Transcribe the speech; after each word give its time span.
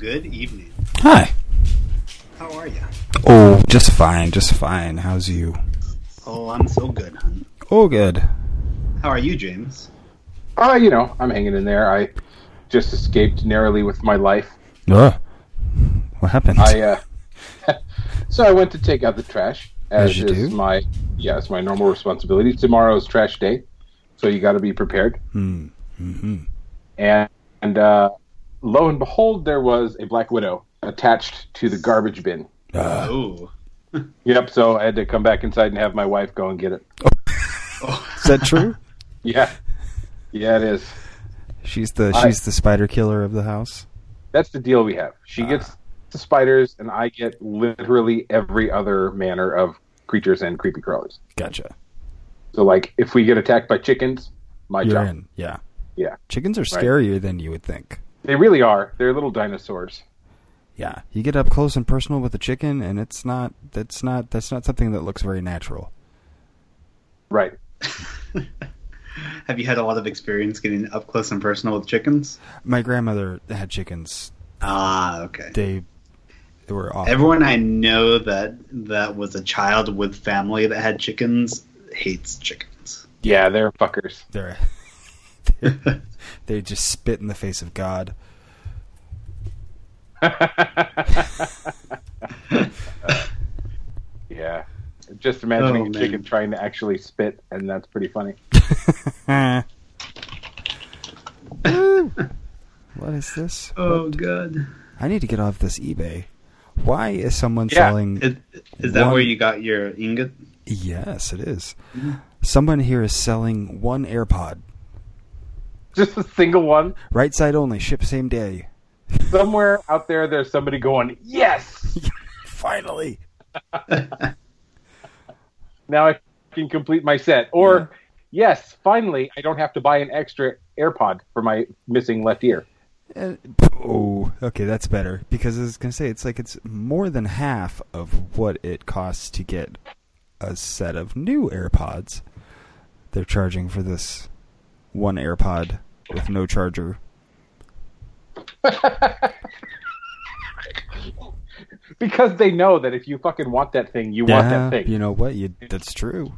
Good 0.00 0.24
evening. 0.24 0.72
Hi. 1.00 1.30
How 2.38 2.50
are 2.54 2.66
you? 2.66 2.80
Oh, 3.26 3.62
just 3.68 3.90
fine, 3.90 4.30
just 4.30 4.54
fine. 4.54 4.96
How's 4.96 5.28
you? 5.28 5.54
Oh, 6.26 6.48
I'm 6.48 6.66
so 6.68 6.88
good, 6.88 7.14
hun. 7.16 7.44
Oh, 7.70 7.86
good. 7.86 8.16
How 9.02 9.10
are 9.10 9.18
you, 9.18 9.36
James? 9.36 9.90
Uh, 10.56 10.78
you 10.80 10.88
know, 10.88 11.14
I'm 11.20 11.28
hanging 11.28 11.54
in 11.54 11.66
there. 11.66 11.92
I 11.92 12.08
just 12.70 12.94
escaped 12.94 13.44
narrowly 13.44 13.82
with 13.82 14.02
my 14.02 14.16
life. 14.16 14.48
Ugh. 14.90 15.20
What 16.20 16.30
happened? 16.30 16.60
I 16.60 16.80
uh, 16.80 17.00
so 18.30 18.44
I 18.44 18.52
went 18.52 18.72
to 18.72 18.78
take 18.78 19.02
out 19.02 19.16
the 19.16 19.22
trash, 19.22 19.70
as 19.90 20.12
As 20.12 20.18
you 20.18 20.24
is 20.28 20.48
do. 20.48 20.56
my 20.56 20.80
yeah, 21.18 21.36
it's 21.36 21.50
my 21.50 21.60
normal 21.60 21.90
responsibility. 21.90 22.54
Tomorrow's 22.54 23.06
trash 23.06 23.38
day, 23.38 23.64
so 24.16 24.28
you 24.28 24.40
got 24.40 24.52
to 24.52 24.60
be 24.60 24.72
prepared. 24.72 25.20
Hmm. 25.32 25.66
Mm-hmm. 26.00 26.44
And 26.96 27.28
and 27.60 27.76
uh, 27.76 28.10
lo 28.62 28.88
and 28.88 28.98
behold, 28.98 29.44
there 29.44 29.60
was 29.60 29.96
a 30.00 30.06
black 30.06 30.30
widow 30.30 30.64
attached 30.82 31.52
to 31.54 31.68
the 31.68 31.78
garbage 31.78 32.22
bin. 32.22 32.46
Uh, 32.74 33.06
Oh. 33.10 33.50
Yep. 34.24 34.50
So 34.50 34.78
I 34.78 34.84
had 34.84 34.94
to 34.96 35.04
come 35.04 35.22
back 35.24 35.42
inside 35.42 35.66
and 35.72 35.78
have 35.78 35.94
my 35.96 36.06
wife 36.06 36.32
go 36.34 36.48
and 36.48 36.58
get 36.58 36.70
it. 36.72 36.86
is 38.16 38.22
that 38.24 38.40
true? 38.44 38.76
Yeah, 39.22 39.50
yeah, 40.32 40.56
it 40.56 40.62
is. 40.62 40.82
she's 41.62 41.90
the 41.90 42.10
I- 42.14 42.22
she's 42.28 42.42
the 42.46 42.52
spider 42.52 42.86
killer 42.86 43.22
of 43.22 43.32
the 43.32 43.42
house. 43.42 43.86
That's 44.32 44.48
the 44.48 44.60
deal 44.60 44.82
we 44.82 44.94
have. 44.94 45.12
She 45.26 45.42
Ah. 45.42 45.46
gets 45.46 45.76
the 46.10 46.16
spiders, 46.18 46.74
and 46.78 46.90
I 46.90 47.10
get 47.10 47.40
literally 47.42 48.24
every 48.30 48.70
other 48.70 49.10
manner 49.10 49.50
of 49.52 49.74
creatures 50.06 50.40
and 50.40 50.58
creepy 50.58 50.80
crawlers. 50.80 51.18
Gotcha. 51.36 51.74
So, 52.54 52.64
like, 52.64 52.94
if 52.96 53.14
we 53.14 53.24
get 53.24 53.36
attacked 53.36 53.68
by 53.68 53.76
chickens, 53.78 54.30
my 54.70 54.82
You're 54.82 54.94
job. 54.94 55.08
in. 55.08 55.28
Yeah. 55.36 55.58
Yeah. 55.96 56.16
Chickens 56.30 56.58
are 56.58 56.64
scarier 56.64 57.20
than 57.20 57.38
you 57.40 57.50
would 57.50 57.62
think. 57.62 58.00
They 58.30 58.36
really 58.36 58.62
are. 58.62 58.92
They're 58.96 59.12
little 59.12 59.32
dinosaurs. 59.32 60.04
Yeah. 60.76 61.02
You 61.10 61.24
get 61.24 61.34
up 61.34 61.50
close 61.50 61.74
and 61.74 61.84
personal 61.84 62.20
with 62.20 62.32
a 62.32 62.38
chicken, 62.38 62.80
and 62.80 62.96
it's 63.00 63.24
not. 63.24 63.52
That's 63.72 64.04
not. 64.04 64.30
That's 64.30 64.52
not 64.52 64.64
something 64.64 64.92
that 64.92 65.00
looks 65.00 65.20
very 65.20 65.40
natural. 65.40 65.90
Right. 67.28 67.54
Have 69.48 69.58
you 69.58 69.66
had 69.66 69.78
a 69.78 69.82
lot 69.82 69.98
of 69.98 70.06
experience 70.06 70.60
getting 70.60 70.92
up 70.92 71.08
close 71.08 71.32
and 71.32 71.42
personal 71.42 71.76
with 71.76 71.88
chickens? 71.88 72.38
My 72.62 72.82
grandmother 72.82 73.40
had 73.48 73.68
chickens. 73.68 74.30
Ah, 74.62 75.22
okay. 75.22 75.50
They, 75.52 75.82
they 76.68 76.72
were 76.72 76.96
awful. 76.96 77.12
Everyone 77.12 77.42
I 77.42 77.56
know 77.56 78.18
that 78.18 78.54
that 78.86 79.16
was 79.16 79.34
a 79.34 79.42
child 79.42 79.96
with 79.96 80.14
family 80.14 80.68
that 80.68 80.80
had 80.80 81.00
chickens 81.00 81.66
hates 81.92 82.36
chickens. 82.36 83.08
Yeah, 83.24 83.48
they're 83.48 83.72
fuckers. 83.72 84.22
They're, 84.30 84.56
they 86.46 86.60
just 86.62 86.86
spit 86.86 87.20
in 87.20 87.26
the 87.26 87.34
face 87.34 87.62
of 87.62 87.74
God. 87.74 88.14
yeah. 94.28 94.64
Just 95.18 95.42
imagining 95.42 95.82
Oh, 95.82 95.90
a 95.90 95.92
chicken 95.92 96.22
trying 96.22 96.50
to 96.52 96.62
actually 96.62 96.98
spit, 96.98 97.42
and 97.50 97.68
that's 97.68 97.86
pretty 97.86 98.08
funny. 98.08 98.34
what 102.94 103.12
is 103.14 103.34
this? 103.34 103.72
Oh, 103.76 104.04
What? 104.04 104.16
God. 104.16 104.66
I 105.00 105.08
need 105.08 105.20
to 105.20 105.26
get 105.26 105.40
off 105.40 105.58
this 105.58 105.78
eBay. 105.78 106.24
Why 106.84 107.10
is 107.10 107.34
someone 107.34 107.68
Yeah, 107.70 107.88
selling? 107.88 108.18
Is, 108.22 108.36
is 108.78 108.92
that 108.92 109.02
One- 109.06 109.12
where 109.14 109.22
you 109.22 109.36
got 109.36 109.62
your 109.62 109.90
ingot? 109.90 110.32
Yes, 110.66 111.32
it 111.32 111.40
is. 111.40 111.74
Mm-hmm. 111.96 112.12
Someone 112.42 112.78
here 112.80 113.02
is 113.02 113.14
selling 113.14 113.80
one 113.80 114.06
AirPod, 114.06 114.60
Just 116.00 116.16
a 116.16 116.24
single 116.24 116.62
one. 116.62 116.94
right 117.12 117.34
side 117.34 117.54
only, 117.54 117.78
ship 117.78 118.02
same 118.02 118.30
day. 118.30 118.68
Somewhere 119.28 119.80
out 119.90 120.08
there, 120.08 120.26
there's 120.26 120.50
somebody 120.50 120.78
going, 120.78 121.18
Yes! 121.22 121.98
Finally. 122.46 123.18
Now 125.88 126.08
I 126.08 126.18
can 126.52 126.70
complete 126.70 127.04
my 127.04 127.18
set. 127.18 127.50
Or, 127.52 127.90
Yes, 128.30 128.78
finally, 128.82 129.30
I 129.36 129.42
don't 129.42 129.58
have 129.58 129.74
to 129.74 129.80
buy 129.82 129.98
an 129.98 130.10
extra 130.10 130.54
AirPod 130.78 131.20
for 131.34 131.42
my 131.42 131.66
missing 131.86 132.24
left 132.24 132.44
ear. 132.44 132.64
Uh, 133.14 133.34
oh, 133.74 134.32
okay, 134.42 134.64
that's 134.64 134.86
better 134.86 135.20
because 135.28 135.58
I 135.58 135.62
was 135.62 135.76
gonna 135.76 135.92
say 135.92 136.08
it's 136.08 136.24
like 136.24 136.38
it's 136.38 136.56
more 136.64 137.10
than 137.10 137.26
half 137.26 137.82
of 137.92 138.38
what 138.38 138.56
it 138.62 138.86
costs 138.86 139.28
to 139.30 139.42
get 139.42 139.76
a 140.40 140.56
set 140.56 140.96
of 140.96 141.14
new 141.14 141.50
AirPods. 141.50 142.22
They're 143.10 143.24
charging 143.24 143.68
for 143.68 143.82
this 143.82 144.30
one 144.92 145.16
AirPod 145.16 145.80
with 146.12 146.28
no 146.28 146.46
charger. 146.46 146.98
because 151.98 152.36
they 152.36 152.50
know 152.50 152.78
that 152.78 152.94
if 152.94 153.08
you 153.08 153.18
fucking 153.18 153.50
want 153.50 153.72
that 153.72 153.92
thing, 153.92 154.12
you 154.12 154.24
want 154.24 154.48
that 154.50 154.70
thing. 154.70 154.88
you 154.88 154.98
know 154.98 155.12
what? 155.12 155.34
You 155.34 155.54
that's 155.68 155.92
true. 155.92 156.32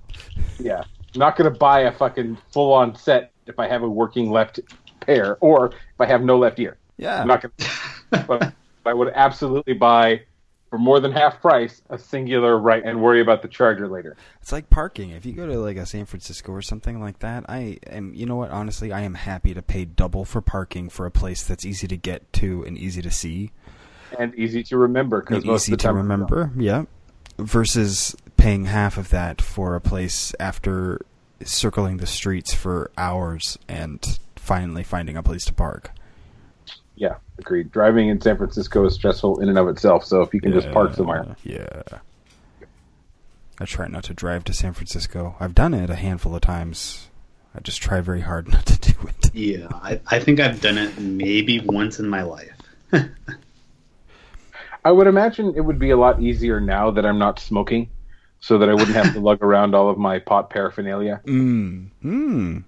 Yeah. 0.59 0.83
I'm 1.15 1.19
not 1.19 1.37
going 1.37 1.53
to 1.53 1.59
buy 1.59 1.81
a 1.81 1.93
fucking 1.93 2.39
full 2.51 2.73
on 2.73 2.95
set 2.95 3.33
if 3.47 3.59
I 3.59 3.69
have 3.69 3.83
a 3.83 3.89
working 3.89 4.31
left 4.31 4.61
pair 5.01 5.37
or 5.41 5.67
if 5.67 6.01
I 6.01 6.07
have 6.07 6.23
no 6.23 6.39
left 6.39 6.59
ear. 6.59 6.79
Yeah, 6.97 7.21
I'm 7.21 7.29
not 7.29 7.43
going 7.43 7.53
to. 7.59 8.25
But 8.27 8.53
I 8.87 8.95
would 8.95 9.13
absolutely 9.15 9.75
buy 9.75 10.23
for 10.73 10.79
more 10.79 11.01
than 11.01 11.13
half 11.13 11.39
price 11.43 11.83
a 11.91 11.99
singular 11.99 12.59
right 12.59 12.83
and 12.83 13.03
worry 13.03 13.21
about 13.21 13.43
the 13.43 13.49
charger 13.49 13.87
later. 13.87 14.17
It's 14.41 14.53
like 14.53 14.71
parking. 14.71 15.11
If 15.11 15.27
you 15.27 15.35
go 15.35 15.47
to 15.47 15.61
like 15.61 15.77
a 15.77 15.85
San 15.85 16.07
Francisco 16.07 16.51
or 16.51 16.63
something 16.63 16.99
like 16.99 17.19
that, 17.19 17.45
I 17.47 17.77
am. 17.87 18.15
You 18.15 18.25
know 18.25 18.37
what? 18.37 18.51
Honestly, 18.51 18.91
I 18.91 19.03
am 19.03 19.13
happy 19.13 19.53
to 19.53 19.61
pay 19.61 19.85
double 19.85 20.25
for 20.25 20.41
parking 20.41 20.89
for 20.89 21.05
a 21.05 21.11
place 21.11 21.45
that's 21.45 21.67
easy 21.67 21.87
to 21.89 21.97
get 21.99 22.33
to 22.35 22.65
and 22.65 22.79
easy 22.79 23.03
to 23.03 23.11
see, 23.11 23.51
And 24.19 24.35
easy 24.35 24.63
to 24.63 24.79
remember 24.79 25.21
because 25.21 25.45
and 25.45 25.53
easy 25.53 25.77
to 25.77 25.93
remember. 25.93 26.51
Yeah. 26.57 26.85
Versus 27.37 28.17
paying 28.39 28.65
half 28.65 28.97
of 28.97 29.11
that 29.11 29.43
for 29.43 29.75
a 29.75 29.81
place 29.81 30.35
after 30.41 31.05
circling 31.45 31.99
the 31.99 32.07
streets 32.07 32.55
for 32.55 32.91
hours 32.97 33.59
and 33.69 34.19
finally 34.37 34.85
finding 34.85 35.19
a 35.19 35.23
place 35.23 35.45
to 35.45 35.53
park. 35.53 35.91
Yeah, 36.95 37.17
agreed. 37.39 37.73
Driving 37.73 38.09
in 38.09 38.21
San 38.21 38.37
Francisco 38.37 38.85
is 38.85 38.95
stressful 38.95 39.41
in 39.41 39.49
and 39.49 39.59
of 39.59 39.69
itself. 39.69 40.05
So 40.05 40.23
if 40.23 40.33
you 40.35 40.41
can 40.41 40.53
just 40.53 40.71
park 40.71 40.95
somewhere, 40.95 41.37
Yeah. 41.43 41.83
I 43.59 43.65
try 43.65 43.87
not 43.87 44.05
to 44.05 44.15
drive 44.15 44.45
to 44.45 44.53
San 44.53 44.73
Francisco. 44.73 45.37
I've 45.39 45.55
done 45.55 45.73
it 45.75 45.89
a 45.91 45.95
handful 45.95 46.35
of 46.35 46.41
times. 46.41 47.09
I 47.55 47.61
just 47.61 47.81
try 47.83 48.01
very 48.01 48.23
hard 48.23 48.49
not 48.53 48.67
to 48.67 48.93
do 48.93 48.99
it. 49.09 49.35
Yeah, 49.35 49.69
I, 49.73 50.01
I 50.07 50.19
think 50.19 50.41
I've 50.41 50.61
done 50.61 50.79
it 50.79 50.99
maybe 50.99 51.61
once 51.61 51.99
in 51.99 52.09
my 52.09 52.23
life. 52.23 52.51
I 54.85 54.91
would 54.91 55.07
imagine 55.07 55.55
it 55.57 55.61
would 55.61 55.79
be 55.79 55.91
a 55.91 55.97
lot 55.97 56.21
easier 56.21 56.61
now 56.61 56.91
that 56.91 57.07
I'm 57.07 57.19
not 57.19 57.39
smoking, 57.39 57.89
so 58.41 58.59
that 58.59 58.69
I 58.69 58.73
wouldn't 58.75 58.97
have 58.97 59.13
to 59.15 59.21
lug 59.29 59.43
around 59.43 59.75
all 59.75 59.89
of 59.91 59.97
my 59.99 60.19
pot 60.19 60.51
paraphernalia. 60.51 61.21
Mm. 61.25 61.91
Mm. 62.05 62.65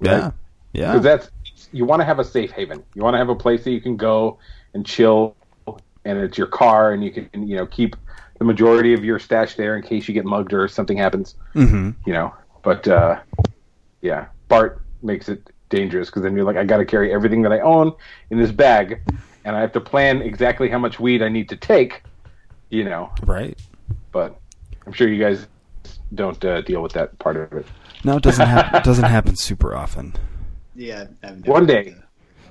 Right? 0.00 0.10
Yeah. 0.10 0.30
Yeah. 0.72 0.92
because 0.92 1.02
that's 1.02 1.30
you 1.72 1.84
want 1.84 2.00
to 2.00 2.04
have 2.06 2.18
a 2.18 2.24
safe 2.24 2.50
haven. 2.52 2.82
You 2.94 3.02
want 3.02 3.14
to 3.14 3.18
have 3.18 3.28
a 3.28 3.34
place 3.36 3.64
that 3.64 3.70
you 3.70 3.80
can 3.80 3.96
go 3.96 4.38
and 4.74 4.84
chill, 4.86 5.36
and 6.04 6.18
it's 6.18 6.38
your 6.38 6.46
car, 6.46 6.92
and 6.92 7.02
you 7.04 7.10
can 7.10 7.46
you 7.46 7.56
know 7.56 7.66
keep 7.66 7.96
the 8.38 8.44
majority 8.44 8.94
of 8.94 9.04
your 9.04 9.18
stash 9.18 9.56
there 9.56 9.76
in 9.76 9.82
case 9.82 10.06
you 10.08 10.14
get 10.14 10.24
mugged 10.24 10.52
or 10.52 10.68
something 10.68 10.96
happens. 10.96 11.34
hmm 11.54 11.90
You 12.06 12.12
know, 12.12 12.34
but 12.62 12.86
uh, 12.86 13.20
yeah, 14.00 14.26
BART 14.48 14.82
makes 15.02 15.28
it 15.28 15.50
dangerous 15.68 16.08
because 16.08 16.22
then 16.22 16.34
you're 16.36 16.44
like, 16.44 16.56
I 16.56 16.64
got 16.64 16.78
to 16.78 16.84
carry 16.86 17.12
everything 17.12 17.42
that 17.42 17.52
I 17.52 17.60
own 17.60 17.92
in 18.30 18.38
this 18.38 18.52
bag, 18.52 19.02
and 19.44 19.56
I 19.56 19.60
have 19.60 19.72
to 19.72 19.80
plan 19.80 20.22
exactly 20.22 20.68
how 20.68 20.78
much 20.78 20.98
weed 21.00 21.22
I 21.22 21.28
need 21.28 21.48
to 21.50 21.56
take. 21.56 22.02
You 22.70 22.84
know, 22.84 23.10
Right. 23.22 23.58
but 24.12 24.38
I'm 24.86 24.92
sure 24.92 25.08
you 25.08 25.18
guys 25.22 25.46
don't 26.14 26.42
uh, 26.44 26.60
deal 26.62 26.82
with 26.82 26.92
that 26.92 27.18
part 27.18 27.36
of 27.36 27.52
it. 27.52 27.66
No, 28.04 28.16
it 28.16 28.22
doesn't 28.22 28.46
doesn't 28.84 29.04
happen 29.04 29.36
super 29.36 29.74
often. 29.74 30.14
Yeah, 30.78 31.06
One 31.44 31.66
day. 31.66 31.94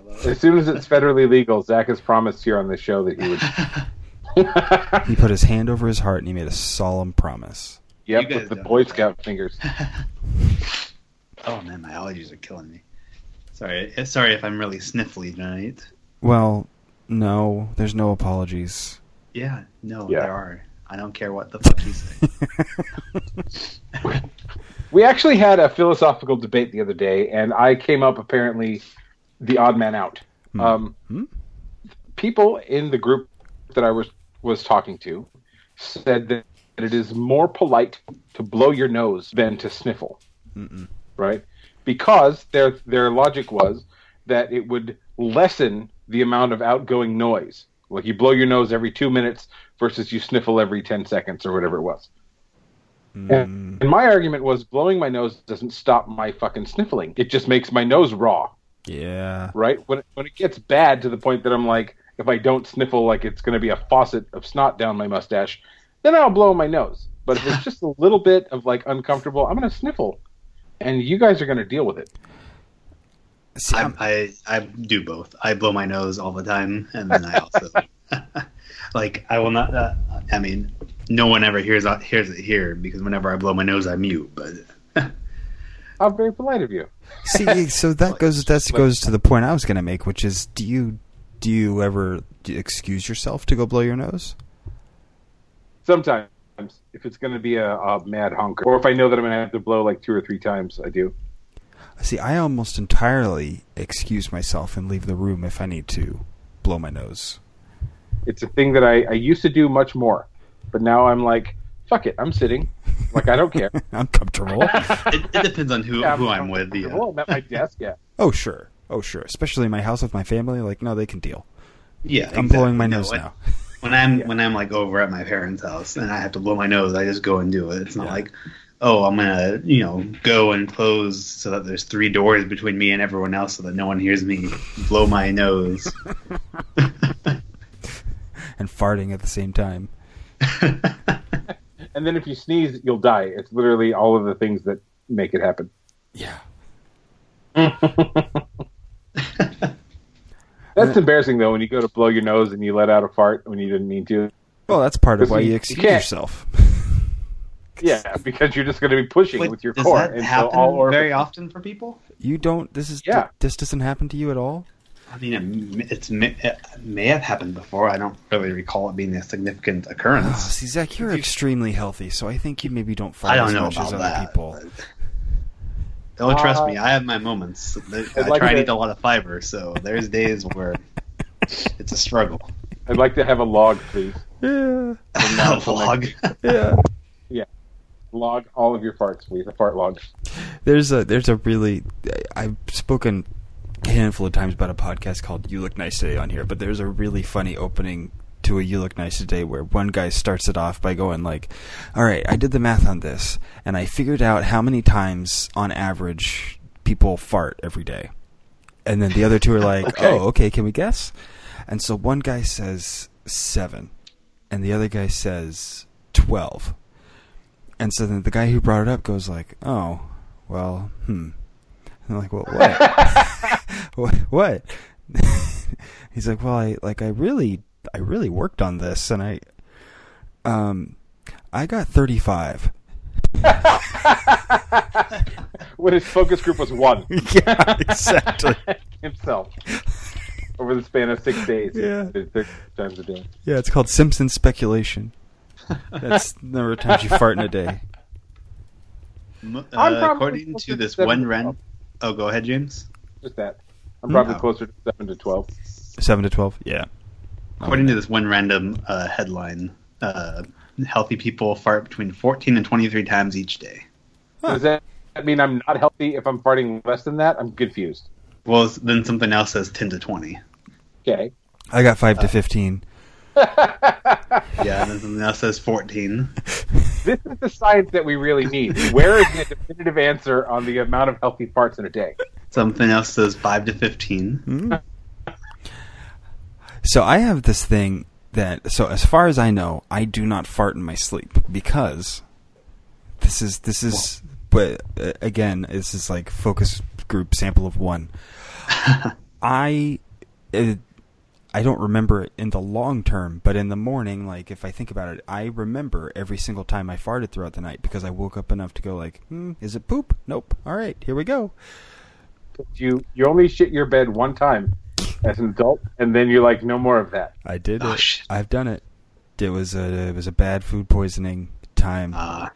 that. 0.06 0.25
As 0.25 0.39
soon 0.39 0.57
as 0.57 0.68
it's 0.68 0.88
federally 0.88 1.29
legal, 1.29 1.62
Zach 1.62 1.88
has 1.88 2.01
promised 2.01 2.44
here 2.44 2.59
on 2.59 2.68
the 2.68 2.75
show 2.77 3.03
that 3.06 3.21
he 3.21 3.29
would. 3.29 3.41
He 5.07 5.15
put 5.15 5.31
his 5.31 5.44
hand 5.44 5.69
over 5.69 5.88
his 5.88 6.00
heart 6.00 6.19
and 6.19 6.27
he 6.27 6.33
made 6.33 6.47
a 6.47 6.51
solemn 6.51 7.13
promise. 7.13 7.79
yep, 8.06 8.29
with 8.29 8.50
the 8.50 8.57
Boy 8.57 8.83
know 8.83 8.83
Scout 8.83 9.24
fingers. 9.24 9.57
oh 11.47 11.62
man, 11.62 11.81
my 11.81 11.89
allergies 11.91 12.31
are 12.31 12.35
killing 12.38 12.69
me. 12.69 12.83
Sorry, 13.53 13.91
eh, 13.97 14.03
sorry 14.03 14.33
if 14.33 14.44
I'm 14.44 14.59
really 14.59 14.77
sniffly 14.77 15.33
tonight. 15.33 15.88
Well, 16.21 16.68
no, 17.07 17.69
there's 17.77 17.95
no 17.95 18.12
apologies. 18.12 19.00
Yeah, 19.33 19.63
no, 19.81 20.07
Yeah. 20.09 20.19
there 20.19 20.33
are. 20.33 20.63
I 20.88 20.97
don't 20.97 21.13
care 21.13 21.31
what 21.33 21.51
the 21.51 21.59
fuck 21.59 21.83
you 21.85 21.94
say. 21.94 22.27
We 24.92 25.04
actually 25.04 25.38
had 25.38 25.60
a 25.60 25.69
philosophical 25.69 26.36
debate 26.36 26.72
the 26.72 26.81
other 26.81 26.94
day, 26.94 27.30
and 27.30 27.54
I 27.54 27.75
came 27.75 28.04
up 28.04 28.18
apparently 28.18 28.81
the 29.42 29.57
odd 29.57 29.78
man 29.78 29.95
out. 29.95 30.22
Um, 30.60 30.95
Hmm? 31.07 31.24
People 32.16 32.57
in 32.57 32.89
the 32.89 32.98
group 32.98 33.30
that 33.75 33.84
I 33.84 33.92
was 33.92 34.10
was 34.42 34.63
talking 34.63 34.98
to 35.00 35.28
said 35.75 36.28
that 36.30 36.45
it 36.78 36.94
is 36.94 37.13
more 37.13 37.48
polite 37.48 38.00
to 38.34 38.44
blow 38.44 38.72
your 38.72 38.88
nose 38.88 39.31
than 39.31 39.57
to 39.57 39.69
sniffle. 39.69 40.19
Right? 41.18 41.44
Because 41.86 42.45
their 42.51 42.72
their 42.86 43.12
logic 43.12 43.51
was 43.51 43.86
that 44.25 44.51
it 44.51 44.68
would 44.68 44.98
lessen 45.18 45.92
the 46.07 46.22
amount 46.22 46.54
of 46.54 46.62
outgoing 46.62 47.18
noise. 47.18 47.66
Like 47.89 48.06
you 48.06 48.13
blow 48.13 48.31
your 48.31 48.48
nose 48.48 48.74
every 48.74 48.92
two 48.92 49.10
minutes 49.10 49.48
versus 49.80 50.12
you 50.12 50.19
sniffle 50.19 50.60
every 50.60 50.81
ten 50.81 51.06
seconds 51.06 51.45
or 51.45 51.54
whatever 51.54 51.78
it 51.78 51.84
was. 51.84 52.10
Mm, 53.29 53.81
And 53.81 53.89
my 53.89 54.05
argument 54.05 54.43
was 54.43 54.63
blowing 54.63 54.99
my 54.99 55.09
nose 55.09 55.37
doesn't 55.47 55.71
stop 55.71 56.07
my 56.07 56.31
fucking 56.31 56.65
sniffling. 56.65 57.13
It 57.17 57.29
just 57.29 57.47
makes 57.47 57.71
my 57.71 57.83
nose 57.83 58.13
raw, 58.13 58.49
yeah. 58.85 59.51
right? 59.53 59.79
When 59.87 60.01
when 60.15 60.25
it 60.25 60.35
gets 60.35 60.57
bad 60.59 61.01
to 61.03 61.09
the 61.09 61.17
point 61.17 61.43
that 61.43 61.51
I'm 61.53 61.65
like, 61.67 61.95
if 62.17 62.27
I 62.27 62.37
don't 62.37 62.65
sniffle, 62.65 63.05
like 63.05 63.25
it's 63.25 63.41
going 63.41 63.53
to 63.53 63.59
be 63.59 63.69
a 63.69 63.75
faucet 63.89 64.25
of 64.33 64.45
snot 64.45 64.77
down 64.79 64.95
my 64.97 65.07
mustache, 65.07 65.61
then 66.03 66.15
I'll 66.15 66.29
blow 66.29 66.53
my 66.53 66.67
nose. 66.67 67.07
But 67.25 67.37
if 67.37 67.47
it's 67.47 67.63
just 67.63 67.83
a 67.83 67.93
little 67.97 68.19
bit 68.19 68.47
of 68.51 68.65
like 68.65 68.83
uncomfortable, 68.87 69.45
I'm 69.45 69.57
going 69.57 69.69
to 69.69 69.75
sniffle, 69.75 70.19
and 70.79 71.01
you 71.03 71.17
guys 71.19 71.41
are 71.41 71.45
going 71.45 71.57
to 71.59 71.65
deal 71.65 71.85
with 71.85 71.97
it. 71.99 72.09
See, 73.57 73.75
I, 73.75 73.81
I'm- 73.81 73.95
I 73.99 74.33
I 74.47 74.59
do 74.61 75.03
both. 75.03 75.35
I 75.43 75.53
blow 75.53 75.71
my 75.73 75.85
nose 75.85 76.17
all 76.19 76.31
the 76.31 76.43
time, 76.43 76.87
and 76.93 77.09
then 77.11 77.25
I 77.25 77.37
also 77.39 77.69
like 78.94 79.25
I 79.30 79.39
will 79.39 79.51
not. 79.51 79.74
Uh, 79.74 79.95
I 80.31 80.39
mean, 80.39 80.72
no 81.10 81.28
one 81.28 81.44
ever 81.44 81.60
hears 81.60 81.86
hears 82.04 82.30
it 82.30 82.42
here 82.44 82.75
because 82.75 83.01
whenever 83.01 83.31
I 83.31 83.36
blow 83.36 83.54
my 83.54 83.63
nose, 83.63 83.88
I 83.88 83.95
mute. 83.95 84.31
But 84.36 84.54
How 86.00 86.10
very 86.10 86.34
polite 86.34 86.62
of 86.62 86.72
you. 86.72 86.88
See, 87.25 87.68
so 87.69 87.94
that 87.94 88.19
goes 88.19 88.44
that 88.45 88.69
goes 88.74 89.00
to 89.00 89.12
the 89.12 89.19
point 89.19 89.45
I 89.45 89.54
was 89.54 89.66
going 89.66 89.78
to 89.78 89.81
make, 89.81 90.06
which 90.06 90.24
is, 90.24 90.45
do 90.48 90.66
you 90.66 91.00
do 91.39 91.51
you 91.51 91.81
ever 91.81 92.22
excuse 92.48 93.07
yourself 93.07 93.45
to 93.48 93.56
go 93.56 93.66
blow 93.66 93.81
your 93.81 93.95
nose? 93.95 94.36
Sometimes, 95.84 96.28
if 96.94 97.06
it's 97.06 97.18
going 97.18 97.34
to 97.34 97.39
be 97.39 97.56
a, 97.56 97.78
a 97.78 98.06
mad 98.06 98.34
honker, 98.34 98.66
or 98.66 98.78
if 98.78 98.86
I 98.86 98.94
know 98.94 99.10
that 99.10 99.18
I'm 99.18 99.24
going 99.24 99.31
to 99.31 99.39
have 99.39 99.51
to 99.51 99.60
blow 99.60 99.84
like 99.84 100.01
two 100.01 100.13
or 100.13 100.22
three 100.22 100.39
times, 100.39 100.80
I 100.84 100.89
do. 100.89 101.13
See, 102.01 102.19
I 102.19 102.38
almost 102.38 102.78
entirely 102.78 103.63
excuse 103.75 104.31
myself 104.31 104.78
and 104.78 104.88
leave 104.88 105.07
the 105.07 105.16
room 105.16 105.44
if 105.44 105.60
I 105.60 105.66
need 105.66 105.88
to 105.89 106.19
blow 106.62 106.78
my 106.78 106.92
nose. 106.92 107.39
It's 108.27 108.44
a 108.44 108.47
thing 108.47 108.74
that 108.74 108.83
I, 108.83 109.03
I 109.03 109.13
used 109.13 109.41
to 109.41 109.50
do 109.50 109.68
much 109.69 109.95
more, 109.95 110.27
but 110.71 110.81
now 110.81 111.07
I'm 111.07 111.24
like, 111.24 111.56
fuck 111.89 112.06
it, 112.06 112.15
I'm 112.19 112.31
sitting. 112.33 112.69
Like 113.13 113.29
I 113.29 113.35
don't 113.35 113.51
care. 113.53 113.71
I'm 113.94 114.07
comfortable. 114.07 114.62
it, 114.71 115.25
it 115.33 115.44
depends 115.44 115.71
on 115.71 115.81
who 115.83 116.01
Yeah, 116.01 116.18
who 116.18 116.27
I'm 116.27 116.50
with. 116.50 116.71
comfortable. 116.71 117.06
Yeah, 117.07 117.12
I'm 117.12 117.19
at 117.19 117.27
my 117.29 117.39
desk. 117.39 117.77
Yeah. 117.79 117.94
oh 118.19 118.31
sure, 118.31 118.69
oh 118.89 119.01
sure. 119.01 119.21
Especially 119.21 119.65
in 119.65 119.71
my 119.71 119.81
house 119.81 120.01
with 120.01 120.13
my 120.13 120.24
family, 120.24 120.59
like 120.62 120.81
no, 120.81 120.94
they 120.94 121.06
can 121.06 121.19
deal. 121.19 121.45
yeah. 122.03 122.24
I'm 122.25 122.29
exactly. 122.45 122.57
blowing 122.57 122.77
my 122.77 122.88
No, 122.88 122.97
nose 122.97 123.12
when- 123.12 123.21
now. 123.21 123.33
When 123.79 123.94
I'm 123.94 124.19
Yeah. 124.19 124.25
when 124.27 124.39
I'm 124.41 124.53
like 124.56 124.71
over 124.74 125.00
at 125.00 125.09
my 125.12 125.24
parents' 125.24 125.62
house 125.63 125.95
and 125.97 126.12
I 126.12 126.19
have 126.19 126.31
to 126.33 126.39
blow 126.39 126.56
my 126.56 126.68
nose, 126.68 126.94
I 126.95 127.06
just 127.06 127.21
go 127.24 127.38
and 127.39 127.51
do 127.51 127.71
it. 127.71 127.83
It's 127.83 127.95
not 127.95 128.07
Yeah. 128.07 128.12
like, 128.13 128.31
oh, 128.81 129.06
I'm 129.06 129.15
gonna 129.15 129.62
you 129.63 129.83
know 129.83 130.03
go 130.24 130.51
and 130.51 130.68
close 130.68 131.24
so 131.24 131.51
that 131.51 131.63
there's 131.65 131.83
three 131.83 132.09
doors 132.09 132.44
between 132.45 132.75
me 132.77 132.91
and 132.91 133.01
everyone 133.03 133.35
else 133.35 133.56
so 133.56 133.63
that 133.63 133.75
no 133.75 133.85
one 133.85 134.00
hears 134.00 134.24
me 134.24 134.50
blow 134.89 135.06
my 135.06 135.29
nose. 135.31 135.94
And 138.59 138.68
farting 138.69 139.13
at 139.13 139.19
the 139.21 139.27
same 139.27 139.54
time. 139.54 139.89
And 141.95 142.06
then 142.06 142.15
if 142.15 142.27
you 142.27 142.36
sneeze, 142.36 142.80
you'll 142.83 143.00
die. 143.00 143.24
It's 143.24 143.51
literally 143.51 143.92
all 143.92 144.15
of 144.15 144.25
the 144.25 144.36
things 144.36 144.62
that 144.65 144.80
make 145.09 145.33
it 145.33 145.42
happen. 145.42 145.71
Yeah. 146.13 146.38
That's 150.75 150.95
embarrassing 150.95 151.39
though 151.39 151.51
when 151.51 151.62
you 151.62 151.68
go 151.68 151.81
to 151.81 151.88
blow 151.88 152.07
your 152.07 152.21
nose 152.21 152.51
and 152.51 152.63
you 152.63 152.75
let 152.75 152.89
out 152.89 153.04
a 153.04 153.07
fart 153.07 153.48
when 153.48 153.57
you 153.57 153.68
didn't 153.71 153.88
mean 153.88 154.06
to. 154.06 154.30
Well, 154.69 154.80
that's 154.80 154.98
part 154.98 155.21
of 155.24 155.31
why 155.31 155.39
you- 155.39 155.45
you 155.45 155.50
you 155.51 155.56
excuse 155.56 155.80
can't- 155.80 155.94
yourself. 155.94 156.45
Yeah, 157.80 158.15
because 158.24 158.56
you're 158.56 158.65
just 158.65 158.81
going 158.81 158.89
to 158.89 158.98
be 158.98 159.06
pushing 159.06 159.39
Wait, 159.39 159.51
with 159.51 159.63
your 159.63 159.74
does 159.74 159.83
core, 159.86 160.00
that 160.00 160.12
and 160.12 160.21
so 160.21 160.25
happen 160.27 160.50
all 160.57 160.71
orifices- 160.74 161.00
very 161.00 161.12
often 161.12 161.48
for 161.48 161.60
people? 161.60 162.01
You 162.18 162.39
don't. 162.39 162.74
This 162.74 162.89
is. 162.89 163.03
Yeah. 163.06 163.27
This 163.38 163.56
doesn't 163.56 163.81
happen 163.81 164.10
to 164.10 164.18
you 164.18 164.31
at 164.31 164.38
all. 164.38 164.65
I 165.12 165.18
mean, 165.19 165.80
it, 165.81 165.92
it's 165.92 166.09
it 166.09 166.57
may 166.81 167.07
have 167.07 167.21
happened 167.21 167.54
before. 167.56 167.89
I 167.89 167.98
don't 167.98 168.18
really 168.31 168.51
recall 168.51 168.89
it 168.89 168.95
being 168.95 169.15
a 169.15 169.24
significant 169.24 169.88
Oh, 169.88 169.92
occurrence. 169.92 170.38
see, 170.44 170.68
Zach, 170.68 171.00
you're 171.00 171.12
extremely 171.13 171.71
healthy, 171.71 172.09
so 172.09 172.27
I 172.27 172.38
think 172.38 172.63
you 172.63 172.69
maybe 172.69 172.94
don't 172.95 173.15
fart 173.15 173.33
I 173.33 173.38
don't 173.38 173.48
as 173.48 173.54
know 173.54 173.62
much 173.62 173.75
about 173.75 173.88
as 173.88 173.94
other 173.94 174.04
that. 174.04 174.27
people. 174.27 174.59
but- 174.62 174.86
Oh, 176.19 176.33
trust 176.36 176.62
Uh, 176.63 176.68
me, 176.68 176.77
I 176.77 176.89
have 176.89 177.06
my 177.06 177.19
moments. 177.19 177.77
I 177.77 178.21
like 178.27 178.39
try 178.39 178.50
and 178.50 178.57
to- 178.57 178.62
eat 178.63 178.69
a 178.69 178.74
lot 178.74 178.89
of 178.89 178.98
fiber, 178.98 179.39
so 179.39 179.75
there's 179.83 180.09
days 180.09 180.45
where 180.56 180.75
it's 181.44 181.92
a 181.92 181.98
struggle. 181.98 182.42
I'd 182.88 182.98
like 182.98 183.13
to 183.15 183.24
have 183.24 183.38
a 183.39 183.44
log, 183.44 183.77
please. 183.92 184.15
Yeah. 184.42 184.95
now 185.36 185.57
A 185.57 185.62
till 185.62 185.75
vlog. 185.77 186.12
Yeah. 187.30 187.44
Log 188.13 188.45
all 188.56 188.74
of 188.74 188.81
your 188.83 188.94
farts, 188.94 189.27
please. 189.27 189.45
A 189.45 189.51
fart 189.51 189.75
log. 189.75 190.00
There's 190.63 190.92
a 190.92 191.03
there's 191.06 191.27
a 191.30 191.36
really 191.36 191.83
I've 192.36 192.56
spoken 192.69 193.25
a 193.25 193.37
handful 193.88 194.25
of 194.28 194.34
times 194.34 194.54
about 194.54 194.69
a 194.69 194.74
podcast 194.75 195.24
called 195.24 195.51
You 195.51 195.62
Look 195.62 195.78
Nice 195.78 196.00
Today 196.00 196.18
on 196.18 196.30
here, 196.30 196.44
but 196.45 196.60
there's 196.60 196.80
a 196.80 196.88
really 196.88 197.24
funny 197.24 197.56
opening 197.57 198.12
to 198.44 198.60
a 198.60 198.63
You 198.63 198.80
Look 198.80 198.98
Nice 198.98 199.18
Today 199.18 199.44
where 199.44 199.63
one 199.63 199.88
guy 199.88 200.10
starts 200.10 200.48
it 200.48 200.57
off 200.57 200.81
by 200.81 200.94
going 200.94 201.24
like, 201.24 201.50
"All 201.95 202.04
right, 202.04 202.24
I 202.30 202.36
did 202.36 202.51
the 202.51 202.60
math 202.60 202.88
on 202.88 203.00
this 203.00 203.39
and 203.66 203.75
I 203.78 203.86
figured 203.86 204.22
out 204.22 204.44
how 204.45 204.62
many 204.62 204.81
times 204.81 205.50
on 205.56 205.72
average 205.72 206.60
people 206.84 207.18
fart 207.18 207.60
every 207.63 207.84
day." 207.84 208.10
And 208.86 209.01
then 209.01 209.12
the 209.12 209.24
other 209.24 209.39
two 209.39 209.54
are 209.54 209.60
like, 209.74 209.88
Okay. 209.88 210.07
"Oh, 210.07 210.28
okay, 210.30 210.50
can 210.50 210.63
we 210.63 210.72
guess?" 210.72 211.12
And 211.68 211.81
so 211.81 211.95
one 211.95 212.19
guy 212.19 212.42
says 212.44 213.10
7 213.25 213.89
and 214.50 214.63
the 214.63 214.72
other 214.72 214.88
guy 214.88 215.07
says 215.07 215.86
12. 216.13 216.74
And 217.80 217.92
so 217.94 218.06
then 218.07 218.22
the 218.24 218.31
guy 218.31 218.50
who 218.50 218.62
brought 218.62 218.84
it 218.84 218.88
up 218.88 219.04
goes 219.04 219.28
like, 219.30 219.56
"Oh, 219.63 220.01
well, 220.48 220.92
hmm." 221.06 221.30
And 222.07 222.16
I'm 222.16 222.19
like, 222.19 222.31
"Well, 222.31 222.45
what? 222.50 223.56
what? 223.95 224.13
what?" 224.29 224.63
He's 226.13 226.27
like, 226.27 226.43
"Well, 226.43 226.53
I 226.53 226.77
like 226.81 227.01
I 227.01 227.07
really 227.07 227.63
I 227.93 227.99
really 227.99 228.29
worked 228.29 228.61
on 228.61 228.79
this 228.79 229.09
and 229.11 229.23
I 229.23 229.39
um 230.45 230.95
I 231.53 231.65
got 231.65 231.87
35." 231.87 232.71
when 235.77 235.93
his 235.93 236.05
focus 236.05 236.41
group 236.41 236.59
was 236.59 236.71
one. 236.71 237.05
yeah, 237.09 237.75
exactly. 237.79 238.55
Himself. 239.01 239.53
Over 240.59 240.75
the 240.75 240.83
span 240.83 241.09
of 241.09 241.19
six 241.21 241.45
days. 241.45 241.73
Yeah. 241.75 242.03
did 242.05 242.15
it 242.15 242.31
30 242.33 242.49
times 242.75 242.99
a 242.99 243.03
day. 243.03 243.25
Yeah, 243.45 243.57
it's 243.57 243.69
called 243.69 243.89
Simpson 243.89 244.29
speculation. 244.29 245.13
That's 245.91 246.33
the 246.33 246.45
number 246.45 246.73
of 246.73 246.79
times 246.79 247.03
you 247.03 247.09
fart 247.09 247.37
in 247.37 247.43
a 247.43 247.47
day. 247.47 247.81
Uh, 249.43 250.09
according 250.13 250.55
to 250.55 250.65
to 250.65 250.75
this 250.75 250.97
one 250.97 251.21
to 251.21 251.27
ren. 251.27 251.43
twelve. 251.43 251.57
Oh, 252.01 252.13
go 252.13 252.27
ahead, 252.27 252.45
James. 252.45 252.89
Just 253.21 253.36
that. 253.38 253.59
I'm 254.03 254.09
probably 254.09 254.33
No. 254.33 254.39
closer 254.39 254.67
to 254.67 254.74
7 254.86 255.07
to 255.07 255.15
12. 255.15 255.47
7 256.00 256.24
to 256.24 256.29
12? 256.29 256.59
Yeah. 256.65 256.86
According 257.59 257.88
to 257.88 257.95
this 257.95 258.07
one 258.07 258.27
random 258.27 258.77
uh, 258.88 259.07
headline, 259.07 259.71
uh, 260.01 260.43
healthy 260.88 261.15
people 261.15 261.55
fart 261.55 261.86
between 261.86 262.12
14 262.12 262.55
and 262.57 262.65
23 262.65 263.03
times 263.03 263.36
each 263.36 263.57
day. 263.57 263.83
Huh. 264.43 264.53
Does 264.53 264.62
that 264.62 264.83
mean 265.25 265.39
I'm 265.39 265.62
not 265.67 265.77
healthy 265.77 266.15
if 266.15 266.27
I'm 266.27 266.39
farting 266.39 266.86
less 266.86 267.03
than 267.03 267.17
that? 267.17 267.38
I'm 267.39 267.51
confused. 267.53 268.09
Well, 268.45 268.67
then 268.83 269.03
something 269.03 269.33
else 269.33 269.51
says 269.51 269.69
10 269.69 269.89
to 269.89 270.00
20. 270.00 270.39
Okay. 271.07 271.31
I 271.71 271.81
got 271.83 271.97
5 271.97 272.19
to 272.19 272.27
15. 272.27 272.83
Yeah, 274.63 274.81
and 274.81 274.91
then 274.91 275.00
something 275.00 275.21
else 275.21 275.39
says 275.39 275.59
14. 275.59 276.27
This 277.05 277.19
is 277.25 277.39
the 277.39 277.47
science 277.47 277.89
that 277.91 278.03
we 278.03 278.17
really 278.17 278.45
need. 278.47 278.77
Where 278.91 279.17
is 279.19 279.27
the 279.31 279.45
definitive 279.55 279.97
answer 279.97 280.45
on 280.47 280.65
the 280.65 280.79
amount 280.79 281.09
of 281.09 281.17
healthy 281.21 281.47
farts 281.47 281.79
in 281.79 281.86
a 281.86 281.89
day? 281.89 282.15
Something 282.57 282.89
else 282.89 283.09
says 283.09 283.35
5 283.35 283.65
to 283.65 283.73
15. 283.75 284.37
Hmm. 284.37 284.73
So 286.81 287.03
I 287.03 287.19
have 287.19 287.43
this 287.43 287.63
thing 287.63 288.05
that 288.31 288.71
so 288.71 288.87
as 288.87 289.05
far 289.05 289.27
as 289.27 289.37
I 289.37 289.51
know, 289.51 289.83
I 289.91 290.05
do 290.05 290.25
not 290.25 290.47
fart 290.47 290.75
in 290.75 290.81
my 290.81 290.95
sleep 290.95 291.37
because 291.51 292.23
this 293.19 293.43
is 293.43 293.59
this 293.59 293.83
is 293.83 294.23
but 294.49 294.81
uh, 294.99 295.13
again, 295.21 295.67
this 295.69 295.93
is 295.93 296.09
like 296.09 296.31
focus 296.31 296.81
group 297.07 297.35
sample 297.35 297.67
of 297.67 297.77
1. 297.77 298.09
I 299.43 299.99
uh, 300.51 300.75
I 301.53 301.61
don't 301.61 301.79
remember 301.79 302.23
it 302.23 302.33
in 302.39 302.49
the 302.49 302.59
long 302.59 303.03
term, 303.03 303.39
but 303.43 303.55
in 303.55 303.69
the 303.69 303.75
morning, 303.75 304.25
like 304.25 304.49
if 304.49 304.65
I 304.65 304.71
think 304.71 304.89
about 304.89 305.15
it, 305.15 305.23
I 305.27 305.43
remember 305.43 306.11
every 306.15 306.39
single 306.39 306.63
time 306.63 306.89
I 306.89 306.97
farted 306.97 307.29
throughout 307.29 307.53
the 307.53 307.61
night 307.61 307.83
because 307.83 308.03
I 308.03 308.09
woke 308.09 308.35
up 308.35 308.51
enough 308.51 308.73
to 308.73 308.81
go 308.81 308.95
like, 308.95 309.21
hmm, 309.27 309.51
is 309.61 309.75
it 309.75 309.87
poop? 309.87 310.17
Nope. 310.25 310.57
All 310.65 310.75
right, 310.75 310.97
here 311.05 311.13
we 311.13 311.23
go. 311.23 311.51
You 312.75 313.03
you 313.13 313.25
only 313.25 313.47
shit 313.47 313.69
your 313.71 313.85
bed 313.85 314.09
one 314.09 314.33
time 314.35 314.75
as 315.23 315.39
an 315.39 315.49
adult, 315.49 315.81
and 315.99 316.13
then 316.15 316.29
you're 316.29 316.43
like, 316.43 316.63
no 316.63 316.77
more 316.77 316.99
of 316.99 317.11
that. 317.11 317.33
I 317.45 317.57
did 317.57 317.83
Oh, 317.83 317.93
it. 317.93 317.99
shit. 317.99 318.25
I've 318.29 318.49
done 318.49 318.67
it. 318.67 318.83
It 319.39 319.49
was 319.49 319.75
a 319.75 320.07
it 320.09 320.15
was 320.15 320.27
a 320.27 320.31
bad 320.31 320.63
food 320.63 320.89
poisoning 320.89 321.49
time. 321.75 322.13
Uh, 322.15 322.49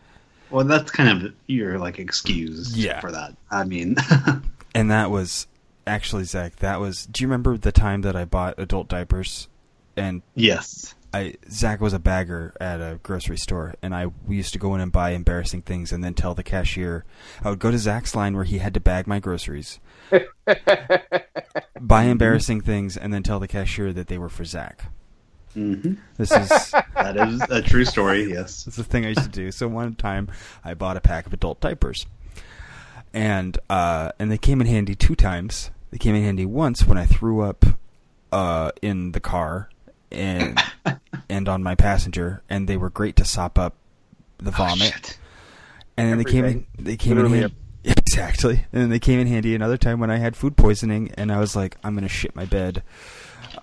well, 0.50 0.66
that's 0.66 0.92
kind 0.92 1.24
of 1.26 1.34
your 1.48 1.78
like 1.80 2.00
excuse 2.00 2.76
Yeah. 2.78 3.00
for 3.00 3.12
that. 3.12 3.36
I 3.52 3.64
mean, 3.64 3.96
and 4.76 4.90
that 4.92 5.12
was 5.12 5.48
actually 5.88 6.24
Zach. 6.26 6.58
That 6.58 6.80
was. 6.80 7.06
Do 7.06 7.24
you 7.24 7.28
remember 7.28 7.58
the 7.58 7.72
time 7.72 8.02
that 8.02 8.16
I 8.16 8.26
bought 8.26 8.56
adult 8.58 8.88
diapers? 8.88 9.48
And 9.98 10.22
yes. 10.36 10.96
I 11.14 11.36
Zach 11.52 11.82
was 11.82 11.92
a 11.94 12.00
bagger 12.00 12.54
at 12.62 12.80
a 12.80 12.98
grocery 13.04 13.38
store, 13.38 13.76
and 13.82 13.94
I 13.94 14.08
we 14.26 14.38
used 14.38 14.54
to 14.54 14.60
go 14.60 14.74
in 14.76 14.80
and 14.82 14.92
buy 14.92 15.10
embarrassing 15.12 15.64
things, 15.64 15.92
and 15.92 16.02
then 16.04 16.14
tell 16.14 16.34
the 16.34 16.44
cashier. 16.44 17.04
I 17.44 17.50
would 17.50 17.60
go 17.60 17.70
to 17.70 17.78
Zach's 17.78 18.16
line 18.16 18.34
where 18.34 18.46
he 18.46 18.60
had 18.60 18.74
to 18.76 18.80
bag 18.80 19.08
my 19.08 19.20
groceries, 19.20 19.80
buy 21.82 22.04
embarrassing 22.04 22.62
things, 22.62 22.98
and 22.98 23.14
then 23.14 23.24
tell 23.24 23.40
the 23.40 23.48
cashier 23.48 23.94
that 23.94 24.08
they 24.08 24.18
were 24.18 24.30
for 24.30 24.46
Zach. 24.46 24.86
hmm 25.54 25.94
This 26.18 26.32
is 26.32 26.50
That 26.96 27.18
is 27.18 27.42
a 27.50 27.62
true 27.62 27.86
story. 27.86 28.30
Yes. 28.32 28.66
it's 28.68 28.76
the 28.78 28.84
thing 28.84 29.06
I 29.06 29.10
used 29.10 29.24
to 29.24 29.30
do. 29.30 29.52
So 29.52 29.68
one 29.68 29.96
time, 29.96 30.30
I 30.64 30.74
bought 30.74 30.98
a 30.98 31.02
pack 31.02 31.26
of 31.26 31.34
adult 31.34 31.60
diapers, 31.60 32.06
and 33.14 33.58
uh, 33.70 34.12
and 34.20 34.32
they 34.32 34.38
came 34.38 34.62
in 34.62 34.68
handy 34.68 34.96
two 34.96 35.16
times. 35.16 35.72
They 35.92 35.98
came 35.98 36.16
in 36.16 36.24
handy 36.24 36.46
once 36.46 36.86
when 36.86 36.98
I 36.98 37.06
threw 37.06 37.42
up 37.42 37.66
uh, 38.32 38.72
in 38.82 39.12
the 39.12 39.20
car 39.20 39.70
and 40.12 40.58
and 41.30 41.50
on 41.50 41.64
my 41.64 41.76
passenger, 41.76 42.44
and 42.50 42.68
they 42.68 42.78
were 42.78 42.90
great 42.90 43.16
to 43.18 43.26
sop 43.26 43.60
up 43.60 43.76
the 44.38 44.52
vomit. 44.52 45.18
Oh, 45.18 45.24
and 45.98 46.10
then 46.10 46.18
they 46.18 46.24
came 46.24 46.46
in. 46.46 46.66
They 46.80 46.96
came 46.98 47.14
in 47.14 47.18
Literally 47.18 47.40
handy. 47.42 47.56
Exactly. 48.12 48.66
And 48.74 48.92
they 48.92 49.00
came 49.00 49.20
in 49.20 49.28
handy 49.28 49.56
another 49.56 49.78
time 49.78 50.00
when 50.00 50.12
I 50.12 50.18
had 50.18 50.36
food 50.36 50.58
poisoning, 50.58 51.12
and 51.18 51.32
I 51.32 51.40
was 51.40 51.56
like, 51.56 51.78
I'm 51.84 51.96
gonna 51.96 52.10
shit 52.10 52.36
my 52.36 52.46
bed. 52.46 52.84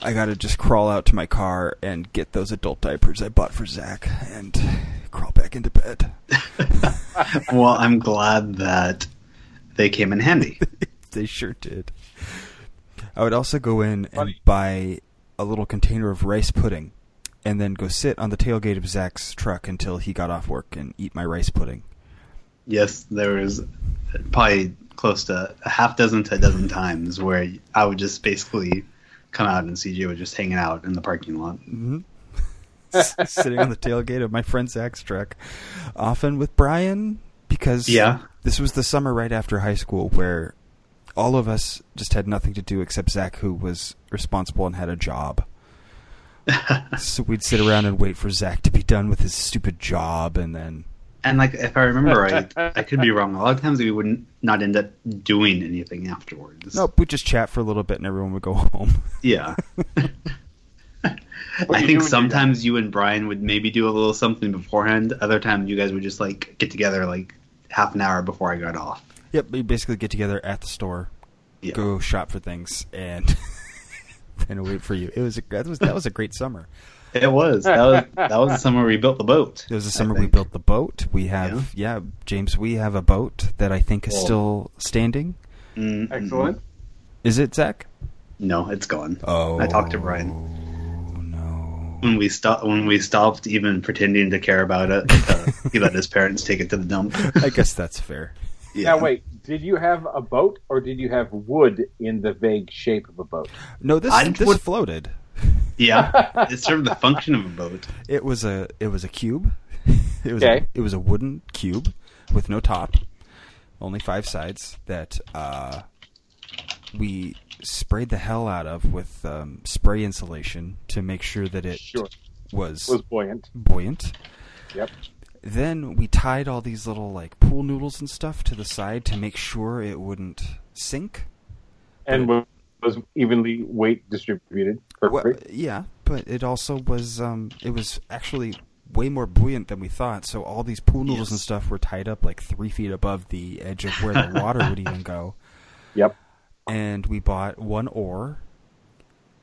I 0.01 0.13
gotta 0.13 0.35
just 0.37 0.59
crawl 0.59 0.89
out 0.89 1.05
to 1.07 1.15
my 1.15 1.27
car 1.27 1.77
and 1.83 2.11
get 2.13 2.33
those 2.33 2.51
adult 2.51 2.81
diapers 2.81 3.21
I 3.21 3.29
bought 3.29 3.53
for 3.53 3.67
Zach 3.67 4.09
and 4.31 4.59
crawl 5.11 5.33
back 5.33 5.55
into 5.55 5.71
bed. 5.71 6.13
Well, 7.53 7.75
I'm 7.77 7.99
glad 7.99 8.57
that 8.57 9.09
they 9.75 9.89
came 9.89 10.13
in 10.13 10.21
handy. 10.21 10.61
they 11.11 11.27
sure 11.27 11.57
did. 11.61 11.91
I 13.17 13.25
would 13.25 13.33
also 13.33 13.59
go 13.59 13.81
in 13.81 14.07
and 14.13 14.35
buy 14.45 15.01
a 15.37 15.45
little 15.45 15.67
container 15.67 16.11
of 16.11 16.25
rice 16.25 16.53
pudding 16.53 16.93
and 17.45 17.61
then 17.61 17.75
go 17.75 17.89
sit 17.89 18.19
on 18.21 18.31
the 18.31 18.37
tailgate 18.37 18.77
of 18.77 18.87
Zach's 18.89 19.35
truck 19.35 19.67
until 19.67 19.99
he 19.99 20.13
got 20.13 20.31
off 20.31 20.47
work 20.49 20.77
and 20.77 20.95
eat 20.97 21.15
my 21.15 21.25
rice 21.25 21.51
pudding. 21.51 21.83
Yes, 22.69 23.05
there 23.11 23.35
was 23.35 23.63
probably 24.31 24.75
close 24.97 25.25
to 25.25 25.55
a 25.65 25.69
half 25.69 25.97
dozen 25.97 26.23
to 26.25 26.35
a 26.35 26.39
dozen 26.39 26.69
times 26.69 27.21
where 27.21 27.51
I 27.75 27.85
would 27.85 27.99
just 27.99 28.23
basically 28.23 28.85
come 29.33 29.47
out 29.47 29.65
and 29.65 29.75
CJ 29.77 30.07
was 30.07 30.19
just 30.19 30.37
hanging 30.37 30.55
out 30.59 30.85
in 30.85 30.93
the 30.93 31.01
parking 31.01 31.41
lot. 31.41 31.57
hmm 31.57 31.99
Sitting 33.27 33.59
on 33.59 33.69
the 33.69 33.77
tailgate 33.77 34.23
of 34.23 34.33
my 34.33 34.41
friend 34.43 34.69
Zach's 34.71 35.03
truck, 35.03 35.37
often 35.95 36.39
with 36.39 36.57
Brian, 36.57 37.19
because 37.49 37.89
Yeah. 37.89 38.21
this 38.45 38.59
was 38.59 38.73
the 38.73 38.83
summer 38.83 39.13
right 39.13 39.31
after 39.33 39.59
high 39.61 39.75
school 39.75 40.09
where 40.09 40.55
all 41.17 41.37
of 41.37 41.49
us 41.49 41.83
just 41.97 42.15
had 42.15 42.27
nothing 42.27 42.55
to 42.55 42.63
do 42.63 42.81
except 42.81 43.11
Zach, 43.11 43.37
who 43.37 43.53
was 43.53 43.95
responsible 44.11 44.67
and 44.67 44.77
had 44.77 44.89
a 44.89 44.97
job. 44.97 45.45
so 46.99 47.23
we'd 47.25 47.43
sit 47.43 47.61
around 47.61 47.85
and 47.85 47.99
wait 48.01 48.17
for 48.17 48.31
Zach 48.31 48.63
to 48.63 48.71
be 48.71 48.83
done 48.83 49.11
with 49.11 49.21
his 49.21 49.35
stupid 49.35 49.79
job, 49.79 50.39
and 50.39 50.55
then 50.57 50.85
And 51.25 51.37
like, 51.37 51.55
if 51.55 51.77
I 51.77 51.83
remember 51.83 52.21
right, 52.21 52.53
I 52.57 52.83
could 52.85 53.01
be 53.01 53.11
wrong. 53.11 53.35
A 53.35 53.43
lot 53.43 53.55
of 53.55 53.61
times 53.61 53.81
we 53.81 53.91
would 53.91 54.07
not 54.07 54.19
not 54.41 54.63
end 54.63 54.77
up 54.77 54.91
doing 55.25 55.63
anything 55.65 56.09
afterwards. 56.09 56.75
nope, 56.77 56.99
we'd 56.99 57.09
just 57.09 57.27
chat 57.27 57.49
for 57.51 57.59
a 57.61 57.65
little 57.65 57.83
bit, 57.83 57.99
and 57.99 58.07
everyone 58.07 58.33
would 58.33 58.43
go 58.43 58.55
home. 58.55 59.03
Yeah. 59.23 59.57
I 61.71 61.85
think 61.87 62.03
sometimes 62.03 62.65
you 62.65 62.77
and 62.77 62.91
Brian 62.93 63.27
would 63.29 63.43
maybe 63.43 63.71
do 63.71 63.89
a 63.89 63.91
little 63.91 64.15
something 64.15 64.53
beforehand. 64.53 65.13
Other 65.21 65.41
times 65.41 65.69
you 65.69 65.77
guys 65.77 65.93
would 65.93 66.03
just 66.03 66.21
like 66.21 66.55
get 66.59 66.71
together 66.71 67.05
like 67.07 67.35
half 67.71 67.95
an 67.95 68.01
hour 68.01 68.23
before 68.23 68.53
I 68.53 68.57
got 68.57 68.77
off. 68.77 69.05
yep, 69.33 69.51
we 69.51 69.63
basically 69.63 69.97
get 69.97 70.11
together 70.11 70.41
at 70.45 70.61
the 70.61 70.67
store, 70.69 71.11
Yeah. 71.63 71.73
go 71.75 71.99
shop 71.99 72.31
for 72.31 72.39
things, 72.39 72.87
and 72.93 73.37
then 74.49 74.63
wait 74.63 74.83
for 74.83 74.95
you. 74.95 75.11
It 75.15 75.21
was 75.21 75.37
a, 75.39 75.43
that 75.51 75.67
was 75.67 75.79
that 75.81 75.95
was 75.95 76.07
a 76.07 76.11
great 76.11 76.35
summer. 76.35 76.69
It 77.15 77.31
was. 77.33 77.65
That 77.65 77.79
was 77.79 78.05
that 78.17 78.37
was 78.39 78.51
the 78.51 78.57
summer 78.59 78.85
we 78.85 78.97
built 78.97 79.19
the 79.19 79.25
boat. 79.25 79.67
It 79.71 79.75
was 79.75 79.85
the 79.85 79.91
summer 79.91 80.15
we 80.15 80.27
built 80.27 80.53
the 80.53 80.59
boat. 80.59 81.07
We 81.13 81.27
have 81.29 81.73
yeah. 81.75 82.01
James, 82.27 82.59
we 82.59 82.75
have 82.75 82.95
a 82.95 83.03
boat 83.03 83.49
that 83.59 83.73
I 83.73 83.81
think 83.81 84.07
is 84.07 84.15
Cool. 84.15 84.25
still 84.25 84.71
standing. 84.79 85.35
Mm, 85.77 86.11
Excellent. 86.13 86.61
Is 87.25 87.39
it 87.39 87.55
Zach? 87.55 87.87
No, 88.39 88.71
it's 88.71 88.87
gone. 88.87 89.19
Oh, 89.25 89.59
I 89.59 89.67
talked 89.67 89.93
to 89.93 89.99
Brian 89.99 90.29
no. 91.31 91.99
when 92.01 92.17
we 92.17 92.29
stopped. 92.29 92.65
When 92.65 92.87
we 92.87 92.99
stopped 93.01 93.47
even 93.47 93.83
pretending 93.83 94.31
to 94.31 94.39
care 94.39 94.63
about 94.63 94.91
it, 94.91 95.05
uh, 95.31 95.47
he 95.73 95.79
let 95.79 95.93
his 95.95 96.07
parents 96.07 96.45
take 96.45 96.61
it 96.61 96.71
to 96.71 96.77
the 96.77 96.85
dump. 96.85 97.15
I 97.37 97.49
guess 97.51 97.73
that's 97.75 97.99
fair. 98.01 98.35
Yeah. 98.75 98.91
Now 98.95 98.99
wait, 98.99 99.25
did 99.45 99.63
you 99.63 99.77
have 99.77 100.07
a 100.15 100.21
boat 100.21 100.59
or 100.69 100.81
did 100.81 100.99
you 101.01 101.09
have 101.09 101.33
wood 101.33 101.87
in 101.99 102.21
the 102.21 102.33
vague 102.33 102.71
shape 102.71 103.09
of 103.09 103.19
a 103.19 103.25
boat? 103.25 103.49
No, 103.81 103.99
this 103.99 104.13
I 104.13 104.29
this 104.29 104.47
would- 104.47 104.61
floated. 104.61 105.11
Yeah, 105.77 106.47
it 106.51 106.59
served 106.59 106.87
the 106.87 106.95
function 106.97 107.37
of 107.37 107.45
a 107.47 107.49
boat. 107.49 107.87
It 108.09 108.25
was 108.25 108.45
a 108.45 108.67
it 108.81 108.89
was 108.89 109.05
a 109.05 109.09
cube. 109.09 109.53
It 110.25 110.33
was 110.33 110.43
Okay. 110.43 110.59
a, 110.75 110.79
it 110.79 110.81
was 110.81 110.93
a 110.93 110.99
wooden 110.99 111.43
cube 111.53 111.95
with 112.35 112.49
no 112.49 112.59
top, 112.59 112.97
only 113.81 114.01
five 114.01 114.27
sides 114.27 114.77
that 114.87 115.21
uh, 115.33 115.83
we 116.99 117.37
sprayed 117.63 118.09
the 118.09 118.19
hell 118.19 118.49
out 118.49 118.67
of 118.67 118.93
with 118.93 119.25
um, 119.25 119.61
spray 119.65 120.03
insulation 120.03 120.77
to 120.89 121.03
make 121.03 121.23
sure 121.23 121.47
that 121.49 121.65
it 121.65 121.79
Sure. 121.79 122.09
was, 122.53 122.89
Was 122.89 123.03
buoyant. 123.03 123.49
buoyant. 123.55 124.13
Yep. 124.75 124.91
Then 125.43 125.95
we 125.95 126.09
tied 126.09 126.49
all 126.49 126.61
these 126.61 126.87
little 126.87 127.13
like 127.13 127.39
pool 127.39 127.63
noodles 127.63 128.01
and 128.01 128.11
stuff 128.11 128.43
to 128.45 128.57
the 128.57 128.65
side 128.65 129.05
to 129.07 129.17
make 129.17 129.37
sure 129.37 129.81
it 129.81 130.01
wouldn't 130.01 130.43
sink. 130.75 131.27
And 132.07 132.27
wa- 132.29 132.45
was 132.83 132.99
evenly 133.15 133.63
weight 133.63 134.09
distributed. 134.11 134.81
Well, 135.01 135.23
Perfect. 135.23 135.51
yeah, 135.51 135.85
but 136.05 136.27
it 136.27 136.43
also 136.43 136.79
was 136.79 137.21
um, 137.21 137.51
it 137.63 137.71
was 137.71 138.01
actually 138.11 138.55
way 138.93 139.09
more 139.09 139.27
buoyant 139.27 139.69
than 139.69 139.81
we 139.81 139.89
thought. 139.89 140.25
So 140.25 140.43
all 140.43 140.63
these 140.65 140.81
pool 140.81 141.05
noodles 141.05 141.31
and 141.31 141.39
stuff 141.39 141.71
were 141.71 141.79
tied 141.79 142.09
up 142.09 142.25
like 142.25 142.43
three 142.43 142.71
feet 142.71 142.91
above 142.91 143.29
the 143.29 143.61
edge 143.63 143.85
of 143.85 143.93
where 144.03 144.15
the 144.15 144.33
water 144.43 144.61
would 144.69 144.79
even 144.81 145.03
go. 145.03 145.35
Yep. 145.95 146.17
And 146.67 147.07
we 147.07 147.19
bought 147.21 147.59
one 147.59 147.87
oar, 147.89 148.39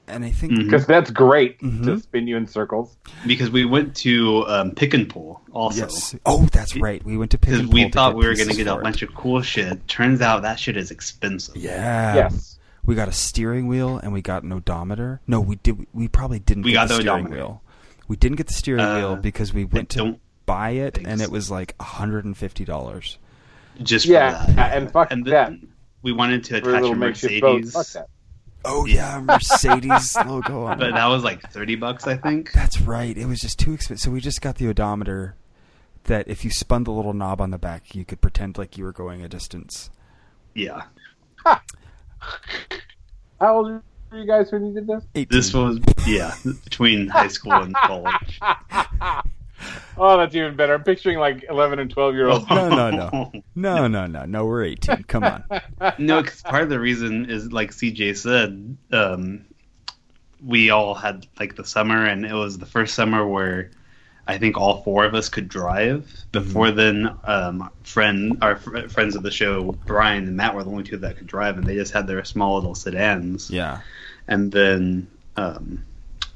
and 0.07 0.23
I 0.25 0.29
think. 0.31 0.55
Because 0.57 0.85
that's 0.85 1.09
great 1.09 1.59
to 1.59 1.65
Mhm. 1.65 2.01
spin 2.03 2.27
you 2.27 2.37
in 2.37 2.45
circles. 2.47 2.97
Because 3.25 3.49
we 3.49 3.65
went 3.65 3.95
to 3.97 4.45
um, 4.47 4.71
Pick 4.71 4.93
and 4.93 5.09
Pull 5.09 5.41
also. 5.51 5.81
yes. 5.81 6.15
Oh, 6.25 6.45
that's 6.51 6.75
right. 6.75 7.03
We 7.03 7.17
went 7.17 7.31
to 7.31 7.37
pick 7.37 7.49
Because 7.51 7.59
and 7.61 7.73
we 7.73 7.81
Pull 7.83 7.89
to 7.91 7.93
thought 7.95 8.15
we 8.15 8.27
were 8.27 8.35
going 8.35 8.49
to 8.49 8.55
get 8.55 8.67
a 8.67 8.75
bunch 8.77 9.01
of 9.01 9.13
cool 9.15 9.41
shit. 9.41 9.87
Turns 9.87 10.21
out 10.21 10.41
that 10.43 10.59
shit 10.59 10.77
is 10.77 10.91
expensive. 10.91 11.55
Yeah. 11.57 12.15
yes. 12.15 12.54
We 12.85 12.95
got 12.95 13.07
a 13.07 13.11
steering 13.13 13.67
wheel 13.67 13.97
and 13.97 14.13
we 14.13 14.21
got 14.21 14.43
an 14.43 14.51
odometer. 14.53 15.21
No, 15.27 15.39
we 15.41 15.55
did. 15.57 15.87
We 15.93 16.07
probably 16.07 16.39
didn't 16.39 16.63
We 16.63 16.71
get 16.71 16.75
got 16.75 16.87
the 16.89 16.93
the 16.95 17.01
steering 17.01 17.25
odometer. 17.25 17.35
wheel. 17.35 17.61
We 18.07 18.15
didn't 18.15 18.37
get 18.37 18.47
the 18.47 18.53
steering 18.53 18.81
Uh, 18.81 18.95
wheel 18.97 19.15
because 19.15 19.53
we 19.53 19.65
went 19.65 19.89
to 19.89 19.97
don't 19.97 20.19
buy 20.45 20.71
it 20.71 20.99
and 20.99 21.19
so. 21.19 21.23
it 21.23 21.31
was 21.31 21.49
like 21.49 21.73
hundred 21.81 22.25
and 22.25 22.37
fifty 22.37 22.63
dollars. 22.65 23.17
Just 23.81 24.05
Yeah, 24.05 24.45
for 24.45 24.51
that. 24.53 24.77
and 24.77 24.91
fuck 24.91 25.11
and 25.11 25.25
that. 25.25 25.49
then 25.49 25.67
we 26.03 26.11
wanted 26.11 26.43
to 26.45 26.61
For 26.61 26.69
a 26.69 26.69
attach 26.69 26.81
little 26.81 26.91
a. 26.91 26.95
Mercedes, 26.95 27.97
Oh 28.63 28.85
yeah, 28.85 29.19
Mercedes 29.21 30.15
logo 30.25 30.63
on 30.65 30.77
but 30.79 30.93
that 30.93 31.07
was 31.07 31.23
like 31.23 31.41
thirty 31.51 31.75
bucks, 31.75 32.05
I 32.07 32.17
think. 32.17 32.51
That's 32.53 32.79
right. 32.81 33.15
It 33.17 33.25
was 33.25 33.39
just 33.41 33.57
too 33.59 33.73
expensive. 33.73 34.03
So 34.03 34.11
we 34.11 34.19
just 34.21 34.41
got 34.41 34.55
the 34.57 34.67
odometer. 34.67 35.35
That 36.05 36.27
if 36.27 36.45
you 36.45 36.51
spun 36.51 36.83
the 36.83 36.91
little 36.91 37.13
knob 37.13 37.41
on 37.41 37.49
the 37.49 37.57
back, 37.57 37.95
you 37.95 38.05
could 38.05 38.21
pretend 38.21 38.59
like 38.59 38.77
you 38.77 38.83
were 38.83 38.91
going 38.91 39.23
a 39.23 39.27
distance. 39.27 39.89
Yeah, 40.53 40.83
How 43.39 43.57
old 43.57 43.81
were 44.11 44.17
you 44.17 44.25
guys 44.25 44.51
when 44.51 44.67
you 44.67 44.73
did 44.73 44.87
this? 44.87 45.03
18. 45.15 45.27
this 45.37 45.53
was 45.53 45.79
yeah 46.07 46.33
between 46.63 47.07
high 47.07 47.27
school 47.27 47.53
and 47.53 47.73
college. 47.75 48.39
Oh, 49.97 50.17
that's 50.17 50.35
even 50.35 50.55
better. 50.55 50.73
I'm 50.73 50.83
picturing 50.83 51.17
like 51.17 51.45
11 51.49 51.79
and 51.79 51.89
12 51.89 52.15
year 52.15 52.27
olds. 52.27 52.45
No, 52.49 52.69
no, 52.69 52.89
no. 52.91 53.31
No, 53.55 53.87
no, 53.87 54.05
no, 54.05 54.25
no. 54.25 54.45
We're 54.45 54.65
eighteen. 54.65 55.03
Come 55.03 55.23
on. 55.23 55.43
no, 55.97 56.21
because 56.21 56.41
part 56.41 56.63
of 56.63 56.69
the 56.69 56.79
reason 56.79 57.29
is 57.29 57.51
like 57.51 57.71
CJ 57.71 58.17
said, 58.17 58.77
um, 58.91 59.45
we 60.43 60.69
all 60.69 60.93
had 60.93 61.25
like 61.39 61.55
the 61.55 61.63
summer, 61.63 62.05
and 62.05 62.25
it 62.25 62.33
was 62.33 62.57
the 62.57 62.65
first 62.65 62.93
summer 62.95 63.25
where 63.25 63.71
I 64.27 64.37
think 64.37 64.57
all 64.57 64.81
four 64.81 65.05
of 65.05 65.13
us 65.13 65.29
could 65.29 65.47
drive. 65.47 66.25
Before 66.31 66.71
then, 66.71 67.15
um, 67.25 67.69
friend 67.83 68.37
our 68.41 68.55
fr- 68.55 68.87
friends 68.87 69.15
of 69.15 69.23
the 69.23 69.31
show, 69.31 69.73
Brian 69.85 70.27
and 70.27 70.35
Matt, 70.35 70.55
were 70.55 70.63
the 70.63 70.71
only 70.71 70.83
two 70.83 70.97
that 70.97 71.17
could 71.17 71.27
drive, 71.27 71.57
and 71.57 71.65
they 71.65 71.75
just 71.75 71.93
had 71.93 72.07
their 72.07 72.23
small 72.25 72.55
little 72.55 72.75
sedans. 72.75 73.51
Yeah. 73.51 73.81
And 74.27 74.51
then 74.51 75.07
um, 75.37 75.85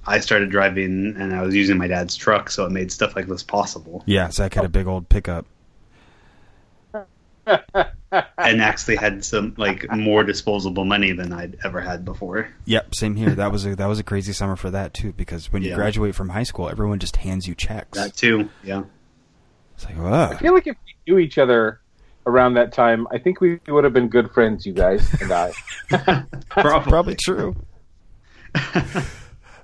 I 0.06 0.20
started 0.20 0.52
driving, 0.52 1.16
and 1.18 1.34
I 1.34 1.42
was 1.42 1.56
using 1.56 1.78
my 1.78 1.88
dad's 1.88 2.16
truck, 2.16 2.52
so 2.52 2.66
it 2.66 2.72
made 2.72 2.92
stuff 2.92 3.16
like 3.16 3.28
this 3.28 3.42
possible. 3.44 4.04
Yeah. 4.06 4.30
Zach 4.30 4.54
had 4.54 4.66
a 4.66 4.70
big 4.70 4.86
old 4.86 5.10
pickup. 5.10 5.46
And 8.12 8.62
actually 8.62 8.96
had 8.96 9.24
some 9.24 9.54
like 9.58 9.90
more 9.92 10.24
disposable 10.24 10.86
money 10.86 11.12
than 11.12 11.32
I'd 11.34 11.58
ever 11.64 11.82
had 11.82 12.06
before. 12.06 12.50
Yep, 12.66 12.96
same 12.96 13.16
here. 13.16 13.32
That 13.32 13.52
was 13.52 13.66
a 13.66 13.76
that 13.76 13.88
was 13.88 14.00
a 14.00 14.04
crazy 14.04 14.34
summer 14.34 14.56
for 14.56 14.70
that 14.72 14.94
too, 14.94 15.14
because 15.14 15.52
when 15.52 15.62
you 15.64 15.70
Yeah. 15.70 15.76
graduate 15.76 16.16
from 16.16 16.30
high 16.30 16.44
school, 16.44 16.70
everyone 16.70 17.00
just 17.00 17.18
hands 17.18 17.48
you 17.48 17.56
checks. 17.56 17.98
That 17.98 18.16
too, 18.16 18.50
yeah. 18.64 18.84
It's 19.76 19.86
like, 19.86 19.98
I 19.98 20.36
feel 20.38 20.54
like 20.54 20.68
if 20.68 20.76
we 20.86 21.14
knew 21.14 21.20
each 21.20 21.38
other 21.38 21.80
around 22.26 22.56
that 22.56 22.74
time, 22.74 23.08
I 23.12 23.18
think 23.18 23.40
we 23.42 23.60
would 23.68 23.84
have 23.86 23.94
been 23.94 24.10
good 24.10 24.32
friends, 24.32 24.66
you 24.66 24.74
guys 24.74 25.08
and 25.22 25.32
I. 25.32 25.52
Probably. 26.50 26.90
Probably 26.92 27.16
true. 27.16 27.56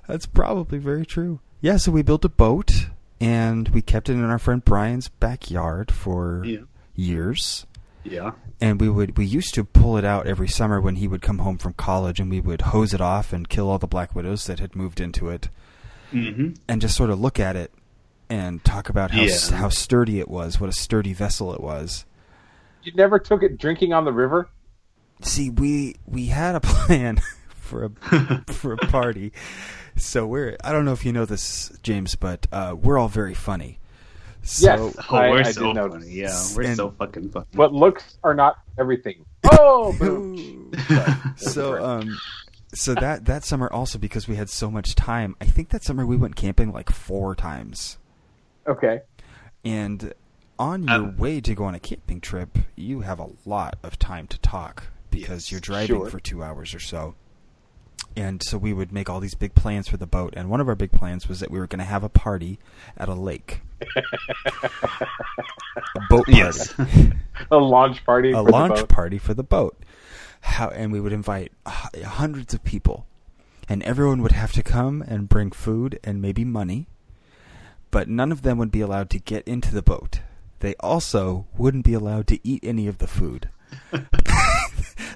That's 0.06 0.26
probably 0.26 0.78
very 0.78 1.04
true. 1.04 1.40
Yeah, 1.60 1.76
so 1.78 1.90
we 1.90 2.02
built 2.02 2.24
a 2.24 2.28
boat 2.28 2.86
and 3.20 3.68
we 3.70 3.82
kept 3.82 4.08
it 4.08 4.12
in 4.14 4.24
our 4.24 4.38
friend 4.38 4.64
Brian's 4.64 5.08
backyard 5.08 5.90
for 5.92 6.42
Yeah. 6.44 6.60
years. 6.94 7.65
Yeah. 8.08 8.32
And 8.60 8.80
we 8.80 8.88
would 8.88 9.16
we 9.18 9.26
used 9.26 9.54
to 9.54 9.64
pull 9.64 9.96
it 9.96 10.04
out 10.04 10.26
every 10.26 10.48
summer 10.48 10.80
when 10.80 10.96
he 10.96 11.08
would 11.08 11.22
come 11.22 11.38
home 11.38 11.58
from 11.58 11.72
college 11.74 12.20
and 12.20 12.30
we 12.30 12.40
would 12.40 12.62
hose 12.62 12.94
it 12.94 13.00
off 13.00 13.32
and 13.32 13.48
kill 13.48 13.68
all 13.68 13.78
the 13.78 13.86
black 13.86 14.14
widows 14.14 14.46
that 14.46 14.60
had 14.60 14.74
moved 14.76 15.00
into 15.00 15.28
it 15.28 15.48
Mm-hmm. 16.12 16.52
and 16.68 16.80
just 16.80 16.96
sort 16.96 17.10
of 17.10 17.20
look 17.20 17.40
at 17.40 17.56
it 17.56 17.72
and 18.30 18.64
talk 18.64 18.88
about 18.88 19.10
how 19.10 19.22
Yeah. 19.22 19.36
how 19.56 19.68
sturdy 19.68 20.20
it 20.20 20.28
was, 20.28 20.60
what 20.60 20.70
a 20.70 20.72
sturdy 20.72 21.12
vessel 21.12 21.52
it 21.52 21.60
was. 21.60 22.04
You 22.84 22.92
never 22.94 23.18
took 23.18 23.42
it 23.42 23.58
drinking 23.58 23.92
on 23.92 24.04
the 24.04 24.12
river? 24.12 24.48
See, 25.22 25.50
we 25.50 25.96
we 26.06 26.26
had 26.26 26.54
a 26.54 26.60
plan 26.62 27.20
for 27.56 27.86
a 27.86 28.44
for 28.52 28.72
a 28.74 28.76
party. 28.88 29.32
So 29.96 30.26
we're 30.26 30.56
I 30.62 30.70
don't 30.72 30.84
know 30.84 30.92
if 30.92 31.04
you 31.04 31.12
know 31.12 31.24
this, 31.24 31.76
James, 31.82 32.14
but 32.14 32.46
uh, 32.52 32.76
we're 32.80 32.98
all 32.98 33.08
very 33.08 33.34
funny. 33.34 33.78
So 34.46 34.66
Yes. 34.86 35.06
Oh, 35.10 35.16
I- 35.16 35.30
we're 35.30 35.38
I 35.40 35.50
so 35.52 35.62
did 35.66 35.74
notice. 35.74 36.08
Yeah, 36.08 36.42
we're 36.54 36.62
And- 36.68 36.76
so 36.76 36.90
fucking 36.92 37.30
funny. 37.30 37.46
But 37.52 37.72
looks 37.72 38.18
are 38.22 38.34
not 38.34 38.58
everything. 38.78 39.24
Oh, 39.44 39.92
boom. 39.98 40.72
so 41.36 41.84
um 41.84 42.16
so 42.74 42.94
that 42.94 43.24
that 43.24 43.44
summer 43.44 43.72
also 43.72 43.98
because 43.98 44.28
we 44.28 44.36
had 44.36 44.48
so 44.50 44.70
much 44.70 44.94
time, 44.94 45.34
I 45.40 45.46
think 45.46 45.70
that 45.70 45.82
summer 45.82 46.06
we 46.06 46.16
went 46.16 46.36
camping 46.36 46.72
like 46.72 46.90
four 46.90 47.34
times. 47.34 47.98
Okay. 48.68 49.00
And 49.64 50.12
on 50.58 50.84
your 50.84 50.94
Um, 50.94 51.16
way 51.16 51.40
to 51.40 51.54
go 51.54 51.64
on 51.64 51.74
a 51.74 51.80
camping 51.80 52.20
trip, 52.20 52.58
you 52.76 53.00
have 53.00 53.18
a 53.20 53.28
lot 53.44 53.78
of 53.82 53.98
time 53.98 54.26
to 54.28 54.38
talk 54.38 54.84
because 55.10 55.46
Yes, 55.46 55.52
you're 55.52 55.60
driving 55.60 55.96
sure. 55.96 56.10
for 56.10 56.20
2 56.20 56.42
hours 56.42 56.74
or 56.74 56.78
so. 56.80 57.14
And 58.16 58.42
so 58.42 58.56
we 58.56 58.72
would 58.72 58.92
make 58.92 59.10
all 59.10 59.20
these 59.20 59.34
big 59.34 59.54
plans 59.54 59.88
for 59.88 59.98
the 59.98 60.06
boat, 60.06 60.32
and 60.36 60.48
one 60.48 60.60
of 60.60 60.68
our 60.68 60.74
big 60.74 60.90
plans 60.90 61.28
was 61.28 61.40
that 61.40 61.50
we 61.50 61.58
were 61.58 61.66
going 61.66 61.80
to 61.80 61.84
have 61.84 62.02
a 62.02 62.08
party 62.08 62.58
at 62.96 63.10
a 63.10 63.14
lake. 63.14 63.60
a 63.82 64.02
boat 66.08 66.24
party. 66.28 66.32
Yes. 66.32 66.74
A 67.50 67.58
launch 67.58 68.04
party. 68.04 68.32
a 68.32 68.36
for 68.36 68.44
the 68.44 68.50
launch 68.50 68.88
party 68.88 69.18
for 69.18 69.34
the 69.34 69.44
boat. 69.44 69.76
How 70.40 70.68
and 70.68 70.90
we 70.90 71.00
would 71.00 71.12
invite 71.12 71.52
hundreds 71.66 72.54
of 72.54 72.64
people, 72.64 73.06
and 73.68 73.82
everyone 73.82 74.22
would 74.22 74.32
have 74.32 74.52
to 74.52 74.62
come 74.62 75.02
and 75.06 75.28
bring 75.28 75.50
food 75.50 76.00
and 76.02 76.22
maybe 76.22 76.44
money, 76.44 76.88
but 77.90 78.08
none 78.08 78.32
of 78.32 78.42
them 78.42 78.56
would 78.58 78.70
be 78.70 78.80
allowed 78.80 79.10
to 79.10 79.18
get 79.18 79.46
into 79.46 79.74
the 79.74 79.82
boat. 79.82 80.20
They 80.60 80.74
also 80.80 81.46
wouldn't 81.58 81.84
be 81.84 81.92
allowed 81.94 82.26
to 82.28 82.40
eat 82.46 82.64
any 82.64 82.88
of 82.88 82.98
the 82.98 83.06
food. 83.06 83.50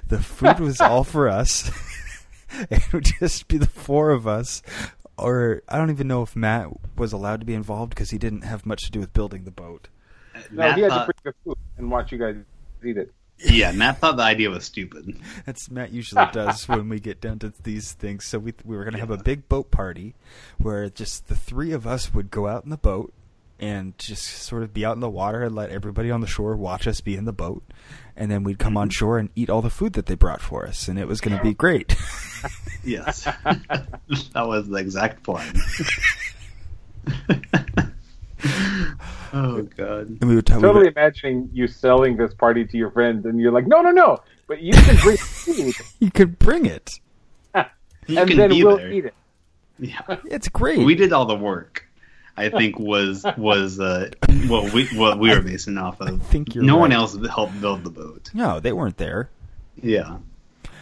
the 0.07 0.19
food 0.19 0.59
was 0.59 0.79
all 0.79 1.03
for 1.03 1.27
us. 1.27 1.71
it 2.69 2.93
would 2.93 3.05
just 3.19 3.47
be 3.47 3.57
the 3.57 3.65
four 3.67 4.11
of 4.11 4.27
us. 4.27 4.61
Or 5.17 5.61
I 5.69 5.77
don't 5.77 5.91
even 5.91 6.07
know 6.07 6.23
if 6.23 6.35
Matt 6.35 6.69
was 6.97 7.13
allowed 7.13 7.41
to 7.41 7.45
be 7.45 7.53
involved 7.53 7.91
because 7.91 8.09
he 8.09 8.17
didn't 8.17 8.41
have 8.41 8.65
much 8.65 8.83
to 8.85 8.91
do 8.91 8.99
with 8.99 9.13
building 9.13 9.43
the 9.43 9.51
boat. 9.51 9.87
Uh, 10.33 10.39
no, 10.51 10.57
Matt 10.57 10.75
he 10.75 10.81
had 10.81 10.89
thought, 10.89 11.05
to 11.05 11.13
bring 11.13 11.33
the 11.33 11.33
food 11.43 11.57
and 11.77 11.91
watch 11.91 12.11
you 12.11 12.17
guys 12.17 12.35
eat 12.83 12.97
it. 12.97 13.13
yeah, 13.37 13.71
Matt 13.71 13.99
thought 13.99 14.17
the 14.17 14.23
idea 14.23 14.49
was 14.49 14.63
stupid. 14.65 15.19
That's 15.45 15.69
Matt 15.69 15.91
usually 15.91 16.25
does 16.31 16.67
when 16.67 16.89
we 16.89 16.99
get 16.99 17.21
down 17.21 17.39
to 17.39 17.53
these 17.63 17.93
things. 17.93 18.25
So 18.25 18.39
we 18.39 18.53
we 18.63 18.75
were 18.75 18.83
gonna 18.83 18.99
have 18.99 19.11
a 19.11 19.17
big 19.17 19.47
boat 19.47 19.69
party 19.69 20.15
where 20.57 20.89
just 20.89 21.27
the 21.27 21.35
three 21.35 21.71
of 21.71 21.85
us 21.85 22.13
would 22.13 22.31
go 22.31 22.47
out 22.47 22.63
in 22.63 22.69
the 22.69 22.77
boat 22.77 23.13
and 23.61 23.95
just 23.99 24.25
sort 24.25 24.63
of 24.63 24.73
be 24.73 24.83
out 24.83 24.95
in 24.95 24.99
the 24.99 25.09
water 25.09 25.43
and 25.43 25.55
let 25.55 25.69
everybody 25.69 26.09
on 26.09 26.19
the 26.19 26.27
shore 26.27 26.55
watch 26.55 26.87
us 26.87 26.99
be 26.99 27.15
in 27.15 27.25
the 27.25 27.31
boat, 27.31 27.63
and 28.17 28.31
then 28.31 28.43
we'd 28.43 28.59
come 28.59 28.75
on 28.75 28.89
mm-hmm. 28.89 28.93
shore 28.93 29.19
and 29.19 29.29
eat 29.35 29.49
all 29.49 29.61
the 29.61 29.69
food 29.69 29.93
that 29.93 30.07
they 30.07 30.15
brought 30.15 30.41
for 30.41 30.67
us, 30.67 30.87
and 30.87 30.97
it 30.97 31.07
was 31.07 31.21
gonna 31.21 31.41
be 31.41 31.53
great. 31.53 31.95
Yes, 32.83 33.25
that 33.45 34.47
was 34.47 34.67
the 34.67 34.77
exact 34.77 35.21
plan. 35.21 35.53
oh 39.33 39.61
god. 39.77 40.07
and 40.19 40.25
we 40.25 40.33
would 40.33 40.47
tell 40.47 40.59
Totally 40.59 40.79
we 40.79 40.87
would, 40.87 40.97
imagining 40.97 41.51
you 41.53 41.67
selling 41.67 42.17
this 42.17 42.33
party 42.33 42.65
to 42.65 42.77
your 42.77 42.89
friends, 42.89 43.27
and 43.27 43.39
you're 43.39 43.51
like, 43.51 43.67
no, 43.67 43.83
no, 43.83 43.91
no, 43.91 44.23
but 44.47 44.63
you 44.63 44.73
can 44.73 44.95
bring 44.95 45.17
food, 45.17 45.75
you 45.99 46.09
could 46.09 46.39
bring 46.39 46.65
it. 46.65 46.99
You 48.07 48.17
and 48.17 48.27
can 48.27 48.37
then 48.37 48.49
we'll 48.49 48.77
there. 48.77 48.91
eat 48.91 49.05
it. 49.05 49.13
Yeah. 49.77 50.01
It's 50.25 50.49
great. 50.49 50.79
we 50.79 50.95
did 50.95 51.13
all 51.13 51.25
the 51.25 51.35
work. 51.35 51.87
I 52.37 52.49
think 52.49 52.79
was 52.79 53.25
was 53.37 53.79
uh, 53.79 54.09
what 54.47 54.73
we 54.73 54.87
what 54.97 55.19
we 55.19 55.29
were 55.29 55.41
basing 55.41 55.77
off 55.77 55.99
of. 56.01 56.21
think 56.23 56.55
you're 56.55 56.63
no 56.63 56.77
one 56.77 56.91
else 56.91 57.15
helped 57.29 57.59
build 57.61 57.83
the 57.83 57.89
boat. 57.89 58.29
No, 58.33 58.59
they 58.59 58.71
weren't 58.73 58.97
there. 58.97 59.29
Yeah. 59.81 60.17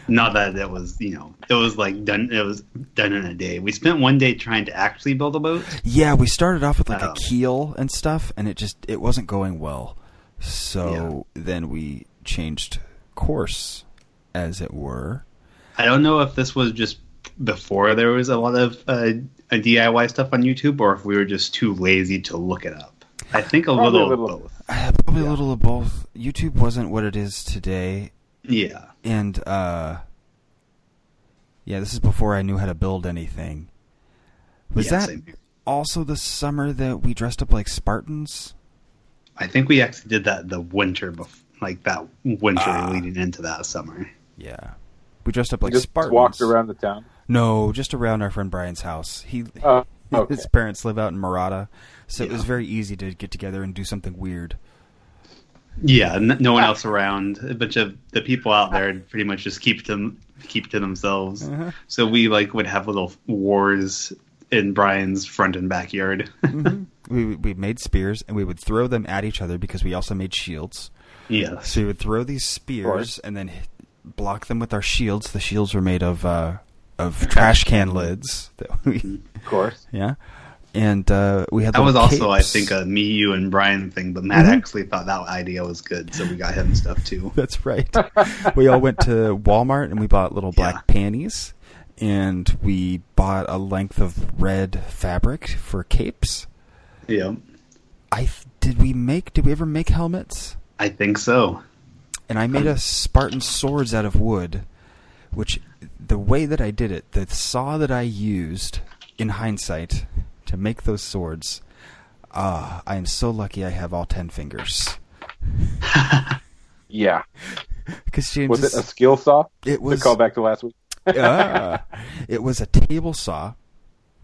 Not 0.08 0.34
that 0.34 0.56
it 0.56 0.70
was, 0.72 1.00
you 1.00 1.12
know, 1.14 1.36
it 1.50 1.54
was 1.54 1.78
like 1.78 2.04
done. 2.04 2.30
It 2.32 2.44
was 2.44 2.62
done 2.96 3.14
in 3.14 3.26
a 3.26 3.34
day. 3.36 3.60
We 3.60 3.72
spent 3.72 4.00
one 4.00 4.18
day 4.18 4.34
trying 4.34 4.66
to 4.66 4.76
actually 4.76 5.14
build 5.14 5.36
a 5.36 5.40
boat. 5.40 5.64
Yeah, 5.84 6.16
we 6.16 6.26
started 6.26 6.64
off 6.64 6.80
with 6.80 6.90
like 6.90 7.04
Oh. 7.04 7.12
a 7.12 7.16
keel 7.16 7.76
and 7.78 7.92
stuff, 7.92 8.32
and 8.36 8.48
it 8.48 8.58
just 8.58 8.78
it 8.88 9.00
wasn't 9.02 9.28
going 9.28 9.60
well. 9.60 9.98
So 10.40 11.28
then 11.36 11.70
we 11.70 12.06
changed 12.24 12.80
course, 13.16 13.84
as 14.34 14.62
it 14.62 14.74
were. 14.74 15.26
I 15.78 15.86
don't 15.86 16.02
know 16.02 16.22
if 16.22 16.34
this 16.36 16.56
was 16.56 16.72
just 16.72 16.98
before 17.44 17.94
there 17.96 18.10
was 18.10 18.30
a 18.30 18.38
lot 18.38 18.56
of 18.56 18.84
uh, 18.88 19.12
DIY 19.58 20.10
stuff 20.10 20.30
on 20.34 20.44
YouTube, 20.44 20.80
or 20.80 20.94
if 20.94 21.06
we 21.06 21.16
were 21.16 21.26
just 21.26 21.54
too 21.56 21.74
lazy 21.74 22.20
to 22.22 22.38
look 22.38 22.66
it 22.66 22.74
up. 22.74 23.06
I 23.34 23.42
think 23.42 23.66
a 23.68 23.74
Probably 23.74 23.92
little, 24.00 24.08
a 24.08 24.10
little 24.10 24.36
of 24.36 24.42
both. 24.44 24.64
Uh, 24.68 24.92
probably 25.04 25.26
a 25.26 25.30
little 25.30 25.52
of 25.52 25.60
both. 25.60 26.08
YouTube 26.16 26.56
wasn't 26.56 26.90
what 26.90 27.04
it 27.04 27.16
is 27.16 27.44
today, 27.44 28.12
Yeah. 28.44 28.86
and 29.04 29.42
uh, 29.48 29.98
yeah, 31.66 31.80
this 31.80 31.94
is 31.94 32.00
before 32.00 32.36
I 32.36 32.42
knew 32.42 32.58
how 32.58 32.66
to 32.66 32.74
build 32.74 33.06
anything. 33.06 33.70
Was 34.74 34.92
Yeah, 34.92 35.06
that 35.06 35.10
also 35.66 36.04
the 36.04 36.18
summer 36.18 36.72
that 36.74 37.02
we 37.02 37.14
dressed 37.14 37.42
up 37.42 37.52
like 37.54 37.68
Spartans? 37.68 38.54
I 39.38 39.48
think 39.48 39.70
we 39.70 39.82
actually 39.82 40.10
did 40.10 40.24
that 40.26 40.50
the 40.50 40.60
winter, 40.62 41.12
bef- 41.12 41.42
like 41.62 41.84
that 41.84 42.06
winter 42.24 42.62
Ah. 42.66 42.90
leading 42.92 43.16
into 43.16 43.42
that 43.44 43.66
summer. 43.66 44.10
Yeah, 44.38 44.74
we 45.26 45.32
dressed 45.32 45.54
up 45.54 45.62
You 45.62 45.66
like 45.68 45.74
just 45.74 45.84
Spartans. 45.84 46.14
walked 46.14 46.42
around 46.42 46.68
the 46.68 46.74
town. 46.74 47.06
No, 47.30 47.72
just 47.72 47.94
around 47.94 48.22
our 48.22 48.32
friend 48.32 48.52
Brian's 48.52 48.82
house. 48.82 49.22
He 49.22 49.46
Oh, 49.64 49.86
okay. 50.12 50.36
his 50.36 50.46
parents 50.48 50.84
live 50.84 50.98
out 51.00 51.14
in 51.14 51.20
Murata, 51.20 51.70
so 52.08 52.24
it 52.26 52.32
was 52.32 52.44
very 52.44 52.66
easy 52.66 52.98
to 52.98 53.14
get 53.14 53.32
together 53.32 53.64
and 53.64 53.74
do 53.74 53.84
something 53.86 54.18
weird. 54.18 54.58
Yeah, 55.82 56.16
n- 56.16 56.38
no 56.40 56.52
one 56.54 56.64
else 56.64 56.84
around. 56.84 57.38
A 57.38 57.54
bunch 57.54 57.78
of 57.78 57.96
the 58.12 58.22
people 58.22 58.52
out 58.52 58.72
there 58.72 58.94
pretty 59.00 59.24
much 59.24 59.44
just 59.44 59.62
keep 59.62 59.86
them 59.86 60.20
keep 60.48 60.68
to 60.72 60.80
themselves. 60.80 61.48
Uh-huh. 61.48 61.72
So 61.88 62.06
we 62.08 62.28
like 62.28 62.54
would 62.54 62.68
have 62.68 62.88
little 62.88 63.14
wars 63.28 64.12
in 64.52 64.74
Brian's 64.74 65.26
front 65.26 65.56
and 65.56 65.70
backyard. 65.70 66.30
Mhm. 66.44 66.88
we 67.10 67.36
we 67.36 67.54
made 67.54 67.80
spears 67.80 68.24
and 68.28 68.36
we 68.36 68.44
would 68.44 68.60
throw 68.60 68.88
them 68.88 69.06
at 69.08 69.24
each 69.24 69.42
other 69.42 69.58
because 69.58 69.84
we 69.84 69.94
also 69.94 70.14
made 70.16 70.34
shields. 70.36 70.90
yes. 71.30 71.70
So 71.70 71.82
we 71.82 71.88
would 71.88 72.00
throw 72.00 72.24
these 72.24 72.44
spears 72.46 73.20
and 73.20 73.38
then 73.38 73.48
hit, 73.50 73.68
block 74.04 74.48
them 74.48 74.60
with 74.60 74.74
our 74.74 74.82
shields. 74.82 75.32
The 75.32 75.40
shields 75.40 75.74
were 75.74 75.82
made 75.82 76.04
of 76.04 76.26
uh, 76.26 76.58
of 77.00 77.28
trash 77.30 77.64
can 77.64 77.94
lids. 77.94 78.52
That 78.58 78.70
we, 78.86 79.22
Of 79.36 79.46
course. 79.46 79.88
yeah, 79.92 80.16
and 80.74 81.10
uh, 81.10 81.46
we 81.52 81.64
had 81.64 81.74
That 81.74 81.82
was 81.82 81.96
little 81.96 82.10
also, 82.10 82.30
I 82.30 82.42
think, 82.42 82.70
a 82.72 82.86
me, 82.86 83.02
you, 83.02 83.34
and 83.34 83.50
Brian 83.50 83.90
thing. 83.92 84.14
But 84.14 84.24
Matt 84.26 84.46
Mhm. 84.46 84.50
actually 84.58 84.84
thought 84.84 85.06
that 85.08 85.22
idea 85.28 85.64
was 85.64 85.82
good, 85.82 86.14
so 86.14 86.26
we 86.26 86.36
got 86.36 86.54
him 86.54 86.76
stuff 86.76 87.04
too. 87.06 87.32
That's 87.36 87.66
right. 87.66 87.88
we 88.56 88.68
all 88.68 88.80
went 88.80 89.00
to 89.02 89.38
Walmart 89.38 89.86
and 89.86 90.00
we 90.00 90.08
bought 90.08 90.36
little 90.36 90.52
black 90.52 90.76
Yeah. 90.76 90.82
panties, 90.94 91.54
and 92.00 92.56
we 92.62 93.00
bought 93.16 93.46
a 93.50 93.58
length 93.58 94.00
of 94.00 94.40
red 94.42 94.80
fabric 94.88 95.48
for 95.48 95.84
capes. 95.84 96.46
Yeah, 97.08 97.36
I 98.12 98.20
th- 98.26 98.46
did 98.60 98.80
we 98.82 98.94
make? 98.94 99.34
Did 99.34 99.46
we 99.46 99.52
ever 99.52 99.66
make 99.66 99.90
helmets? 99.90 100.56
I 100.78 100.90
think 100.90 101.18
so. 101.18 101.64
And 102.30 102.38
I 102.38 102.46
made 102.46 102.68
a 102.68 102.78
Spartan 102.78 103.42
swords 103.42 103.92
out 103.94 104.06
of 104.06 104.16
wood, 104.16 104.62
which 105.34 105.60
the 106.00 106.18
way 106.18 106.46
that 106.46 106.62
I 106.62 106.72
did 106.72 106.92
it, 106.92 107.12
the 107.12 107.28
saw 107.28 107.78
that 107.78 107.92
I 107.92 108.02
used 108.02 108.80
in 109.18 109.30
hindsight 109.30 110.06
to 110.46 110.58
make 110.58 110.84
those 110.84 111.02
swords, 111.04 111.62
ah, 112.32 112.82
I 112.88 112.96
am 112.96 113.06
so 113.06 113.30
lucky 113.30 113.64
I 113.66 113.70
have 113.70 113.94
all 113.94 114.06
ten 114.06 114.30
fingers. 114.30 114.98
Yeah. 116.92 117.24
Because 118.06 118.30
James, 118.32 118.50
Was 118.50 118.64
it 118.64 118.80
a 118.80 118.84
skill 118.84 119.18
saw? 119.18 119.46
it 119.66 119.82
was 119.82 120.00
to 120.00 120.04
call 120.04 120.16
back 120.16 120.36
to 120.36 120.42
last 120.42 120.64
week. 120.64 120.76
ah, 121.08 121.84
it 122.28 122.44
was 122.44 122.62
a 122.62 122.68
table 122.68 123.14
saw, 123.16 123.54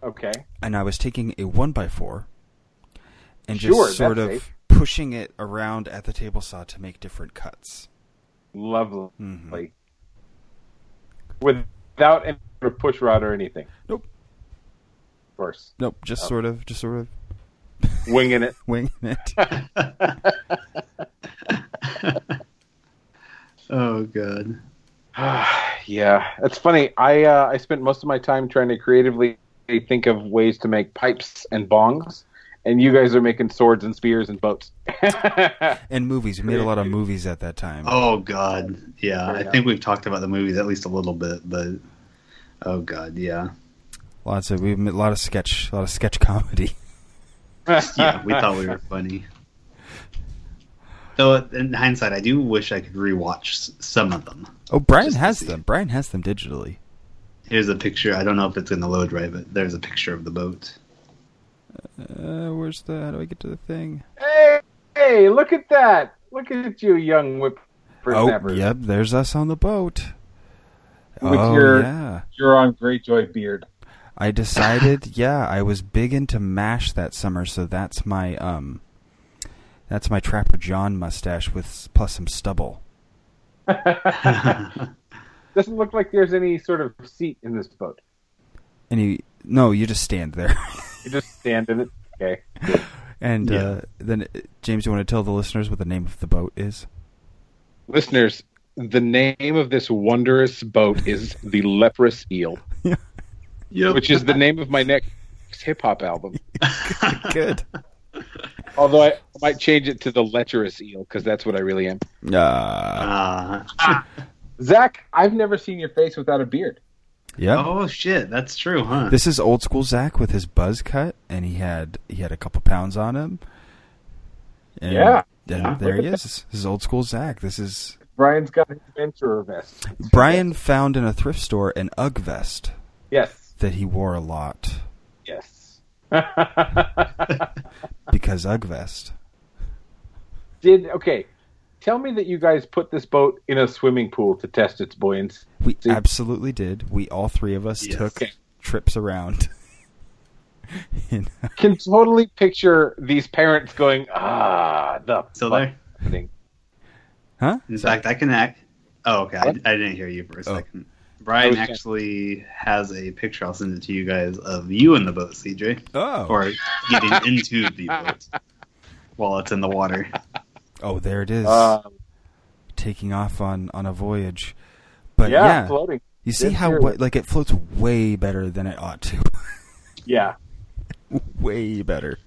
Okay. 0.04 0.32
and 0.62 0.78
I 0.78 0.84
was 0.84 1.00
taking 1.00 1.34
a 1.40 1.46
one 1.46 1.72
by 1.72 1.88
four 1.88 2.28
and 3.48 3.60
Sure, 3.60 3.86
just 3.88 3.98
sort 3.98 4.20
of 4.20 4.30
safe. 4.30 4.54
pushing 4.68 5.14
it 5.14 5.34
around 5.40 5.88
at 5.88 6.04
the 6.04 6.14
table 6.14 6.42
saw 6.42 6.64
to 6.64 6.80
make 6.80 7.00
different 7.00 7.34
cuts. 7.34 7.88
Lovely. 8.54 9.10
Mhm. 9.20 9.72
Without 11.42 12.26
any 12.26 12.38
sort 12.62 12.74
of 12.74 12.80
push 12.80 13.02
rod 13.02 13.24
or 13.24 13.34
anything. 13.34 13.66
Nope, 13.90 14.06
Of 15.32 15.38
course. 15.38 15.74
nope, 15.80 15.96
just 16.06 16.24
Oh. 16.26 16.28
sort 16.28 16.46
of, 16.46 16.66
just 16.66 16.80
sort 16.82 17.00
of 17.02 17.08
Winging 18.08 18.44
it. 18.44 18.56
winging 18.68 18.92
it. 19.04 19.34
oh 23.70 24.04
god. 24.06 24.60
yeah, 25.86 26.28
it's 26.44 26.58
funny. 26.58 26.92
I 26.98 27.24
uh, 27.24 27.50
I 27.52 27.58
spent 27.58 27.82
most 27.82 28.04
of 28.04 28.08
my 28.08 28.20
time 28.20 28.48
trying 28.48 28.68
to 28.70 28.78
creatively 28.78 29.38
think 29.88 30.06
of 30.06 30.22
ways 30.24 30.58
to 30.60 30.68
make 30.68 30.94
pipes 30.94 31.46
and 31.52 31.68
bongs, 31.68 32.24
and 32.66 32.82
you 32.82 32.92
guys 32.92 33.16
are 33.16 33.22
making 33.22 33.50
swords 33.50 33.84
and 33.84 33.96
spears 33.96 34.28
and 34.30 34.40
boats. 34.42 34.72
And 35.90 36.08
movies. 36.08 36.42
We 36.42 36.48
made 36.48 36.60
a 36.60 36.64
lot 36.66 36.78
of 36.78 36.88
movies 36.88 37.26
at 37.28 37.40
that 37.42 37.56
time. 37.56 37.86
Oh 37.88 38.18
God, 38.18 38.76
yeah. 39.00 39.26
I 39.32 39.40
Yeah. 39.42 39.52
think 39.52 39.66
we've 39.66 39.80
talked 39.80 40.06
about 40.06 40.22
the 40.22 40.28
movies 40.28 40.58
at 40.58 40.66
least 40.66 40.86
a 40.86 40.90
little 40.90 41.14
bit, 41.14 41.48
but 41.50 41.68
oh 42.64 42.82
God, 42.82 43.18
yeah, 43.18 43.50
Lots 44.26 44.50
of 44.52 44.60
we 44.62 44.76
made 44.76 44.94
a 44.94 44.98
lot 44.98 45.12
of 45.12 45.20
sketch, 45.20 45.72
a 45.72 45.76
lot 45.76 45.84
of 45.84 45.90
sketch 45.90 46.20
comedy. 46.32 46.76
yeah. 47.68 48.24
We 48.24 48.34
thought 48.34 48.58
we 48.58 48.68
were 48.68 48.80
funny. 48.90 49.26
Though 51.18 51.36
in 51.54 51.74
hindsight, 51.74 52.12
I 52.12 52.20
do 52.20 52.42
wish 52.42 52.72
I 52.72 52.82
could 52.82 52.94
rewatch 52.94 53.54
s- 53.54 53.72
some 53.80 54.12
of 54.12 54.26
them. 54.26 54.48
Oh, 54.72 54.80
Brian 54.80 55.14
has 55.14 55.40
them. 55.40 55.62
Brian 55.62 55.90
has 55.90 56.10
them 56.10 56.22
digitally. 56.22 56.78
Here's 57.50 57.70
a 57.70 57.76
picture. 57.76 58.14
I 58.16 58.24
don't 58.24 58.36
know 58.36 58.48
if 58.48 58.58
it's 58.58 58.70
going 58.70 58.82
to 58.82 58.88
load 58.88 59.14
right, 59.14 59.32
but 59.32 59.54
there's 59.54 59.74
a 59.74 59.80
picture 59.80 60.14
of 60.14 60.26
the 60.26 60.32
boat. 60.32 60.78
Uh, 62.00 62.54
where's 62.54 62.82
the? 62.84 63.00
How 63.02 63.12
do 63.12 63.22
I 63.22 63.26
get 63.26 63.40
to 63.42 63.48
the 63.48 63.58
thing? 63.58 64.04
hey, 64.20 64.60
hey, 64.96 65.30
look 65.30 65.54
at 65.54 65.68
that! 65.70 66.16
Look 66.32 66.52
at 66.52 66.82
you, 66.82 66.96
young 66.96 67.42
Oh, 67.42 67.50
whippersnappers. 68.04 68.58
yep. 68.58 68.78
There's 68.80 69.14
us 69.14 69.36
on 69.36 69.48
the 69.48 69.56
boat. 69.56 70.08
With 71.22 71.40
oh 71.40 71.54
your- 71.54 71.82
yeah. 71.82 72.22
You're 72.38 72.58
on 72.58 72.74
Greatjoy 72.74 73.32
beard. 73.34 73.66
I 74.18 74.32
decided, 74.32 75.08
yeah, 75.18 75.48
I 75.48 75.62
was 75.62 75.82
big 75.82 76.14
into 76.14 76.40
Mash 76.40 76.92
that 76.94 77.14
summer, 77.14 77.46
so 77.46 77.66
that's 77.66 78.06
my 78.06 78.36
um, 78.38 78.82
that's 79.90 80.10
my 80.10 80.20
Trapper 80.20 80.58
John 80.58 80.98
mustache 80.98 81.54
with 81.54 81.90
plus 81.94 82.14
some 82.14 82.28
stubble. 82.28 82.82
Doesn't 83.68 84.96
look 85.78 85.94
like 85.94 86.12
there's 86.12 86.34
any 86.34 86.58
sort 86.58 86.82
of 86.82 86.94
seat 87.08 87.38
in 87.44 87.56
this 87.56 87.68
boat. 87.68 88.00
And 88.92 89.00
he, 89.00 89.22
no, 89.44 89.72
you 89.72 89.88
just 89.88 90.04
stand 90.04 90.34
there. 90.34 90.56
You 91.06 91.12
just 91.12 91.40
stand 91.40 91.70
in 91.70 91.80
it. 91.82 91.90
Okay. 92.22 92.42
and 93.22 93.50
Yeah. 93.50 93.60
uh, 93.64 93.82
then, 94.00 94.24
uh, 94.24 94.40
James, 94.62 94.86
you 94.86 94.92
want 94.92 95.08
to 95.08 95.12
tell 95.12 95.24
the 95.24 95.32
listeners 95.32 95.70
what 95.70 95.80
the 95.80 95.86
name 95.86 96.06
of 96.06 96.20
the 96.20 96.28
boat 96.28 96.52
is? 96.56 96.88
Listeners, 97.88 98.44
the 98.76 99.00
name 99.02 99.56
of 99.56 99.70
this 99.70 99.90
wondrous 99.90 100.64
boat 100.64 101.06
is 101.08 101.36
the 101.44 101.62
Leprous 101.62 102.26
Eel, 102.32 102.58
Yep. 103.70 103.94
which 103.96 104.10
is 104.10 104.26
the 104.26 104.34
name 104.34 104.60
of 104.60 104.70
my 104.70 104.84
next 104.84 105.08
hip 105.64 105.82
hop 105.82 106.02
album. 106.02 106.36
Good. 107.32 107.64
Although 108.78 109.04
I 109.04 109.14
might 109.42 109.60
change 109.60 109.88
it 109.88 110.02
to 110.02 110.12
the 110.12 110.24
Lecherous 110.24 110.82
Eel 110.82 111.02
because 111.04 111.24
that's 111.24 111.46
what 111.46 111.56
I 111.56 111.60
really 111.60 111.88
am. 111.88 112.00
Uh, 112.34 113.64
Uh, 113.80 114.02
Zach, 114.62 115.06
I've 115.14 115.34
never 115.34 115.58
seen 115.58 115.80
your 115.80 115.90
face 115.90 116.18
without 116.18 116.42
a 116.42 116.46
beard. 116.46 116.80
Yeah. 117.38 117.64
oh 117.66 117.88
shit, 117.88 118.30
that's 118.30 118.56
true, 118.58 118.84
huh? 118.84 119.10
This 119.10 119.26
is 119.28 119.40
old 119.40 119.64
school 119.64 119.84
Zach 119.84 120.20
with 120.20 120.32
his 120.32 120.46
buzz 120.46 120.82
cut, 120.82 121.16
and 121.30 121.46
he 121.46 121.56
had 121.56 121.98
he 122.08 122.18
had 122.22 122.32
a 122.32 122.38
couple 122.38 122.62
pounds 122.62 122.98
on 122.98 123.16
him. 123.16 123.40
And, 124.82 124.94
Yeah. 124.94 125.24
and 125.48 125.64
Yeah. 125.64 125.76
there 125.80 125.96
he 125.96 126.02
Look 126.02 126.08
at 126.08 126.14
is. 126.16 126.24
This 126.52 126.60
is 126.60 126.66
old 126.66 126.84
school 126.84 127.04
Zach. 127.04 127.40
This 127.42 127.60
is 127.60 127.98
Brian's 128.18 128.50
got 128.50 128.70
an 128.70 128.80
adventurer 128.90 129.44
vest. 129.44 129.88
Brian 130.12 130.54
found 130.54 130.96
in 130.98 131.04
a 131.06 131.14
thrift 131.14 131.40
store 131.40 131.74
an 131.76 131.90
UGG 131.98 132.20
vest 132.20 132.72
Yes. 133.12 133.54
that 133.60 133.76
he 133.76 133.86
wore 133.86 134.14
a 134.14 134.20
lot 134.22 134.80
Yes. 135.26 135.80
because 138.12 138.46
UGG 138.46 138.66
vest. 138.66 139.14
Did 140.62 140.88
okay. 140.88 141.26
Tell 141.86 142.00
me 142.00 142.12
that 142.14 142.26
you 142.26 142.40
guys 142.40 142.66
put 142.66 142.90
this 142.90 143.06
boat 143.06 143.40
in 143.48 143.60
a 143.60 143.68
swimming 143.68 144.10
pool 144.10 144.36
to 144.38 144.48
test 144.48 144.82
its 144.82 144.96
buoyancy. 144.96 145.46
We 145.64 145.78
See? 145.80 145.92
absolutely 145.92 146.52
did. 146.52 146.90
We 146.90 147.08
all 147.10 147.28
three 147.28 147.54
of 147.54 147.68
us 147.68 147.86
Yes. 147.86 147.96
took 147.96 148.18
Okay. 148.24 148.32
trips 148.60 148.98
around. 148.98 149.50
In- 151.12 151.28
Can 151.58 151.78
totally 151.78 152.26
picture 152.26 152.96
these 152.98 153.28
parents 153.28 153.72
going, 153.74 154.08
ah, 154.16 154.98
the 155.06 155.26
Still 155.34 155.52
fuck 155.52 155.70
there? 156.02 156.10
thing. 156.10 156.30
huh? 157.40 157.60
In 157.70 157.78
fact, 157.78 158.08
I 158.08 158.16
can 158.16 158.32
act. 158.32 158.62
Oh, 159.06 159.26
okay. 159.26 159.38
I, 159.38 159.50
I 159.50 159.74
didn't 159.78 159.96
hear 159.96 160.08
you 160.08 160.24
for 160.24 160.40
a 160.40 160.44
Oh. 160.48 160.56
second. 160.56 160.86
Brian 161.22 161.52
was- 161.52 161.60
actually 161.60 162.44
has 162.52 162.92
a 162.94 163.12
picture. 163.12 163.46
I'll 163.46 163.54
send 163.54 163.78
it 163.78 163.84
to 163.84 163.94
you 163.94 164.06
guys 164.06 164.40
of 164.40 164.72
you 164.72 164.96
in 164.96 165.06
the 165.06 165.12
boat, 165.12 165.34
CJ, 165.36 165.82
Oh. 165.94 166.26
or 166.32 166.52
getting 166.90 167.12
into 167.32 167.70
the 167.70 167.86
boat 167.86 168.28
while 169.18 169.38
it's 169.38 169.52
in 169.52 169.62
the 169.62 169.70
water. 169.70 170.08
oh, 170.84 171.00
there 171.00 171.22
it 171.22 171.30
is. 171.32 171.46
Uh, 171.46 171.82
taking 172.76 173.14
off 173.14 173.40
on 173.42 173.70
on 173.74 173.86
a 173.86 173.94
voyage. 173.94 174.56
But 175.18 175.32
yeah, 175.32 175.46
yeah, 175.46 175.68
floating. 175.68 176.02
you 176.24 176.32
see 176.34 176.48
It's 176.48 176.56
how 176.58 176.70
here. 176.72 176.80
wa- 176.82 176.94
like 176.98 177.16
it 177.16 177.26
floats 177.26 177.54
way 177.54 178.16
better 178.16 178.50
than 178.50 178.68
it 178.68 178.78
ought 178.80 179.02
to. 179.02 179.22
Yeah. 180.08 180.36
way 181.40 181.82
better. 181.82 182.20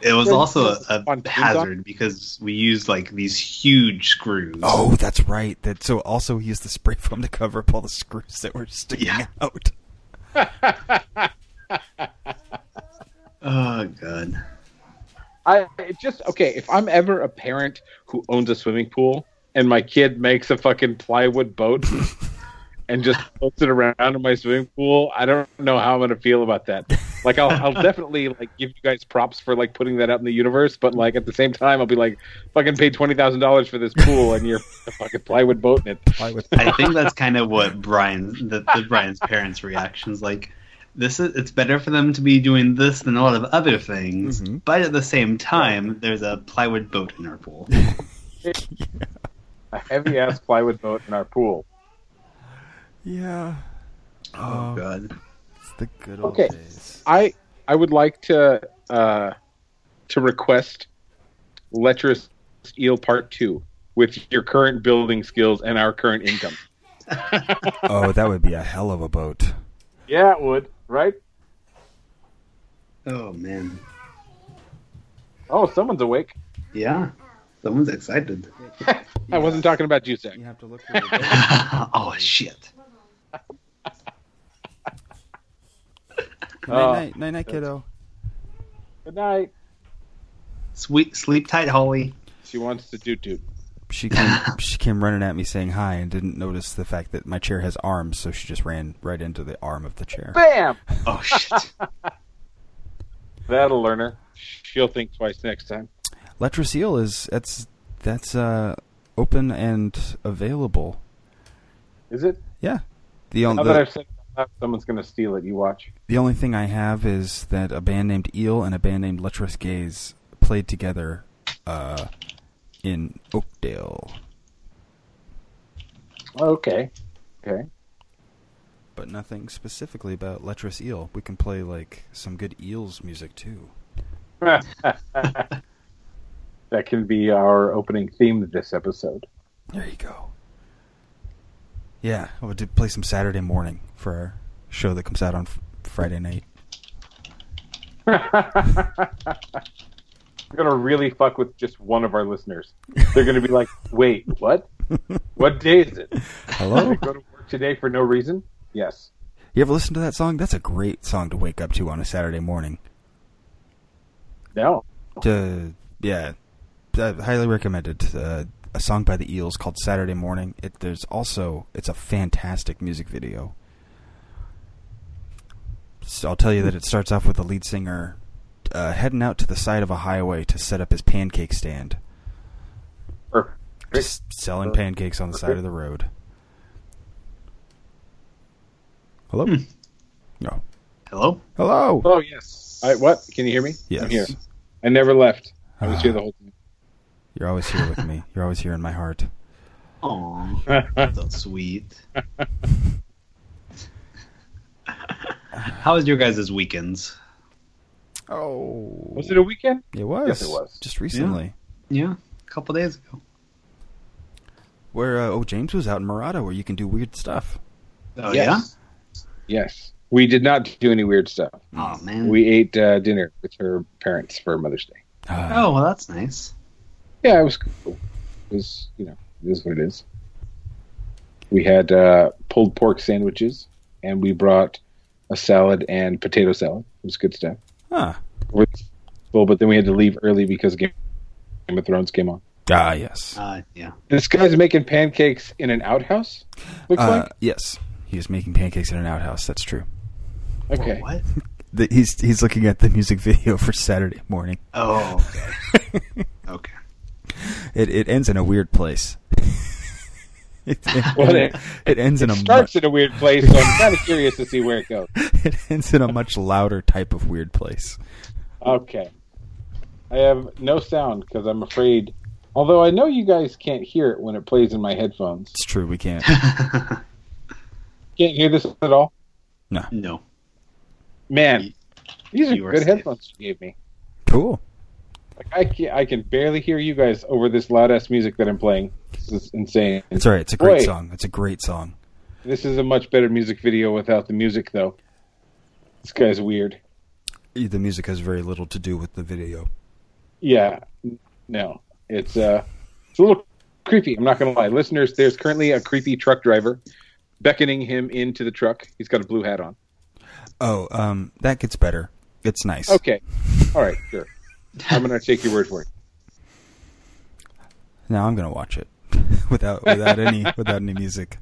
It 0.00 0.12
was 0.14 0.28
also 0.28 0.74
a, 0.88 1.04
a 1.06 1.28
hazard 1.28 1.84
because 1.84 2.36
we 2.42 2.52
used 2.54 2.88
like 2.88 3.10
these 3.10 3.38
huge 3.38 4.08
screws. 4.08 4.56
Oh, 4.62 4.96
that's 4.96 5.20
right. 5.28 5.60
That 5.62 5.84
so 5.84 6.00
also 6.00 6.38
he 6.38 6.48
used 6.48 6.64
the 6.64 6.68
spray 6.68 6.96
foam 6.96 7.22
to 7.22 7.28
cover 7.28 7.60
up 7.60 7.72
all 7.72 7.80
the 7.80 7.88
screws 7.88 8.40
that 8.40 8.54
were 8.54 8.66
sticking 8.66 9.06
Yeah. 9.06 9.26
out. 9.40 9.70
Oh 13.46 13.84
god. 14.00 14.42
I 15.46 15.66
just 16.00 16.22
okay. 16.26 16.54
If 16.54 16.68
I'm 16.70 16.88
ever 16.88 17.20
a 17.20 17.28
parent 17.28 17.82
who 18.06 18.24
owns 18.28 18.48
a 18.50 18.54
swimming 18.54 18.88
pool 18.88 19.26
and 19.54 19.68
my 19.68 19.82
kid 19.82 20.20
makes 20.20 20.50
a 20.50 20.56
fucking 20.56 20.96
plywood 20.96 21.54
boat 21.54 21.84
and 22.88 23.04
just 23.04 23.20
floats 23.38 23.62
it 23.62 23.68
around 23.68 23.96
in 23.98 24.22
my 24.22 24.34
swimming 24.34 24.66
pool, 24.74 25.12
I 25.14 25.26
don't 25.26 25.48
know 25.58 25.78
how 25.78 25.94
I'm 25.94 26.00
gonna 26.00 26.16
feel 26.16 26.42
about 26.42 26.66
that. 26.66 26.90
Like 27.24 27.38
I'll, 27.38 27.50
I'll 27.50 27.72
definitely 27.72 28.28
like 28.28 28.50
give 28.58 28.70
you 28.70 28.82
guys 28.82 29.04
props 29.04 29.40
for 29.40 29.56
like 29.56 29.74
putting 29.74 29.96
that 29.96 30.10
out 30.10 30.18
in 30.18 30.24
the 30.24 30.32
universe, 30.32 30.76
but 30.76 30.94
like 30.94 31.14
at 31.14 31.24
the 31.26 31.32
same 31.32 31.52
time, 31.52 31.80
I'll 31.80 31.86
be 31.86 31.94
like, 31.94 32.18
fucking 32.52 32.76
paid 32.76 32.94
twenty 32.94 33.14
thousand 33.14 33.40
dollars 33.40 33.68
for 33.68 33.78
this 33.78 33.94
pool 33.94 34.34
and 34.34 34.46
you're 34.46 34.60
a 34.86 34.90
fucking 34.92 35.20
plywood 35.20 35.60
boat 35.60 35.86
in 35.86 35.92
it. 35.92 35.98
I 36.52 36.72
think 36.72 36.94
that's 36.94 37.14
kind 37.14 37.36
of 37.36 37.48
what 37.48 37.80
Brian, 37.80 38.32
the, 38.48 38.60
the 38.74 38.84
Brian's 38.88 39.18
parents' 39.20 39.64
reactions 39.64 40.22
like. 40.22 40.52
This 40.96 41.18
is 41.20 41.34
it's 41.34 41.50
better 41.50 41.78
for 41.80 41.90
them 41.90 42.12
to 42.12 42.20
be 42.20 42.38
doing 42.40 42.74
this 42.76 43.00
than 43.00 43.16
a 43.16 43.22
lot 43.22 43.34
of 43.34 43.44
other 43.44 43.78
things, 43.78 44.40
Mhm. 44.40 44.62
but 44.64 44.82
at 44.82 44.92
the 44.92 45.02
same 45.02 45.38
time, 45.38 45.98
there's 46.00 46.22
a 46.22 46.36
plywood 46.46 46.90
boat 46.90 47.12
in 47.18 47.26
our 47.26 47.36
pool. 47.36 47.68
A 49.72 49.78
heavy 49.90 50.18
ass 50.18 50.38
plywood 50.38 50.80
boat 50.80 51.02
in 51.08 51.14
our 51.14 51.24
pool. 51.24 51.64
Yeah. 53.04 53.56
Oh 54.34 54.72
Oh, 54.72 54.74
god. 54.76 55.10
it's 55.56 55.72
the 55.78 55.86
good 56.04 56.20
old 56.20 56.32
Okay. 56.32 56.48
days. 56.48 57.02
I 57.06 57.34
I 57.66 57.74
would 57.74 57.90
like 57.90 58.20
to 58.22 58.60
uh, 58.90 59.32
to 60.08 60.20
request 60.20 60.86
Lecherous 61.72 62.28
Eel 62.78 62.96
Part 62.96 63.30
Two 63.32 63.62
with 63.96 64.16
your 64.30 64.42
current 64.42 64.82
building 64.84 65.24
skills 65.24 65.60
and 65.62 65.76
our 65.78 65.92
current 65.92 66.22
income. 66.28 66.56
Oh, 67.82 68.12
that 68.12 68.28
would 68.28 68.42
be 68.42 68.54
a 68.54 68.62
hell 68.62 68.90
of 68.90 69.02
a 69.02 69.08
boat. 69.08 69.52
Yeah, 70.08 70.32
it 70.32 70.40
would. 70.40 70.68
Right? 70.88 71.14
Oh 73.06 73.32
man. 73.32 73.78
Oh, 75.50 75.66
someone's 75.66 76.00
awake. 76.00 76.34
Yeah. 76.72 77.10
Someone's 77.62 77.88
excited. 77.88 78.52
I 79.32 79.38
wasn't 79.38 79.62
talking 79.64 79.84
about 79.84 80.06
you, 80.06 80.16
Zach. 80.16 80.36
You 80.36 80.44
have 80.44 80.58
to 80.58 80.66
look. 80.66 80.82
for 80.82 80.92
oh 81.94 82.14
shit. 82.18 82.72
Night, 86.66 86.82
uh, 86.82 86.92
night, 86.92 87.16
night, 87.16 87.30
night, 87.30 87.46
kiddo. 87.46 87.84
Good 89.04 89.14
night. 89.14 89.50
Sweet 90.72 91.14
sleep 91.16 91.46
tight, 91.46 91.68
Holly. 91.68 92.14
She 92.44 92.58
wants 92.58 92.90
to 92.90 92.98
doot 92.98 93.20
doot. 93.20 93.40
She 93.94 94.08
came. 94.08 94.38
she 94.58 94.76
came 94.76 95.04
running 95.04 95.22
at 95.22 95.36
me 95.36 95.44
saying 95.44 95.70
hi 95.70 95.94
and 95.94 96.10
didn't 96.10 96.36
notice 96.36 96.72
the 96.72 96.84
fact 96.84 97.12
that 97.12 97.26
my 97.26 97.38
chair 97.38 97.60
has 97.60 97.76
arms, 97.76 98.18
so 98.18 98.32
she 98.32 98.48
just 98.48 98.64
ran 98.64 98.96
right 99.02 99.22
into 99.22 99.44
the 99.44 99.56
arm 99.62 99.84
of 99.86 99.94
the 99.96 100.04
chair. 100.04 100.32
Bam! 100.34 100.76
Oh 101.06 101.20
shit. 101.22 101.72
That'll 103.48 103.82
learn 103.82 104.00
her. 104.00 104.16
She'll 104.34 104.88
think 104.88 105.14
twice 105.16 105.44
next 105.44 105.68
time. 105.68 105.88
Leprous 106.40 106.74
Eel 106.74 106.96
is 106.96 107.28
that's 107.30 107.66
that's 108.00 108.34
uh 108.34 108.74
open 109.16 109.52
and 109.52 109.96
available. 110.24 111.00
Is 112.10 112.24
it? 112.24 112.42
Yeah. 112.60 112.78
The 113.30 113.42
Now 113.42 113.50
only 113.50 113.64
that 113.64 113.76
I've 113.76 113.90
said 113.90 114.00
it, 114.02 114.08
out 114.36 114.38
loud, 114.38 114.50
someone's 114.60 114.84
going 114.84 114.96
to 114.96 115.04
steal 115.04 115.36
it. 115.36 115.44
You 115.44 115.54
watch. 115.54 115.92
the 116.08 116.18
only 116.18 116.34
thing 116.34 116.54
I 116.54 116.64
have 116.64 117.06
is 117.06 117.44
that 117.46 117.70
a 117.70 117.80
band 117.80 118.08
named 118.08 118.34
Eel 118.34 118.62
and 118.64 118.74
a 118.74 118.78
band 118.80 119.02
named 119.02 119.20
Letrous 119.20 119.56
Gaze 119.56 120.14
played 120.40 120.66
together 120.66 121.24
uh 121.66 122.06
in 122.84 123.18
Oakdale, 123.32 124.12
Okay. 126.40 126.90
Okay. 127.46 127.64
but 128.94 129.08
nothing 129.08 129.48
specifically 129.48 130.12
about 130.14 130.44
Leprous 130.44 130.80
Eel. 130.80 131.10
We 131.14 131.22
can 131.22 131.36
play 131.36 131.62
like 131.62 132.04
some 132.12 132.36
good 132.36 132.54
Eels 132.62 133.02
music 133.02 133.34
too. 133.34 133.68
that 134.40 135.62
can 136.86 137.06
be 137.06 137.30
our 137.30 137.72
opening 137.72 138.08
theme 138.08 138.40
to 138.40 138.46
this 138.46 138.72
episode. 138.72 139.26
There 139.72 139.86
you 139.86 139.96
go. 139.96 140.30
Yeah, 142.02 142.28
I 142.42 142.46
would 142.46 142.56
do- 142.58 142.66
play 142.66 142.88
some 142.88 143.02
Saturday 143.02 143.40
morning 143.40 143.80
for 143.96 144.12
our 144.14 144.34
show 144.68 144.92
that 144.94 145.04
comes 145.04 145.22
out 145.22 145.34
on 145.34 145.46
f- 145.46 145.58
Friday 145.84 146.18
night. 146.20 146.44
We're 150.50 150.56
gonna 150.56 150.74
really 150.74 151.10
fuck 151.10 151.38
with 151.38 151.56
just 151.56 151.80
one 151.80 152.04
of 152.04 152.14
our 152.14 152.24
listeners. 152.24 152.74
They're 153.14 153.24
gonna 153.24 153.40
be 153.40 153.48
like, 153.48 153.68
"Wait, 153.90 154.26
what? 154.38 154.68
What 155.34 155.60
day 155.60 155.80
is 155.80 155.98
it? 155.98 156.12
Hello? 156.48 156.92
I 156.92 156.94
go 156.96 157.14
to 157.14 157.22
work 157.32 157.48
today 157.48 157.74
for 157.74 157.88
no 157.88 158.00
reason?" 158.00 158.42
Yes. 158.72 159.10
You 159.54 159.62
ever 159.62 159.72
listen 159.72 159.94
to 159.94 160.00
that 160.00 160.14
song? 160.14 160.36
That's 160.36 160.54
a 160.54 160.58
great 160.58 161.04
song 161.04 161.30
to 161.30 161.36
wake 161.36 161.60
up 161.60 161.72
to 161.74 161.88
on 161.88 162.00
a 162.00 162.04
Saturday 162.04 162.40
morning. 162.40 162.78
No. 164.56 164.84
To, 165.22 165.74
yeah, 166.00 166.32
uh, 166.98 167.12
highly 167.14 167.46
recommended. 167.46 168.14
Uh, 168.14 168.44
a 168.74 168.80
song 168.80 169.04
by 169.04 169.16
the 169.16 169.32
Eels 169.32 169.56
called 169.56 169.78
Saturday 169.78 170.14
Morning. 170.14 170.54
It, 170.60 170.80
there's 170.80 171.04
also, 171.04 171.66
it's 171.74 171.88
a 171.88 171.94
fantastic 171.94 172.82
music 172.82 173.08
video. 173.08 173.54
So 176.02 176.28
I'll 176.28 176.36
tell 176.36 176.52
you 176.52 176.62
that 176.62 176.74
it 176.74 176.84
starts 176.84 177.12
off 177.12 177.24
with 177.24 177.36
the 177.36 177.44
lead 177.44 177.64
singer 177.64 178.16
uh, 178.74 178.92
heading 178.92 179.22
out 179.22 179.38
to 179.38 179.46
the 179.46 179.56
side 179.56 179.82
of 179.82 179.90
a 179.90 179.96
highway 179.98 180.44
to 180.44 180.58
set 180.58 180.80
up 180.80 180.90
his 180.90 181.00
pancake 181.00 181.52
stand. 181.52 181.96
Or 183.32 183.56
Just 183.94 184.24
selling 184.32 184.72
pancakes 184.72 185.20
on 185.20 185.30
the 185.30 185.38
side 185.38 185.56
of 185.56 185.62
the 185.62 185.70
road. 185.70 186.06
Hello? 189.30 189.46
Hmm. 189.46 189.62
No. 190.40 190.62
Hello? 191.08 191.40
Hello? 191.56 192.02
oh 192.04 192.18
yes. 192.18 192.80
I 192.84 192.96
what? 192.96 193.24
Can 193.32 193.46
you 193.46 193.52
hear 193.52 193.62
me? 193.62 193.72
Yes. 193.88 194.02
I'm 194.02 194.10
here. 194.10 194.26
I 194.82 194.88
never 194.88 195.14
left. 195.14 195.52
I 195.80 195.86
was 195.86 196.02
here 196.02 196.12
the 196.12 196.20
whole 196.20 196.32
time. 196.32 196.52
You're 197.38 197.48
always 197.48 197.68
here 197.68 197.88
with 197.88 198.04
me. 198.04 198.22
You're 198.34 198.44
always 198.44 198.60
here 198.60 198.72
in 198.72 198.80
my 198.80 198.92
heart. 198.92 199.26
Aw, 200.02 201.12
so 201.14 201.28
sweet. 201.28 202.00
How 205.54 205.94
was 205.94 206.06
your 206.06 206.16
guys' 206.16 206.52
weekends? 206.52 207.16
Oh. 208.28 208.96
Was 209.14 209.30
it 209.30 209.36
a 209.36 209.42
weekend? 209.42 209.82
It 209.94 210.04
was. 210.04 210.28
Yes, 210.28 210.42
it 210.42 210.48
was. 210.48 210.78
Just 210.80 211.00
recently. 211.00 211.52
Yeah, 211.90 212.14
a 212.46 212.50
couple 212.50 212.74
days 212.74 212.96
ago. 212.96 213.20
Where, 214.92 215.20
uh, 215.20 215.26
oh, 215.28 215.44
James 215.44 215.74
was 215.74 215.88
out 215.88 216.00
in 216.00 216.06
Murata 216.06 216.42
where 216.42 216.52
you 216.52 216.64
can 216.64 216.76
do 216.76 216.86
weird 216.86 217.16
stuff. 217.16 217.58
Oh 218.16 218.32
yes. 218.32 218.76
Yes. 219.48 219.92
We 220.10 220.26
did 220.28 220.42
not 220.44 220.76
do 220.78 220.92
any 220.92 221.02
weird 221.04 221.28
stuff. 221.28 221.60
Oh 221.76 221.98
man. 222.02 222.28
We 222.28 222.48
ate 222.48 222.76
uh, 222.76 223.00
dinner 223.00 223.32
with 223.42 223.52
her 223.58 223.84
parents 224.00 224.38
for 224.38 224.56
Mother's 224.56 224.86
Day. 224.86 225.02
Uh, 225.28 225.50
Oh 225.52 225.72
well, 225.74 225.84
that's 225.84 226.08
nice. 226.08 226.54
Yeah, 227.24 227.40
it 227.40 227.44
was 227.44 227.56
cool. 227.56 227.98
It 228.50 228.54
was, 228.54 228.88
you 228.96 229.06
know, 229.06 229.16
it 229.44 229.50
is 229.50 229.64
what 229.64 229.78
it 229.78 229.84
is. 229.84 230.04
We 231.50 231.64
had 231.64 231.90
uh, 231.90 232.30
pulled 232.48 232.76
pork 232.76 233.00
sandwiches, 233.00 233.66
and 234.02 234.22
we 234.22 234.32
brought 234.32 234.78
a 235.30 235.36
salad 235.36 235.84
and 235.88 236.20
potato 236.20 236.52
salad. 236.52 236.84
It 237.02 237.06
was 237.06 237.16
good 237.16 237.34
stuff. 237.34 237.56
Huh. 237.94 238.14
Well, 239.32 239.46
but 239.46 239.60
then 239.60 239.68
we 239.68 239.76
had 239.76 239.84
to 239.84 239.92
leave 239.92 240.18
early 240.22 240.46
because 240.46 240.74
Game 240.74 240.90
Game 241.68 241.78
of 241.78 241.86
Thrones 241.86 242.10
came 242.10 242.28
on. 242.28 242.40
Ah, 242.70 242.92
yes. 242.92 243.38
Uh, 243.38 243.62
yeah. 243.74 243.92
This 244.08 244.26
guy's 244.26 244.56
making 244.56 244.84
pancakes 244.84 245.54
in 245.58 245.70
an 245.70 245.80
outhouse. 245.82 246.44
Looks 246.88 247.02
Uh, 247.02 247.28
yes. 247.40 247.78
He 248.06 248.18
is 248.18 248.28
making 248.28 248.54
pancakes 248.54 248.90
in 248.90 248.98
an 248.98 249.06
outhouse. 249.06 249.46
That's 249.46 249.62
true. 249.62 249.84
like 250.68 250.80
okay. 250.80 251.00
What? 251.00 251.22
The, 251.72 251.88
he's 251.90 252.20
he's 252.20 252.40
looking 252.40 252.66
at 252.66 252.78
the 252.78 252.88
music 252.88 253.18
video 253.18 253.56
for 253.56 253.72
Saturday 253.72 254.20
morning. 254.28 254.58
Oh, 254.74 255.20
okay. 255.74 256.24
okay. 256.48 256.72
It 257.74 257.88
it 257.88 258.08
ends 258.08 258.28
in 258.28 258.36
a 258.36 258.44
weird 258.44 258.70
place. 258.70 259.16
it, 260.66 260.78
it, 260.86 261.16
Well, 261.16 261.34
it, 261.34 261.54
it- 261.86 261.98
ends 261.98 262.22
in 262.22 262.30
a 262.30 262.34
starts 262.34 262.74
mu- 262.74 262.78
in 262.80 262.84
a 262.84 262.90
weird 262.90 263.12
place, 263.14 263.46
so 263.50 263.58
I'm 263.58 263.78
kind 263.78 263.94
of 263.94 264.00
curious 264.00 264.36
to 264.36 264.46
see 264.46 264.60
where 264.62 264.78
it 264.78 264.88
goes. 264.88 265.08
it 265.16 265.56
ends 265.70 265.92
in 265.94 266.02
a 266.02 266.10
much 266.12 266.36
louder 266.36 266.80
type 266.82 267.12
of 267.12 267.28
weird 267.28 267.52
place. 267.52 267.98
Okay. 268.64 269.10
I 270.10 270.16
have 270.18 270.60
no 270.60 270.78
sound 270.78 271.20
because 271.26 271.46
I'm 271.46 271.62
afraid. 271.62 272.14
Although 272.56 272.82
I 272.84 272.90
know 272.90 273.06
you 273.06 273.24
guys 273.24 273.56
can't 273.56 273.82
hear 273.82 274.10
it 274.12 274.20
when 274.20 274.36
it 274.36 274.46
plays 274.46 274.72
in 274.72 274.80
my 274.80 274.94
headphones. 274.94 275.50
It's 275.50 275.64
true. 275.64 275.86
We 275.86 275.98
can't. 275.98 276.24
Can't 278.16 278.36
hear 278.36 278.48
this 278.48 278.64
at 278.80 278.92
all. 278.92 279.12
No. 279.70 279.84
no. 279.90 280.20
Man, 281.28 281.74
these 282.30 282.48
are 282.50 282.54
You 282.54 282.66
are 282.66 282.70
good 282.70 282.80
safe. 282.84 282.86
headphones 282.88 283.32
you 283.38 283.48
gave 283.48 283.60
me. 283.60 283.74
Cool. 284.26 284.60
Like 285.36 285.46
I 285.52 285.64
can, 285.64 285.90
I 285.90 286.04
can 286.04 286.22
barely 286.22 286.60
hear 286.60 286.78
you 286.78 286.94
guys 286.94 287.24
over 287.28 287.48
this 287.48 287.70
loud 287.70 287.90
ass 287.90 288.08
music 288.08 288.36
that 288.36 288.48
I'm 288.48 288.58
playing. 288.58 288.92
This 289.12 289.32
is 289.32 289.50
insane. 289.52 290.02
It's 290.10 290.26
all 290.26 290.32
right. 290.32 290.42
It's 290.42 290.52
a 290.52 290.56
great 290.56 290.78
Boy. 290.78 290.84
song. 290.84 291.10
It's 291.12 291.24
a 291.24 291.28
great 291.28 291.60
song. 291.60 291.94
This 292.44 292.64
is 292.64 292.78
a 292.78 292.82
much 292.82 293.10
better 293.10 293.28
music 293.28 293.60
video 293.60 293.92
without 293.92 294.26
the 294.26 294.34
music, 294.34 294.70
though. 294.70 294.96
This 296.02 296.12
guy's 296.12 296.40
weird. 296.40 296.78
The 297.54 297.78
music 297.78 298.06
has 298.06 298.20
very 298.20 298.42
little 298.42 298.66
to 298.66 298.78
do 298.78 298.96
with 298.96 299.14
the 299.14 299.22
video. 299.22 299.70
Yeah, 300.40 300.80
no, 301.48 301.80
it's 302.10 302.36
uh, 302.36 302.64
it's 303.08 303.18
a 303.18 303.22
little 303.22 303.46
creepy. 303.84 304.16
I'm 304.16 304.24
not 304.24 304.38
gonna 304.38 304.52
lie, 304.52 304.68
listeners. 304.68 305.14
There's 305.14 305.36
currently 305.36 305.70
a 305.70 305.80
creepy 305.80 306.16
truck 306.16 306.42
driver 306.42 306.80
beckoning 307.40 307.80
him 307.80 308.10
into 308.10 308.44
the 308.44 308.50
truck. 308.50 308.86
He's 308.98 309.08
got 309.08 309.22
a 309.22 309.24
blue 309.24 309.42
hat 309.42 309.60
on. 309.60 309.76
Oh, 310.60 310.88
um, 310.90 311.32
that 311.40 311.60
gets 311.60 311.76
better. 311.76 312.10
It's 312.42 312.64
nice. 312.66 312.90
Okay, 312.90 313.22
all 313.74 313.80
right, 313.82 313.96
sure. 314.10 314.26
I'm 314.90 315.02
gonna 315.02 315.20
take 315.20 315.44
your 315.44 315.52
word 315.52 315.68
for 315.68 315.82
it. 315.82 315.88
Now 318.08 318.26
I'm 318.26 318.34
gonna 318.34 318.52
watch 318.52 318.76
it 318.76 318.86
without 319.50 319.82
without 319.84 320.18
any 320.18 320.44
without 320.56 320.76
any 320.82 320.92
music. 320.94 321.38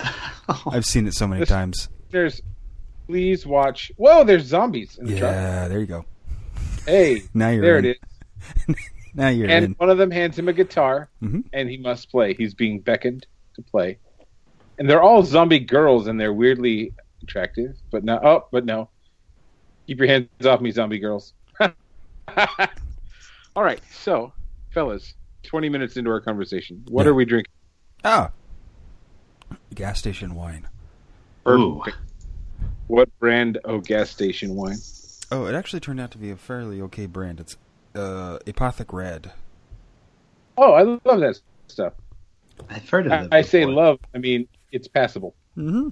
I've 0.66 0.84
seen 0.84 1.06
it 1.06 1.14
so 1.14 1.26
many 1.28 1.40
This- 1.40 1.48
times. 1.48 1.88
There's, 2.10 2.40
please 3.06 3.46
watch. 3.46 3.92
Whoa, 3.96 4.24
there's 4.24 4.42
zombies 4.44 4.98
in 4.98 5.06
the 5.06 5.16
truck. 5.18 5.30
Yeah, 5.32 5.68
there 5.68 5.78
you 5.78 5.86
go. 5.86 6.04
Hey, 6.84 7.22
Now 7.32 7.50
you're 7.50 7.62
there 7.62 7.78
in. 7.78 7.84
it 7.84 7.98
is. 8.68 8.76
Now 9.14 9.28
you're 9.28 9.48
and 9.48 9.64
in. 9.66 9.72
one 9.78 9.90
of 9.90 9.98
them 9.98 10.10
hands 10.10 10.36
him 10.36 10.48
a 10.48 10.52
guitar, 10.52 11.08
Mhm. 11.22 11.44
and 11.52 11.68
he 11.70 11.76
must 11.76 12.10
play. 12.10 12.34
He's 12.34 12.54
being 12.54 12.80
beckoned 12.80 13.28
to 13.54 13.62
play, 13.62 13.98
and 14.78 14.90
they're 14.90 15.02
all 15.02 15.22
zombie 15.22 15.60
girls, 15.60 16.08
and 16.08 16.18
they're 16.18 16.32
weirdly 16.32 16.92
attractive. 17.22 17.76
But 17.92 18.02
no, 18.02 18.18
oh, 18.20 18.48
but 18.50 18.64
no. 18.64 18.88
Keep 19.86 19.98
your 20.00 20.08
hands 20.08 20.28
off 20.44 20.60
me, 20.60 20.72
zombie 20.72 20.98
girls. 20.98 21.34
all 23.56 23.62
right, 23.62 23.80
so, 23.92 24.32
fellas, 24.72 25.14
twenty 25.42 25.68
minutes 25.68 25.96
into 25.96 26.10
our 26.10 26.20
conversation, 26.20 26.84
what 26.88 27.04
Yeah. 27.04 27.10
are 27.10 27.14
we 27.14 27.24
drinking? 27.24 27.52
Ah, 28.04 28.30
gas 29.74 29.98
station 29.98 30.34
wine. 30.34 30.68
Ooh. 31.48 31.82
What 32.86 33.08
brand 33.18 33.58
of 33.64 33.84
gas 33.84 34.10
station 34.10 34.54
wine? 34.54 34.78
Oh, 35.30 35.46
it 35.46 35.54
actually 35.54 35.80
turned 35.80 36.00
out 36.00 36.10
to 36.12 36.18
be 36.18 36.30
a 36.30 36.36
fairly 36.36 36.80
okay 36.82 37.06
brand. 37.06 37.40
It's 37.40 37.56
uh, 37.94 38.38
Apothic 38.46 38.92
Red. 38.92 39.32
Oh, 40.56 40.72
I 40.72 40.82
love 40.82 41.20
that 41.20 41.40
stuff. 41.68 41.92
I've 42.68 42.88
heard 42.88 43.06
of 43.06 43.12
it. 43.12 43.28
I 43.32 43.42
say 43.42 43.64
love. 43.64 43.98
I 44.14 44.18
mean, 44.18 44.46
it's 44.72 44.88
passable 44.88 45.34
Mm-hmm. 45.56 45.88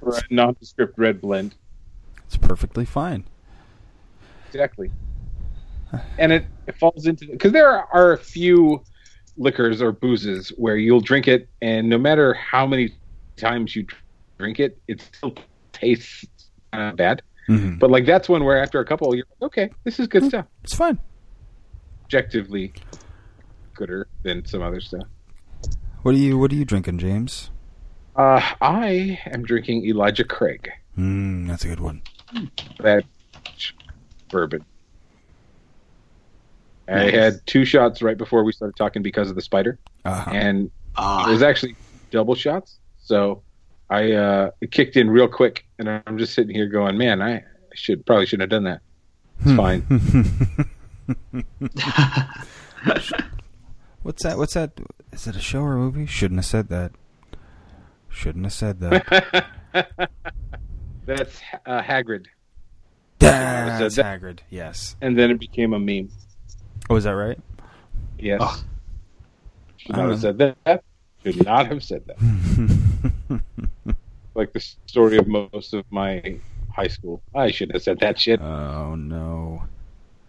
for 0.00 0.16
a 0.16 0.22
nondescript 0.30 0.98
red 0.98 1.20
blend. 1.20 1.54
It's 2.26 2.36
perfectly 2.36 2.84
fine. 2.84 3.24
Exactly. 4.48 4.90
And 6.18 6.32
it, 6.32 6.46
it 6.66 6.76
falls 6.78 7.06
into 7.06 7.26
because 7.26 7.52
there 7.52 7.68
are 7.70 8.12
a 8.12 8.18
few 8.18 8.82
liquors 9.36 9.80
or 9.80 9.92
boozes 9.92 10.48
where 10.56 10.76
you'll 10.76 11.00
drink 11.00 11.28
it, 11.28 11.48
and 11.62 11.88
no 11.88 11.98
matter 11.98 12.34
how 12.34 12.66
many 12.66 12.94
times 13.36 13.76
you 13.76 13.86
drink 14.38 14.60
it, 14.60 14.78
it 14.88 15.00
still 15.00 15.34
tastes 15.72 16.24
uh, 16.72 16.92
bad. 16.92 17.22
Mm-hmm. 17.48 17.78
But 17.78 17.90
like 17.90 18.06
that's 18.06 18.28
one 18.28 18.44
where 18.44 18.60
after 18.60 18.80
a 18.80 18.84
couple, 18.84 19.14
you're 19.14 19.26
like, 19.40 19.46
okay, 19.46 19.70
this 19.84 20.00
is 20.00 20.06
good 20.08 20.24
stuff. 20.24 20.46
It's 20.64 20.74
fine. 20.74 20.98
Objectively 22.04 22.72
gooder 23.74 24.08
than 24.22 24.44
some 24.44 24.62
other 24.62 24.80
stuff. 24.80 25.04
What 26.02 26.14
are 26.14 26.18
you 26.18 26.38
What 26.38 26.50
are 26.52 26.56
you 26.56 26.64
drinking, 26.64 26.98
James? 26.98 27.50
Uh, 28.16 28.40
I 28.60 29.20
am 29.26 29.42
drinking 29.44 29.84
Elijah 29.86 30.24
Craig, 30.24 30.70
Mm, 30.96 31.46
that's 31.46 31.64
a 31.64 31.68
good 31.68 31.80
one. 31.80 32.00
that 32.80 33.04
bourbon. 34.30 34.64
I 36.88 37.10
had 37.10 37.40
two 37.46 37.64
shots 37.64 38.00
right 38.02 38.16
before 38.16 38.44
we 38.44 38.52
started 38.52 38.76
talking 38.76 39.02
because 39.02 39.28
of 39.30 39.34
the 39.36 39.42
spider. 39.42 39.78
Uh-huh. 40.04 40.30
and 40.32 40.70
Ah, 40.96 41.28
it 41.28 41.32
was 41.32 41.42
actually 41.42 41.76
double 42.10 42.34
shots. 42.34 42.78
So 42.98 43.42
I 43.90 44.12
uh, 44.12 44.50
it 44.60 44.70
kicked 44.72 44.96
in 44.96 45.10
real 45.10 45.28
quick, 45.28 45.66
and 45.78 45.88
I'm 46.06 46.16
just 46.18 46.34
sitting 46.34 46.54
here 46.54 46.66
going, 46.68 46.96
"Man, 46.96 47.20
I 47.22 47.42
should 47.74 48.04
probably 48.06 48.26
shouldn't 48.26 48.50
have 48.52 48.62
done 48.62 48.64
that." 48.64 48.80
It's 49.44 49.56
fine. 49.56 49.82
What's 54.02 54.22
that? 54.22 54.38
What's 54.38 54.54
that? 54.54 54.72
Is 55.12 55.26
it 55.26 55.36
a 55.36 55.40
show 55.40 55.60
or 55.62 55.74
a 55.74 55.78
movie? 55.78 56.06
Shouldn't 56.06 56.38
have 56.38 56.44
said 56.46 56.68
that. 56.68 56.92
Shouldn't 58.08 58.44
have 58.44 58.52
said 58.52 58.80
that. 58.80 59.46
That's 61.06 61.40
uh, 61.66 61.82
Hagrid, 61.82 62.26
That's 63.18 63.96
that- 63.96 64.20
Hagrid. 64.20 64.40
Yes. 64.50 64.96
and 65.00 65.18
then 65.18 65.30
it 65.30 65.38
became 65.38 65.72
a 65.74 65.78
meme. 65.78 66.08
Oh, 66.88 66.96
is 66.96 67.04
that 67.04 67.12
right? 67.12 67.38
Yes, 68.18 68.40
Oh. 68.42 68.64
should 69.76 69.96
not 69.96 70.10
have 70.10 70.20
said 70.20 70.38
that. 70.38 70.84
Should 71.24 71.44
not 71.44 71.66
have 71.66 71.82
said 71.82 72.02
that. 72.06 73.40
Like 74.34 74.52
the 74.52 74.60
story 74.84 75.16
of 75.16 75.26
most 75.26 75.72
of 75.72 75.86
my 75.90 76.38
high 76.70 76.88
school. 76.88 77.22
I 77.34 77.50
shouldn't 77.50 77.74
have 77.76 77.82
said 77.82 78.00
that 78.00 78.18
shit. 78.20 78.38
Oh 78.38 78.94
no. 78.94 79.64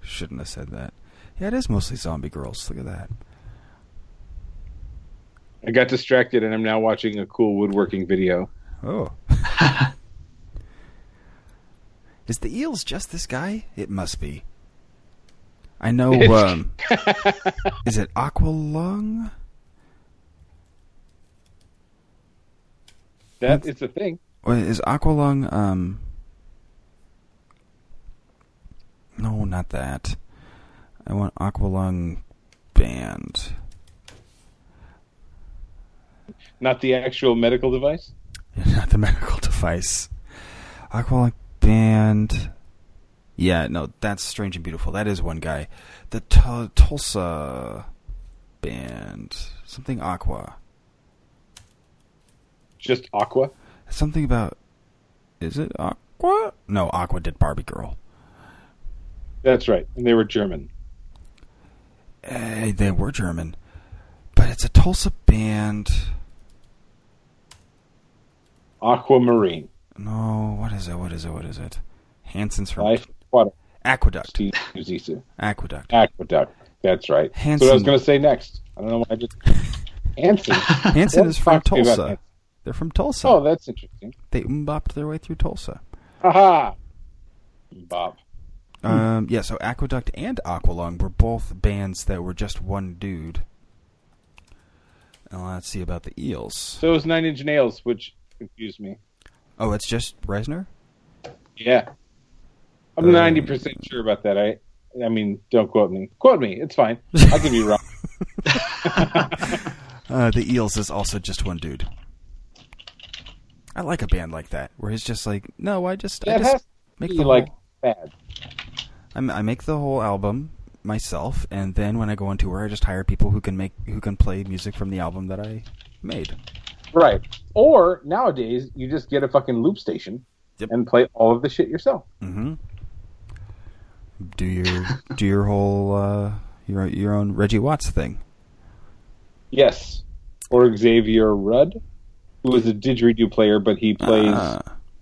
Shouldn't 0.02 0.39
have 0.39 0.48
said 0.48 0.70
that. 0.70 0.93
Yeah, 1.38 1.48
it 1.48 1.54
is 1.54 1.70
mostly 1.70 1.98
zombie 1.98 2.30
girls. 2.30 2.70
Look 2.70 2.80
at 2.80 2.86
that. 2.86 3.10
I 5.67 5.72
got 5.72 5.89
distracted 5.89 6.41
and 6.41 6.54
I'm 6.54 6.63
now 6.63 6.80
watching 6.80 7.20
a 7.20 7.26
cool 7.26 7.58
woodworking 7.58 8.08
video. 8.08 8.50
Oh. 8.82 9.12
is 12.28 12.39
the 12.39 12.58
eels 12.58 12.86
just 12.86 13.12
this 13.12 13.28
guy? 13.28 13.65
It 13.76 13.89
must 13.89 14.22
be. 14.22 14.46
I 15.80 15.92
know 15.92 16.13
um 16.36 16.72
is 17.86 17.98
it 17.98 18.13
Aqualung? 18.16 19.32
That 23.40 23.66
is 23.66 23.76
the 23.76 23.88
thing. 23.88 24.20
Is 24.48 24.82
Aqualung 24.82 25.52
um 25.52 26.00
No, 29.18 29.46
not 29.46 29.70
that. 29.70 30.16
I 31.06 31.13
want 31.13 31.34
Aqualung 31.36 32.22
band. 32.74 33.54
Not 36.60 36.82
the 36.82 36.96
actual 36.96 37.36
medical 37.36 37.72
device. 37.72 38.12
Not 38.66 38.90
the 38.90 38.98
medical 38.98 39.38
device. 39.38 40.10
Aqualung 40.92 41.34
band. 41.60 42.52
Yeah, 43.39 43.67
no, 43.67 43.91
that's 44.02 44.23
Strange 44.23 44.56
and 44.56 44.63
Beautiful. 44.63 44.91
That 44.91 45.06
is 45.08 45.21
one 45.21 45.38
guy. 45.38 45.67
The 46.10 46.21
Tul- 46.21 46.71
Tulsa 46.73 47.86
band. 48.62 49.38
Something 49.63 50.02
Aqua. 50.02 50.56
Just 52.80 53.08
Aqua. 53.13 53.52
Something 53.89 54.23
about. 54.23 54.58
Is 55.39 55.60
it 55.60 55.71
Aqua? 55.78 56.54
No, 56.67 56.89
Aqua 56.91 57.19
did 57.19 57.38
Barbie 57.38 57.62
Girl. 57.62 57.95
That's 59.43 59.67
right. 59.67 59.88
And 59.95 60.06
they 60.06 60.15
were 60.15 60.23
German. 60.23 60.71
Eh, 62.23 62.71
they 62.76 62.89
were 62.89 63.12
German. 63.12 63.56
But 64.36 64.50
it's 64.50 64.65
a 64.65 64.69
Tulsa 64.69 65.12
band. 65.28 65.89
Aquamarine. 68.82 69.69
No, 69.95 70.58
what 70.60 70.71
is 70.71 70.88
it? 70.88 70.95
What 70.95 71.13
is 71.13 71.23
it? 71.23 71.30
What 71.30 71.45
is 71.45 71.60
it? 71.60 71.80
Hanson's 72.23 72.71
from 72.71 72.86
Life 72.86 73.08
Aquatic. 73.32 73.54
Aqueduct. 73.86 74.42
Aqueduct. 75.40 75.94
Aqueduct. 75.94 76.56
That's 76.82 77.10
right. 77.10 77.32
That's 77.34 77.62
what 77.62 77.70
I 77.70 77.74
was 77.74 77.84
Hanson. 77.84 77.84
going 77.84 78.00
to 78.00 78.04
say 78.04 78.18
next. 78.18 78.62
I 78.76 78.82
don't 78.82 78.90
know 78.90 79.00
why 79.00 79.06
I 79.12 79.16
just. 79.16 79.36
Hanson. 80.18 80.54
Hanson 80.54 81.22
What 81.22 81.30
is 81.30 81.38
from 81.38 81.54
talk 81.56 81.63
to 81.66 81.76
me 81.76 81.82
about 81.82 81.96
Tulsa. 81.96 82.20
They're 82.63 82.74
from 82.74 82.92
Tulsa. 82.92 83.28
Oh, 83.28 83.44
that's 83.44 83.68
interesting. 83.68 84.13
They 84.32 84.42
bopped 84.42 84.94
their 84.94 85.08
way 85.08 85.18
through 85.18 85.36
Tulsa. 85.38 85.80
Haha. 86.22 86.74
Bob. 87.72 88.18
Um, 88.84 89.28
yeah, 89.30 89.42
so 89.42 89.58
Aqueduct 89.62 90.12
and 90.13 90.40
Aqualung 90.46 91.02
were 91.02 91.10
both 91.10 91.54
bands 91.56 92.06
that 92.06 92.24
were 92.24 92.34
just 92.34 92.62
one 92.62 92.96
dude. 92.96 93.42
And 95.32 95.46
let's 95.46 95.68
see 95.68 95.82
about 95.82 96.04
the 96.04 96.13
Eels. 96.18 96.56
So 96.56 96.94
is 96.94 97.06
Nine 97.06 97.26
Inch 97.26 97.44
Nails, 97.44 97.82
which 97.84 98.16
confused 98.38 98.80
me. 98.80 98.98
Oh, 99.60 99.72
it's 99.74 99.88
just 99.88 100.20
Reznor? 100.22 100.68
Yeah. 101.58 101.90
I'm 102.98 103.08
Uh, 103.10 103.12
ninety 103.12 103.42
percent 103.42 103.78
sure 103.90 104.02
about 104.02 104.24
that. 104.24 104.38
I 104.38 104.58
I 105.04 105.10
mean, 105.10 105.40
don't 105.52 105.70
quote 105.70 105.92
me. 105.92 106.10
Quote 106.20 106.40
me. 106.40 106.60
It's 106.60 106.76
fine. 106.76 106.98
I 107.16 107.38
can 107.38 107.52
be 107.52 107.62
wrong. 107.64 107.80
Uh, 110.10 110.32
the 110.32 110.46
Eels 110.50 110.78
is 110.78 110.90
also 110.90 111.20
just 111.20 111.46
one 111.46 111.58
dude. 111.58 111.86
I 113.76 113.82
like 113.82 114.02
a 114.02 114.08
band 114.08 114.32
like 114.32 114.50
that, 114.50 114.72
where 114.78 114.90
he's 114.90 115.04
just 115.04 115.28
like, 115.28 115.46
no, 115.58 115.86
I 115.86 115.96
just, 115.98 116.28
I 116.28 116.38
just 116.40 116.66
make 116.98 117.16
the 117.16 117.24
like 117.24 117.50
whole, 117.50 117.58
bad. 117.82 118.12
I'm- 119.16 119.30
I 119.30 119.42
make 119.42 119.64
the 119.64 119.78
whole 119.78 120.02
album 120.02 120.52
myself, 120.84 121.46
and 121.52 121.76
then 121.76 121.98
when 122.00 122.10
I 122.10 122.16
go 122.16 122.28
on 122.28 122.38
tour, 122.38 122.64
I 122.66 122.70
just 122.70 122.86
hire 122.86 123.04
people 123.04 123.30
who 123.32 123.42
can 123.42 123.58
make, 123.58 123.74
who 123.86 124.00
can 124.00 124.16
play 124.16 124.44
music 124.46 124.76
from 124.76 124.90
the 124.90 125.00
album 125.00 125.28
that 125.28 125.40
I 125.46 125.64
made. 126.02 126.36
Right. 126.94 127.22
Or 127.54 128.02
nowadays 128.06 128.72
you 128.76 128.90
just 128.90 129.10
get 129.10 129.22
a 129.24 129.28
fucking 129.28 129.62
loop 129.62 129.78
station 129.78 130.26
Yep. 130.60 130.70
and 130.72 130.88
play 130.88 131.08
all 131.14 131.36
of 131.36 131.42
the 131.44 131.50
shit 131.50 131.68
yourself. 131.68 132.06
Mm-hmm. 132.24 132.54
Do 134.38 134.45
your, 134.45 134.86
do 135.15 135.25
your 135.25 135.43
whole, 135.45 135.95
uh, 135.95 136.32
your 136.67 136.88
your 136.88 137.13
own 137.15 137.34
Reggie 137.34 137.60
Watts 137.60 137.89
thing. 137.89 138.19
Yes. 139.51 140.03
Or 140.49 140.75
Xavier 140.75 141.36
Rudd, 141.36 141.82
who 142.43 142.56
is 142.56 142.65
a 142.67 142.73
didgeridoo 142.73 143.32
player, 143.32 143.60
but 143.60 143.77
he 143.77 143.93
plays, 143.93 144.34
Ah. 144.34 144.62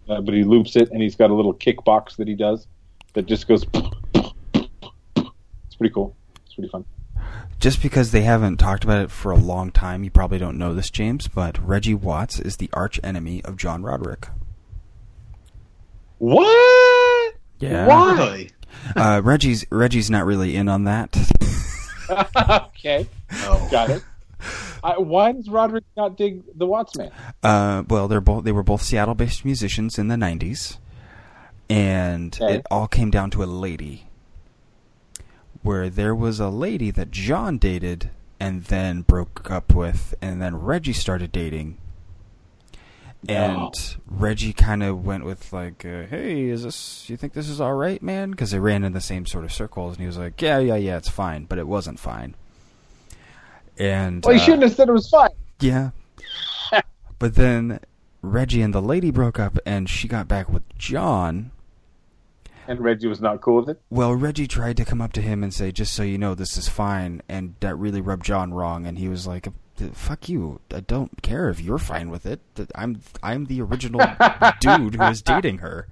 uh, 0.09 0.21
but 0.21 0.33
he 0.33 0.43
loops 0.43 0.75
it, 0.75 0.89
and 0.91 1.01
he's 1.01 1.15
got 1.15 1.29
a 1.29 1.33
little 1.33 1.53
kickbox 1.53 2.15
that 2.17 2.27
he 2.27 2.35
does 2.35 2.67
that 3.13 3.25
just 3.25 3.47
goes. 3.47 3.63
It's 4.13 5.75
pretty 5.77 5.93
cool. 5.93 6.15
It's 6.45 6.55
pretty 6.55 6.69
fun. 6.69 6.83
Just 7.59 7.81
because 7.81 8.11
they 8.11 8.21
haven't 8.21 8.57
talked 8.57 8.83
about 8.83 9.01
it 9.03 9.11
for 9.11 9.31
a 9.31 9.37
long 9.37 9.71
time, 9.71 10.03
you 10.03 10.11
probably 10.11 10.37
don't 10.37 10.57
know 10.57 10.73
this, 10.73 10.89
James, 10.89 11.27
but 11.27 11.57
Reggie 11.65 11.93
Watts 11.95 12.39
is 12.39 12.57
the 12.57 12.69
arch 12.73 12.99
enemy 13.03 13.41
of 13.45 13.55
John 13.57 13.81
Roderick. 13.81 14.27
What? 16.17 17.35
Yeah. 17.59 17.87
Why? 17.87 18.49
Really? 18.95 19.07
Uh, 19.07 19.21
Reggie's 19.21 19.65
Reggie's 19.71 20.09
not 20.09 20.25
really 20.25 20.55
in 20.55 20.67
on 20.69 20.83
that. 20.85 21.15
okay, 22.67 23.07
Oh. 23.43 23.67
got 23.71 23.89
it. 23.89 24.03
I, 24.83 24.97
why 24.99 25.31
does 25.31 25.49
Roderick 25.49 25.85
not 25.97 26.17
dig 26.17 26.43
the 26.55 26.67
Watts 26.67 26.95
man? 26.95 27.09
Uh, 27.41 27.83
well, 27.87 28.07
they're 28.07 28.21
both 28.21 28.43
they 28.43 28.51
were 28.51 28.61
both 28.63 28.83
Seattle-based 28.83 29.43
musicians 29.43 29.97
in 29.97 30.07
the 30.07 30.15
'90s, 30.15 30.77
and 31.69 32.37
Okay. 32.39 32.55
it 32.57 32.65
all 32.69 32.87
came 32.87 33.09
down 33.09 33.31
to 33.31 33.43
a 33.43 33.45
lady. 33.45 34.07
Where 35.63 35.89
there 35.89 36.13
was 36.13 36.39
a 36.39 36.49
lady 36.49 36.91
that 36.91 37.09
John 37.09 37.57
dated 37.57 38.11
and 38.39 38.65
then 38.65 39.01
broke 39.01 39.49
up 39.49 39.73
with, 39.73 40.13
and 40.21 40.39
then 40.39 40.57
Reggie 40.57 40.93
started 40.93 41.31
dating. 41.31 41.77
And 43.27 43.55
No. 43.57 43.71
Reggie 44.07 44.53
kind 44.53 44.83
of 44.83 45.05
went 45.05 45.25
with 45.25 45.51
like, 45.51 45.83
uh, 45.85 46.03
"Hey, 46.07 46.45
is 46.49 46.63
this? 46.63 47.09
You 47.09 47.17
think 47.17 47.33
this 47.33 47.49
is 47.49 47.59
all 47.59 47.73
right, 47.73 48.01
man?" 48.01 48.31
Because 48.31 48.51
they 48.51 48.59
ran 48.59 48.83
in 48.83 48.93
the 48.93 49.01
same 49.01 49.25
sort 49.25 49.43
of 49.45 49.51
circles, 49.53 49.93
and 49.95 50.01
he 50.01 50.07
was 50.07 50.17
like, 50.17 50.41
"Yeah, 50.41 50.59
yeah, 50.59 50.75
yeah, 50.75 50.97
it's 50.97 51.09
fine," 51.09 51.45
but 51.45 51.57
it 51.57 51.67
wasn't 51.67 51.99
fine. 51.99 52.35
And 53.77 54.23
Well, 54.23 54.35
you 54.35 54.41
uh, 54.41 54.43
shouldn't 54.43 54.63
have 54.63 54.73
said 54.73 54.89
it 54.89 54.93
was 54.93 55.09
fine. 55.09 55.29
yeah. 55.59 55.89
but 57.19 57.35
then 57.35 57.79
Reggie 58.21 58.61
and 58.61 58.73
the 58.73 58.81
lady 58.81 59.11
broke 59.11 59.39
up 59.39 59.59
and 59.65 59.89
she 59.89 60.07
got 60.07 60.27
back 60.27 60.49
with 60.49 60.63
John. 60.77 61.51
And 62.67 62.79
Reggie 62.79 63.07
was 63.07 63.21
not 63.21 63.41
cool 63.41 63.57
with 63.57 63.69
it. 63.69 63.81
Well, 63.91 64.15
Reggie 64.15 64.47
tried 64.47 64.77
to 64.77 64.85
come 64.85 65.01
up 65.01 65.13
to 65.13 65.21
him 65.21 65.43
and 65.43 65.53
say, 65.53 65.71
just 65.71 65.93
so 65.93 66.01
you 66.03 66.17
know, 66.17 66.33
this 66.33 66.57
is 66.57 66.67
fine. 66.67 67.21
And 67.29 67.53
that 67.59 67.75
really 67.75 68.01
rubbed 68.01 68.25
John 68.25 68.53
wrong. 68.53 68.87
And 68.87 68.97
he 68.97 69.07
was 69.07 69.27
like, 69.27 69.47
fuck 69.93 70.29
you. 70.29 70.61
I 70.73 70.79
don't 70.79 71.21
care 71.21 71.49
if 71.49 71.61
you're 71.61 71.77
fine 71.77 72.09
with 72.09 72.25
it. 72.25 72.41
I'm, 72.75 73.01
I'm 73.21 73.45
the 73.45 73.61
original 73.61 74.01
dude 74.59 74.95
who 74.95 75.03
is 75.03 75.21
dating 75.21 75.59
her. 75.59 75.87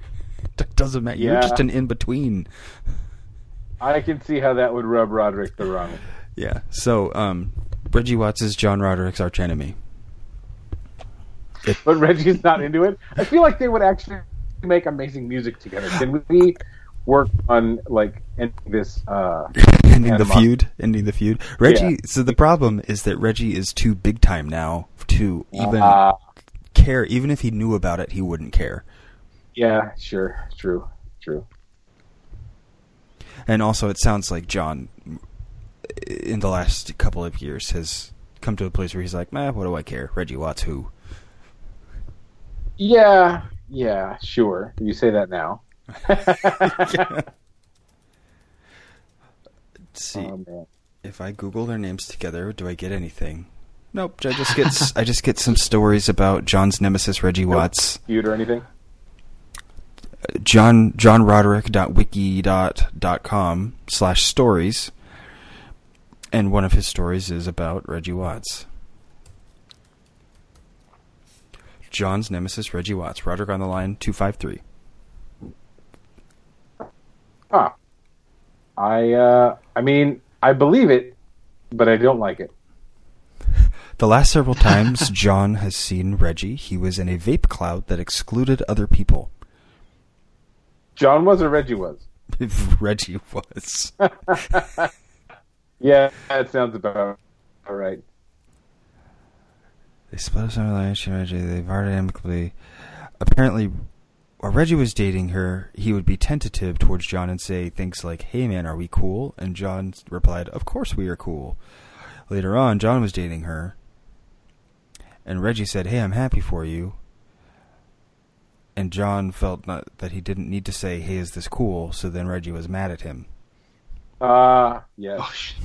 Doesn't 0.76 1.04
matter. 1.04 1.18
You're 1.18 1.42
just 1.42 1.60
an 1.60 1.70
in 1.70 1.88
between. 1.88 2.48
I 3.82 4.02
can 4.02 4.22
see 4.22 4.40
how 4.40 4.54
that 4.54 4.74
would 4.74 4.86
rub 4.86 5.12
Roderick 5.12 5.58
the 5.58 5.66
wrong 5.66 5.92
way. 5.92 6.00
Yeah. 6.36 6.62
So, 6.70 7.14
um, 7.14 7.52
Reggie 7.92 8.16
Watts 8.16 8.42
is 8.42 8.56
John 8.56 8.82
Roderick's 8.82 9.22
archenemy. 9.22 9.76
But 11.86 11.96
Reggie's 11.96 12.44
not 12.44 12.62
into 12.62 12.84
it. 12.84 12.98
I 13.16 13.24
feel 13.24 13.42
like 13.42 13.60
they 13.60 13.68
would 13.68 13.82
actually 13.82 14.18
make 14.62 14.86
amazing 14.86 15.28
music 15.28 15.60
together. 15.60 15.90
Can 15.90 16.24
we 16.28 16.56
work 17.06 17.30
on 17.50 17.80
like 17.88 18.22
ending 18.38 18.56
this? 18.66 19.04
Uh, 19.08 19.48
ending 19.86 20.18
the 20.18 20.26
feud. 20.26 20.70
Ending 20.80 21.06
the 21.06 21.12
feud. 21.12 21.40
Reggie. 21.60 21.84
Yeah. 21.84 21.98
So 22.06 22.24
the 22.24 22.36
problem 22.36 22.82
is 22.88 23.04
that 23.04 23.18
Reggie 23.18 23.56
is 23.56 23.74
too 23.74 23.96
big 23.96 24.22
time 24.22 24.48
now 24.48 24.88
to 25.08 25.46
even 25.52 25.82
uh, 25.82 26.14
care. 26.74 27.06
Even 27.06 27.30
if 27.32 27.42
he 27.42 27.52
knew 27.52 27.76
about 27.76 28.00
it, 28.00 28.12
he 28.12 28.22
wouldn't 28.22 28.54
care. 28.54 28.84
yeah, 29.56 29.92
sure, 29.98 30.50
true, 30.58 30.88
true. 31.22 31.46
And 33.48 33.62
also, 33.62 33.90
it 33.90 33.98
sounds 34.00 34.32
like 34.32 34.48
John, 34.48 34.88
in 36.08 36.40
the 36.40 36.50
last 36.50 36.98
couple 36.98 37.26
of 37.26 37.42
years, 37.42 37.72
has 37.72 38.14
come 38.42 38.56
to 38.56 38.66
a 38.66 38.72
place 38.72 38.94
where 38.94 39.02
he's 39.02 39.14
like, 39.14 39.34
"Man, 39.34 39.54
what 39.56 39.66
do 39.66 39.76
I 39.76 39.84
care? 39.84 40.12
Reggie 40.16 40.38
Watts, 40.38 40.64
who?" 40.64 40.90
Yeah, 42.78 43.44
yeah, 43.70 44.18
sure. 44.24 44.74
You 44.80 44.94
say 44.94 45.10
that 45.12 45.30
now. 45.30 45.62
Let's 45.88 47.32
see. 50.04 50.22
Oh, 50.22 50.68
if 51.04 51.22
I 51.22 51.32
Google 51.32 51.66
their 51.66 51.78
names 51.78 52.08
together, 52.08 52.52
do 52.54 52.68
I 52.68 52.76
get 52.76 52.92
anything? 52.92 53.48
Nope. 53.94 54.22
I 54.26 54.32
just 54.32 54.56
get 54.56 54.92
I 54.96 55.04
just 55.04 55.22
get 55.24 55.38
some 55.38 55.56
stories 55.56 56.10
about 56.10 56.46
John's 56.46 56.82
nemesis, 56.82 57.22
Reggie 57.22 57.46
Watts. 57.46 57.98
Feud 58.08 58.28
or 58.28 58.34
anything? 58.34 58.64
John 60.42 60.94
johnroderick.wiki.com 60.94 63.76
slash 63.88 64.24
stories, 64.24 64.92
and 66.32 66.52
one 66.52 66.64
of 66.64 66.72
his 66.72 66.88
stories 66.88 67.30
is 67.30 67.46
about 67.46 67.88
Reggie 67.90 68.14
Watts. 68.14 68.66
John's 71.92 72.32
nemesis, 72.32 72.74
Reggie 72.74 72.94
Watts. 72.94 73.26
Roderick 73.26 73.50
on 73.50 73.60
the 73.60 73.68
line, 73.68 73.98
two 73.98 74.14
five 74.14 74.38
three. 74.38 74.62
I 77.54 79.14
uh, 79.14 79.58
I 79.76 79.82
mean, 79.82 80.22
I 80.42 80.54
believe 80.54 80.90
it, 80.90 81.16
but 81.72 81.88
I 81.88 81.98
don't 81.98 82.20
like 82.20 82.40
it. 82.40 82.52
The 84.00 84.08
last 84.08 84.32
several 84.32 84.56
times 84.56 85.10
John 85.12 85.56
has 85.56 85.76
seen 85.76 86.16
Reggie, 86.16 86.56
he 86.56 86.78
was 86.78 86.98
in 86.98 87.08
a 87.08 87.18
vape 87.18 87.48
cloud 87.48 87.88
that 87.88 88.00
excluded 88.00 88.64
other 88.68 88.88
people. 88.88 89.30
John 90.96 91.26
was 91.26 91.42
or 91.42 91.50
Reggie 91.50 91.76
was. 91.76 91.98
Reggie 92.80 93.20
was. 93.32 93.94
Yeah, 95.84 96.12
that 96.30 96.50
sounds 96.50 96.76
about 96.76 97.20
all 97.68 97.76
right. 97.76 98.02
They 100.12 100.18
split 100.18 100.46
up 100.46 100.52
some 100.52 100.70
relation, 100.74 101.14
Reggie. 101.14 101.42
They've 101.42 101.68
parted 101.68 101.92
amicably. 101.92 102.54
Apparently, 103.20 103.70
while 104.44 104.52
Reggie 104.52 104.76
was 104.76 104.94
dating 104.94 105.30
her, 105.30 105.72
he 105.74 105.94
would 105.94 106.06
be 106.06 106.18
tentative 106.18 106.78
towards 106.78 107.08
John 107.08 107.30
and 107.30 107.40
say 107.40 107.70
things 107.70 108.04
like, 108.04 108.24
Hey 108.24 108.46
man, 108.46 108.66
are 108.66 108.76
we 108.76 108.90
cool? 108.92 109.34
And 109.38 109.56
John 109.56 109.94
replied, 110.10 110.50
Of 110.50 110.66
course 110.66 110.98
we 110.98 111.08
are 111.08 111.16
cool. 111.16 111.58
Later 112.30 112.58
on, 112.58 112.78
John 112.78 113.00
was 113.00 113.14
dating 113.14 113.44
her, 113.44 113.78
and 115.26 115.42
Reggie 115.42 115.64
said, 115.64 115.88
Hey, 115.88 116.02
I'm 116.02 116.12
happy 116.12 116.42
for 116.42 116.66
you. 116.66 116.96
And 118.76 118.92
John 118.92 119.32
felt 119.32 119.66
not, 119.66 119.88
that 120.00 120.12
he 120.12 120.20
didn't 120.20 120.50
need 120.50 120.66
to 120.66 120.74
say, 120.74 121.00
Hey, 121.00 121.16
is 121.16 121.32
this 121.32 121.48
cool? 121.48 121.94
So 121.94 122.10
then 122.10 122.28
Reggie 122.28 122.52
was 122.52 122.68
mad 122.68 122.92
at 122.92 123.00
him. 123.00 123.28
Uh 124.20 124.82
yes. 124.98 125.20
Oh, 125.22 125.32
shit. 125.34 125.58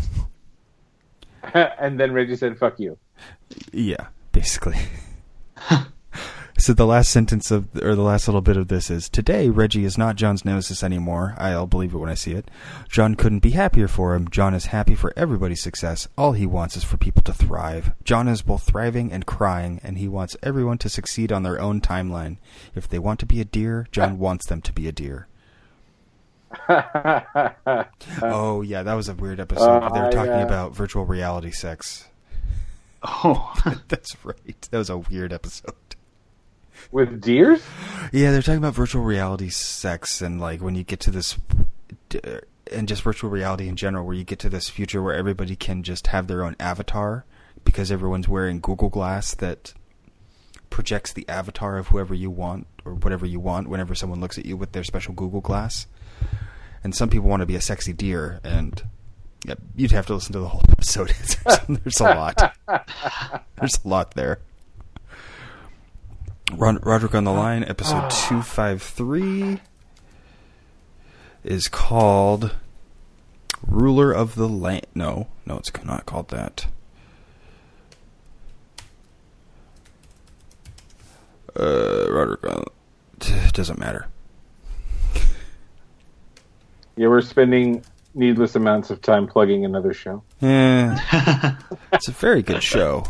and 1.81 1.99
then 1.99 2.12
Reggie 2.12 2.37
said, 2.37 2.57
"Fuck 2.57 2.79
you." 2.79 2.97
Yeah, 3.72 4.07
basically. 4.31 4.76
so 6.59 6.72
the 6.72 6.86
last 6.86 7.11
sentence 7.11 7.50
of, 7.50 7.68
or 7.82 7.94
the 7.94 8.02
last 8.02 8.28
little 8.28 8.40
bit 8.40 8.56
of 8.56 8.68
this 8.68 8.90
is 8.90 9.09
Today, 9.09 9.48
Reggie 9.48 9.84
is 9.84 9.96
not 9.96 10.16
John's 10.16 10.44
nemesis 10.44 10.82
anymore. 10.82 11.34
I'll 11.38 11.66
believe 11.66 11.94
it 11.94 11.98
when 11.98 12.11
I 12.11 12.14
see 12.14 12.32
it. 12.32 12.50
John 12.88 13.14
couldn't 13.14 13.38
be 13.40 13.50
happier 13.50 13.88
for 13.88 14.14
him. 14.14 14.28
John 14.28 14.54
is 14.54 14.66
happy 14.66 14.94
for 14.94 15.12
everybody's 15.16 15.62
success. 15.62 16.09
All 16.18 16.32
he 16.32 16.46
wants 16.46 16.76
is 16.76 16.84
for 16.84 16.96
people 16.96 17.22
to 17.22 17.32
thrive. 17.32 17.92
John 18.04 18.28
is 18.28 18.42
both 18.42 18.64
thriving 18.64 19.12
and 19.12 19.24
crying, 19.24 19.80
and 19.82 19.98
he 19.98 20.09
wants 20.09 20.36
everyone 20.42 20.78
to 20.78 20.88
succeed 20.88 21.32
on 21.32 21.42
their 21.42 21.61
own 21.61 21.80
timeline. 21.80 22.38
If 22.74 22.88
they 22.88 22.98
want 22.98 23.20
to 23.20 23.26
be 23.26 23.40
a 23.40 23.44
deer, 23.44 23.86
John 23.92 24.18
wants 24.20 24.46
them 24.46 24.61
to 24.62 24.72
be 24.72 24.88
a 24.88 24.92
deer. 24.92 25.28
Oh, 28.22 28.62
yeah, 28.62 28.82
that 28.82 28.94
was 28.94 29.09
a 29.09 29.14
weird 29.14 29.38
episode. 29.40 29.82
Uh, 29.82 29.88
they 29.90 30.00
were 30.00 30.11
talking 30.11 30.32
yeah. 30.32 30.42
about 30.42 30.74
virtual 30.74 31.04
reality 31.04 31.50
sex. 31.50 32.09
Oh, 33.02 33.54
That's 33.88 34.16
right. 34.24 34.68
That 34.70 34.78
was 34.78 34.90
a 34.90 34.98
weird 34.98 35.32
episode. 35.32 35.74
With 36.91 37.20
deers? 37.20 37.62
Yeah, 38.12 38.31
they're 38.33 38.43
talking 38.43 38.59
about 38.59 38.74
virtual 38.74 39.03
reality 39.03 39.49
sex 39.51 40.22
and 40.22 40.41
like 40.41 40.61
when 40.61 40.74
you 40.74 40.85
get 40.85 41.01
to 41.01 41.11
this 41.11 41.39
and 42.72 42.89
just 42.89 43.03
virtual 43.03 43.31
reality 43.31 43.68
in 43.68 43.76
general 43.76 44.05
where 44.07 44.14
you 44.14 44.24
get 44.24 44.39
to 44.41 44.49
this 44.49 44.68
future 44.68 45.03
where 45.03 45.14
everybody 45.14 45.57
can 45.57 45.83
just 45.83 46.09
have 46.09 46.26
their 46.26 46.45
own 46.45 46.57
avatar 46.61 47.24
because 47.64 47.91
everyone's 47.91 48.29
wearing 48.29 48.61
Google 48.61 48.89
Glass 48.89 49.35
that 49.37 49.74
projects 50.70 51.12
the 51.12 51.29
avatar 51.29 51.79
of 51.79 51.89
whoever 51.89 52.14
you 52.14 52.31
want 52.31 52.66
or 52.85 52.95
whatever 52.95 53.26
you 53.26 53.41
want 53.41 53.68
whenever 53.68 53.95
someone 53.95 54.20
looks 54.20 54.39
at 54.39 54.47
you 54.47 54.57
with 54.57 54.72
their 54.72 54.85
special 54.85 55.14
Google 55.14 55.41
Glass. 55.41 55.87
And 56.85 56.95
some 56.95 57.09
people 57.09 57.29
want 57.29 57.41
to 57.41 57.47
be 57.47 57.57
a 57.57 57.61
sexy 57.61 57.93
deer 57.93 58.41
and 58.45 58.83
yeah, 59.45 59.55
you'd 59.76 59.93
have 59.93 60.07
to 60.07 60.14
listen 60.14 60.33
to 60.33 60.41
the 60.41 60.49
whole 60.49 60.62
episode. 60.70 61.09
there's, 61.45 61.59
there's 61.68 62.01
a 62.01 62.05
lot. 62.05 62.57
There's 63.57 63.79
a 63.85 63.89
lot 63.89 64.14
there. 64.14 64.41
Rod- 66.53 66.84
Roderick 66.84 67.14
on 67.14 67.24
the 67.24 67.32
Line, 67.32 67.64
episode 67.64 68.11
253, 68.11 69.61
is 71.44 71.68
called 71.68 72.55
Ruler 73.66 74.12
of 74.12 74.34
the 74.34 74.49
Land. 74.49 74.86
No, 74.94 75.28
no, 75.44 75.59
it's 75.59 75.70
not 75.84 76.07
called 76.07 76.28
that. 76.28 76.66
Uh, 81.59 82.07
Roderick 82.11 82.46
on. 82.46 82.64
Doesn't 83.53 83.78
matter. 83.78 84.07
Yeah, 86.96 87.09
we're 87.09 87.20
spending 87.20 87.84
needless 88.14 88.57
amounts 88.57 88.90
of 88.90 89.03
time 89.03 89.26
plugging 89.26 89.64
another 89.64 89.92
show. 89.92 90.22
Eh, 90.40 90.99
it's 91.92 92.09
a 92.09 92.12
very 92.12 92.42
good 92.42 92.62
show. 92.62 93.05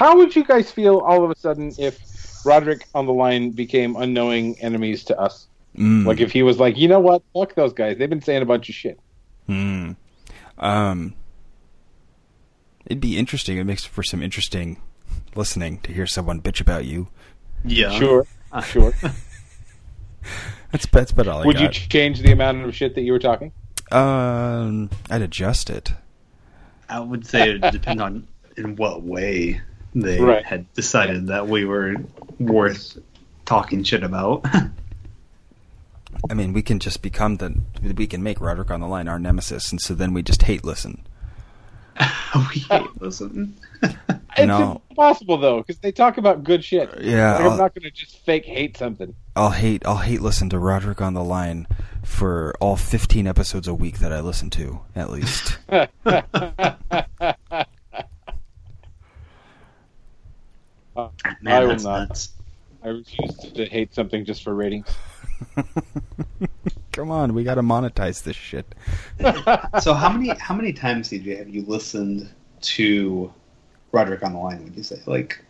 How 0.00 0.16
would 0.16 0.34
you 0.34 0.44
guys 0.44 0.70
feel 0.70 1.00
all 1.00 1.22
of 1.22 1.30
a 1.30 1.36
sudden 1.36 1.74
if 1.78 2.00
Roderick 2.46 2.88
on 2.94 3.04
the 3.04 3.12
line 3.12 3.50
became 3.50 3.96
unknowing 3.96 4.58
enemies 4.60 5.04
to 5.04 5.20
us? 5.20 5.46
Mm. 5.76 6.06
Like 6.06 6.20
if 6.20 6.32
he 6.32 6.42
was 6.42 6.58
like, 6.58 6.78
you 6.78 6.88
know 6.88 7.00
what, 7.00 7.22
fuck 7.34 7.54
those 7.54 7.74
guys. 7.74 7.98
They've 7.98 8.08
been 8.08 8.22
saying 8.22 8.40
a 8.40 8.46
bunch 8.46 8.70
of 8.70 8.74
shit. 8.74 8.98
Hmm. 9.46 9.92
Um, 10.56 11.12
it'd 12.86 12.98
be 13.02 13.18
interesting. 13.18 13.58
It 13.58 13.64
makes 13.64 13.84
for 13.84 14.02
some 14.02 14.22
interesting 14.22 14.80
listening 15.34 15.80
to 15.80 15.92
hear 15.92 16.06
someone 16.06 16.40
bitch 16.40 16.62
about 16.62 16.86
you. 16.86 17.08
yeah. 17.62 17.90
Sure, 17.90 18.26
sure. 18.64 18.94
That's 20.72 20.86
that's 20.86 21.12
about 21.12 21.28
all 21.28 21.42
I 21.42 21.44
Would 21.44 21.60
you 21.60 21.68
change 21.68 22.22
the 22.22 22.32
amount 22.32 22.64
of 22.64 22.74
shit 22.74 22.94
that 22.94 23.02
you 23.02 23.12
were 23.12 23.18
talking? 23.18 23.52
um, 23.92 24.88
I'd 25.10 25.20
adjust 25.20 25.68
it. 25.68 25.92
I 26.88 27.00
would 27.00 27.26
say 27.26 27.50
it 27.50 27.70
depends 27.70 28.00
on 28.00 28.26
in 28.56 28.76
what 28.76 29.02
way 29.02 29.60
they 29.94 30.20
Right. 30.20 30.44
had 30.44 30.72
decided 30.74 31.26
that 31.28 31.48
we 31.48 31.64
were 31.64 31.94
worth 32.38 32.98
talking 33.44 33.82
shit 33.82 34.02
about. 34.02 34.44
I 36.30 36.34
mean, 36.34 36.52
we 36.52 36.62
can 36.62 36.78
just 36.80 37.02
become 37.02 37.36
the 37.36 37.54
we 37.96 38.06
can 38.06 38.22
make 38.22 38.40
Roderick 38.40 38.70
on 38.70 38.80
the 38.80 38.88
line 38.88 39.08
our 39.08 39.18
nemesis, 39.18 39.70
and 39.70 39.80
so 39.80 39.94
then 39.94 40.12
we 40.12 40.22
just 40.22 40.42
hate 40.42 40.64
listen. 40.64 41.02
we 42.34 42.60
hate 42.60 43.00
listen. 43.00 43.54
It's 44.36 44.46
No. 44.46 44.80
impossible 44.90 45.38
though, 45.38 45.58
because 45.58 45.78
they 45.78 45.90
talk 45.90 46.16
about 46.16 46.44
good 46.44 46.62
shit. 46.64 46.88
Uh, 46.88 46.98
yeah, 47.00 47.32
Like, 47.32 47.40
I'll- 47.42 47.50
I'm 47.50 47.58
not 47.58 47.74
going 47.74 47.82
to 47.82 47.90
just 47.90 48.16
fake 48.24 48.44
hate 48.46 48.76
something. 48.76 49.12
I'll 49.34 49.50
hate 49.50 49.82
I'll 49.84 49.96
hate 49.98 50.20
listen 50.22 50.48
to 50.50 50.58
Roderick 50.58 51.00
on 51.00 51.14
the 51.14 51.24
line 51.24 51.66
for 52.04 52.54
all 52.60 52.76
15 52.76 53.26
episodes 53.26 53.66
a 53.66 53.74
week 53.74 53.98
that 53.98 54.12
I 54.12 54.20
listen 54.20 54.48
to 54.50 54.80
at 54.94 55.10
least. 55.10 55.58
Uh, 60.96 61.08
I 61.24 61.34
Man, 61.40 61.68
will 61.68 61.76
not. 61.76 62.08
nuts. 62.08 62.30
I 62.82 62.88
refuse 62.88 63.36
to 63.36 63.66
hate 63.66 63.94
something 63.94 64.24
just 64.24 64.42
for 64.42 64.54
ratings. 64.54 64.86
Come 66.92 67.10
on, 67.10 67.34
we 67.34 67.44
got 67.44 67.54
to 67.54 67.62
monetize 67.62 68.22
this 68.22 68.36
shit. 68.36 68.74
So 69.80 69.94
how 69.94 70.10
many 70.10 70.28
how 70.38 70.54
many 70.54 70.72
times, 70.72 71.10
CJ, 71.10 71.38
have 71.38 71.48
you 71.48 71.62
listened 71.62 72.28
to 72.62 73.32
Roderick 73.92 74.22
on 74.22 74.32
the 74.32 74.38
Line? 74.38 74.64
Would 74.64 74.76
you 74.76 74.82
say 74.82 75.00
like 75.06 75.44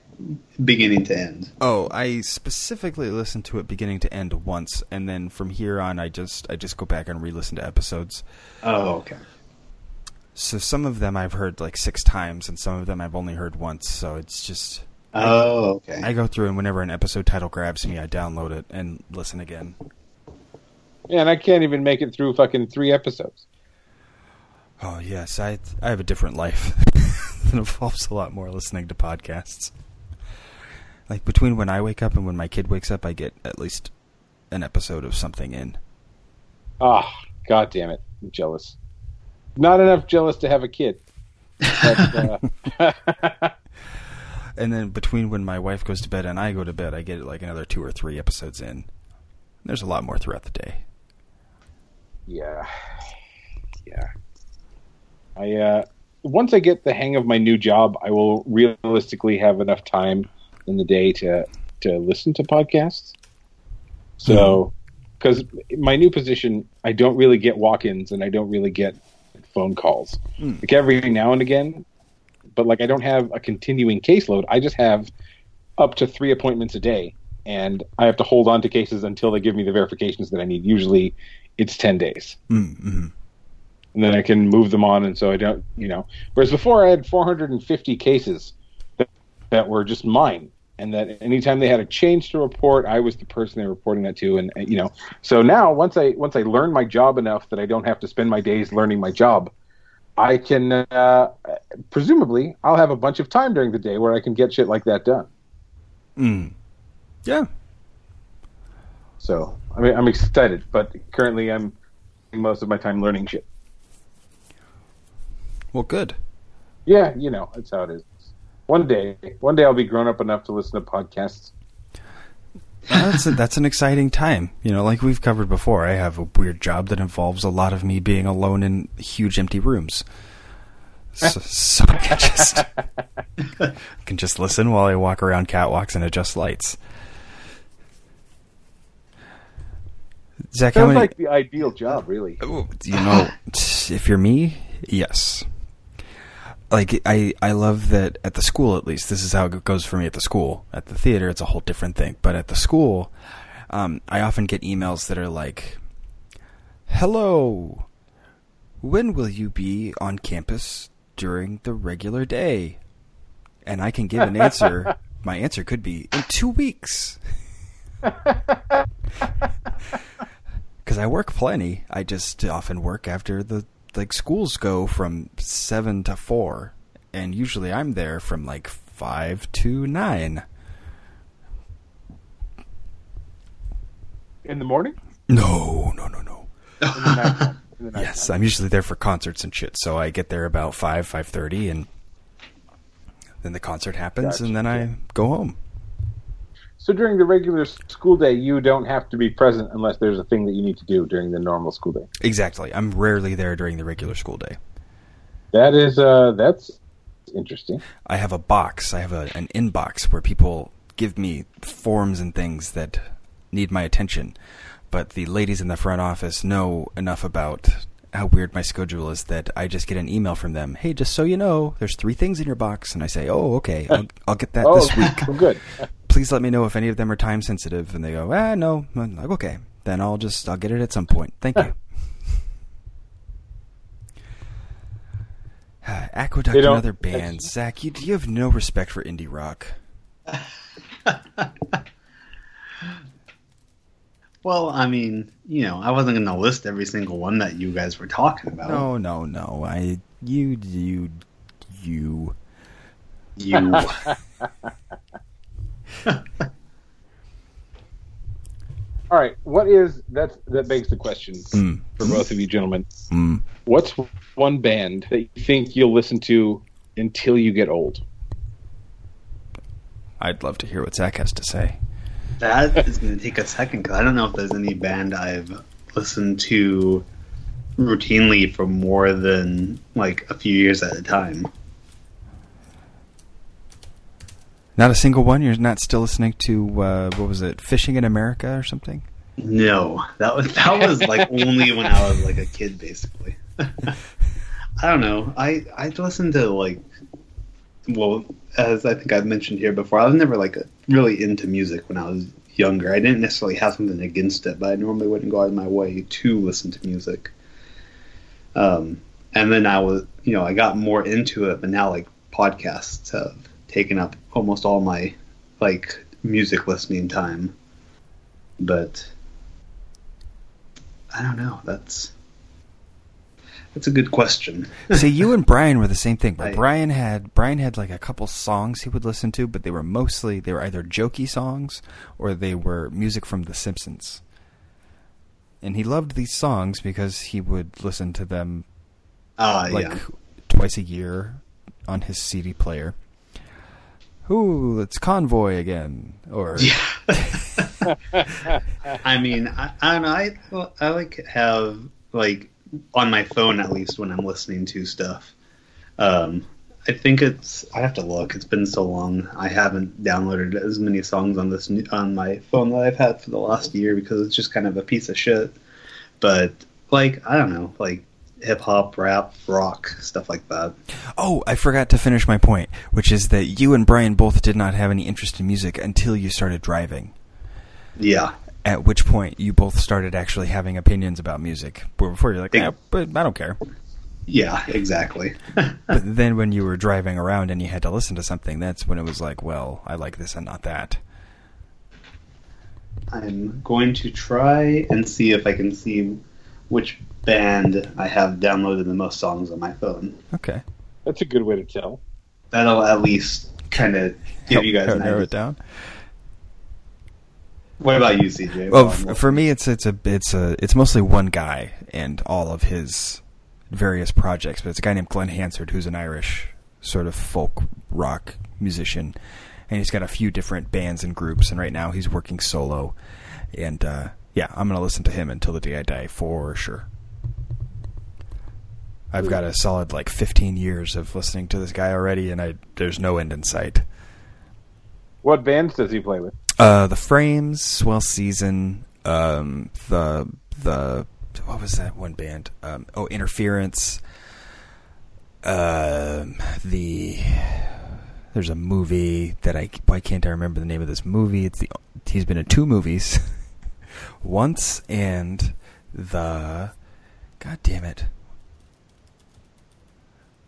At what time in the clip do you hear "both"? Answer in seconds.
262.06-262.30, 374.14-374.42, 379.52-379.78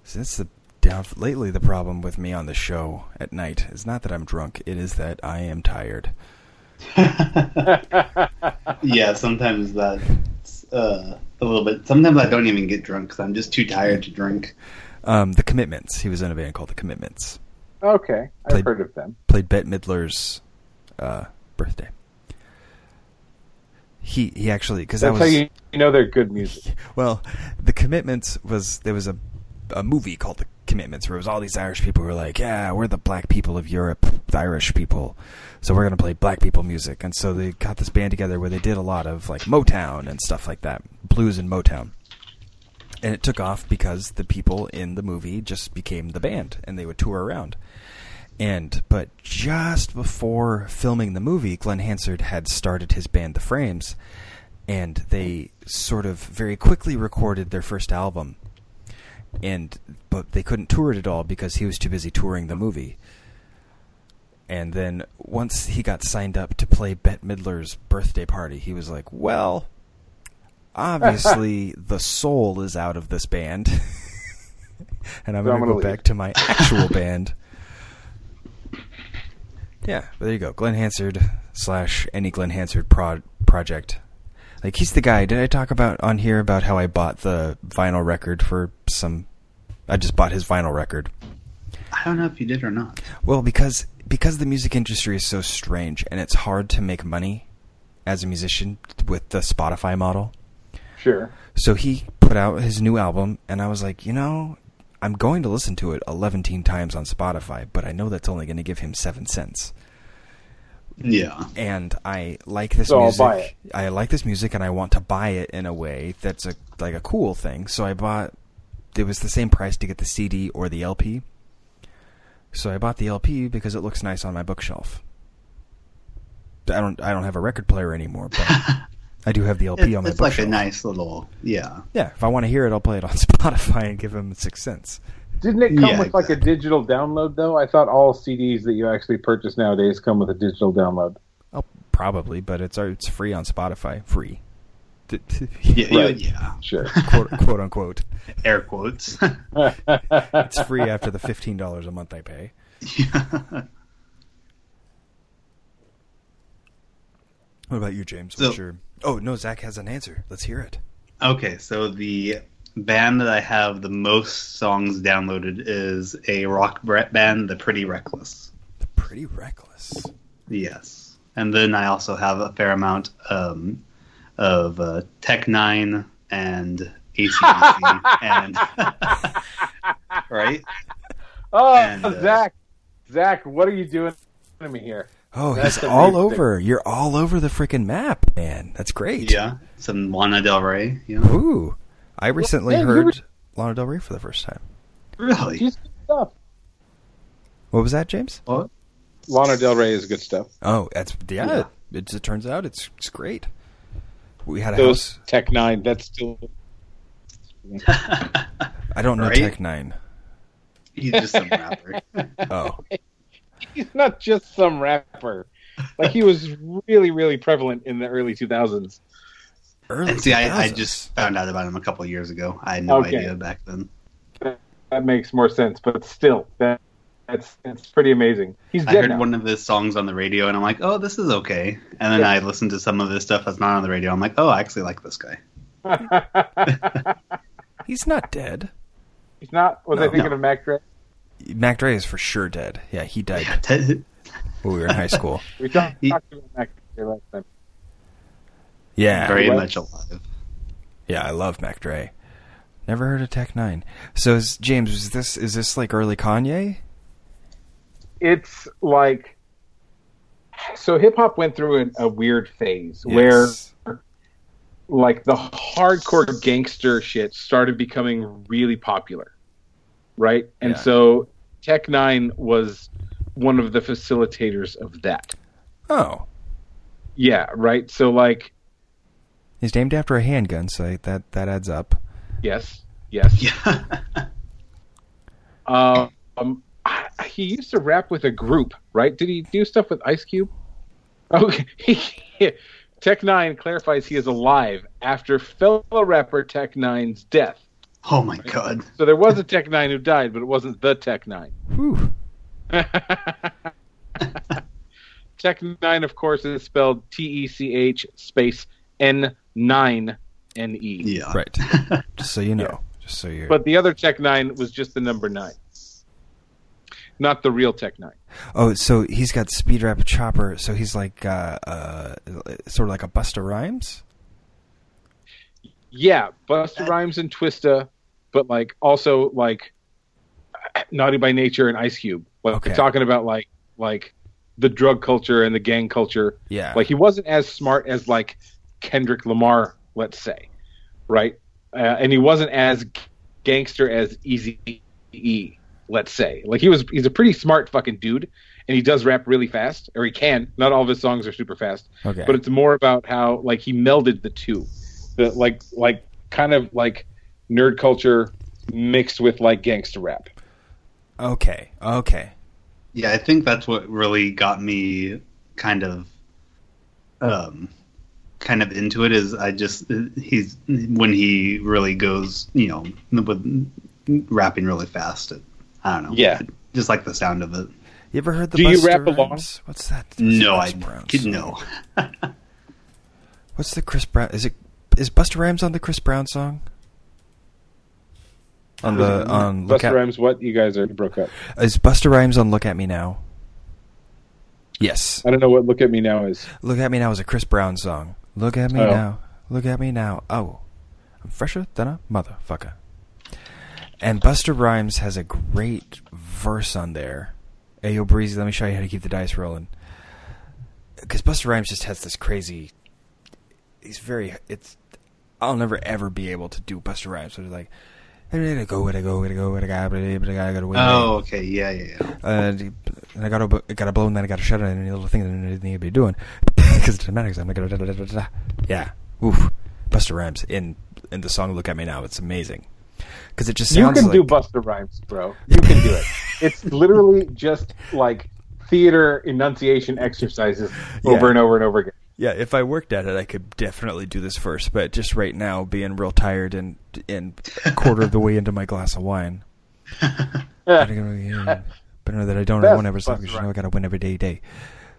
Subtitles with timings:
[0.04, 0.46] So that's the
[0.80, 4.24] down lately the problem with me on the show at night is not that I'm
[4.24, 6.10] drunk, it is that I am tired.
[8.82, 11.86] yeah, sometimes that's uh, a little bit.
[11.86, 14.54] Sometimes I don't even get drunk because I'm just too tired to drink.
[15.04, 16.00] Um, the Commitments.
[16.00, 17.38] He was in a band called The Commitments.
[17.82, 19.16] Okay, I've Played- heard of them.
[19.26, 20.40] Played Bette Midler's
[20.98, 21.24] uh,
[21.56, 21.88] birthday.
[24.02, 26.74] He he actually because that That's was how you, you know they're good music.
[26.96, 27.22] Well,
[27.62, 29.16] the commitments was there was a
[29.74, 32.38] a movie called The Commitments where it was all these Irish people who were like,
[32.38, 35.16] yeah, we're the black people of Europe, the Irish people,
[35.60, 38.50] so we're gonna play black people music, and so they got this band together where
[38.50, 41.92] they did a lot of like Motown and stuff like that, blues and Motown.
[43.02, 46.78] And it took off because the people in the movie just became the band and
[46.78, 47.56] they would tour around.
[48.38, 53.94] And but just before filming the movie, Glen Hansard had started his band The Frames,
[54.66, 58.36] and they sort of very quickly recorded their first album.
[59.42, 59.78] And
[60.10, 62.98] but they couldn't tour it at all because he was too busy touring the movie.
[64.48, 68.90] And then once he got signed up to play Bette Midler's birthday party, he was
[68.90, 69.66] like, "Well,
[70.74, 73.68] obviously the soul is out of this band,
[75.26, 77.34] and I'm gonna gonna go leave." back to my actual band."
[79.86, 80.52] Yeah, but there you go.
[80.52, 81.18] Glen Hansard
[81.52, 83.98] slash any Glen Hansard prod project.
[84.62, 85.26] Like he's the guy.
[85.26, 89.26] Did I talk about on here about how I bought the vinyl record for some?
[89.88, 91.10] I just bought his vinyl record.
[91.92, 93.00] I don't know if you did or not.
[93.24, 97.46] Well, because because the music industry is so strange and it's hard to make money
[98.06, 100.32] as a musician with the Spotify model.
[100.96, 101.32] Sure.
[101.56, 104.56] So he put out his new album, and I was like, you know,
[105.02, 108.46] I'm going to listen to it 11 times on Spotify, but I know that's only
[108.46, 109.74] going to give him seven cents.
[110.96, 111.44] Yeah.
[111.56, 113.18] And I like this So I'll music.
[113.18, 113.54] buy it.
[113.74, 116.54] I like this music, and I want to buy it in a way that's a
[116.78, 117.66] like a cool thing.
[117.66, 118.32] So I bought.
[118.96, 121.22] It was the same price to get the CD or the LP.
[122.52, 125.02] So I bought the LP because it looks nice on my bookshelf.
[126.68, 127.00] I don't.
[127.00, 128.46] I don't have a record player anymore, but
[129.24, 130.48] I do have the LP It- on my it's like bookshelf.
[130.48, 131.80] a nice little yeah.
[131.94, 134.34] Yeah, if I want to hear it, I'll play it on Spotify and give him
[134.34, 135.00] six cents.
[135.40, 137.56] Didn't it come Yeah, with like a digital download though?
[137.58, 141.16] I thought all CDs that you actually purchase nowadays come with a digital download.
[141.52, 144.04] Oh, probably, but it's it's free on Spotify.
[144.06, 144.40] Free.
[145.62, 146.16] Yeah, Right.
[146.16, 146.54] yeah.
[146.60, 146.86] Sure.
[147.08, 148.00] quote, quote unquote.
[148.46, 149.18] Air quotes.
[149.54, 152.52] It's free after the fifteen dollars a month I pay.
[152.96, 153.62] yeah.
[157.68, 158.34] What about you, James?
[158.36, 158.76] So- What's your?
[159.04, 160.24] Oh no, Zach has an answer.
[160.30, 160.78] Let's hear it.
[161.20, 162.38] Okay, so the
[162.76, 168.52] band that I have the most songs downloaded is a rock band, The Pretty Reckless.
[168.78, 170.04] The Pretty Reckless.
[170.48, 173.82] Yes, and then I also have a fair amount um,
[174.38, 178.56] of uh, Tech Nine and ACDC, and
[180.30, 180.62] right.
[181.52, 182.54] Oh, And, uh, Zach,
[183.10, 184.14] Zach, what are you doing
[184.60, 185.08] to me here?
[185.34, 186.32] Oh, That's he's all amazing.
[186.32, 186.60] over.
[186.60, 188.72] You're all over the freaking map, man.
[188.76, 189.30] That's great.
[189.32, 191.00] Yeah, some Lana Del Rey.
[191.06, 191.76] You know, Ooh,
[192.18, 193.12] I recently yeah, you heard were-
[193.56, 194.60] Lana Del Rey for the first time.
[195.18, 195.58] really?
[195.58, 196.32] She's good stuff.
[197.70, 198.42] What was that, James?
[198.44, 198.68] What?
[199.28, 200.48] Lana Del Rey is good stuff.
[200.60, 201.46] Oh, that's yeah.
[201.46, 201.64] Yeah.
[201.98, 203.46] It, it turns out it's it's great.
[204.44, 205.20] We had a Those house.
[205.26, 206.38] Tech Nine, that's still.
[207.88, 209.36] I don't know Right?
[209.36, 209.94] Tech Nine.
[210.92, 212.00] He's just some rapper.
[212.50, 212.78] Oh,
[213.74, 215.46] He's not just some rapper.
[215.98, 216.50] like he was
[216.86, 219.00] really, really prevalent in the early 2000s.
[219.90, 222.60] Early See, I, I just found out about him a couple years ago.
[222.62, 223.16] I had no Okay.
[223.18, 223.88] idea back then.
[224.40, 226.80] That makes more sense, but still, that
[227.26, 228.54] that's it's pretty amazing.
[228.72, 229.18] He's I heard now.
[229.18, 232.12] one of his songs on the radio, and I'm like, "Oh, this is okay." And
[232.12, 232.28] then Yeah.
[232.30, 234.10] I listened to some of his stuff that's not on the radio.
[234.12, 235.38] I'm like, "Oh, I actually like this guy."
[237.86, 238.70] He's not dead.
[239.40, 239.86] He's not.
[239.88, 240.34] Was I thinking No.
[240.34, 240.78] of Mac Dre?
[241.48, 242.80] Mac Dre is for sure dead.
[242.90, 244.04] Yeah, he died Ted-
[244.62, 245.40] when we were in high school.
[245.60, 247.44] We talked, He- talked about Mac Dre last time.
[248.94, 249.56] Yeah, very What?
[249.56, 250.20] much alive.
[251.08, 252.10] yeah, I love Mac Dre.
[252.86, 253.84] Never heard of Tech Nine.
[254.14, 256.78] So, is, James, is this is this like early Kanye?
[258.20, 259.36] It's like
[260.74, 260.98] so.
[260.98, 263.46] Hip hop went through an, a weird phase where
[264.88, 269.32] like the hardcore gangster shit started becoming really popular,
[270.16, 270.46] right?
[270.60, 270.76] And Yeah.
[270.78, 271.28] so
[271.62, 272.90] Tech Nine was
[273.34, 275.34] one of the facilitators of that.
[275.88, 276.26] Oh,
[277.16, 277.90] Yeah, right.
[277.90, 278.52] So like,
[279.60, 281.94] he's named after a handgun, so that that adds up.
[282.42, 283.40] yes, yes.
[283.42, 283.86] Yeah.
[285.66, 289.16] Um, um, I- he used to rap with a group, right?
[289.16, 290.50] Did he do stuff with Ice Cube?
[291.32, 291.66] Okay.
[293.00, 297.61] Tech Nine clarifies he is alive after fellow rapper Tech Nine's death.
[298.10, 298.82] Oh my god.
[298.96, 301.52] So there was a Tech Nine who died, but it wasn't the Tech Nine.
[301.74, 302.12] Whew.
[305.38, 308.66] Tech Nine, of course, is spelled T E C H space
[309.00, 310.16] N nine
[310.56, 311.02] N E.
[311.04, 311.32] Yeah.
[311.32, 311.58] Right.
[312.16, 312.80] Just so you know.
[313.00, 313.48] Just so you're.
[313.48, 315.54] But the other Tech Nine was just the number nine,
[317.18, 318.12] not the real Tech Nine.
[318.54, 320.56] oh, so he's got Speed Rap Chopper.
[320.56, 322.14] So he's like uh, uh,
[322.68, 324.04] sort of like a Busta Rhymes.
[325.92, 327.88] Yeah, Busta Rhymes and Twista,
[328.32, 329.72] but like also like
[330.90, 332.24] Naughty by Nature and Ice Cube.
[332.42, 332.74] Like Okay.
[332.74, 334.14] talking about like like
[334.58, 336.38] the drug culture and the gang culture.
[336.48, 336.72] Yeah.
[336.74, 338.36] Like he wasn't as smart as like
[338.80, 340.48] Kendrick Lamar, let's say,
[341.08, 341.38] right?
[341.74, 342.84] Uh, and he wasn't as
[343.44, 344.58] gangster as Easy
[345.12, 345.56] E,
[345.88, 346.42] let's say.
[346.44, 348.30] Like he was, he's a pretty smart fucking dude,
[348.68, 350.52] and he does rap really fast, or he can.
[350.58, 352.24] Not all of his songs are super fast, okay.
[352.26, 354.66] but it's more about how like he melded the two,
[355.16, 357.06] the like like kind of like
[357.50, 358.32] nerd culture
[358.72, 360.28] mixed with like gangster rap.
[361.18, 361.70] okay.
[361.80, 362.32] Okay.
[362.94, 365.20] Yeah, I think that's what really got me
[365.56, 366.06] kind of
[367.20, 367.68] um
[368.38, 369.84] kind of into it is I just
[370.20, 373.72] he's when he really goes, you know, with
[374.30, 375.32] rapping really fast.
[375.32, 375.42] It,
[375.84, 376.16] I don't know.
[376.16, 376.42] Yeah.
[376.74, 377.68] Just like the sound of it.
[378.12, 379.30] You ever heard the Do you rap along?
[379.30, 379.62] Rhymes?
[379.64, 380.06] What's that?
[380.08, 380.72] What's No, I
[381.08, 381.58] Chris no.
[383.56, 384.30] What's the Chris Brown?
[384.32, 384.54] Is it
[384.96, 386.60] is Busta Rhymes on the Chris Brown song?
[388.84, 391.28] On the on Busta at Rhymes, what you guys are broke up?
[391.58, 393.18] is Busta Rhymes on Look at Me Now?
[394.80, 395.22] Yes.
[395.24, 396.44] I don't know what "Look at Me Now" is.
[396.62, 398.16] Look at Me Now is a Chris Brown song.
[398.34, 398.90] Look at me Oh.
[398.90, 399.18] now.
[399.50, 400.24] Look at me now.
[400.28, 400.60] Oh,
[401.22, 402.72] I'm fresher than a motherfucker.
[404.00, 407.34] And Busta Rhymes has a great verse on there.
[407.82, 409.68] Hey, yo, Breezy, let me show you how to keep the dice rolling.
[411.00, 412.72] Because Busta Rhymes just has this crazy.
[413.80, 414.34] He's very.
[414.48, 414.76] It's.
[415.42, 417.34] I'll never ever be able to do Busta Rhymes.
[417.34, 417.68] So it's like,
[418.30, 420.66] where to go, where to go, where to go, where to go, where to go,
[420.66, 421.42] where go, Oh, okay.
[421.42, 422.16] Yeah, yeah, yeah.
[422.24, 422.52] uh,
[423.14, 424.64] and I got to I got to blow and then I got to shut it
[424.64, 426.16] and any little thing that I didn't need to be doing
[426.56, 427.36] because it's dramatic.
[427.36, 428.26] I'm like, da, da, da, da, da.
[428.68, 428.90] yeah,
[429.22, 429.50] oof,
[429.90, 430.76] Busta Rhymes in
[431.10, 432.64] in the song "Look at Me Now." It's amazing
[433.28, 435.34] because it just You can like do Busta Rhymes, bro.
[435.48, 436.04] You can do it.
[436.40, 438.28] It's literally just like
[438.68, 440.72] theater enunciation exercises
[441.04, 441.28] over Yeah.
[441.30, 441.92] and over and over again.
[442.16, 442.32] Yeah.
[442.32, 444.72] If I worked at it, I could definitely do this first.
[444.72, 446.76] But just right now, being real tired and
[447.08, 449.44] and a quarter of the way into my glass of wine.
[450.64, 450.86] Uh,
[452.04, 453.70] but know that I don't Best win every Busta because you know I got to
[453.70, 454.40] win every day day.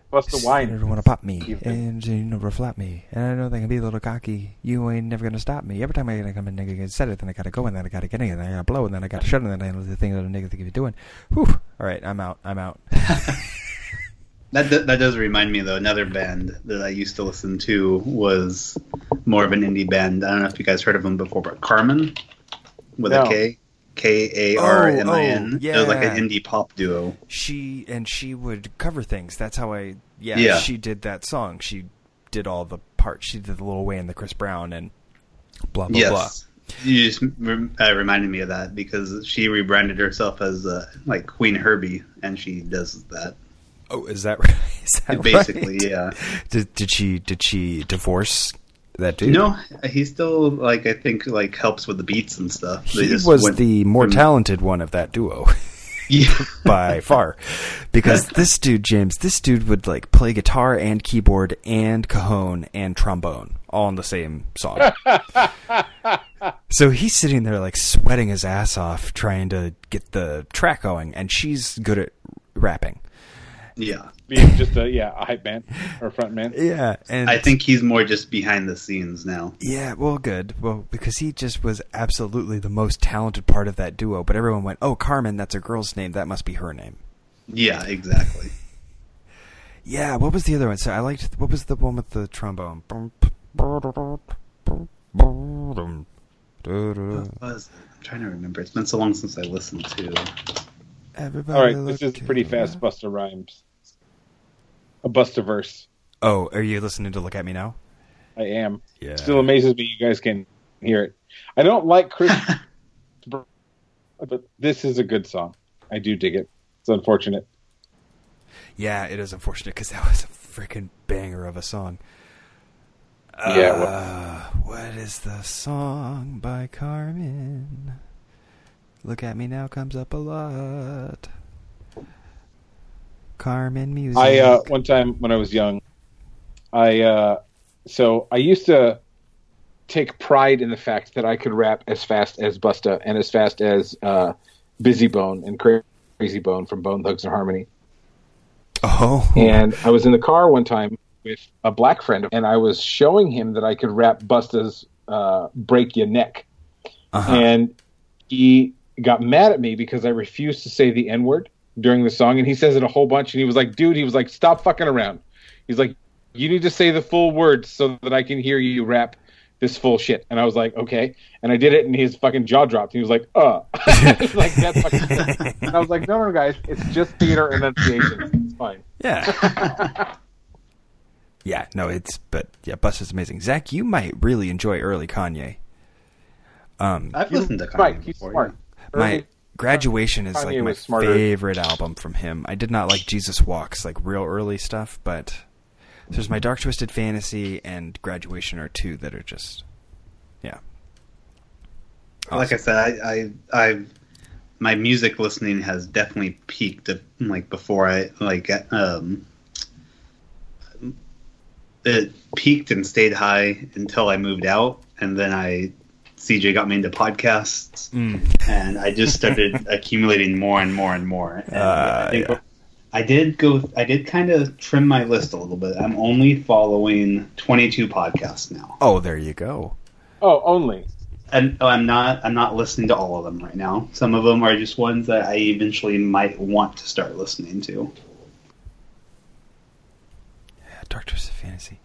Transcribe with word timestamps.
What's 0.09 0.30
the 0.30 0.45
wine? 0.45 0.70
don't 0.70 0.89
want 0.89 0.99
to 0.99 1.09
pop 1.09 1.24
me 1.24 1.38
Evening. 1.38 1.59
and 1.64 2.05
you 2.05 2.24
know 2.24 2.38
reflap 2.38 2.78
me, 2.78 3.05
and 3.11 3.26
I 3.26 3.34
know 3.34 3.49
they 3.49 3.59
can 3.59 3.68
be 3.68 3.78
a 3.78 3.82
little 3.82 3.99
cocky. 3.99 4.57
You 4.61 4.91
ain't 4.91 5.07
never 5.07 5.24
gonna 5.24 5.39
stop 5.39 5.64
me. 5.64 5.82
Every 5.82 5.93
time 5.93 6.07
I 6.07 6.18
gotta 6.20 6.34
come 6.34 6.47
in, 6.47 6.55
nigga, 6.55 6.78
get 6.78 6.91
set 6.91 7.09
it, 7.09 7.18
then 7.20 7.30
I 7.30 7.34
gotta 7.34 7.49
go, 7.49 7.66
and 7.66 7.76
then 7.76 7.86
I 7.86 7.89
gotta 7.89 8.07
get 8.07 8.22
in, 8.22 8.30
and 8.30 8.39
then 8.39 8.47
I 8.47 8.51
gotta 8.51 8.64
blow, 8.64 8.86
and 8.86 8.93
then 8.93 9.03
I 9.03 9.07
gotta 9.07 9.26
shut, 9.26 9.41
and 9.41 9.51
then 9.51 9.64
I 9.64 9.72
know 9.72 9.82
the 9.82 9.95
thing 9.95 10.14
that 10.14 10.20
a 10.20 10.28
nigga 10.28 10.51
think 10.51 10.61
you're 10.61 10.70
doing. 10.70 10.93
Whew. 11.34 11.47
All 11.80 11.88
right, 11.88 12.05
I'm 12.05 12.20
out. 12.20 12.38
I'm 12.43 12.59
out. 12.59 12.80
That 14.54 14.70
do- 14.70 14.84
that 14.84 14.99
does 14.99 15.18
remind 15.18 15.51
me 15.51 15.62
though. 15.62 15.76
Another 15.76 16.06
band 16.06 16.56
that 16.66 16.82
I 16.82 16.89
used 16.89 17.16
to 17.18 17.24
listen 17.24 17.58
to 17.60 17.97
was 18.06 18.78
more 19.26 19.43
of 19.43 19.51
an 19.51 19.62
indie 19.62 19.89
band. 19.89 20.24
I 20.24 20.30
don't 20.32 20.39
know 20.41 20.47
if 20.47 20.58
you 20.58 20.66
guys 20.66 20.82
heard 20.82 20.95
of 20.95 21.04
them 21.04 21.18
before, 21.18 21.41
but 21.41 21.60
Carmen 21.62 22.14
with 22.97 23.12
No. 23.12 23.24
a 23.24 23.28
K, 23.28 23.58
K 23.95 24.56
A 24.56 24.62
R 24.62 24.88
M 24.88 25.10
I 25.10 25.24
N. 25.26 25.60
Oh, 25.62 25.68
It 25.68 25.76
was 25.76 25.88
like 25.88 26.04
an 26.04 26.18
indie 26.18 26.43
pop 26.43 26.76
duo. 26.76 27.18
she 27.28 27.84
and 27.88 28.08
she 28.08 28.34
would 28.36 28.78
cover 28.78 29.04
things. 29.04 29.36
That's 29.38 29.58
how 29.58 29.74
I. 29.74 29.95
Yeah, 30.20 30.38
Yeah. 30.38 30.58
she 30.60 30.78
did 30.78 31.01
that 31.01 31.26
song. 31.26 31.60
She 31.60 31.86
did 32.32 32.47
all 32.47 32.64
the 32.66 32.78
parts. 32.97 33.26
She 33.28 33.39
did 33.39 33.58
the 33.58 33.64
little 33.64 33.86
way 33.86 33.97
Wayne, 33.97 34.08
the 34.08 34.14
Chris 34.14 34.34
Brown, 34.34 34.72
and 34.72 34.91
blah 35.74 35.88
blah 35.88 36.10
blah. 36.10 36.20
yes, 36.22 36.45
you 36.84 37.10
just 37.10 37.24
uh, 37.24 37.95
reminded 37.95 38.30
me 38.30 38.39
of 38.39 38.49
that 38.49 38.74
because 38.76 39.26
she 39.28 39.47
rebranded 39.49 39.97
herself 39.99 40.41
as 40.41 40.66
uh, 40.66 40.86
like 41.08 41.26
Qveen 41.26 41.58
Herby, 41.58 42.04
and 42.22 42.39
she 42.39 42.62
does 42.62 43.04
that 43.06 43.36
Oh, 43.93 44.05
is 44.05 44.23
that 44.23 44.39
right? 44.45 44.55
Is 44.83 45.01
that 45.07 45.21
basically. 45.21 45.77
right? 45.77 45.89
Yeah. 45.89 46.11
Did, 46.49 46.73
did 46.73 46.91
she 46.91 47.19
did 47.19 47.41
she 47.43 47.83
divorce 47.83 48.51
that 48.99 49.17
dude? 49.17 49.33
No, 49.33 49.55
he 49.89 50.03
still 50.05 50.49
like 50.49 50.85
I 50.85 50.93
think 50.93 51.27
like 51.27 51.55
helps 51.55 51.87
with 51.87 51.97
the 51.97 52.03
beats 52.03 52.37
and 52.39 52.51
stuff. 52.51 52.91
They 52.93 53.05
He 53.05 53.13
was 53.13 53.55
the 53.55 53.83
more 53.85 54.03
from- 54.05 54.11
talented 54.11 54.61
one 54.61 54.81
of 54.81 54.91
that 54.91 55.11
duo. 55.11 55.45
Yeah. 56.09 56.33
by 56.65 56.99
far. 56.99 57.37
Because 57.93 58.27
this 58.27 58.59
dude, 58.59 58.83
James, 58.83 59.15
this 59.21 59.39
dude 59.39 59.69
would 59.69 59.87
like 59.87 60.11
play 60.11 60.33
guitar 60.33 60.77
and 60.77 61.01
keyboard 61.01 61.55
and 61.63 62.05
cajon 62.07 62.65
and 62.73 62.95
trombone 62.95 63.55
all 63.69 63.87
in 63.87 63.95
the 63.95 64.03
same 64.03 64.43
song. 64.55 64.91
so 66.69 66.89
he's 66.89 67.15
sitting 67.15 67.43
there 67.43 67.59
like 67.59 67.77
sweating 67.77 68.27
his 68.27 68.43
ass 68.43 68.77
off 68.77 69.13
trying 69.13 69.47
to 69.49 69.73
get 69.89 70.11
the 70.11 70.45
track 70.51 70.81
going, 70.81 71.15
and 71.15 71.31
she's 71.31 71.79
good 71.79 71.97
at 71.97 72.11
rapping. 72.53 72.99
Yeah. 73.76 74.09
Being 74.28 74.55
just 74.55 74.76
a 74.78 74.89
yeah 74.89 75.11
a 75.15 75.26
hype 75.26 75.43
man 75.43 75.63
or 76.01 76.09
front 76.11 76.34
man. 76.34 76.53
Yeah, 76.55 76.95
and 77.09 77.30
I 77.30 77.38
think 77.39 77.61
he's 77.61 77.84
more 77.84 78.03
just 78.03 78.32
behind 78.32 78.69
the 78.69 78.76
scenes 78.78 79.26
now. 79.26 79.53
Yeah, 79.59 79.93
well, 79.93 80.17
good. 80.17 80.55
Well, 80.61 80.88
because 80.91 81.17
he 81.17 81.32
just 81.32 81.63
was 81.63 81.82
absolutely 81.93 82.59
the 82.59 82.69
most 82.69 83.01
talented 83.01 83.47
part 83.47 83.67
of 83.67 83.76
that 83.76 83.97
duo. 83.97 84.24
But 84.24 84.36
everyone 84.36 84.63
went, 84.63 84.80
"Oh, 84.82 84.95
Karmin, 84.95 85.38
that's 85.38 85.55
a 85.55 85.59
girl's 85.59 85.95
name. 85.95 86.13
That 86.13 86.28
must 86.28 86.45
be 86.45 86.53
her 86.53 86.74
name." 86.74 86.97
Yeah, 87.47 87.84
exactly. 87.86 88.49
Yeah. 89.84 90.15
What 90.15 90.34
was 90.34 90.45
the 90.45 90.55
other 90.55 90.67
one? 90.67 90.78
So 90.78 90.91
I 90.91 90.99
liked. 90.99 91.30
What 91.38 91.49
was 91.49 91.65
the 91.65 91.76
one 91.76 91.95
with 91.97 92.11
the 92.11 92.28
trombone? 92.28 92.84
What 92.88 93.13
was 97.41 97.67
it? 97.67 97.74
I'm 97.86 98.01
trying 98.01 98.21
to 98.21 98.30
remember. 98.30 98.61
It's 98.61 98.71
been 98.71 98.86
so 98.86 98.97
long 98.97 99.13
since 99.13 99.38
I 99.38 99.41
listened 99.41 99.86
to. 99.86 100.63
Everybody. 101.16 101.57
All 101.59 101.66
right, 101.66 101.86
this 101.91 102.01
is 102.01 102.14
pretty 102.20 102.43
the- 102.43 102.49
fast. 102.49 102.80
Busta 102.80 103.11
rhymes. 103.11 103.64
A 105.03 105.09
Busta 105.09 105.43
verse. 105.45 105.88
Oh, 106.22 106.49
are 106.53 106.61
you 106.61 106.80
listening 106.82 107.11
to 107.14 107.20
"Look 107.20 107.36
at 107.36 107.45
Me 107.45 107.53
Now"? 107.53 107.76
I 108.38 108.43
am. 108.43 108.82
Yeah. 108.99 109.16
Still 109.18 109.39
amazes 109.39 109.76
me 109.76 109.84
you 109.84 110.03
guys 110.05 110.20
can 110.20 110.45
hear 110.82 111.03
it. 111.03 111.16
I 111.57 111.64
don't 111.64 111.86
like 111.86 112.09
Chris, 112.09 112.34
but 113.28 113.45
this 114.59 114.86
is 114.86 114.97
a 114.97 115.03
good 115.03 115.28
song. 115.28 115.55
I 115.91 115.99
do 115.99 116.16
dig 116.16 116.36
it. 116.36 116.49
It's 116.80 116.89
unfortunate. 116.89 117.45
Yeah, 118.76 119.05
it 119.05 119.20
is 119.20 119.34
unfortunate 119.34 119.76
because 119.76 119.89
that 119.89 120.03
was 120.07 120.24
a 120.24 120.28
freaking 120.28 120.89
banger 121.07 121.45
of 121.45 121.57
a 121.57 121.61
song. 121.61 121.99
Yeah, 123.38 123.74
Uh, 123.74 124.41
what 124.64 124.95
is 124.95 125.20
the 125.20 125.41
song 125.41 126.39
by 126.39 126.70
Karmin? 126.72 127.93
Look 129.06 129.24
at 129.24 129.36
me 129.36 129.47
now 129.47 129.68
comes 129.68 129.95
up 129.95 130.14
a 130.14 130.18
lot. 130.18 131.28
Karmin 133.38 133.89
music. 133.89 134.18
I 134.18 134.39
uh, 134.39 134.60
one 134.68 134.84
time 134.84 135.16
when 135.20 135.32
I 135.32 135.36
was 135.36 135.54
young, 135.54 135.82
I 136.72 137.01
uh, 137.01 137.41
so 137.86 138.28
I 138.32 138.38
used 138.38 138.66
to 138.68 138.99
take 139.89 140.18
pride 140.20 140.62
in 140.62 140.70
the 140.70 140.78
fact 140.78 141.16
that 141.16 141.26
I 141.26 141.36
could 141.36 141.54
rap 141.54 141.84
as 141.88 142.04
fast 142.04 142.39
as 142.39 142.58
Busta 142.58 143.01
and 143.04 143.18
as 143.18 143.30
fast 143.30 143.62
as 143.62 143.97
uh, 144.01 144.34
Bizzy 144.82 145.12
Bone 145.12 145.43
and 145.45 145.60
Krayzie 145.60 146.41
Bone 146.41 146.66
from 146.66 146.82
Bone 146.82 147.04
Thugs 147.04 147.26
and 147.26 147.34
Harmony. 147.34 147.68
oh, 148.84 149.30
And 149.36 149.76
I 149.84 149.89
was 149.89 150.06
in 150.06 150.14
the 150.14 150.20
car 150.20 150.49
one 150.49 150.64
time 150.64 150.97
with 151.26 151.39
a 151.66 151.72
black 151.72 152.01
friend, 152.01 152.28
and 152.32 152.45
I 152.45 152.56
was 152.56 152.82
showing 152.82 153.30
him 153.30 153.54
that 153.54 153.66
I 153.66 153.76
could 153.76 153.91
rap 153.91 154.22
Busta's 154.24 154.86
uh, 155.10 155.49
"Break 155.54 155.97
Your 155.97 156.08
Neck," 156.08 156.45
uh-huh. 157.12 157.34
and 157.34 157.76
he 158.30 158.74
got 159.01 159.21
mad 159.21 159.51
at 159.51 159.59
me 159.59 159.75
because 159.75 160.05
I 160.05 160.09
refused 160.09 160.63
to 160.63 160.69
say 160.69 160.91
the 160.91 161.09
N 161.09 161.23
word 161.23 161.49
during 161.79 162.03
the 162.03 162.09
song, 162.09 162.37
and 162.37 162.47
he 162.47 162.53
says 162.55 162.75
it 162.75 162.83
a 162.83 162.87
whole 162.87 163.07
bunch, 163.07 163.33
and 163.33 163.39
he 163.39 163.45
was 163.45 163.55
like, 163.55 163.75
"Dude," 163.75 163.95
he 163.95 164.03
was 164.03 164.13
like, 164.13 164.29
"Stop 164.29 164.63
fucking 164.63 164.87
around." 164.87 165.19
He's 165.67 165.79
like, 165.79 165.95
"You 166.33 166.49
need 166.49 166.61
to 166.63 166.69
say 166.69 166.91
the 166.91 167.01
full 167.01 167.31
words 167.31 167.69
so 167.69 167.97
that 168.03 168.13
I 168.13 168.21
can 168.23 168.39
hear 168.39 168.59
you 168.59 168.83
rap 168.85 169.15
this 169.59 169.77
full 169.77 169.97
shit." 169.97 170.25
And 170.29 170.39
I 170.39 170.45
was 170.45 170.55
like, 170.55 170.75
"Okay," 170.77 171.15
and 171.41 171.51
I 171.51 171.57
did 171.57 171.73
it, 171.73 171.85
and 171.85 171.95
his 171.95 172.15
fucking 172.15 172.45
jaw 172.45 172.65
dropped. 172.65 172.93
He 172.93 172.99
was 172.99 173.09
like, 173.09 173.27
"Uh," 173.33 173.61
He's 174.19 174.35
like 174.35 174.53
that 174.55 174.75
fucking. 174.75 175.57
and 175.61 175.75
I 175.75 175.79
was 175.79 175.89
like, 175.89 176.07
"No, 176.07 176.23
no, 176.23 176.31
guys, 176.31 176.55
it's 176.67 176.85
just 176.93 177.11
theater 177.17 177.49
enunciation. 177.51 178.45
It's 178.45 178.53
fine." 178.55 178.83
yeah, 179.03 180.15
yeah. 181.43 181.65
No, 181.75 181.87
it's 181.89 182.17
but 182.17 182.49
yeah, 182.65 182.75
Busta's 182.75 183.11
amazing. 183.11 183.41
Zach, 183.41 183.71
you 183.71 183.83
might 183.83 184.13
really 184.21 184.49
enjoy 184.49 184.79
early 184.79 185.07
Kanye. 185.07 185.57
Um, 186.79 187.11
I've 187.13 187.31
listened 187.31 187.59
to 187.59 187.67
Kanye 187.67 187.77
right, 187.77 187.95
he's 188.01 188.15
before. 188.15 188.31
smart. 188.31 188.55
My 188.93 189.25
graduation 189.57 190.27
is 190.27 190.35
like 190.35 190.61
my 190.63 190.73
smarter. 190.73 191.13
favorite 191.13 191.57
album 191.57 191.95
from 191.95 192.13
him. 192.13 192.45
I 192.47 192.55
did 192.55 192.71
not 192.71 192.89
like 192.89 193.01
Jesus 193.01 193.41
Walks, 193.41 193.85
like 193.85 193.97
real 194.03 194.23
early 194.23 194.57
stuff, 194.57 194.99
but 195.03 195.35
there's 196.09 196.29
my 196.29 196.39
Dark 196.39 196.59
Twisted 196.59 196.91
Fantasy 196.91 197.63
and 197.63 197.99
Graduation 198.01 198.59
are 198.59 198.69
two 198.69 198.97
that 198.97 199.15
are 199.15 199.23
just, 199.23 199.63
yeah. 200.41 200.57
Like 202.31 202.53
I 202.53 202.57
said, 202.57 202.75
I, 202.75 203.11
I, 203.11 203.31
I, 203.53 203.81
my 204.59 204.75
music 204.75 205.19
listening 205.19 205.61
has 205.61 205.87
definitely 205.87 206.37
peaked. 206.47 206.89
Like 207.19 207.49
before 207.49 207.87
I 207.87 208.11
like, 208.19 208.49
um, 208.71 209.25
it 211.85 212.11
peaked 212.35 212.71
and 212.71 212.85
stayed 212.87 213.13
high 213.13 213.67
until 213.75 214.09
I 214.09 214.17
moved 214.17 214.45
out, 214.45 214.81
and 214.99 215.17
then 215.17 215.33
I, 215.33 215.71
CJ 216.24 216.53
got 216.53 216.67
me 216.69 216.76
into 216.78 216.89
podcasts, 216.89 217.89
Mm. 217.91 218.21
and 218.47 218.78
I 218.80 218.93
just 218.93 219.13
started 219.15 219.67
accumulating 219.69 220.39
more 220.39 220.61
and 220.61 220.74
more 220.74 220.95
and 220.95 221.05
more. 221.05 221.43
And 221.47 221.53
Uh, 221.55 222.09
I 222.11 222.15
yeah. 222.15 222.39
I 222.93 223.01
did 223.01 223.38
go. 223.38 223.69
I 223.76 223.84
did 223.84 224.05
kind 224.07 224.30
of 224.30 224.55
trim 224.57 224.88
my 224.88 225.03
list 225.03 225.34
a 225.34 225.38
little 225.38 225.57
bit. 225.57 225.76
I'm 225.78 225.97
only 225.97 226.41
following 226.43 227.30
22 227.38 227.88
podcasts 227.88 228.51
now. 228.51 228.78
Oh, 228.80 228.99
there 228.99 229.17
you 229.17 229.34
go. 229.34 229.76
Oh, 230.21 230.41
only. 230.45 230.86
and 231.34 231.57
oh, 231.59 231.67
I'm 231.67 231.86
not 231.88 232.24
I'm 232.24 232.36
not 232.36 232.55
listening 232.55 232.88
to 232.89 232.95
all 232.95 233.17
of 233.17 233.26
them 233.26 233.43
right 233.43 233.55
now. 233.55 233.89
Some 233.93 234.13
of 234.13 234.24
them 234.24 234.43
are 234.43 234.55
just 234.55 234.78
ones 234.78 235.07
that 235.07 235.24
I 235.26 235.36
eventually 235.38 235.97
might 235.97 236.39
want 236.39 236.78
to 236.78 236.88
start 236.88 237.17
listening 237.17 237.59
to. 237.61 237.91
Yeah, 240.59 240.82
Dark 240.89 241.05
Twisted 241.05 241.34
Fantasy. 241.34 241.80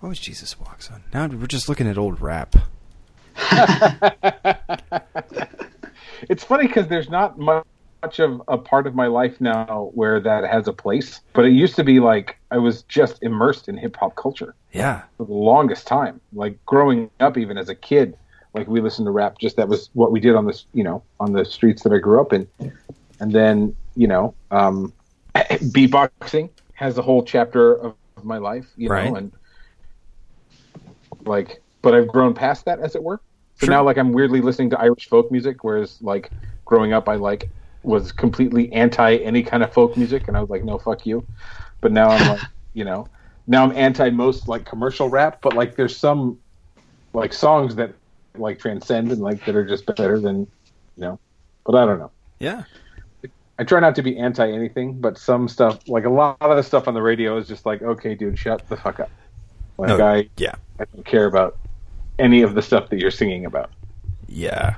What 0.00 0.10
was 0.10 0.18
Jesus 0.20 0.58
Walks 0.60 0.90
on? 0.90 1.02
Now 1.12 1.26
we're 1.26 1.46
just 1.46 1.68
looking 1.68 1.88
at 1.88 1.98
old 1.98 2.20
rap. 2.20 2.54
It's 6.28 6.44
funny 6.44 6.66
because 6.66 6.88
there's 6.88 7.08
not 7.10 7.38
mu- 7.38 7.62
much 8.02 8.18
of 8.20 8.42
a 8.48 8.58
part 8.58 8.86
of 8.86 8.94
my 8.94 9.06
life 9.06 9.40
now 9.40 9.90
where 9.94 10.20
that 10.20 10.44
has 10.44 10.68
a 10.68 10.72
place, 10.72 11.20
but 11.34 11.44
it 11.44 11.52
used 11.52 11.76
to 11.76 11.84
be 11.84 12.00
like 12.00 12.36
I 12.50 12.58
was 12.58 12.82
just 12.84 13.18
immersed 13.22 13.68
in 13.68 13.76
hip 13.76 13.96
hop 13.98 14.16
culture 14.16 14.54
Yeah, 14.72 15.02
for 15.18 15.26
the 15.26 15.32
longest 15.34 15.86
time. 15.86 16.20
Like 16.32 16.58
growing 16.66 17.10
up, 17.20 17.36
even 17.38 17.58
as 17.58 17.68
a 17.68 17.74
kid, 17.74 18.16
like 18.54 18.68
we 18.68 18.80
listened 18.80 19.06
to 19.06 19.12
rap. 19.12 19.36
Just 19.40 19.56
that 19.56 19.68
was 19.68 19.90
what 19.94 20.12
we 20.12 20.20
did 20.20 20.34
on 20.36 20.46
this, 20.46 20.66
you 20.72 20.84
know, 20.84 21.04
on 21.20 21.32
the 21.32 21.44
streets 21.44 21.82
that 21.82 21.92
I 21.92 21.98
grew 21.98 22.20
up 22.20 22.32
in. 22.32 22.48
And 23.20 23.32
then, 23.32 23.76
you 23.94 24.08
know, 24.08 24.34
um, 24.50 24.92
beatboxing 25.36 26.50
has 26.74 26.98
a 26.98 27.02
whole 27.02 27.22
chapter 27.22 27.74
of 27.80 27.96
my 28.24 28.38
life, 28.38 28.66
you 28.76 28.88
Right. 28.88 29.04
know, 29.04 29.16
and 29.16 29.32
like, 31.24 31.62
but 31.82 31.94
I've 31.94 32.08
grown 32.08 32.34
past 32.34 32.64
that, 32.66 32.80
as 32.80 32.94
it 32.94 33.02
were. 33.02 33.20
So 33.60 33.66
Sure. 33.66 33.74
now, 33.74 33.84
like, 33.84 33.98
I'm 33.98 34.12
weirdly 34.12 34.40
listening 34.40 34.70
to 34.70 34.80
Irish 34.80 35.06
folk 35.08 35.30
music, 35.30 35.62
whereas, 35.62 36.00
like, 36.00 36.30
growing 36.64 36.94
up, 36.94 37.10
I 37.10 37.16
like 37.16 37.50
was 37.82 38.10
completely 38.10 38.72
anti 38.72 39.16
any 39.16 39.42
kind 39.42 39.62
of 39.62 39.70
folk 39.70 39.98
music, 39.98 40.28
and 40.28 40.36
I 40.36 40.40
was 40.40 40.48
like, 40.48 40.64
no, 40.64 40.78
fuck 40.78 41.04
you. 41.04 41.26
But 41.82 41.92
now 41.92 42.08
I'm 42.08 42.26
like, 42.26 42.40
you 42.72 42.84
know, 42.84 43.06
now 43.46 43.64
I'm 43.64 43.72
anti 43.72 44.08
most 44.08 44.48
like 44.48 44.64
commercial 44.64 45.10
rap, 45.10 45.40
but 45.42 45.52
like, 45.52 45.76
there's 45.76 45.94
some 45.94 46.38
like 47.12 47.34
songs 47.34 47.74
that 47.74 47.92
like 48.38 48.58
transcend 48.58 49.12
and 49.12 49.20
like 49.20 49.44
that 49.44 49.54
are 49.54 49.66
just 49.66 49.84
better 49.84 50.18
than, 50.18 50.40
you 50.96 51.02
know. 51.02 51.20
But 51.66 51.74
I 51.74 51.84
don't 51.84 51.98
know. 51.98 52.12
yeah. 52.38 52.64
I 53.58 53.64
try 53.64 53.78
not 53.78 53.94
to 53.96 54.02
be 54.02 54.16
anti 54.16 54.50
anything, 54.50 54.98
but 55.02 55.18
some 55.18 55.46
stuff, 55.46 55.86
like 55.86 56.06
a 56.06 56.08
lot 56.08 56.38
of 56.40 56.56
the 56.56 56.62
stuff 56.62 56.88
on 56.88 56.94
the 56.94 57.02
radio, 57.02 57.36
is 57.36 57.46
just 57.46 57.66
like, 57.66 57.82
okay, 57.82 58.14
dude, 58.14 58.38
shut 58.38 58.66
the 58.70 58.76
fuck 58.78 59.00
up. 59.00 59.10
Like 59.76 59.98
No, 59.98 60.02
I, 60.02 60.30
yeah, 60.38 60.54
I 60.78 60.84
don't 60.94 61.04
care 61.04 61.26
about 61.26 61.58
any 62.20 62.42
of 62.42 62.54
the 62.54 62.62
stuff 62.62 62.88
that 62.90 62.98
you're 63.00 63.10
singing 63.10 63.46
about. 63.46 63.70
yeah. 64.28 64.76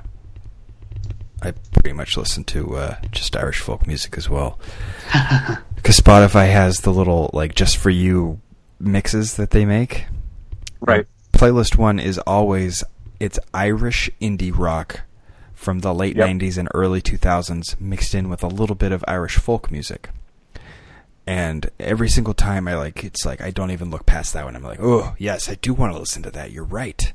I 1.41 1.51
pretty 1.73 1.91
much 1.91 2.15
listen 2.15 2.45
to 2.45 2.77
uh, 2.77 2.95
just 3.11 3.35
Irish 3.35 3.59
folk 3.59 3.85
music 3.85 4.17
as 4.17 4.29
well. 4.29 4.59
Because 5.75 5.99
Spotify 5.99 6.49
has 6.49 6.77
the 6.79 6.93
little 6.93 7.29
like 7.33 7.55
just 7.55 7.75
for 7.75 7.89
you 7.89 8.39
mixes 8.79 9.35
that 9.35 9.49
they 9.51 9.65
make. 9.65 10.05
Right. 10.79 11.05
Playlist 11.33 11.77
one 11.77 11.99
is 11.99 12.17
always 12.19 12.85
it's 13.19 13.37
Irish 13.53 14.09
indie 14.21 14.57
rock 14.57 15.01
from 15.53 15.79
the 15.79 15.93
late 15.93 16.15
Yep. 16.15 16.29
90s 16.29 16.57
and 16.57 16.69
early 16.73 17.01
2000s 17.01 17.77
mixed 17.81 18.15
in 18.15 18.29
with 18.29 18.43
a 18.43 18.47
little 18.47 18.77
bit 18.77 18.93
of 18.93 19.03
Irish 19.05 19.35
folk 19.35 19.69
music. 19.69 20.09
And 21.25 21.69
every 21.79 22.09
single 22.09 22.33
time 22.33 22.67
I 22.67 22.75
like 22.75 23.03
it's 23.03 23.25
like 23.25 23.41
I 23.41 23.51
don't 23.51 23.71
even 23.71 23.89
look 23.89 24.05
past 24.05 24.33
that 24.33 24.43
one. 24.43 24.55
I'm 24.55 24.63
like, 24.63 24.79
"Oh, 24.81 25.15
yes, 25.17 25.47
I 25.49 25.55
do 25.55 25.73
want 25.73 25.93
to 25.93 25.99
listen 25.99 26.21
to 26.23 26.31
that. 26.31 26.51
You're 26.51 26.65
right. 26.65 27.13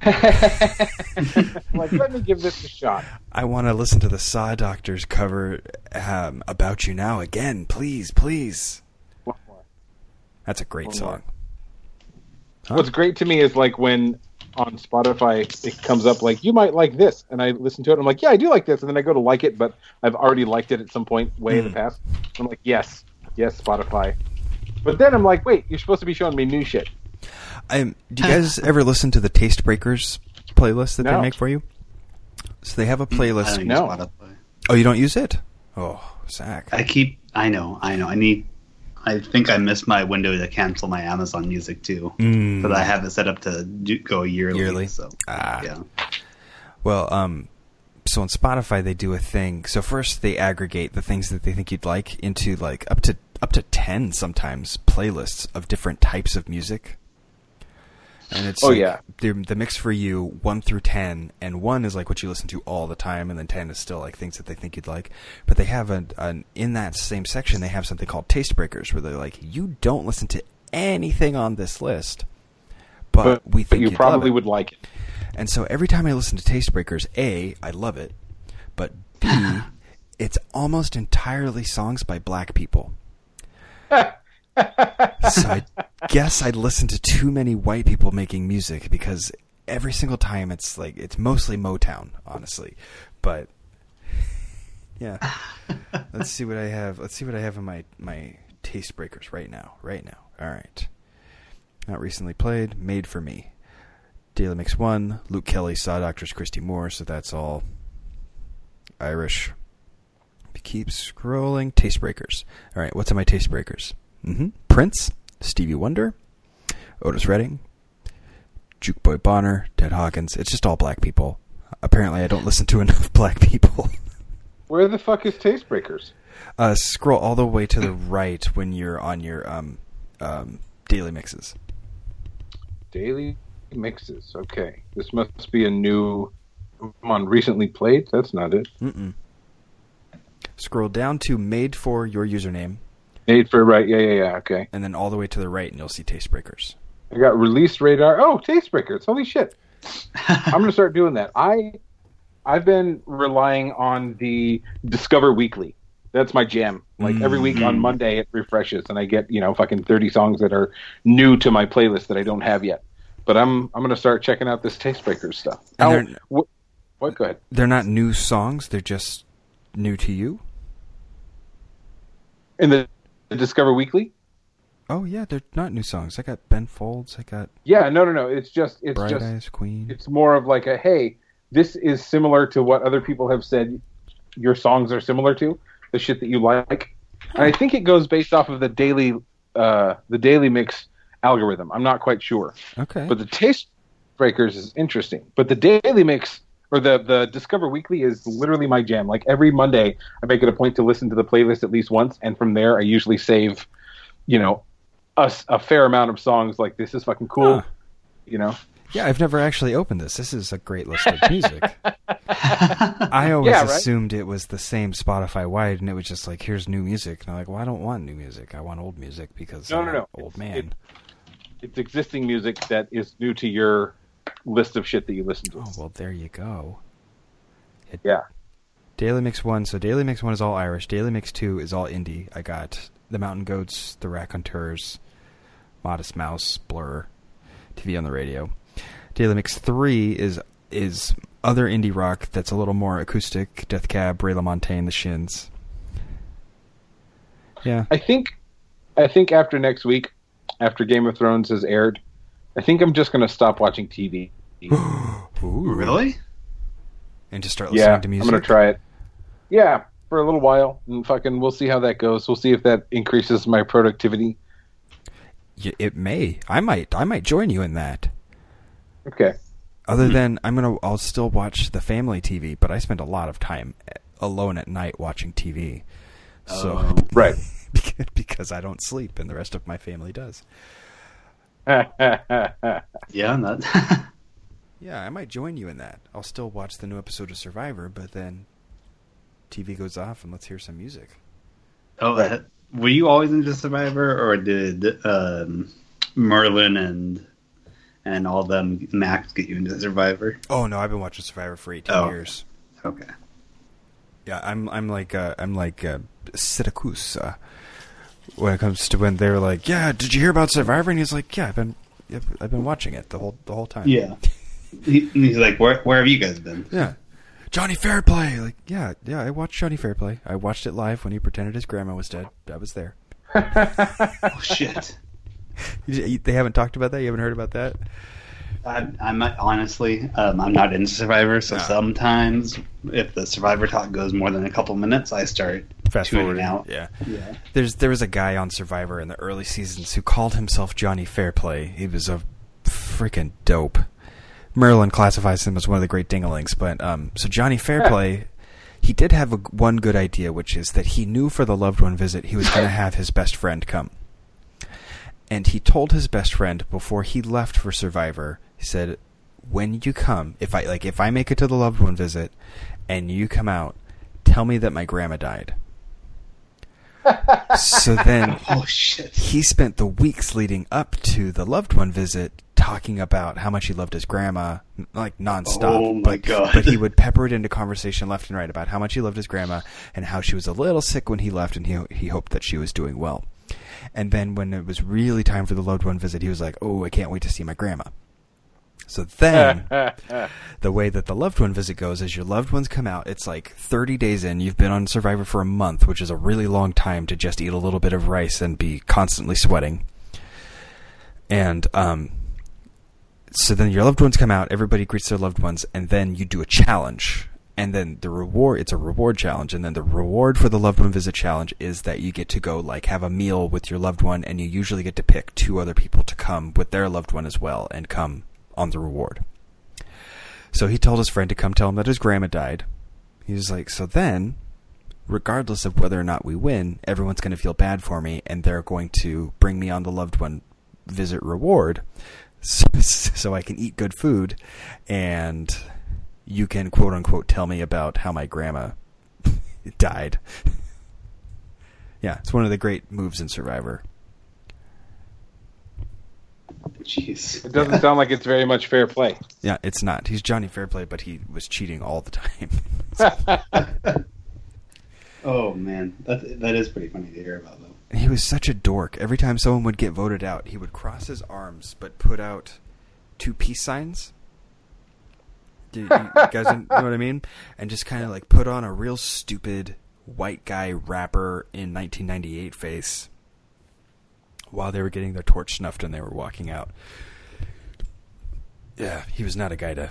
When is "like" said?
0.06-1.92, 13.54-13.78, 16.22-16.42, 16.74-16.96, 18.06-18.22, 18.48-18.66, 19.20-19.44, 22.46-22.60, 25.24-25.44, 51.84-52.18, 52.56-52.84, 58.68-58.78, 61.94-62.08, 64.00-64.16, 64.88-65.10, 69.16-69.38, 74.46-74.72, 90.78-90.96, 156.98-157.20, 180.46-180.66, 186.40-186.94, 199.06-199.24, 206.58-206.76, 216.26-216.42, 217.36-217.48, 304.88-305.14, 305.54-305.84, 309.40-309.68, 311.12-311.34, 315.38-315.58, 318.38-318.56, 360.62-360.86, 374.92-375.16, 386.40-386.56, 393.26-393.50, 412.60-412.86, 423.50-423.68, 447.98-448.10, 468.10-468.28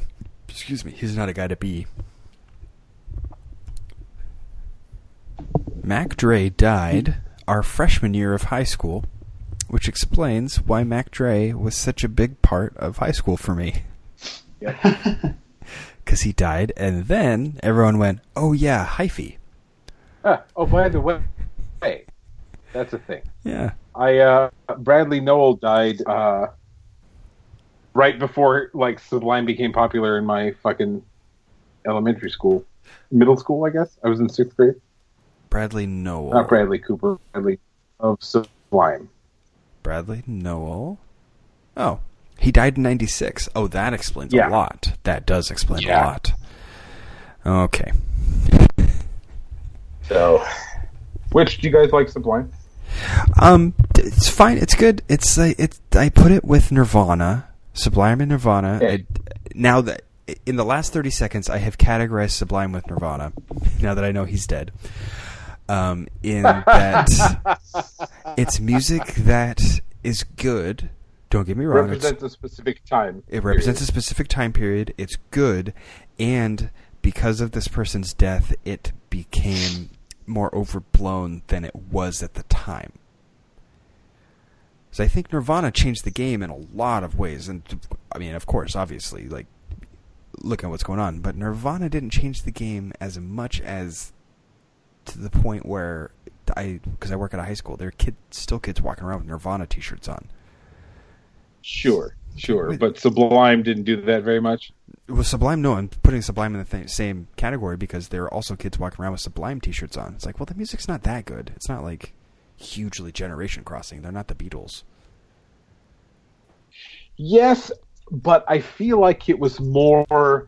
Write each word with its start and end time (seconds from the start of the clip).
Excuse 0.49 0.83
me. 0.83 0.91
He's 0.91 1.15
not 1.15 1.29
a 1.29 1.33
guy 1.33 1.47
to 1.47 1.55
be. 1.55 1.87
Mac 5.83 6.17
Dre 6.17 6.49
died 6.49 7.17
our 7.47 7.61
freshman 7.61 8.13
year 8.13 8.33
of 8.33 8.43
high 8.43 8.63
school, 8.63 9.05
which 9.67 9.87
explains 9.87 10.57
why 10.57 10.83
Mac 10.83 11.11
Dre 11.11 11.51
was 11.51 11.75
such 11.75 12.03
a 12.03 12.09
big 12.09 12.41
part 12.41 12.75
of 12.77 12.97
high 12.97 13.11
school 13.11 13.37
for 13.37 13.53
me. 13.53 13.83
Because 14.59 16.21
he 16.21 16.33
died, 16.33 16.73
and 16.75 17.05
then 17.05 17.59
everyone 17.61 17.99
went, 17.99 18.19
oh 18.35 18.53
yeah, 18.53 18.85
hyphy. 18.85 19.37
Ah, 20.23 20.41
oh, 20.55 20.65
by 20.65 20.89
the 20.89 20.99
way, 20.99 21.21
hey, 21.83 22.05
that's 22.73 22.93
a 22.93 22.99
thing. 22.99 23.21
Yeah. 23.43 23.73
I 23.95 24.17
uh, 24.19 24.49
Bradley 24.79 25.19
Nowell 25.21 25.55
died 25.55 26.05
uh, 26.05 26.47
right 27.93 28.17
before 28.19 28.69
like 28.73 28.99
Sublime 28.99 29.45
became 29.45 29.71
popular 29.71 30.17
in 30.17 30.25
my 30.25 30.51
fucking 30.63 31.01
elementary 31.87 32.29
school, 32.29 32.65
middle 33.11 33.37
school. 33.37 33.65
I 33.65 33.69
guess 33.69 33.97
I 34.03 34.09
was 34.09 34.19
in 34.19 34.27
sixth 34.29 34.55
grade. 34.57 34.75
Bradley 35.49 35.85
Nowell. 35.85 36.33
Not 36.33 36.49
Bradley 36.49 36.79
Cooper, 36.79 37.17
Bradley 37.31 37.59
of 37.99 38.21
Sublime. 38.21 39.09
Bradley 39.83 40.23
Nowell. 40.27 40.99
Oh, 41.77 41.99
he 42.39 42.51
died 42.51 42.75
in 42.77 42.83
96. 42.83 43.47
Oh, 43.55 43.67
that 43.67 43.93
explains 43.93 44.33
Yeah. 44.33 44.49
a 44.49 44.51
lot. 44.51 44.93
That 45.03 45.25
does 45.25 45.49
explain 45.51 45.87
a 45.89 45.93
lot. 45.93 46.33
Okay. 47.45 47.91
So, 50.03 50.43
which 51.31 51.59
do 51.59 51.67
you 51.67 51.73
guys 51.73 51.91
like 51.91 52.09
Sublime? 52.09 52.51
Um, 53.41 53.73
it's 53.97 54.29
fine. 54.29 54.57
It's 54.57 54.75
good. 54.75 55.01
It's 55.09 55.37
uh, 55.37 55.53
it. 55.57 55.79
I 55.93 56.09
put 56.09 56.31
it 56.31 56.43
with 56.43 56.71
Nirvana, 56.71 57.47
Sublime 57.73 58.21
and 58.21 58.31
Nirvana. 58.31 58.79
Yeah. 58.81 58.89
I, 58.89 59.05
now 59.53 59.81
that 59.81 60.01
in 60.45 60.55
the 60.55 60.65
last 60.65 60.93
thirty 60.93 61.09
seconds, 61.09 61.49
I 61.49 61.57
have 61.59 61.77
categorized 61.77 62.31
Sublime 62.31 62.71
with 62.71 62.87
Nirvana. 62.89 63.33
Now 63.81 63.93
that 63.93 64.03
I 64.03 64.11
know 64.11 64.25
he's 64.25 64.47
dead, 64.47 64.71
um, 65.69 66.07
in 66.23 66.43
that 66.43 67.59
it's 68.37 68.59
music 68.59 69.13
that 69.15 69.61
is 70.03 70.23
good. 70.23 70.89
Don't 71.29 71.45
get 71.47 71.57
me 71.57 71.65
wrong. 71.65 71.85
it's- 71.91 72.03
Represents 72.03 72.23
a 72.23 72.29
specific 72.29 72.85
time. 72.85 73.23
it 73.27 73.43
represents 73.43 73.81
a 73.81 73.85
specific 73.85 74.27
time 74.27 74.53
period. 74.53 74.93
It's 74.97 75.17
good, 75.31 75.73
and 76.19 76.69
because 77.01 77.41
of 77.41 77.51
this 77.51 77.67
person's 77.67 78.13
death, 78.13 78.55
it 78.63 78.91
became 79.09 79.89
more 80.25 80.53
overblown 80.55 81.41
than 81.47 81.63
it 81.63 81.75
was 81.75 82.23
at 82.23 82.33
the 82.33 82.43
time. 82.43 82.93
So 84.91 85.03
I 85.03 85.07
think 85.07 85.31
Nirvana 85.33 85.71
changed 85.71 86.05
the 86.05 86.11
game 86.11 86.41
in 86.41 86.49
a 86.49 86.57
lot 86.73 87.03
of 87.03 87.19
ways, 87.19 87.49
and 87.49 87.61
I 88.13 88.17
mean, 88.17 88.33
of 88.33 88.45
course, 88.45 88.75
obviously, 88.75 89.27
like 89.27 89.47
look 90.39 90.63
at 90.63 90.69
what's 90.69 90.83
going 90.83 90.99
on. 90.99 91.19
But 91.19 91.35
Nirvana 91.35 91.89
didn't 91.89 92.11
change 92.11 92.43
the 92.43 92.51
game 92.51 92.93
as 92.99 93.19
much 93.19 93.59
as 93.61 94.13
to 95.05 95.19
the 95.19 95.29
point 95.29 95.65
where 95.65 96.11
I, 96.55 96.79
because 96.83 97.11
I 97.11 97.15
work 97.15 97.33
at 97.33 97.39
a 97.39 97.43
high 97.43 97.53
school, 97.53 97.77
there 97.77 97.89
are 97.89 97.91
kids, 97.91 98.17
still 98.31 98.59
kids 98.59 98.81
walking 98.81 99.03
around 99.03 99.19
with 99.19 99.27
Nirvana 99.27 99.65
T-shirts 99.67 100.07
on. 100.07 100.29
Sure, 101.61 102.15
sure, 102.37 102.77
but 102.77 102.97
Sublime 102.97 103.63
didn't 103.63 103.83
do 103.83 103.99
that 104.01 104.23
very 104.23 104.39
much. 104.39 104.71
Well, 105.07 105.23
Sublime, 105.23 105.61
no, 105.61 105.73
I'm 105.73 105.89
putting 105.89 106.21
Sublime 106.23 106.55
in 106.55 106.63
the 106.63 106.77
th- 106.77 106.89
same 106.89 107.27
category 107.35 107.77
because 107.77 108.07
there 108.07 108.23
are 108.23 108.33
also 108.33 108.55
kids 108.55 108.79
walking 108.79 109.03
around 109.03 109.11
with 109.11 109.21
Sublime 109.21 109.61
T-shirts 109.61 109.97
on. 109.97 110.15
It's 110.15 110.25
like, 110.25 110.39
well, 110.39 110.47
the 110.47 110.55
music's 110.55 110.87
not 110.87 111.03
that 111.03 111.25
good. 111.25 111.51
It's 111.55 111.69
not 111.69 111.83
like 111.83 112.13
hugely 112.55 113.11
generation 113.11 113.63
crossing. 113.63 114.01
They're 114.01 114.11
not 114.11 114.29
the 114.29 114.35
Beatles. 114.35 114.81
Yes, 117.17 117.71
but 118.11 118.43
I 118.47 118.59
feel 118.59 118.99
like 118.99 119.29
it 119.29 119.37
was 119.39 119.59
more 119.59 120.47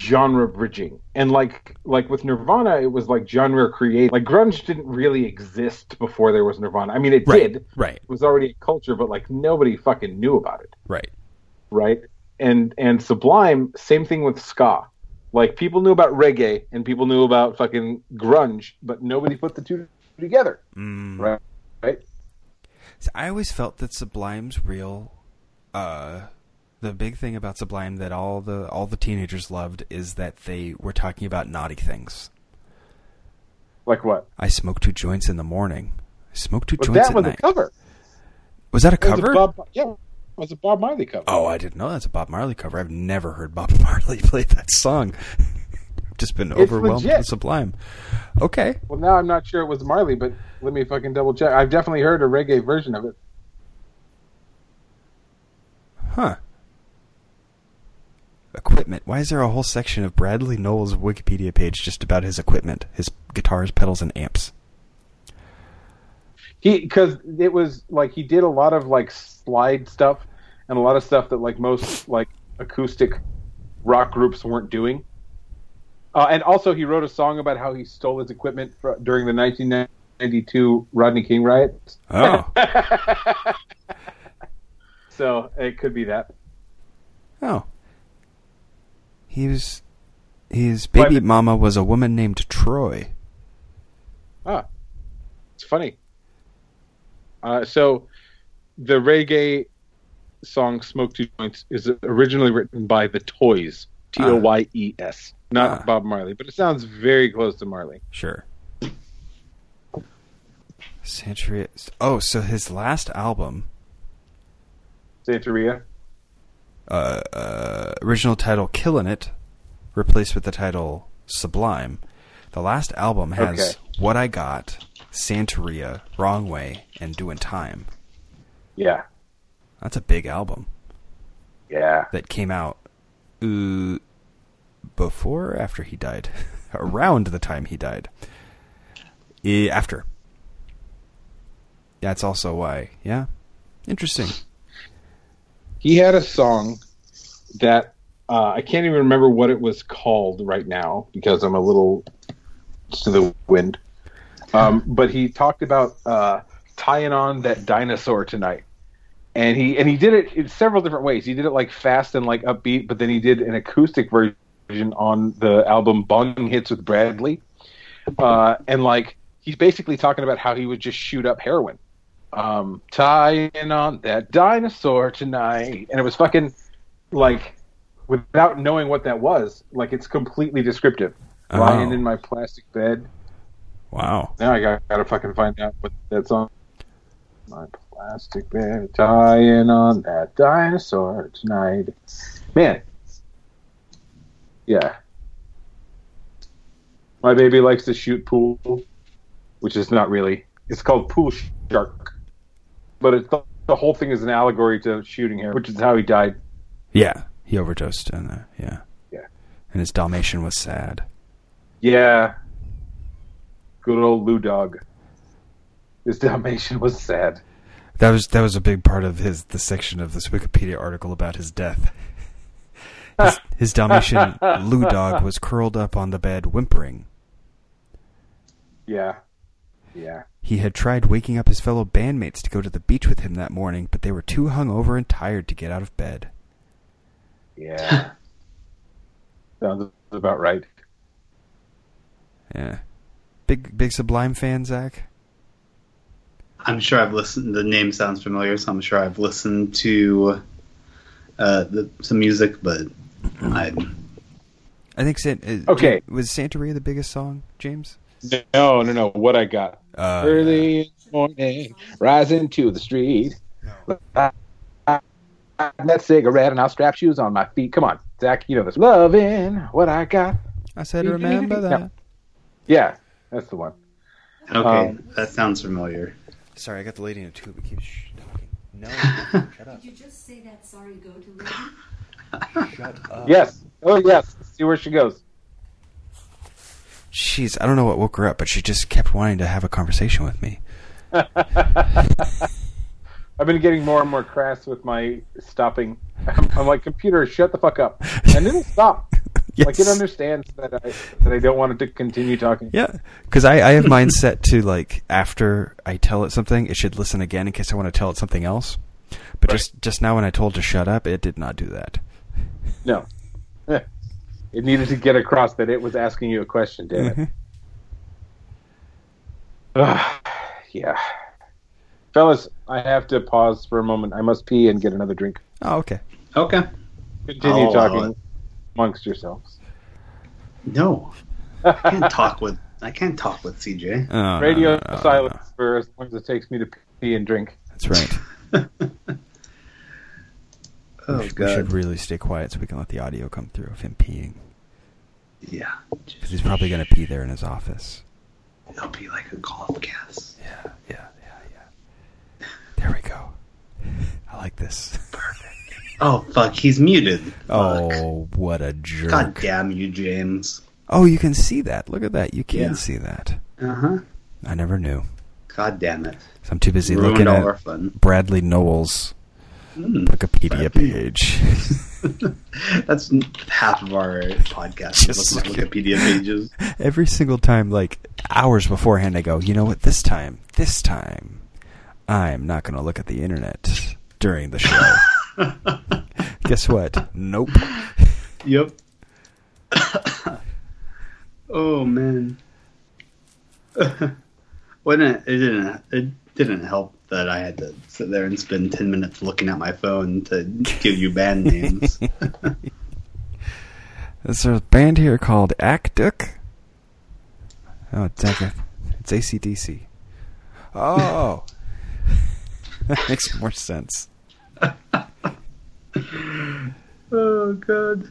genre 0.00 0.48
bridging, 0.48 0.98
and 1.14 1.30
like 1.30 1.76
like 1.84 2.08
with 2.08 2.24
Nirvana, 2.24 2.76
it 2.80 2.90
was 2.90 3.08
like 3.08 3.28
genre 3.28 3.70
create. 3.70 4.10
Like 4.10 4.24
grunge 4.24 4.64
didn't 4.64 4.86
really 4.86 5.24
exist 5.26 5.98
before 5.98 6.32
there 6.32 6.44
was 6.44 6.58
Nirvana. 6.58 6.92
I 6.92 6.98
mean, 6.98 7.12
it 7.12 7.24
Right, 7.26 7.52
did. 7.52 7.64
right, 7.76 7.96
It 7.96 8.08
was 8.08 8.22
already 8.22 8.50
a 8.50 8.54
culture, 8.64 8.96
but 8.96 9.08
like 9.08 9.28
nobody 9.30 9.76
fucking 9.76 10.18
knew 10.18 10.36
about 10.36 10.60
it, 10.62 10.74
right. 10.88 11.10
right? 11.70 12.00
And 12.40 12.74
and 12.78 13.02
Sublime, 13.02 13.72
same 13.76 14.04
thing 14.04 14.22
with 14.22 14.40
ska. 14.40 14.86
Like 15.32 15.56
people 15.56 15.82
knew 15.82 15.92
about 15.92 16.12
reggae 16.12 16.64
and 16.72 16.84
people 16.84 17.06
knew 17.06 17.24
about 17.24 17.56
fucking 17.56 18.02
grunge, 18.14 18.72
but 18.82 19.02
nobody 19.02 19.36
put 19.36 19.54
the 19.54 19.62
two 19.62 19.86
together. 20.18 20.60
Mm. 20.76 21.18
Right? 21.18 21.40
Right? 21.82 21.98
So 22.98 23.10
I 23.14 23.28
always 23.28 23.52
felt 23.52 23.78
that 23.78 23.92
Sublime's 23.92 24.64
real. 24.64 25.12
Uh, 25.74 26.22
the 26.80 26.92
big 26.92 27.16
thing 27.16 27.36
about 27.36 27.58
Sublime 27.58 27.96
that 27.96 28.12
all 28.12 28.40
the 28.40 28.68
all 28.68 28.86
the 28.86 28.96
teenagers 28.96 29.50
loved 29.50 29.84
is 29.90 30.14
that 30.14 30.36
they 30.38 30.74
were 30.78 30.92
talking 30.92 31.26
about 31.26 31.48
naughty 31.48 31.74
things. 31.74 32.30
Like 33.84 34.04
what? 34.04 34.26
I 34.38 34.48
smoke 34.48 34.80
two 34.80 34.92
joints 34.92 35.28
in 35.28 35.36
the 35.36 35.44
morning. 35.44 35.92
I 36.32 36.36
smoke 36.36 36.66
two 36.66 36.76
joints 36.76 37.08
that 37.08 37.10
at 37.10 37.14
was 37.14 37.24
night. 37.24 37.38
a 37.38 37.42
cover. 37.42 37.72
Was 38.72 38.82
that 38.82 38.92
a 38.92 39.10
was 39.10 39.18
a 39.18 39.22
cover? 39.22 39.34
Bob, 39.34 39.68
yeah, 39.72 39.94
was 40.38 40.52
a 40.52 40.56
Bob 40.56 40.80
Marley 40.80 41.06
cover. 41.06 41.24
Oh, 41.26 41.46
I 41.46 41.58
didn't 41.58 41.76
know 41.76 41.90
that's 41.90 42.06
a 42.06 42.10
Bob 42.10 42.28
Marley 42.28 42.54
cover. 42.54 42.78
I've 42.78 42.90
never 42.90 43.32
heard 43.32 43.54
Bob 43.54 43.70
Marley 43.82 44.18
play 44.18 44.44
that 44.44 44.70
song. 44.70 45.12
I've 45.38 46.16
just 46.18 46.36
been 46.36 46.52
overwhelmed 46.52 47.04
legit. 47.04 47.18
with 47.18 47.26
Sublime. 47.26 47.74
Okay. 48.40 48.78
Well, 48.88 48.98
now 48.98 49.16
I'm 49.16 49.26
not 49.26 49.46
sure 49.46 49.60
it 49.62 49.66
was 49.66 49.84
Marley, 49.84 50.14
but 50.14 50.32
let 50.62 50.72
me 50.72 50.84
fucking 50.84 51.12
double 51.12 51.34
check. 51.34 51.50
I've 51.50 51.70
definitely 51.70 52.02
heard 52.02 52.22
a 52.22 52.26
reggae 52.26 52.64
version 52.64 52.94
of 52.94 53.04
it. 53.04 53.16
Huh. 56.12 56.36
Equipment. 58.54 59.02
Why 59.04 59.20
is 59.20 59.28
there 59.28 59.40
a 59.40 59.48
whole 59.48 59.62
section 59.62 60.04
of 60.04 60.16
Bradley 60.16 60.56
Nowell's 60.56 60.94
Wikipedia 60.94 61.52
page 61.54 61.82
just 61.82 62.02
about 62.02 62.24
his 62.24 62.38
equipment, 62.38 62.86
his 62.92 63.10
guitars, 63.34 63.70
pedals, 63.70 64.02
and 64.02 64.16
amps? 64.16 64.52
He 66.60 66.80
because 66.80 67.16
it 67.38 67.52
was 67.52 67.84
like 67.88 68.12
he 68.12 68.22
did 68.22 68.42
a 68.42 68.48
lot 68.48 68.72
of 68.72 68.86
like 68.86 69.10
slide 69.10 69.88
stuff 69.88 70.26
and 70.68 70.76
a 70.76 70.80
lot 70.80 70.96
of 70.96 71.04
stuff 71.04 71.28
that 71.28 71.36
like 71.36 71.58
most 71.58 72.08
like 72.08 72.28
acoustic 72.58 73.12
rock 73.84 74.10
groups 74.12 74.44
weren't 74.44 74.70
doing. 74.70 75.04
Uh, 76.14 76.26
and 76.30 76.42
also, 76.42 76.74
he 76.74 76.84
wrote 76.84 77.04
a 77.04 77.08
song 77.08 77.38
about 77.38 77.58
how 77.58 77.72
he 77.74 77.84
stole 77.84 78.18
his 78.18 78.30
equipment 78.30 78.72
fr- 78.80 78.94
during 79.02 79.24
the 79.26 79.32
1992 79.34 80.86
Rodney 80.92 81.22
King 81.22 81.42
riots. 81.44 81.98
Oh. 82.10 82.50
So 85.10 85.50
it 85.56 85.78
could 85.78 85.94
be 85.94 86.04
that. 86.04 86.32
oh. 87.42 87.64
He 89.26 89.48
was. 89.48 89.82
His 90.50 90.86
baby 90.86 91.16
But- 91.16 91.24
mama 91.24 91.56
was 91.56 91.76
a 91.76 91.82
woman 91.84 92.14
named 92.14 92.48
Troy. 92.48 93.10
Ah, 94.46 94.64
it's 95.54 95.64
funny. 95.64 95.96
Uh, 97.42 97.64
so, 97.64 98.06
the 98.78 98.94
reggae 98.94 99.66
song 100.44 100.82
"Smoke 100.82 101.14
Two 101.14 101.26
Joints" 101.38 101.64
is 101.70 101.90
originally 102.02 102.50
written 102.50 102.86
by 102.86 103.06
the 103.06 103.20
Toys, 103.20 103.86
T 104.12 104.22
O 104.24 104.36
Y 104.36 104.66
E 104.74 104.94
S, 104.98 105.34
not 105.50 105.80
Ah. 105.80 105.84
Bob 105.84 106.04
Marley, 106.04 106.32
but 106.32 106.46
it 106.48 106.54
sounds 106.54 106.84
very 106.84 107.30
close 107.30 107.56
to 107.56 107.66
Marley. 107.66 108.00
Sure. 108.10 108.44
Santeria. 111.04 111.68
Oh, 112.00 112.18
so 112.18 112.40
his 112.42 112.70
last 112.70 113.08
album, 113.10 113.64
Santeria. 115.26 115.82
uh, 116.88 117.20
uh, 117.32 117.94
original 118.02 118.36
title 118.36 118.68
"Killin' 118.68 119.06
It," 119.06 119.30
replaced 119.94 120.34
with 120.34 120.44
the 120.44 120.50
title 120.50 121.08
"Sublime." 121.26 121.98
The 122.52 122.60
last 122.62 122.92
album 122.94 123.32
has 123.32 123.58
Okay. 123.60 123.78
"What 123.98 124.16
I 124.16 124.26
Got," 124.28 124.78
"Santeria," 125.12 126.02
"Wrong 126.16 126.48
Way," 126.48 126.84
and 127.00 127.16
"Doing 127.16 127.38
Time." 127.38 127.86
Yeah, 128.76 129.02
That's 129.80 129.96
a 129.96 130.00
big 130.00 130.26
album 130.26 130.66
yeah. 131.68 132.04
that 132.12 132.28
came 132.28 132.50
out 132.50 132.78
uh, 133.42 133.98
before 134.96 135.50
or 135.50 135.56
after 135.56 135.82
he 135.82 135.96
died, 135.96 136.28
around 136.74 137.28
the 137.28 137.38
time 137.38 137.64
he 137.64 137.76
died. 137.76 138.08
After. 139.44 140.04
That's 142.00 142.22
also 142.22 142.54
why. 142.54 142.90
Yeah, 143.02 143.26
interesting. 143.86 144.28
He 145.78 145.96
had 145.96 146.14
a 146.14 146.20
song 146.20 146.78
that 147.60 147.94
uh, 148.28 148.50
I 148.50 148.62
can't 148.62 148.84
even 148.84 148.98
remember 148.98 149.28
what 149.28 149.50
it 149.50 149.60
was 149.60 149.82
called 149.82 150.46
right 150.46 150.66
now 150.66 151.06
because 151.12 151.42
I'm 151.42 151.54
a 151.54 151.60
little 151.60 152.04
to 153.02 153.10
the 153.10 153.34
wind. 153.46 153.78
Um, 154.52 154.82
but 154.86 155.10
he 155.10 155.28
talked 155.28 155.62
about 155.62 155.96
uh, 156.06 156.40
tying 156.76 157.12
on 157.12 157.42
that 157.42 157.66
dinosaur 157.66 158.24
tonight, 158.24 158.64
and 159.34 159.56
he 159.56 159.78
and 159.78 159.88
he 159.88 159.96
did 159.96 160.14
it 160.14 160.32
in 160.32 160.48
several 160.48 160.82
different 160.82 161.04
ways. 161.04 161.24
He 161.24 161.34
did 161.34 161.44
it 161.44 161.50
like 161.50 161.70
fast 161.70 162.14
and 162.14 162.24
like 162.26 162.42
upbeat, 162.42 162.88
but 162.88 162.98
then 162.98 163.08
he 163.08 163.20
did 163.20 163.40
an 163.40 163.54
acoustic 163.54 164.10
version 164.10 164.92
on 164.94 165.34
the 165.38 165.64
album 165.66 166.02
"Bong 166.02 166.48
Hits 166.48 166.70
with 166.70 166.84
Bradley," 166.84 167.40
uh, 168.18 168.56
and 168.66 168.84
like 168.84 169.16
he's 169.40 169.56
basically 169.56 169.96
talking 169.96 170.24
about 170.24 170.38
how 170.38 170.54
he 170.54 170.66
would 170.66 170.80
just 170.80 170.98
shoot 170.98 171.26
up 171.26 171.40
heroin 171.40 171.78
um, 172.32 172.82
tying 172.90 173.72
on 173.72 174.00
that 174.02 174.30
dinosaur 174.30 175.10
tonight. 175.10 175.88
And 175.90 175.98
it 175.98 176.02
was 176.02 176.16
fucking 176.16 176.54
like, 177.10 177.54
without 178.06 178.58
knowing 178.58 178.88
what 178.88 179.04
that 179.04 179.18
was, 179.18 179.64
like 179.72 179.92
it's 179.92 180.06
completely 180.06 180.62
descriptive. 180.62 181.14
Oh. 181.50 181.60
Lying 181.60 181.92
in 181.92 182.02
my 182.02 182.16
plastic 182.16 182.70
bed. 182.72 183.06
Wow. 183.90 184.34
Now 184.38 184.52
I 184.52 184.60
got, 184.60 184.86
gotta 184.88 185.04
fucking 185.04 185.34
find 185.34 185.58
out 185.60 185.74
what 185.80 185.92
that's 186.10 186.30
on. 186.30 186.50
My 187.48 187.66
plastic 187.90 188.48
bed, 188.50 188.92
tying 188.94 189.70
on 189.70 190.02
that 190.02 190.34
dinosaur 190.36 191.30
tonight. 191.34 191.88
Man. 192.54 192.82
Yeah. 194.66 194.96
My 197.22 197.34
baby 197.34 197.60
likes 197.60 197.84
to 197.86 197.94
shoot 197.94 198.24
pool, 198.26 198.58
which 199.60 199.76
is 199.76 199.90
not 199.90 200.10
really. 200.10 200.44
It's 200.68 200.82
called 200.82 201.08
pool 201.08 201.32
shark, 201.70 202.14
but 203.00 203.14
it's 203.14 203.28
the, 203.28 203.42
the 203.66 203.74
whole 203.74 203.94
thing 203.94 204.10
is 204.10 204.22
an 204.22 204.28
allegory 204.28 204.78
to 204.80 205.02
shooting 205.02 205.38
him, 205.38 205.54
which 205.54 205.68
is 205.68 205.80
how 205.80 205.96
he 205.96 206.02
died. 206.02 206.36
Yeah, 206.92 207.24
he 207.44 207.58
overdosed 207.58 208.10
and 208.10 208.28
that. 208.28 208.48
Yeah. 208.58 208.80
Yeah. 209.10 209.26
And 209.72 209.80
his 209.80 209.90
Dalmatian 209.90 210.42
was 210.42 210.56
sad. 210.56 211.02
Yeah. 211.80 212.34
Good 213.88 214.04
old 214.04 214.26
Lou 214.26 214.38
Dog. 214.38 214.84
His 216.04 216.18
Dalmatian 216.18 216.78
was 216.78 217.00
sad. 217.00 217.40
That 217.96 218.10
was 218.10 218.26
that 218.26 218.42
was 218.42 218.54
a 218.54 218.60
big 218.60 218.84
part 218.84 219.02
of 219.02 219.16
his 219.18 219.44
the 219.44 219.58
section 219.58 219.98
of 219.98 220.12
this 220.12 220.28
Wikipedia 220.28 220.78
article 220.78 221.10
about 221.10 221.36
his 221.36 221.50
death. 221.50 221.90
His, 223.18 223.40
his 223.56 223.72
Dalmatian 223.72 224.38
Lou 224.60 224.82
Dog 224.82 225.22
was 225.22 225.38
curled 225.38 225.74
up 225.74 225.96
on 225.96 226.10
the 226.10 226.18
bed 226.18 226.52
whimpering. 226.52 227.06
Yeah. 228.84 229.20
Yeah. 229.94 230.24
He 230.42 230.58
had 230.58 230.74
tried 230.74 231.06
waking 231.06 231.38
up 231.38 231.48
his 231.48 231.60
fellow 231.60 231.86
bandmates 231.86 232.42
to 232.42 232.50
go 232.50 232.60
to 232.60 232.68
the 232.68 232.80
beach 232.80 233.06
with 233.06 233.20
him 233.20 233.36
that 233.36 233.50
morning, 233.50 233.88
but 233.90 234.02
they 234.02 234.12
were 234.12 234.20
too 234.20 234.48
hungover 234.48 234.98
and 234.98 235.08
tired 235.08 235.48
to 235.48 235.54
get 235.54 235.72
out 235.72 235.80
of 235.80 235.96
bed. 235.96 236.28
Yeah. 237.56 238.10
Sounds 239.60 239.90
about 240.12 240.40
right. 240.40 240.64
Yeah. 242.54 242.80
Big 243.48 243.76
big 243.76 243.92
Sublime 243.92 244.34
fan, 244.34 244.64
Zach? 244.66 245.04
I'm 246.60 246.78
sure 246.80 247.00
I've 247.00 247.14
listened. 247.14 247.54
The 247.54 247.64
name 247.64 247.90
sounds 247.92 248.22
familiar, 248.22 248.56
so 248.58 248.70
I'm 248.70 248.80
sure 248.82 248.98
I've 248.98 249.18
listened 249.18 249.74
to 249.76 250.42
uh, 251.38 251.64
the, 251.64 251.88
some 252.02 252.18
music, 252.18 252.62
but 252.62 252.82
I 253.40 253.72
I 254.98 255.02
think 255.04 255.18
San, 255.18 255.64
uh, 255.66 255.72
Okay. 255.72 256.02
was 256.08 256.28
Santeria 256.28 256.74
the 256.74 256.80
biggest 256.82 257.10
song, 257.10 257.42
James? 257.58 257.96
No, 258.52 258.82
no, 258.82 258.92
no. 258.92 259.08
What 259.10 259.34
I 259.34 259.46
got. 259.46 259.80
Uh, 259.96 260.24
Early 260.26 260.80
in 260.80 260.86
the 261.06 261.10
morning, 261.12 261.74
rising 262.00 262.48
to 262.50 262.70
the 262.70 262.78
street. 262.80 263.34
I- 264.14 264.30
I- 264.86 265.00
That 265.86 266.02
cigarette 266.02 266.50
and 266.52 266.60
I'll 266.60 266.68
strap 266.68 266.96
shoes 266.96 267.18
on 267.18 267.32
my 267.32 267.46
feet. 267.46 267.72
Come 267.72 267.84
on, 267.84 267.98
Zach, 268.20 268.44
you 268.46 268.56
know 268.56 268.62
this. 268.64 268.76
Loving 268.76 269.56
what 269.72 269.88
I 269.88 270.04
got. 270.04 270.36
I 270.76 270.82
said 270.82 271.06
remember 271.06 271.56
No. 271.62 271.68
that. 271.68 271.90
Yeah, 272.66 272.96
that's 273.30 273.46
the 273.48 273.56
one. 273.56 273.72
okay. 274.50 274.88
Um, 274.88 275.02
that 275.16 275.28
sounds 275.30 275.62
familiar. 275.62 276.14
Sorry, 276.56 276.80
I 276.80 276.82
got 276.82 276.96
the 276.96 277.02
lady 277.02 277.20
in 277.20 277.26
a 277.28 277.30
tube. 277.30 277.56
It 277.58 277.64
keeps 277.64 277.84
sh- 277.84 278.06
talking. 278.16 278.48
No, 278.72 278.88
shut 279.56 279.68
up. 279.68 279.80
Did 279.80 279.84
you 279.84 279.92
just 279.92 280.26
say 280.26 280.40
that 280.40 280.66
sorry 280.66 280.94
go 280.94 281.10
to 281.10 281.30
lady? 281.36 281.52
Shut 282.76 282.96
up. 283.10 283.28
Yes. 283.28 283.62
Oh, 283.82 283.96
yes. 284.04 284.36
See 284.42 284.64
where 284.64 284.76
she 284.76 284.90
goes. 284.90 285.22
Jeez, 287.12 287.56
I 287.60 287.66
don't 287.66 287.76
know 287.76 287.84
what 287.84 287.98
woke 287.98 288.16
her 288.16 288.26
up, 288.28 288.38
but 288.38 288.48
she 288.48 288.60
just 288.62 288.88
kept 288.88 289.14
wanting 289.14 289.38
to 289.38 289.46
have 289.46 289.62
a 289.64 289.68
conversation 289.68 290.24
with 290.24 290.40
me. 290.42 290.60
I've 291.12 291.28
been 293.46 293.60
getting 293.60 293.84
more 293.84 294.00
and 294.02 294.10
more 294.10 294.24
crass 294.24 294.66
with 294.66 294.84
my 294.84 295.20
stopping. 295.38 295.96
I'm, 296.26 296.48
I'm 296.56 296.66
like, 296.66 296.82
computer, 296.82 297.24
shut 297.26 297.52
the 297.52 297.58
fuck 297.58 297.78
up, 297.78 298.02
and 298.34 298.46
it'll 298.46 298.64
stop. 298.64 299.14
Like 299.66 299.74
it 299.74 299.78
Yes. 299.80 299.88
understands 299.92 300.50
that 300.56 300.72
I 300.74 300.92
that 301.24 301.32
I 301.32 301.38
don't 301.38 301.56
want 301.58 301.72
it 301.72 301.78
to 301.80 301.86
continue 301.88 302.36
talking. 302.36 302.70
Yeah, 302.72 302.98
because 303.24 303.44
I, 303.44 303.54
I 303.54 303.72
have 303.72 303.86
mine 303.88 304.10
set 304.10 304.42
to 304.44 304.62
like 304.62 305.02
after 305.10 305.74
I 305.84 305.96
tell 305.96 306.24
it 306.24 306.30
something, 306.30 306.66
it 306.66 306.76
should 306.76 306.98
listen 306.98 307.20
again 307.20 307.46
in 307.46 307.52
case 307.52 307.72
I 307.72 307.76
want 307.76 307.86
to 307.92 307.98
tell 307.98 308.10
it 308.10 308.16
something 308.16 308.44
else. 308.44 308.78
But 309.40 309.50
Right. 309.50 309.58
just 309.58 309.80
just 309.80 310.02
now 310.02 310.14
when 310.14 310.24
I 310.24 310.30
told 310.30 310.52
it 310.52 310.56
to 310.56 310.62
shut 310.62 310.86
up, 310.88 311.06
it 311.06 311.20
did 311.20 311.38
not 311.38 311.56
do 311.56 311.66
that. 311.66 311.98
No. 312.84 313.06
it 313.68 313.84
needed 314.52 314.88
to 314.88 314.96
get 314.96 315.16
across 315.16 315.54
that 315.54 315.68
it 315.68 315.80
was 315.82 315.96
asking 315.96 316.30
you 316.30 316.40
a 316.42 316.46
question, 316.46 316.86
damn 316.88 317.06
it. 317.06 317.16
Mhm. 317.16 317.28
Ugh, 319.76 320.22
yeah. 320.72 320.96
Fellas, 322.14 322.48
I 322.68 322.80
have 322.80 323.06
to 323.08 323.20
pause 323.20 323.64
for 323.66 323.78
a 323.78 323.84
moment. 323.84 324.12
I 324.14 324.22
must 324.22 324.46
pee 324.46 324.68
and 324.68 324.80
get 324.80 324.92
another 324.92 325.14
drink. 325.14 325.38
Oh, 325.62 325.76
okay. 325.78 326.00
Okay. 326.36 326.62
Continue 327.26 327.64
I'll 327.66 327.72
talking 327.72 328.10
it. 328.10 328.16
Amongst 328.78 329.04
yourselves. 329.04 329.58
No, 330.64 331.12
I 331.64 331.72
can't 331.72 332.10
talk 332.10 332.40
with 332.40 332.58
I 332.80 332.90
can't 332.92 333.18
talk 333.18 333.42
with 333.42 333.58
CJ. 333.58 334.08
Oh, 334.10 334.40
Radio 334.40 334.76
no, 334.76 334.80
no, 334.88 334.94
no, 334.94 335.02
silence 335.02 335.34
no. 335.34 335.52
for 335.56 335.76
as 335.78 335.88
long 335.98 336.08
as 336.08 336.14
it 336.14 336.24
takes 336.24 336.50
me 336.50 336.58
to 336.58 336.68
pee 337.00 337.14
and 337.14 337.26
drink. 337.26 337.58
That's 337.68 337.88
right. 337.88 338.18
Oh 341.10 341.20
we, 341.20 341.28
should, 341.28 341.38
we 341.38 341.46
should 341.46 341.72
really 341.72 341.96
stay 341.96 342.18
quiet 342.18 342.52
so 342.52 342.60
we 342.60 342.66
can 342.66 342.76
let 342.76 342.90
the 342.90 342.98
audio 342.98 343.30
come 343.30 343.46
through 343.46 343.68
of 343.68 343.80
him 343.80 343.96
peeing. 343.98 344.34
Yeah. 345.40 345.72
Because 345.88 346.28
he's 346.28 346.42
probably 346.42 346.68
going 346.68 346.84
to 346.84 346.94
pee 346.94 347.06
there 347.06 347.22
in 347.22 347.30
his 347.30 347.42
office. 347.42 348.02
It'll 348.70 348.90
be 348.90 349.08
like 349.08 349.32
a 349.32 349.36
golf 349.36 349.80
gas. 349.80 350.36
Yeah, 350.38 350.72
yeah, 350.90 351.06
yeah, 351.22 351.38
yeah. 352.40 352.46
There 352.76 352.92
we 352.92 353.08
go. 353.08 353.30
I 354.30 354.36
like 354.36 354.56
this. 354.56 354.98
Oh 356.00 356.24
fuck, 356.32 356.54
he's 356.54 356.78
muted. 356.80 357.20
Fuck. 357.20 357.32
Oh, 357.50 358.28
what 358.36 358.62
a 358.62 358.72
jerk. 358.74 359.10
God 359.10 359.34
damn 359.40 359.70
you, 359.70 359.88
James. 359.90 360.62
Oh, 360.88 361.04
you 361.04 361.18
can 361.18 361.34
see 361.34 361.60
that. 361.62 361.88
Look 361.88 362.02
at 362.02 362.12
that. 362.12 362.34
You 362.34 362.44
can 362.44 362.60
Yeah. 362.60 362.72
see 362.74 362.96
that. 362.98 363.38
Uh 363.60 363.74
huh. 363.74 363.98
I 364.46 364.54
never 364.54 364.78
knew. 364.78 365.02
God 365.48 365.78
damn 365.80 366.06
it. 366.06 366.16
So 366.44 366.52
I'm 366.52 366.60
too 366.60 366.70
busy 366.72 366.94
Ruined 366.94 367.12
looking 367.12 367.26
all 367.26 367.48
at 367.50 367.60
fun. 367.60 367.92
Bradley 368.00 368.40
Nowell's 368.40 369.14
Mm. 369.76 370.06
Wikipedia 370.08 370.72
Bradley. 370.72 370.90
page. 370.92 371.40
That's 372.86 373.12
half 373.48 373.82
of 373.82 373.94
our 373.94 374.22
podcast. 374.22 374.94
Just 374.94 375.06
Just 375.06 375.34
look 375.36 375.44
Wikipedia 375.44 375.98
pages. 375.98 376.50
Every 376.78 377.06
single 377.06 377.38
time, 377.38 377.70
like 377.70 377.98
hours 378.30 378.66
beforehand, 378.66 379.16
I 379.16 379.20
go, 379.22 379.40
you 379.40 379.54
know 379.54 379.64
what? 379.64 379.82
This 379.82 380.02
time, 380.02 380.38
this 380.56 380.82
time, 380.82 381.40
I'm 382.08 382.46
not 382.46 382.62
going 382.64 382.74
to 382.74 382.82
look 382.82 382.98
at 382.98 383.06
the 383.06 383.22
internet 383.22 383.96
during 384.18 384.50
the 384.50 384.58
show. 384.58 384.94
Guess 386.44 386.68
what? 386.68 387.14
Nope. 387.14 387.50
Yep. 388.44 388.72
oh 391.50 391.84
man. 391.84 392.38
Wouldn't 394.84 395.16
it, 395.16 395.22
it 395.26 395.38
didn't 395.38 395.82
it 395.90 396.34
didn't 396.34 396.64
help 396.64 396.94
that 397.08 397.28
I 397.28 397.40
had 397.40 397.58
to 397.58 397.74
sit 397.88 398.10
there 398.10 398.24
and 398.24 398.38
spend 398.38 398.72
ten 398.72 398.90
minutes 398.90 399.22
looking 399.22 399.48
at 399.48 399.58
my 399.58 399.72
phone 399.72 400.22
to 400.24 400.44
give 400.44 400.98
you 400.98 401.10
band 401.12 401.44
names. 401.44 402.00
There's 404.24 404.44
a 404.44 404.60
band 404.70 404.98
here 404.98 405.18
called 405.18 405.52
Akduk. 405.58 406.30
Oh, 407.92 408.04
it's 408.04 408.24
like 408.24 408.52
it's 408.98 409.12
ACDC. 409.12 409.82
Oh, 410.74 411.44
that 412.88 413.08
makes 413.08 413.38
more 413.38 413.50
sense. 413.50 414.08
oh 417.12 417.52
god. 417.54 418.10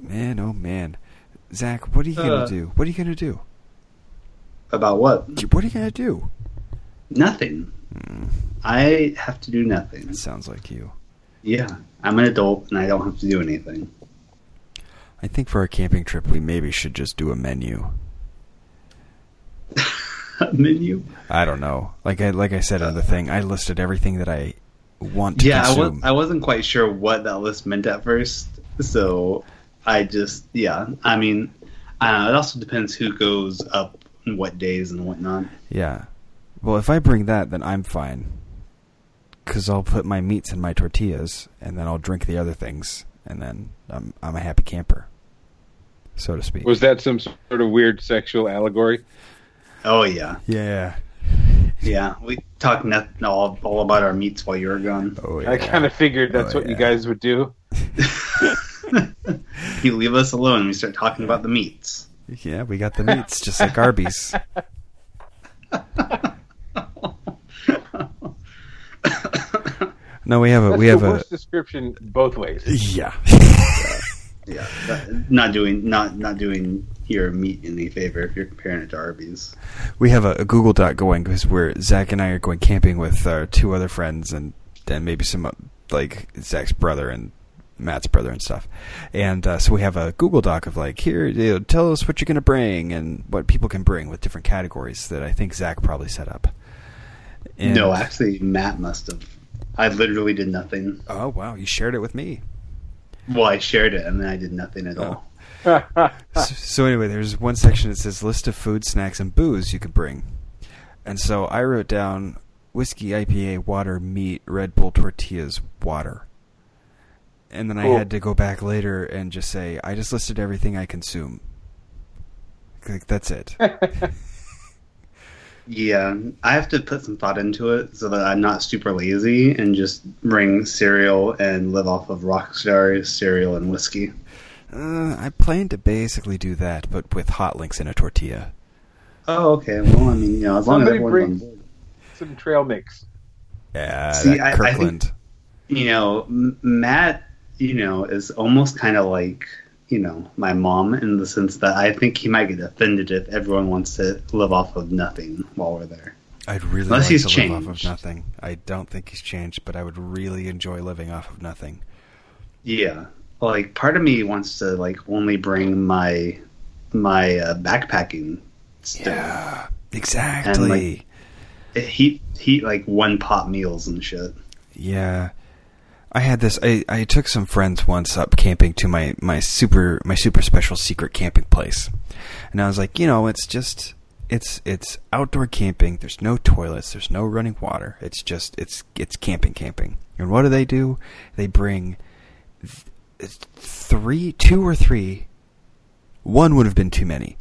Man, 0.00 0.38
oh 0.38 0.52
man, 0.52 0.96
Zach, 1.52 1.94
what 1.96 2.06
are 2.06 2.10
you 2.10 2.14
gonna 2.16 2.34
Uh. 2.34 2.46
do? 2.46 2.72
What 2.76 2.86
are 2.86 2.90
you 2.90 2.96
gonna 2.96 3.14
do? 3.14 3.40
About 4.70 4.98
what? 4.98 5.28
What 5.52 5.64
are 5.64 5.66
you 5.66 5.72
gonna 5.72 5.90
do? 5.90 6.30
Nothing. 7.10 7.72
I 8.62 9.14
have 9.18 9.40
to 9.42 9.50
do 9.50 9.64
nothing. 9.64 10.08
It 10.10 10.16
sounds 10.16 10.46
like 10.46 10.70
you. 10.70 10.92
Yeah. 11.42 11.76
I'm 12.02 12.18
an 12.18 12.26
adult 12.26 12.68
and 12.70 12.78
I 12.78 12.86
don't 12.86 13.02
have 13.04 13.18
to 13.20 13.28
do 13.28 13.40
anything. 13.40 13.90
I 15.22 15.26
think 15.26 15.48
for 15.48 15.60
our 15.60 15.66
camping 15.66 16.04
trip, 16.04 16.26
we 16.28 16.38
maybe 16.38 16.70
should 16.70 16.94
just 16.94 17.16
do 17.16 17.30
a 17.30 17.36
menu. 17.36 17.90
Menu? 20.52 21.02
I 21.28 21.44
don't 21.44 21.60
know. 21.60 21.94
Like 22.04 22.20
I 22.20 22.30
like 22.30 22.52
I 22.52 22.60
said 22.60 22.82
on 22.82 22.94
the 22.94 23.02
thing, 23.02 23.28
I 23.30 23.40
listed 23.40 23.80
everything 23.80 24.18
that 24.18 24.28
I 24.28 24.54
want 25.00 25.40
to 25.40 25.46
Yeah, 25.46 25.66
I, 25.66 25.78
was, 25.78 26.00
I 26.02 26.12
wasn't 26.12 26.42
quite 26.42 26.64
sure 26.64 26.90
what 26.90 27.24
that 27.24 27.38
list 27.38 27.66
meant 27.66 27.86
at 27.86 28.04
first, 28.04 28.48
so 28.80 29.44
I 29.86 30.04
just 30.04 30.46
yeah. 30.52 30.86
I 31.04 31.16
mean, 31.16 31.52
I. 32.00 32.28
It 32.28 32.34
also 32.34 32.58
depends 32.58 32.94
who 32.94 33.16
goes 33.16 33.66
up 33.72 33.98
and 34.24 34.38
what 34.38 34.58
days 34.58 34.90
and 34.90 35.06
whatnot. 35.06 35.46
yeah. 35.70 36.04
Well, 36.60 36.76
if 36.76 36.90
I 36.90 36.98
bring 36.98 37.26
that, 37.26 37.50
then 37.50 37.62
I'm 37.62 37.84
fine. 37.84 38.32
Because 39.44 39.70
I'll 39.70 39.84
put 39.84 40.04
my 40.04 40.20
meats 40.20 40.52
in 40.52 40.60
my 40.60 40.72
tortillas, 40.72 41.48
and 41.60 41.78
then 41.78 41.86
I'll 41.86 41.98
drink 41.98 42.26
the 42.26 42.36
other 42.36 42.52
things, 42.52 43.06
and 43.24 43.40
then 43.40 43.70
I'm 43.88 44.12
I'm 44.22 44.36
a 44.36 44.40
happy 44.40 44.62
camper, 44.62 45.06
so 46.16 46.36
to 46.36 46.42
speak. 46.42 46.66
Was 46.66 46.80
that 46.80 47.00
some 47.00 47.18
sort 47.18 47.60
of 47.60 47.70
weird 47.70 48.02
sexual 48.02 48.48
allegory? 48.48 49.04
Oh 49.84 50.02
yeah, 50.02 50.36
yeah. 50.46 50.96
Yeah. 51.80 52.14
We 52.22 52.38
talked 52.58 52.84
nothing 52.84 53.24
all, 53.24 53.58
all 53.62 53.80
about 53.82 54.02
our 54.02 54.12
meats 54.12 54.46
while 54.46 54.56
you 54.56 54.68
were 54.68 54.78
gone. 54.78 55.16
Oh 55.24 55.40
yeah. 55.40 55.50
I 55.52 55.58
kind 55.58 55.84
of 55.84 55.92
figured 55.92 56.32
that's 56.32 56.54
Oh, 56.54 56.60
what 56.60 56.68
you 56.68 56.74
guys 56.76 57.06
would 57.06 57.20
do. 57.20 57.54
you 59.82 59.96
leave 59.96 60.14
us 60.14 60.32
alone. 60.32 60.66
We 60.66 60.72
start 60.72 60.94
talking 60.94 61.24
about 61.24 61.42
the 61.42 61.48
meats. 61.48 62.08
Yeah, 62.42 62.62
we 62.64 62.76
got 62.78 62.94
the 62.94 63.04
meats, 63.04 63.40
just 63.40 63.60
like 63.60 63.76
Arby's. 63.78 64.34
No, 70.24 70.40
we 70.40 70.50
have 70.50 70.62
a 70.62 70.68
That's 70.70 70.78
we 70.78 70.86
the 70.90 70.98
have 70.98 71.02
a 71.02 71.24
description 71.24 71.96
both 72.02 72.36
ways. 72.36 72.62
yeah. 72.94 73.14
yeah, 74.46 74.66
not 75.30 75.52
doing 75.52 75.88
not 75.88 76.18
not 76.18 76.36
doing 76.36 76.86
your 77.08 77.30
meat 77.30 77.60
any 77.64 77.88
favor 77.88 78.20
if 78.20 78.36
you're 78.36 78.46
comparing 78.46 78.82
it 78.82 78.90
to 78.90 78.96
Arby's. 78.96 79.54
we 79.98 80.10
have 80.10 80.24
a, 80.24 80.32
a 80.34 80.44
Google 80.44 80.72
Doc 80.72 80.96
going 80.96 81.24
because 81.24 81.46
we're 81.46 81.74
Zach 81.80 82.12
and 82.12 82.20
I 82.22 82.28
are 82.28 82.38
going 82.38 82.58
camping 82.58 82.98
with 82.98 83.26
our 83.26 83.46
two 83.46 83.74
other 83.74 83.88
friends 83.88 84.32
and 84.32 84.52
then 84.86 85.04
maybe 85.04 85.24
some 85.24 85.46
uh, 85.46 85.52
like 85.90 86.28
Zach's 86.40 86.72
brother 86.72 87.08
and 87.10 87.32
Matt's 87.78 88.06
brother 88.08 88.30
and 88.32 88.42
stuff. 88.42 88.66
And 89.12 89.46
uh, 89.46 89.58
so 89.58 89.72
we 89.72 89.80
have 89.82 89.96
a 89.96 90.12
Google 90.12 90.40
Doc 90.40 90.66
of 90.66 90.76
like 90.76 90.98
here, 91.00 91.26
you 91.26 91.52
know, 91.54 91.58
tell 91.60 91.92
us 91.92 92.06
what 92.08 92.20
you're 92.20 92.26
gonna 92.26 92.40
bring 92.40 92.92
and 92.92 93.24
what 93.28 93.46
people 93.46 93.68
can 93.68 93.82
bring 93.84 94.08
with 94.08 94.20
different 94.20 94.44
categories 94.44 95.08
that 95.08 95.22
I 95.22 95.32
think 95.32 95.54
Zach 95.54 95.82
probably 95.82 96.08
set 96.08 96.28
up. 96.28 96.48
And- 97.56 97.74
no, 97.74 97.92
actually, 97.92 98.38
Matt 98.40 98.78
must 98.80 99.06
have. 99.06 99.22
I 99.76 99.88
literally 99.88 100.34
did 100.34 100.48
nothing. 100.48 101.00
Oh 101.08 101.28
wow, 101.28 101.54
you 101.54 101.66
shared 101.66 101.94
it 101.94 102.00
with 102.00 102.14
me. 102.14 102.40
Well, 103.28 103.44
I 103.44 103.58
shared 103.58 103.94
it 103.94 104.04
and 104.06 104.20
then 104.20 104.26
I 104.28 104.36
did 104.36 104.52
nothing 104.52 104.86
at 104.86 104.98
Oh. 104.98 105.02
all. 105.04 105.27
So, 105.64 105.82
so 106.42 106.84
anyway, 106.84 107.08
there's 107.08 107.38
one 107.38 107.56
section 107.56 107.90
that 107.90 107.96
says 107.96 108.22
list 108.22 108.48
of 108.48 108.54
food, 108.54 108.84
snacks, 108.84 109.20
and 109.20 109.34
booze 109.34 109.72
you 109.72 109.78
could 109.78 109.94
bring, 109.94 110.22
and 111.04 111.18
so 111.18 111.46
I 111.46 111.62
wrote 111.62 111.88
down 111.88 112.36
whiskey, 112.72 113.08
IPA, 113.08 113.66
water, 113.66 113.98
meat, 113.98 114.42
Red 114.46 114.74
Bull, 114.74 114.90
tortillas, 114.90 115.60
water, 115.82 116.26
and 117.50 117.68
then 117.70 117.78
I 117.78 117.86
had 117.86 118.10
to 118.10 118.20
go 118.20 118.34
back 118.34 118.62
later 118.62 119.04
and 119.04 119.32
just 119.32 119.50
say 119.50 119.80
I 119.82 119.94
just 119.94 120.12
listed 120.12 120.38
everything 120.38 120.76
I 120.76 120.86
consume. 120.86 121.40
Like 122.88 123.06
that's 123.06 123.30
it. 123.30 123.56
Yeah, 125.70 126.16
I 126.42 126.52
have 126.54 126.70
to 126.70 126.80
put 126.80 127.04
some 127.04 127.18
thought 127.18 127.36
into 127.36 127.74
it 127.74 127.94
so 127.94 128.08
that 128.08 128.26
I'm 128.26 128.40
not 128.40 128.62
super 128.62 128.90
lazy 128.90 129.52
and 129.52 129.74
just 129.74 130.02
bring 130.22 130.64
cereal 130.64 131.32
and 131.34 131.72
live 131.72 131.86
off 131.86 132.08
of 132.08 132.20
Rockstar 132.20 133.06
cereal 133.06 133.54
and 133.54 133.70
whiskey. 133.70 134.12
Uh, 134.72 135.16
I 135.18 135.30
plan 135.36 135.68
to 135.70 135.78
basically 135.78 136.38
do 136.38 136.54
that, 136.56 136.90
but 136.90 137.14
with 137.14 137.28
hot 137.30 137.56
links 137.56 137.80
in 137.80 137.86
a 137.86 137.94
tortilla. 137.94 138.52
Oh, 139.26 139.52
okay. 139.54 139.80
Well, 139.80 140.10
I 140.10 140.14
mean, 140.14 140.34
you 140.34 140.40
know, 140.40 140.58
as 140.58 140.66
long 140.66 140.82
as 140.82 140.88
Somebody 140.88 140.96
everyone's 140.96 141.12
bring- 141.12 141.32
on 141.32 141.38
board. 141.56 141.64
Some 142.16 142.36
trail 142.36 142.64
mix. 142.64 143.04
Yeah, 143.74 144.12
See, 144.12 144.30
that 144.30 144.40
I- 144.40 144.48
I 144.48 144.52
think- 144.56 144.70
Kirkland. 144.70 145.12
You 145.68 145.84
know, 145.86 146.24
Matt, 146.62 147.24
you 147.58 147.74
know, 147.74 148.04
is 148.04 148.30
almost 148.30 148.78
kind 148.78 148.96
of 148.96 149.04
like, 149.06 149.44
you 149.88 149.98
know, 149.98 150.30
my 150.38 150.54
mom 150.54 150.94
in 150.94 151.18
the 151.18 151.26
sense 151.26 151.58
that 151.58 151.76
I 151.76 151.92
think 151.92 152.16
he 152.16 152.28
might 152.28 152.46
get 152.48 152.60
offended 152.60 153.10
if 153.10 153.28
everyone 153.28 153.68
wants 153.68 153.96
to 153.96 154.22
live 154.32 154.50
off 154.52 154.76
of 154.76 154.90
nothing 154.90 155.44
while 155.56 155.74
we're 155.74 155.84
there. 155.86 156.14
I'd 156.46 156.64
really 156.64 156.86
Unless 156.86 157.02
like 157.04 157.10
he's 157.10 157.26
to 157.26 157.40
live 157.42 157.50
off 157.52 157.58
of 157.58 157.64
changed. 157.66 157.84
nothing. 157.84 158.24
I 158.40 158.54
don't 158.54 158.88
think 158.88 159.10
he's 159.10 159.20
changed, 159.20 159.66
but 159.66 159.76
I 159.76 159.82
would 159.82 159.98
really 159.98 160.48
enjoy 160.48 160.80
living 160.80 161.10
off 161.10 161.30
of 161.30 161.42
nothing. 161.42 161.82
Yeah, 162.64 163.06
like 163.40 163.74
part 163.74 163.96
of 163.96 164.02
me 164.02 164.22
wants 164.22 164.58
to 164.58 164.72
like 164.72 164.98
only 165.08 165.36
bring 165.36 165.86
my 165.86 166.38
my 166.92 167.38
uh, 167.38 167.54
backpacking 167.54 168.40
stuff. 168.82 169.06
Yeah, 169.06 169.68
exactly. 169.92 171.06
Heat 171.74 172.22
heat 172.38 172.64
like 172.64 172.84
one 172.86 173.18
pot 173.18 173.50
meals 173.50 173.86
and 173.86 174.02
shit. 174.02 174.34
yeah, 174.74 175.30
I 176.10 176.20
had 176.20 176.40
this. 176.40 176.58
I, 176.62 176.84
I 176.88 177.04
took 177.04 177.28
some 177.28 177.46
friends 177.46 177.86
once 177.86 178.16
up 178.16 178.36
camping 178.36 178.72
to 178.74 178.88
my 178.88 179.14
my 179.20 179.40
super 179.40 180.00
my 180.04 180.14
super 180.14 180.42
special 180.42 180.76
secret 180.76 181.12
camping 181.12 181.44
place, 181.44 181.90
and 182.50 182.60
I 182.60 182.66
was 182.66 182.78
like, 182.78 182.98
you 182.98 183.06
know, 183.06 183.26
it's 183.26 183.46
just 183.46 183.94
it's 184.28 184.60
it's 184.64 184.98
outdoor 185.12 185.46
camping. 185.46 185.98
There's 185.98 186.20
no 186.20 186.36
toilets. 186.36 186.92
There's 186.92 187.10
no 187.10 187.24
running 187.24 187.56
water. 187.60 187.96
It's 188.00 188.22
just 188.22 188.58
it's 188.58 188.82
it's 188.96 189.16
camping 189.16 189.54
camping. 189.54 189.98
And 190.18 190.30
what 190.30 190.42
do 190.42 190.48
they 190.48 190.64
do? 190.64 190.98
They 191.36 191.46
bring 191.46 191.96
three, 193.20 194.32
two 194.32 194.66
or 194.66 194.74
three. 194.74 195.26
One 196.22 196.56
would 196.56 196.66
have 196.66 196.74
been 196.74 196.90
too 196.90 197.06
many, 197.06 197.36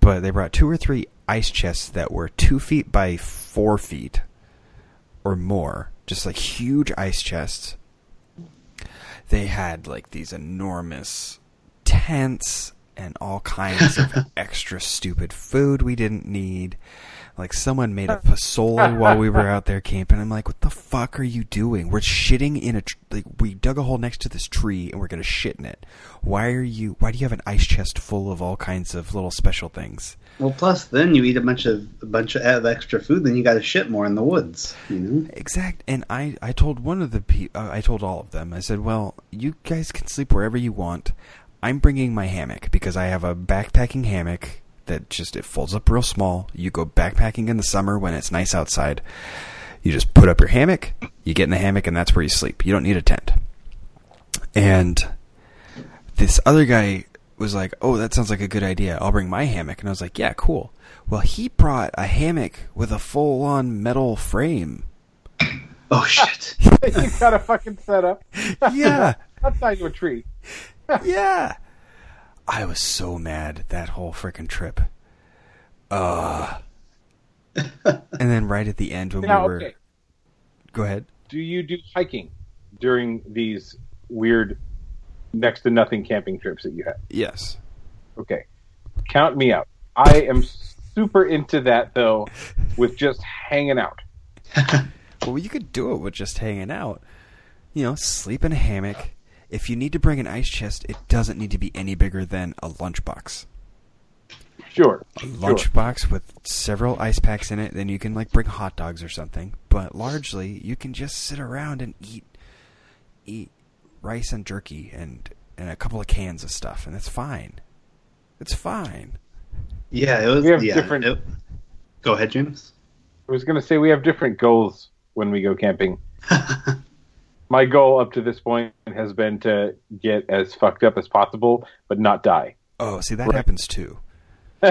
but 0.00 0.20
they 0.20 0.30
brought 0.30 0.52
two 0.52 0.68
or 0.68 0.76
three 0.76 1.06
ice 1.28 1.50
chests 1.50 1.88
that 1.90 2.12
were 2.12 2.28
two 2.28 2.58
feet 2.58 2.92
by 2.92 3.16
four 3.16 3.78
feet 3.78 4.22
or 5.24 5.36
more, 5.36 5.90
just 6.06 6.26
like 6.26 6.36
huge 6.36 6.92
ice 6.98 7.22
chests. 7.22 7.76
They 9.28 9.46
had 9.46 9.86
like 9.86 10.10
these 10.10 10.32
enormous 10.32 11.38
tents 11.84 12.72
and 12.96 13.16
all 13.20 13.40
kinds 13.40 13.98
of 13.98 14.12
extra 14.36 14.80
stupid 14.80 15.32
food 15.32 15.82
we 15.82 15.96
didn't 15.96 16.26
need. 16.26 16.76
Like 17.38 17.52
someone 17.52 17.94
made 17.94 18.10
a 18.10 18.18
pozole 18.18 18.98
while 18.98 19.16
we 19.16 19.30
were 19.30 19.48
out 19.48 19.64
there 19.64 19.80
camping. 19.80 20.20
I'm 20.20 20.28
like, 20.28 20.48
what 20.48 20.60
the 20.60 20.70
fuck 20.70 21.18
are 21.18 21.24
you 21.24 21.44
doing? 21.44 21.88
We're 21.88 22.00
shitting 22.00 22.60
in 22.60 22.76
a 22.76 22.82
tr- 22.82 22.96
like 23.10 23.24
we 23.40 23.54
dug 23.54 23.78
a 23.78 23.82
hole 23.82 23.98
next 23.98 24.20
to 24.22 24.28
this 24.28 24.46
tree 24.46 24.90
and 24.90 25.00
we're 25.00 25.08
gonna 25.08 25.22
shit 25.22 25.56
in 25.56 25.64
it. 25.64 25.86
Why 26.20 26.48
are 26.50 26.62
you? 26.62 26.96
Why 26.98 27.10
do 27.10 27.18
you 27.18 27.24
have 27.24 27.32
an 27.32 27.42
ice 27.46 27.66
chest 27.66 27.98
full 27.98 28.30
of 28.30 28.42
all 28.42 28.56
kinds 28.56 28.94
of 28.94 29.14
little 29.14 29.30
special 29.30 29.68
things? 29.68 30.16
Well, 30.38 30.54
plus 30.56 30.86
then 30.86 31.14
you 31.14 31.24
eat 31.24 31.36
a 31.36 31.40
bunch 31.40 31.66
of 31.66 31.86
a 32.02 32.06
bunch 32.06 32.34
of, 32.34 32.42
of 32.42 32.66
extra 32.66 33.00
food, 33.00 33.24
then 33.24 33.36
you 33.36 33.44
got 33.44 33.54
to 33.54 33.62
shit 33.62 33.90
more 33.90 34.06
in 34.06 34.14
the 34.14 34.22
woods. 34.22 34.74
You 34.88 34.98
know. 34.98 35.30
Exact. 35.34 35.84
And 35.86 36.04
I, 36.08 36.36
I 36.40 36.52
told 36.52 36.80
one 36.80 37.02
of 37.02 37.10
the 37.10 37.20
pe- 37.20 37.48
uh, 37.54 37.70
I 37.70 37.80
told 37.80 38.02
all 38.02 38.20
of 38.20 38.30
them. 38.30 38.52
I 38.52 38.60
said, 38.60 38.80
well, 38.80 39.14
you 39.30 39.56
guys 39.64 39.92
can 39.92 40.06
sleep 40.06 40.32
wherever 40.32 40.56
you 40.56 40.72
want. 40.72 41.12
I'm 41.62 41.78
bringing 41.78 42.12
my 42.12 42.26
hammock 42.26 42.70
because 42.72 42.96
I 42.96 43.04
have 43.06 43.22
a 43.22 43.36
backpacking 43.36 44.04
hammock 44.04 44.61
that 44.92 45.08
just 45.08 45.36
it 45.36 45.44
folds 45.44 45.74
up 45.74 45.88
real 45.88 46.02
small. 46.02 46.48
You 46.52 46.70
go 46.70 46.84
backpacking 46.84 47.48
in 47.48 47.56
the 47.56 47.62
summer 47.62 47.98
when 47.98 48.12
it's 48.14 48.30
nice 48.30 48.54
outside. 48.54 49.00
You 49.82 49.90
just 49.90 50.12
put 50.14 50.28
up 50.28 50.38
your 50.38 50.48
hammock, 50.50 50.92
you 51.24 51.34
get 51.34 51.44
in 51.44 51.50
the 51.50 51.56
hammock, 51.58 51.86
and 51.86 51.96
that's 51.96 52.14
where 52.14 52.22
you 52.22 52.28
sleep. 52.28 52.64
You 52.64 52.72
don't 52.72 52.82
need 52.84 52.96
a 52.96 53.02
tent. 53.02 53.32
And 54.54 55.02
this 56.16 56.38
other 56.44 56.66
guy 56.66 57.06
was 57.38 57.54
like, 57.54 57.74
"Oh, 57.80 57.96
that 57.96 58.12
sounds 58.14 58.30
like 58.30 58.42
a 58.42 58.48
good 58.48 58.62
idea. 58.62 58.98
I'll 59.00 59.10
bring 59.12 59.30
my 59.30 59.44
hammock." 59.44 59.80
And 59.80 59.88
I 59.88 59.92
was 59.92 60.00
like, 60.02 60.18
"Yeah, 60.18 60.34
cool." 60.34 60.72
Well, 61.08 61.22
he 61.22 61.48
brought 61.48 61.90
a 61.94 62.06
hammock 62.06 62.60
with 62.74 62.92
a 62.92 62.98
full-on 62.98 63.82
metal 63.82 64.14
frame. 64.16 64.84
Oh 65.94 66.04
shit! 66.06 66.56
you 66.82 67.10
got 67.20 67.34
a 67.34 67.38
fucking 67.38 67.76
setup. 67.84 68.24
Yeah. 68.72 69.12
Outside 69.44 69.76
to 69.76 69.84
a 69.84 69.90
tree. 69.90 70.24
yeah. 71.04 71.56
I 72.46 72.64
was 72.64 72.80
so 72.80 73.18
mad 73.18 73.64
that 73.68 73.90
whole 73.90 74.12
freaking 74.12 74.48
trip. 74.48 74.80
Uh. 75.90 76.58
and 77.54 78.02
then 78.18 78.48
right 78.48 78.66
at 78.66 78.76
the 78.76 78.92
end 78.92 79.12
when 79.14 79.22
Now, 79.22 79.42
we 79.42 79.48
were, 79.48 79.56
okay. 79.56 79.74
go 80.72 80.82
ahead. 80.84 81.06
Do 81.28 81.38
you 81.38 81.62
do 81.62 81.76
hiking 81.94 82.30
during 82.80 83.22
these 83.26 83.76
weird, 84.08 84.58
next 85.32 85.62
to 85.62 85.70
nothing 85.70 86.04
camping 86.04 86.38
trips 86.38 86.62
that 86.64 86.72
you 86.72 86.84
have? 86.84 86.96
Yes. 87.10 87.58
Okay. 88.18 88.44
Count 89.08 89.36
me 89.36 89.52
out. 89.52 89.68
I 89.96 90.22
am 90.22 90.42
super 90.94 91.24
into 91.24 91.60
that 91.62 91.94
though, 91.94 92.26
with 92.76 92.96
just 92.96 93.22
hanging 93.22 93.78
out. 93.78 93.98
Well, 95.26 95.38
you 95.38 95.48
could 95.48 95.70
do 95.70 95.92
it 95.92 95.98
with 95.98 96.14
just 96.14 96.38
hanging 96.38 96.72
out. 96.72 97.00
You 97.74 97.84
know, 97.84 97.94
sleep 97.94 98.44
in 98.44 98.50
a 98.50 98.56
hammock. 98.56 99.10
If 99.52 99.68
you 99.68 99.76
need 99.76 99.92
to 99.92 99.98
bring 99.98 100.18
an 100.18 100.26
ice 100.26 100.48
chest, 100.48 100.86
it 100.88 100.96
doesn't 101.08 101.38
need 101.38 101.50
to 101.50 101.58
be 101.58 101.70
any 101.74 101.94
bigger 101.94 102.24
than 102.24 102.54
a 102.62 102.70
lunchbox. 102.70 103.44
Sure. 104.70 105.04
A 105.18 105.20
sure. 105.20 105.28
lunchbox 105.28 106.10
with 106.10 106.32
several 106.42 106.98
ice 106.98 107.18
packs 107.18 107.50
in 107.50 107.58
it, 107.58 107.74
then 107.74 107.90
you 107.90 107.98
can 107.98 108.14
like 108.14 108.32
bring 108.32 108.46
hot 108.46 108.76
dogs 108.76 109.02
or 109.02 109.10
something. 109.10 109.52
But 109.68 109.94
largely, 109.94 110.58
you 110.64 110.74
can 110.74 110.94
just 110.94 111.18
sit 111.18 111.38
around 111.38 111.82
and 111.82 111.92
eat 112.00 112.24
eat 113.26 113.50
rice 114.00 114.32
and 114.32 114.46
jerky 114.46 114.90
and 114.94 115.28
and 115.58 115.68
a 115.68 115.76
couple 115.76 116.00
of 116.00 116.06
cans 116.06 116.42
of 116.42 116.50
stuff, 116.50 116.86
and 116.86 116.96
it's 116.96 117.08
fine. 117.08 117.60
It's 118.40 118.54
fine. 118.54 119.18
Yeah, 119.90 120.22
it 120.22 120.28
was. 120.28 120.44
We 120.44 120.50
have 120.50 120.64
yeah, 120.64 120.74
different- 120.74 121.04
it- 121.04 121.18
go 122.00 122.14
ahead, 122.14 122.30
James. 122.30 122.72
I 123.28 123.32
was 123.32 123.44
going 123.44 123.60
to 123.60 123.62
say 123.62 123.76
we 123.76 123.90
have 123.90 124.02
different 124.02 124.38
goals 124.38 124.88
when 125.12 125.30
we 125.30 125.42
go 125.42 125.54
camping. 125.54 125.98
My 127.52 127.66
goal 127.66 128.00
up 128.00 128.12
to 128.14 128.22
this 128.22 128.40
point 128.40 128.72
has 128.86 129.12
been 129.12 129.38
to 129.40 129.74
get 130.00 130.24
as 130.30 130.54
fucked 130.54 130.82
up 130.84 130.96
as 130.96 131.06
possible, 131.06 131.68
but 131.86 131.98
not 132.00 132.22
die. 132.22 132.54
Oh, 132.80 133.00
see 133.02 133.14
that 133.14 133.26
Right. 133.26 133.36
happens 133.36 133.66
too. 133.68 133.98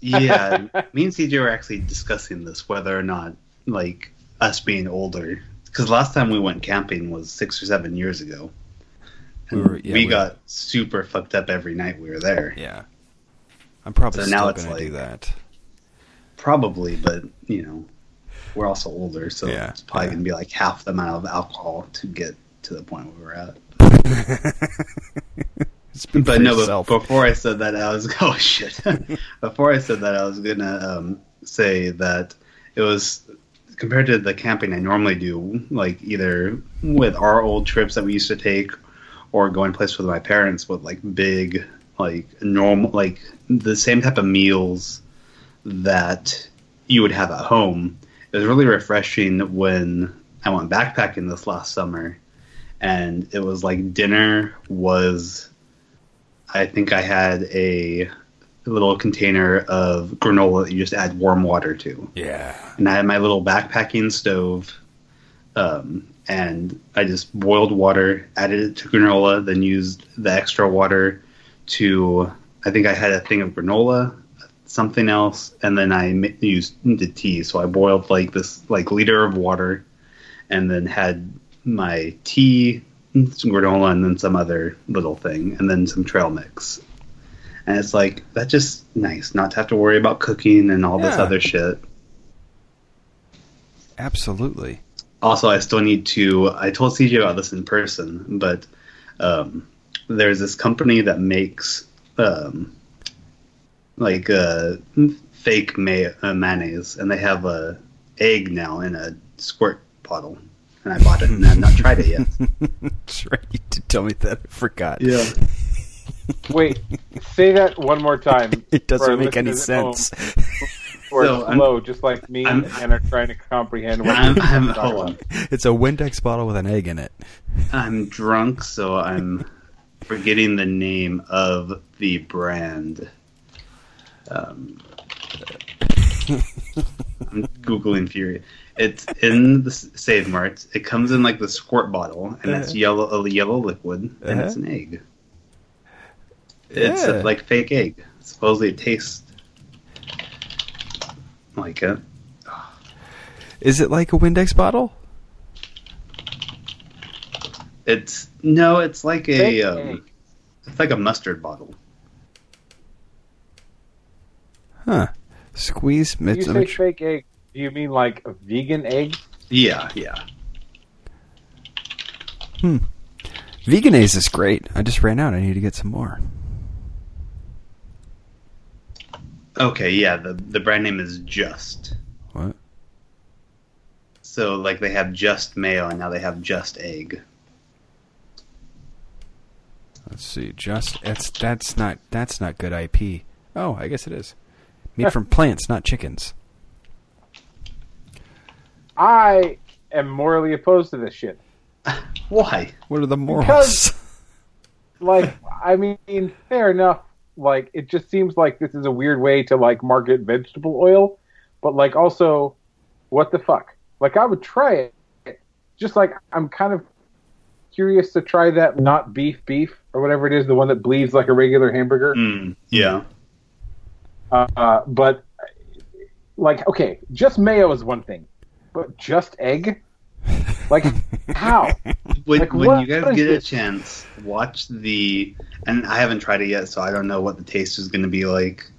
yeah, 0.00 0.66
me 0.92 1.04
and 1.04 1.12
CJ 1.12 1.38
were 1.40 1.48
actually 1.48 1.78
discussing 1.78 2.44
this 2.44 2.68
whether 2.68 2.98
or 2.98 3.04
not 3.04 3.36
like 3.66 4.10
us 4.40 4.58
being 4.58 4.88
older 4.88 5.44
because 5.66 5.88
last 5.88 6.12
time 6.12 6.28
we 6.28 6.40
went 6.40 6.60
camping 6.60 7.12
was 7.12 7.30
six 7.30 7.62
or 7.62 7.66
seven 7.66 7.96
years 7.96 8.20
ago. 8.20 8.50
We 9.52 9.62
were- 9.62 9.76
yeah, 9.84 9.92
we 9.94 10.04
we- 10.06 10.10
got 10.10 10.38
super 10.46 11.04
fucked 11.04 11.36
up 11.36 11.48
every 11.48 11.76
night 11.76 12.00
we 12.00 12.10
were 12.10 12.18
there. 12.18 12.52
Yeah. 12.56 12.82
I'm 13.86 13.92
probably 13.92 14.24
So 14.24 14.30
now 14.30 14.38
still 14.38 14.48
it's 14.48 14.64
going 14.64 14.76
to 14.78 14.84
do 14.86 14.90
like- 14.92 15.00
that. 15.02 15.32
Probably, 16.36 16.96
but 16.96 17.22
you 17.46 17.62
know, 17.62 17.84
we're 18.54 18.66
also 18.66 18.90
older, 18.90 19.30
so 19.30 19.46
Yeah, 19.46 19.70
it's 19.70 19.80
probably 19.80 20.08
yeah. 20.08 20.12
gonna 20.14 20.24
be 20.24 20.32
like 20.32 20.50
half 20.50 20.84
the 20.84 20.90
amount 20.92 21.16
of 21.16 21.26
alcohol 21.26 21.88
to 21.94 22.06
get 22.06 22.34
to 22.62 22.74
the 22.74 22.82
point 22.82 23.06
where 23.14 23.26
we're 23.26 23.34
at. 23.34 23.56
But 26.12 26.40
no, 26.40 26.54
but 26.54 26.60
yourself. 26.60 26.86
before 26.88 27.24
I 27.24 27.34
said 27.34 27.60
that, 27.60 27.76
I 27.76 27.92
was 27.92 28.12
oh 28.20 28.34
shit. 28.34 28.80
before 29.40 29.72
I 29.72 29.78
said 29.78 30.00
that, 30.00 30.16
I 30.16 30.24
was 30.24 30.40
gonna 30.40 30.78
um, 30.78 31.20
say 31.44 31.90
that 31.90 32.34
it 32.74 32.80
was 32.80 33.22
compared 33.76 34.06
to 34.06 34.18
the 34.18 34.34
camping 34.34 34.72
I 34.72 34.78
normally 34.80 35.14
do, 35.14 35.64
like 35.70 36.02
either 36.02 36.60
with 36.82 37.14
our 37.14 37.42
old 37.42 37.66
trips 37.66 37.94
that 37.94 38.04
we 38.04 38.12
used 38.12 38.28
to 38.28 38.36
take, 38.36 38.72
or 39.30 39.50
going 39.50 39.72
places 39.72 39.98
with 39.98 40.06
my 40.08 40.18
parents 40.18 40.68
with 40.68 40.82
like 40.82 40.98
big, 41.14 41.64
like 41.98 42.26
normal, 42.42 42.90
like 42.90 43.20
the 43.48 43.76
same 43.76 44.02
type 44.02 44.18
of 44.18 44.24
meals 44.24 45.00
that 45.64 46.48
you 46.88 47.02
would 47.02 47.12
have 47.12 47.30
at 47.30 47.44
home. 47.44 47.98
It 48.34 48.38
was 48.38 48.46
really 48.46 48.66
refreshing 48.66 49.54
when 49.54 50.12
I 50.44 50.50
went 50.50 50.68
backpacking 50.68 51.30
this 51.30 51.46
last 51.46 51.72
summer, 51.72 52.18
and 52.80 53.28
it 53.32 53.38
was 53.38 53.62
like 53.62 53.94
dinner 53.94 54.56
was 54.68 55.50
I 56.52 56.66
think 56.66 56.92
I 56.92 57.00
had 57.00 57.44
a 57.44 58.10
little 58.64 58.98
container 58.98 59.58
of 59.68 60.10
granola 60.18 60.64
that 60.64 60.72
you 60.72 60.80
just 60.80 60.94
add 60.94 61.16
warm 61.16 61.44
water 61.44 61.76
to. 61.76 62.10
yeah. 62.16 62.56
And 62.76 62.88
I 62.88 62.96
had 62.96 63.06
my 63.06 63.18
little 63.18 63.44
backpacking 63.44 64.10
stove, 64.10 64.76
um, 65.54 66.04
and 66.26 66.80
I 66.96 67.04
just 67.04 67.38
boiled 67.38 67.70
water, 67.70 68.28
added 68.36 68.58
it 68.58 68.76
to 68.78 68.88
granola, 68.88 69.44
then 69.44 69.62
used 69.62 70.06
the 70.18 70.32
extra 70.32 70.68
water 70.68 71.22
to. 71.66 72.32
I 72.64 72.72
think 72.72 72.88
I 72.88 72.94
had 72.94 73.12
a 73.12 73.20
thing 73.20 73.42
of 73.42 73.50
granola, 73.50 74.20
something 74.66 75.08
else, 75.08 75.54
and 75.62 75.76
then 75.76 75.92
I 75.92 76.08
used 76.40 76.74
the 76.84 77.06
tea. 77.06 77.42
So 77.42 77.60
I 77.60 77.66
boiled 77.66 78.10
like 78.10 78.32
this 78.32 78.68
like 78.68 78.90
liter 78.90 79.24
of 79.24 79.36
water, 79.36 79.84
and 80.50 80.70
then 80.70 80.86
had 80.86 81.32
my 81.64 82.14
tea, 82.24 82.82
some 83.12 83.50
granola, 83.50 83.92
and 83.92 84.04
then 84.04 84.18
some 84.18 84.36
other 84.36 84.76
little 84.88 85.16
thing, 85.16 85.56
and 85.58 85.68
then 85.68 85.86
some 85.86 86.04
trail 86.04 86.30
mix. 86.30 86.80
And 87.66 87.78
it's 87.78 87.94
like 87.94 88.22
that's 88.32 88.50
just 88.50 88.84
nice, 88.96 89.34
not 89.34 89.52
to 89.52 89.56
have 89.56 89.68
to 89.68 89.76
worry 89.76 89.96
about 89.96 90.20
cooking 90.20 90.70
and 90.70 90.84
all 90.84 90.98
this 90.98 91.16
other 91.16 91.40
shit. 91.40 91.78
Absolutely. 93.96 94.80
Also, 95.22 95.48
I 95.48 95.60
still 95.60 95.80
need 95.80 96.06
to. 96.06 96.50
I 96.54 96.70
told 96.70 96.92
CJ 96.92 97.18
about 97.18 97.36
this 97.36 97.52
in 97.52 97.64
person, 97.64 98.38
but 98.38 98.66
um, 99.20 99.66
there's 100.08 100.38
this 100.38 100.54
company 100.54 101.02
that 101.02 101.18
makes 101.20 101.86
um, 102.18 102.74
like 103.96 104.28
uh, 104.30 104.74
fake 105.32 105.76
may- 105.78 106.12
uh, 106.22 106.34
mayonnaise, 106.34 106.96
and 106.96 107.10
they 107.10 107.18
have 107.18 107.44
a 107.44 107.78
egg 108.18 108.52
now 108.52 108.80
in 108.80 108.94
a 108.94 109.16
squirt 109.36 109.80
bottle. 110.02 110.38
And 110.84 110.92
I 110.92 110.98
bought 111.02 111.22
it, 111.22 111.30
and 111.30 111.44
I've 111.46 111.58
not 111.58 111.72
tried 111.76 111.98
it 112.00 112.06
yet. 112.06 112.26
That's 112.82 113.26
right. 113.30 113.40
You 113.50 113.58
did 113.70 113.88
tell 113.88 114.02
me 114.02 114.12
that. 114.20 114.38
I 114.44 114.48
forgot. 114.48 115.00
Yeah. 115.00 115.24
Wait, 116.50 116.80
say 117.32 117.52
that 117.52 117.78
one 117.78 118.02
more 118.02 118.16
time. 118.18 118.50
It 118.72 118.86
doesn't 118.88 119.18
make 119.18 119.36
any 119.36 119.50
listeners 119.52 119.70
at 119.70 119.82
home 119.82 119.92
sense. 119.94 121.08
Who 121.10 121.16
are 121.18 121.26
So, 121.26 121.44
I'm- 121.46 121.58
slow, 121.58 121.80
just 121.80 122.02
like 122.02 122.28
me, 122.28 122.44
I'm- 122.44 122.64
and 122.80 122.92
are 122.92 123.00
trying 123.08 123.28
to 123.28 123.34
comprehend 123.34 124.04
what 124.04 124.16
I'm, 124.16 124.38
I'm, 124.40 124.66
talking 124.74 124.82
hold 124.82 125.06
on. 125.10 125.18
it's 125.50 125.64
a 125.64 125.68
Windex 125.68 126.22
bottle 126.22 126.46
with 126.46 126.56
an 126.56 126.66
egg 126.66 126.88
in 126.88 126.98
it. 126.98 127.12
I'm 127.72 128.08
drunk, 128.08 128.62
so 128.64 128.96
I'm 128.96 129.44
forgetting 130.02 130.56
the 130.56 130.66
name 130.66 131.22
of 131.30 131.82
the 131.98 132.18
brand. 132.18 133.08
Um, 134.30 134.78
I'm 137.30 137.46
googling 137.62 138.08
Fury. 138.08 138.42
It's 138.76 139.04
in 139.22 139.62
the 139.62 139.70
Save 139.70 140.28
Mart. 140.28 140.66
It 140.74 140.80
comes 140.80 141.10
in 141.10 141.22
like 141.22 141.38
the 141.38 141.48
squirt 141.48 141.92
bottle, 141.92 142.38
and 142.42 142.52
it's 142.52 142.68
Uh-huh. 142.68 142.78
yellow, 142.78 143.24
a 143.24 143.28
yellow 143.28 143.58
liquid, 143.58 144.14
and 144.22 144.40
it's 144.40 144.56
Uh-huh. 144.56 144.66
an 144.66 144.72
egg. 144.72 145.02
It's 146.70 147.02
Yeah. 147.06 147.20
a, 147.20 147.22
like 147.22 147.44
fake 147.44 147.70
egg. 147.72 148.04
Supposedly, 148.20 148.70
it 148.70 148.78
tastes 148.78 149.22
like 151.56 151.82
it. 151.82 151.98
Is 153.60 153.80
it 153.80 153.90
like 153.90 154.12
a 154.12 154.18
Windex 154.18 154.54
bottle? 154.56 154.92
It's 157.86 158.28
no, 158.42 158.80
it's 158.80 159.04
like 159.04 159.28
a 159.28 159.62
um, 159.62 160.04
it's 160.66 160.78
like 160.78 160.90
a 160.90 160.96
mustard 160.96 161.42
bottle. 161.42 161.74
Huh. 164.84 165.08
Squeeze. 165.54 166.18
When 166.18 166.34
you 166.34 166.42
It's, 166.42 166.52
say 166.52 166.66
fake 166.66 167.02
egg, 167.02 167.24
do 167.54 167.60
you 167.60 167.70
mean 167.70 167.90
like 167.90 168.22
a 168.26 168.32
vegan 168.32 168.84
egg? 168.86 169.16
Yeah, 169.48 169.88
yeah. 169.94 170.14
Hmm. 172.60 172.78
Vegenaise 173.64 174.14
is 174.14 174.28
great. 174.28 174.68
I 174.74 174.82
just 174.82 175.02
ran 175.02 175.18
out. 175.18 175.34
I 175.34 175.40
need 175.40 175.54
to 175.54 175.60
get 175.60 175.74
some 175.74 175.90
more. 175.90 176.20
Okay, 179.58 179.90
yeah. 179.90 180.16
The 180.16 180.34
the 180.34 180.60
brand 180.60 180.82
name 180.82 181.00
is 181.00 181.18
Just. 181.18 181.96
What? 182.32 182.56
So 184.22 184.56
like 184.56 184.80
they 184.80 184.90
have 184.90 185.12
Just 185.12 185.56
Mayo 185.56 185.88
and 185.88 185.98
now 185.98 186.10
they 186.10 186.18
have 186.18 186.42
Just 186.42 186.78
Egg. 186.78 187.22
Let's 190.10 190.24
see. 190.24 190.52
Just 190.56 190.98
it's 191.02 191.30
that's 191.30 191.76
not 191.76 191.98
that's 192.10 192.40
not 192.40 192.58
good 192.58 192.72
IP. 192.72 193.22
Oh, 193.56 193.76
I 193.78 193.88
guess 193.88 194.06
it 194.06 194.12
is. 194.12 194.34
Made 194.96 195.12
from 195.12 195.26
plants, 195.26 195.68
not 195.68 195.84
chickens. 195.84 196.34
I 198.96 199.58
am 199.92 200.08
morally 200.08 200.52
opposed 200.52 200.90
to 200.90 200.96
this 200.96 201.14
shit. 201.14 201.38
Why? 202.28 202.72
What 202.88 203.00
are 203.02 203.06
the 203.06 203.16
morals? 203.16 203.44
Because- 203.46 204.00
Like, 205.00 205.36
I 205.62 205.76
mean, 205.76 206.32
fair 206.48 206.70
enough. 206.70 207.00
Like, 207.36 207.68
it 207.74 207.88
just 207.90 208.08
seems 208.08 208.38
like 208.38 208.58
this 208.58 208.74
is 208.74 208.86
a 208.86 208.90
weird 208.90 209.20
way 209.20 209.42
to 209.42 209.56
like 209.56 209.82
market 209.82 210.20
vegetable 210.22 210.78
oil, 210.80 211.18
but 211.62 211.74
like 211.74 211.94
also, 211.94 212.54
what 213.10 213.30
the 213.30 213.38
fuck? 213.38 213.76
Like, 214.00 214.16
I 214.16 214.24
would 214.24 214.40
try 214.40 214.90
it. 215.26 215.40
Just 215.76 215.94
like 215.94 216.12
I'm 216.32 216.48
kind 216.48 216.72
of 216.72 216.82
curious 217.74 218.12
to 218.14 218.22
try 218.22 218.50
that 218.52 218.78
not 218.78 219.12
beef 219.12 219.44
beef 219.44 219.76
or 219.92 220.00
whatever 220.00 220.26
it 220.26 220.32
is, 220.32 220.46
the 220.46 220.54
one 220.54 220.68
that 220.68 220.76
bleeds 220.82 221.12
like 221.12 221.28
a 221.28 221.32
regular 221.34 221.70
hamburger. 221.70 222.14
Mm, 222.14 222.56
yeah. 222.70 223.02
Uh, 224.32 224.82
but 224.86 225.24
like, 226.36 226.66
okay, 226.68 226.98
just 227.12 227.38
mayo 227.38 227.70
is 227.72 227.84
one 227.84 228.02
thing, 228.02 228.26
but 228.72 228.96
just 228.96 229.36
egg, 229.38 229.82
like, 230.70 230.84
how? 231.34 231.70
When, 232.24 232.40
Like, 232.40 232.52
when 232.52 232.66
what 232.68 232.80
you 232.80 232.86
guys 232.86 233.14
get 233.16 233.28
a 233.28 233.40
chance, 233.40 234.06
watch 234.24 234.68
the. 234.68 235.34
And 235.66 235.86
I 235.86 235.98
haven't 235.98 236.20
tried 236.20 236.40
it 236.42 236.48
yet, 236.48 236.68
so 236.68 236.82
I 236.82 236.90
don't 236.90 237.06
know 237.06 237.20
what 237.20 237.36
the 237.36 237.44
taste 237.44 237.78
is 237.78 237.88
going 237.88 238.02
to 238.02 238.08
be 238.08 238.24
like. 238.24 238.70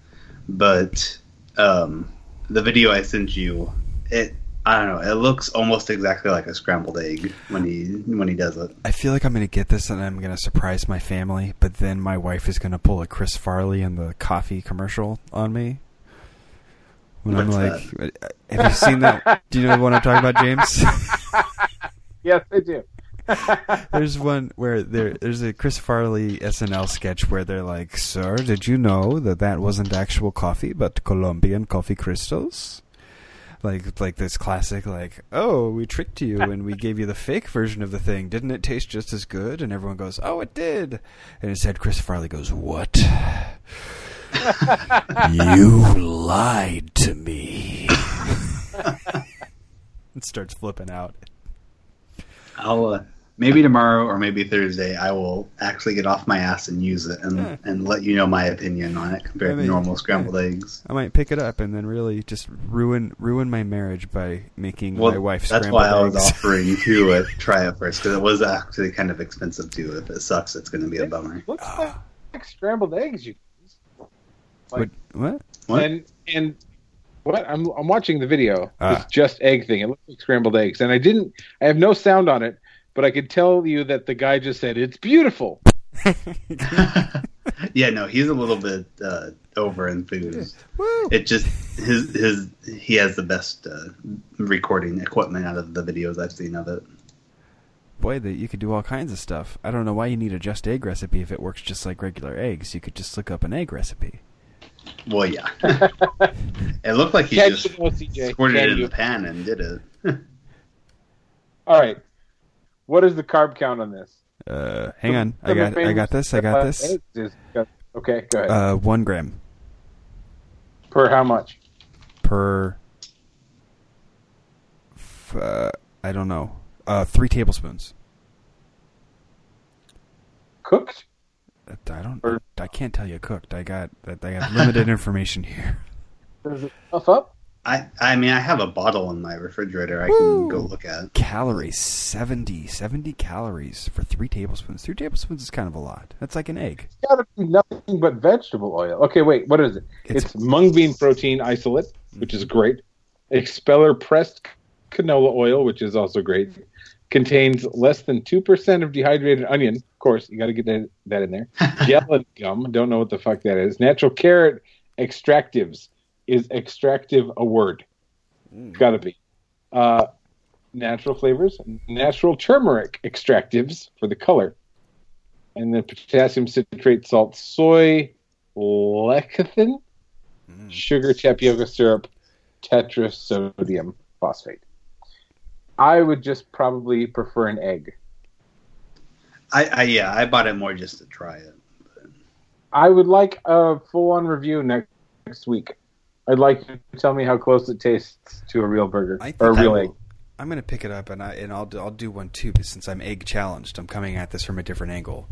But 0.50 1.18
um, 1.58 2.12
the 2.50 2.62
video 2.62 2.92
I 2.92 3.02
sent 3.02 3.36
you, 3.36 3.72
it. 4.10 4.36
I 4.66 4.80
don't 4.80 4.96
know. 4.96 5.12
It 5.12 5.16
looks 5.16 5.50
almost 5.50 5.90
exactly 5.92 6.32
like 6.32 6.48
a 6.48 6.56
scrambled 6.56 6.98
egg 6.98 7.32
when 7.50 7.64
he 7.64 7.86
when 8.12 8.28
he 8.28 8.34
does 8.34 8.58
it. 8.58 8.76
I 8.84 8.92
feel 8.92 9.14
like 9.14 9.24
I'm 9.24 9.34
going 9.34 9.46
to 9.46 9.52
get 9.52 9.70
this 9.70 9.90
and 9.92 10.02
I'm 10.02 10.20
going 10.20 10.36
to 10.36 10.42
surprise 10.42 10.88
my 10.88 10.98
family, 10.98 11.54
but 11.60 11.76
then 11.76 12.02
my 12.02 12.18
wife 12.18 12.50
is 12.50 12.58
going 12.58 12.72
to 12.72 12.80
pull 12.80 13.02
a 13.02 13.08
Chris 13.08 13.38
Farley 13.38 13.84
in 13.84 13.96
the 13.96 14.16
coffee 14.16 14.62
commercial 14.62 15.20
on 15.32 15.54
me. 15.54 15.80
When 17.22 17.36
I'm 17.36 17.50
What's 17.50 17.94
like, 17.94 18.14
uh, 18.22 18.28
have 18.50 18.72
you 18.72 18.76
seen 18.76 19.00
that? 19.00 19.44
Do 19.50 19.62
you 19.62 19.68
know 19.68 19.78
what 19.78 19.94
I'm 19.94 20.02
talking 20.02 20.28
about, 20.28 20.44
James? 20.44 20.84
Yes, 22.26 22.44
I 22.52 22.60
do. 22.60 22.84
there's 23.94 24.18
one 24.18 24.52
where 24.56 24.82
there 24.82 25.14
there's 25.14 25.44
a 25.44 25.54
Chris 25.54 25.78
Farley 25.78 26.40
SNL 26.40 26.90
sketch 26.90 27.30
where 27.30 27.44
they're 27.44 27.62
like, 27.62 27.98
"Sir, 27.98 28.38
did 28.38 28.66
you 28.68 28.80
know 28.80 29.20
that 29.20 29.38
that 29.38 29.60
wasn't 29.60 29.94
actual 29.94 30.32
coffee, 30.32 30.74
but 30.74 31.04
Colombian 31.04 31.66
coffee 31.66 31.94
crystals?" 31.94 32.82
Like 33.66 34.00
like 34.00 34.18
this 34.18 34.38
classic 34.38 34.86
like, 34.86 35.26
"Oh, 35.32 35.72
we 35.72 35.88
tricked 35.88 36.22
you 36.22 36.40
and 36.40 36.64
we 36.64 36.76
gave 36.76 37.00
you 37.00 37.08
the 37.08 37.16
fake 37.16 37.48
version 37.48 37.82
of 37.82 37.90
the 37.90 37.98
thing. 37.98 38.30
Didn't 38.30 38.52
it 38.52 38.62
taste 38.62 38.90
just 38.90 39.12
as 39.12 39.26
good?" 39.26 39.60
And 39.60 39.74
everyone 39.74 39.98
goes, 39.98 40.20
"Oh, 40.22 40.40
it 40.40 40.54
did." 40.54 41.00
And 41.42 41.50
instead 41.50 41.80
Chris 41.80 42.00
Farley 42.00 42.28
goes, 42.28 42.54
"What?" 42.54 42.96
you 45.32 45.80
lied 45.98 46.94
to 46.94 47.16
me. 47.16 47.90
and 50.14 50.24
starts 50.24 50.54
flipping 50.54 50.92
out. 50.92 51.16
I'll 52.60 52.86
uh, 52.86 53.04
maybe 53.38 53.62
tomorrow 53.62 54.06
or 54.06 54.18
maybe 54.18 54.44
Thursday. 54.44 54.96
I 54.96 55.12
will 55.12 55.48
actually 55.60 55.96
get 55.96 56.06
off 56.06 56.26
my 56.28 56.38
ass 56.38 56.68
and 56.68 56.82
use 56.84 57.06
it 57.06 57.20
and, 57.22 57.38
Yeah. 57.38 57.58
and 57.64 57.88
let 57.88 58.04
you 58.04 58.16
know 58.16 58.26
my 58.26 58.46
opinion 58.46 58.96
on 58.98 59.14
it 59.14 59.24
compared 59.24 59.52
I 59.52 59.56
mean, 59.56 59.66
to 59.66 59.72
normal 59.72 59.98
scrambled 59.98 60.38
eggs. 60.38 60.82
I 60.88 60.94
might 60.94 61.14
pick 61.14 61.32
it 61.32 61.40
up 61.40 61.60
and 61.60 61.76
then 61.76 61.86
really 61.86 62.24
just 62.24 62.48
ruin 62.70 63.14
ruin 63.20 63.50
my 63.50 63.64
marriage 63.64 64.10
by 64.12 64.44
making 64.56 64.96
Well, 64.98 65.12
my 65.12 65.18
wife 65.18 65.48
that's 65.50 65.68
why 65.68 65.88
I 65.90 66.02
was 66.04 66.16
offering 66.16 66.66
you 66.86 67.06
to 67.08 67.26
try 67.38 67.68
it 67.68 67.78
first 67.78 68.04
because 68.04 68.18
it 68.18 68.22
was 68.22 68.42
actually 68.42 68.92
kind 68.92 69.12
of 69.12 69.20
expensive 69.20 69.70
too. 69.70 69.98
If 69.98 70.10
it 70.10 70.22
sucks, 70.22 70.56
it's 70.56 70.70
going 70.70 70.84
to 70.84 70.90
be 70.90 70.98
a 71.00 71.06
bummer. 71.08 71.44
Looks 71.48 71.66
like, 71.78 71.96
like 72.34 72.46
scrambled 72.46 72.94
eggs. 72.94 73.26
You 73.28 73.36
What? 74.70 74.90
What? 75.14 75.42
What? 75.68 75.84
and 75.84 76.04
and 76.28 76.56
what 77.24 77.48
I'm 77.50 77.66
I'm 77.72 77.88
watching 77.88 78.20
the 78.20 78.28
video. 78.28 78.72
Ah. 78.80 78.96
This 78.96 79.06
just 79.08 79.42
egg 79.42 79.68
thing. 79.68 79.82
It 79.82 79.88
looks 79.90 80.02
like 80.08 80.22
scrambled 80.22 80.56
eggs, 80.56 80.80
and 80.82 80.92
I 80.92 80.98
didn't. 81.00 81.34
I 81.60 81.66
have 81.66 81.78
no 81.78 81.94
sound 81.94 82.30
on 82.30 82.44
it, 82.44 82.58
but 82.96 83.06
I 83.06 83.12
could 83.12 83.30
tell 83.30 83.66
you 83.68 83.84
that 83.84 84.08
the 84.08 84.16
guy 84.16 84.40
just 84.40 84.60
said 84.60 84.78
it's 84.78 84.98
beautiful. 84.98 85.62
yeah, 87.74 87.90
no, 87.92 88.08
he's 88.08 88.28
a 88.28 88.34
little 88.34 88.56
bit 88.58 88.86
uh, 89.04 89.30
over 89.56 89.88
enthused. 89.88 90.56
Woo! 90.78 91.08
It 91.12 91.28
just 91.28 91.46
his 91.80 92.14
his 92.16 92.48
he 92.80 92.96
has 92.96 93.16
the 93.16 93.24
best 93.24 93.68
uh, 93.68 93.90
recording 94.38 95.00
equipment 95.00 95.46
out 95.46 95.58
of 95.58 95.74
the 95.74 95.84
videos 95.84 96.18
I've 96.22 96.32
seen 96.32 96.56
of 96.56 96.68
it. 96.68 96.84
Boy, 98.00 98.20
that 98.20 98.34
you 98.34 98.48
could 98.48 98.60
do 98.60 98.74
all 98.74 98.84
kinds 98.84 99.12
of 99.12 99.20
stuff. 99.20 99.58
I 99.64 99.72
don't 99.72 99.86
know 99.86 99.94
why 99.94 100.08
you 100.08 100.18
need 100.18 100.34
a 100.34 100.40
just 100.40 100.68
egg 100.68 100.86
recipe 100.86 101.22
if 101.22 101.32
it 101.32 101.40
works 101.40 101.62
just 101.62 101.86
like 101.86 102.02
regular 102.02 102.38
eggs. 102.38 102.74
You 102.76 102.82
could 102.82 102.96
just 102.96 103.16
look 103.16 103.32
up 103.32 103.44
an 103.44 103.54
egg 103.54 103.72
recipe. 103.72 104.20
Well, 105.08 105.26
yeah, 105.26 105.48
it 106.84 106.94
looked 106.94 107.14
like 107.14 107.28
he 107.28 107.38
Can 107.38 107.52
just 107.52 107.66
you 107.66 107.84
know, 107.84 107.90
CJ? 107.90 108.32
squirted 108.32 108.58
Can 108.58 108.70
it 108.70 108.72
in 108.74 108.78
you? 108.80 108.88
the 108.88 108.92
pan 108.96 109.26
and 109.26 109.46
did 109.46 109.60
it. 109.62 109.82
All 111.68 111.80
right. 111.80 111.98
What 112.86 113.04
is 113.04 113.16
the 113.16 113.24
carb 113.24 113.56
count 113.56 113.82
on 113.82 113.92
this? 113.92 114.12
Uh, 114.48 114.92
hang 115.00 115.16
on, 115.16 115.34
I 115.42 115.54
got, 115.54 115.78
I 115.78 115.94
got 115.94 116.12
this, 116.12 116.34
I 116.34 116.42
got 116.42 116.60
uh, 116.60 116.64
this. 116.66 116.98
Okay, 117.96 118.28
go 118.30 118.40
ahead. 118.40 118.52
Uh, 118.52 118.76
one 118.76 119.04
gram 119.04 119.40
per 120.96 121.10
how 121.10 121.24
much? 121.24 121.60
per. 122.24 122.78
F- 124.96 125.36
uh, 125.36 125.72
I 126.04 126.12
don't 126.12 126.28
know. 126.28 126.58
Uh, 126.88 127.04
three 127.06 127.30
tablespoons. 127.30 127.94
Cooked? 130.64 131.06
I 131.68 132.02
don't. 132.02 132.20
Or- 132.24 132.42
I 132.58 132.68
can't 132.68 132.94
tell 132.94 133.08
you 133.08 133.20
cooked. 133.20 133.54
I 133.54 133.64
got. 133.64 133.90
I 134.08 134.16
got 134.16 134.52
limited 134.54 134.88
information 134.96 135.44
here. 135.44 135.78
Does 136.44 136.64
it 136.64 136.72
puff 136.92 137.10
up? 137.10 137.35
I 137.66 137.88
I 138.00 138.16
mean, 138.16 138.30
I 138.30 138.40
have 138.40 138.60
a 138.60 138.68
bottle 138.68 139.10
in 139.12 139.22
my 139.22 139.34
refrigerator. 139.34 140.02
I 140.02 140.08
Woo. 140.08 140.42
can 140.42 140.50
go 140.50 140.60
look 140.60 140.86
at. 140.86 141.14
Calories 141.14 141.80
70, 141.80 142.68
70 142.68 143.14
calories 143.14 143.90
for 143.90 144.04
three 144.04 144.28
tablespoons. 144.30 144.84
Three 144.84 144.96
tablespoons 144.96 145.42
is 145.42 145.50
kind 145.50 145.68
of 145.68 145.76
a 145.76 145.80
lot. 145.80 146.14
That's 146.20 146.36
like 146.36 146.50
an 146.50 146.58
egg. 146.58 146.88
It's 146.88 147.10
got 147.10 147.16
to 147.16 147.26
be 147.38 147.46
nothing 147.46 148.00
but 148.00 148.16
vegetable 148.16 148.74
oil. 148.76 149.04
Okay, 149.06 149.22
wait. 149.24 149.48
What 149.48 149.60
is 149.60 149.78
it? 149.78 149.84
It's- 150.06 150.26
It's, 150.26 150.36
mung 150.36 150.72
bean 150.72 150.94
protein 150.94 151.42
isolate, 151.42 151.92
which 152.18 152.34
is 152.34 152.46
mm-hmm. 152.46 152.58
great. 152.58 152.82
Expeller 153.32 153.94
pressed 153.94 154.48
canola 154.92 155.34
oil, 155.34 155.66
which 155.66 155.82
is 155.82 155.96
also 155.96 156.22
great. 156.22 156.52
Contains 157.10 157.66
less 157.74 158.04
than 158.04 158.22
two 158.22 158.42
percent 158.42 158.84
of 158.84 158.92
dehydrated 158.92 159.46
onion. 159.46 159.76
Of 159.76 160.00
course, 160.00 160.30
you 160.30 160.38
got 160.38 160.48
to 160.48 160.54
get 160.54 160.66
that, 160.66 160.90
that 161.08 161.24
in 161.24 161.32
there. 161.32 161.48
Gelatin 161.86 162.26
gum. 162.40 162.72
Don't 162.72 162.90
know 162.90 163.00
what 163.00 163.10
the 163.10 163.18
fuck 163.20 163.42
that 163.42 163.58
is. 163.58 163.80
Natural 163.80 164.12
carrot 164.12 164.62
extractives. 165.00 165.90
Is 166.28 166.50
extractive 166.50 167.32
a 167.38 167.46
word? 167.46 167.86
Got 168.74 168.92
to 168.92 169.00
be. 169.00 169.18
Uh, 169.72 170.08
natural 170.74 171.16
flavors. 171.16 171.60
Natural 171.88 172.36
turmeric 172.36 173.00
extractives 173.04 173.90
for 174.00 174.08
the 174.08 174.16
color. 174.16 174.56
And 175.56 175.74
then 175.74 175.84
potassium 175.84 176.48
citrate 176.48 177.08
salt, 177.08 177.36
soy 177.36 178.12
lecithin, 178.58 179.82
sugar 180.70 181.14
tapioca 181.14 181.68
syrup, 181.68 182.08
tetrasodium 182.62 183.94
phosphate. 184.20 184.62
I 185.78 186.02
would 186.02 186.22
just 186.22 186.52
probably 186.52 187.08
prefer 187.08 187.48
an 187.48 187.60
egg. 187.60 187.94
I, 189.54 189.66
I 189.66 189.84
yeah, 189.84 190.14
I 190.14 190.26
bought 190.26 190.48
it 190.48 190.56
more 190.56 190.74
just 190.74 190.98
to 190.98 191.06
try 191.06 191.38
it. 191.38 191.54
I 192.74 192.90
would 192.90 193.08
like 193.08 193.40
a 193.46 193.80
full-on 193.80 194.28
review 194.28 194.64
next, 194.64 194.90
next 195.26 195.48
week. 195.48 195.76
I'd 196.28 196.40
like 196.40 196.68
you 196.68 196.80
to 196.92 196.98
tell 196.98 197.14
me 197.14 197.24
how 197.24 197.38
close 197.38 197.70
it 197.70 197.80
tastes 197.80 198.42
to 198.50 198.62
a 198.62 198.66
real 198.68 198.88
burger 198.88 199.18
I 199.22 199.34
or 199.40 199.52
a 199.52 199.56
think 199.56 199.60
I 199.60 199.62
real 199.62 199.72
will- 199.74 199.80
egg. 199.82 199.90
I'm 200.38 200.50
gonna 200.50 200.62
pick 200.64 200.84
it 200.84 200.92
up 200.92 201.10
and 201.10 201.24
I 201.24 201.36
and 201.36 201.54
I'll 201.54 201.66
do- 201.66 201.80
I'll 201.80 201.92
do 201.92 202.12
one 202.12 202.28
too. 202.30 202.52
But 202.52 202.66
since 202.66 202.90
I'm 202.90 203.00
egg 203.00 203.24
challenged, 203.26 203.78
I'm 203.80 203.88
coming 203.88 204.18
at 204.18 204.32
this 204.32 204.44
from 204.44 204.60
a 204.60 204.64
different 204.64 204.92
angle. 204.92 205.30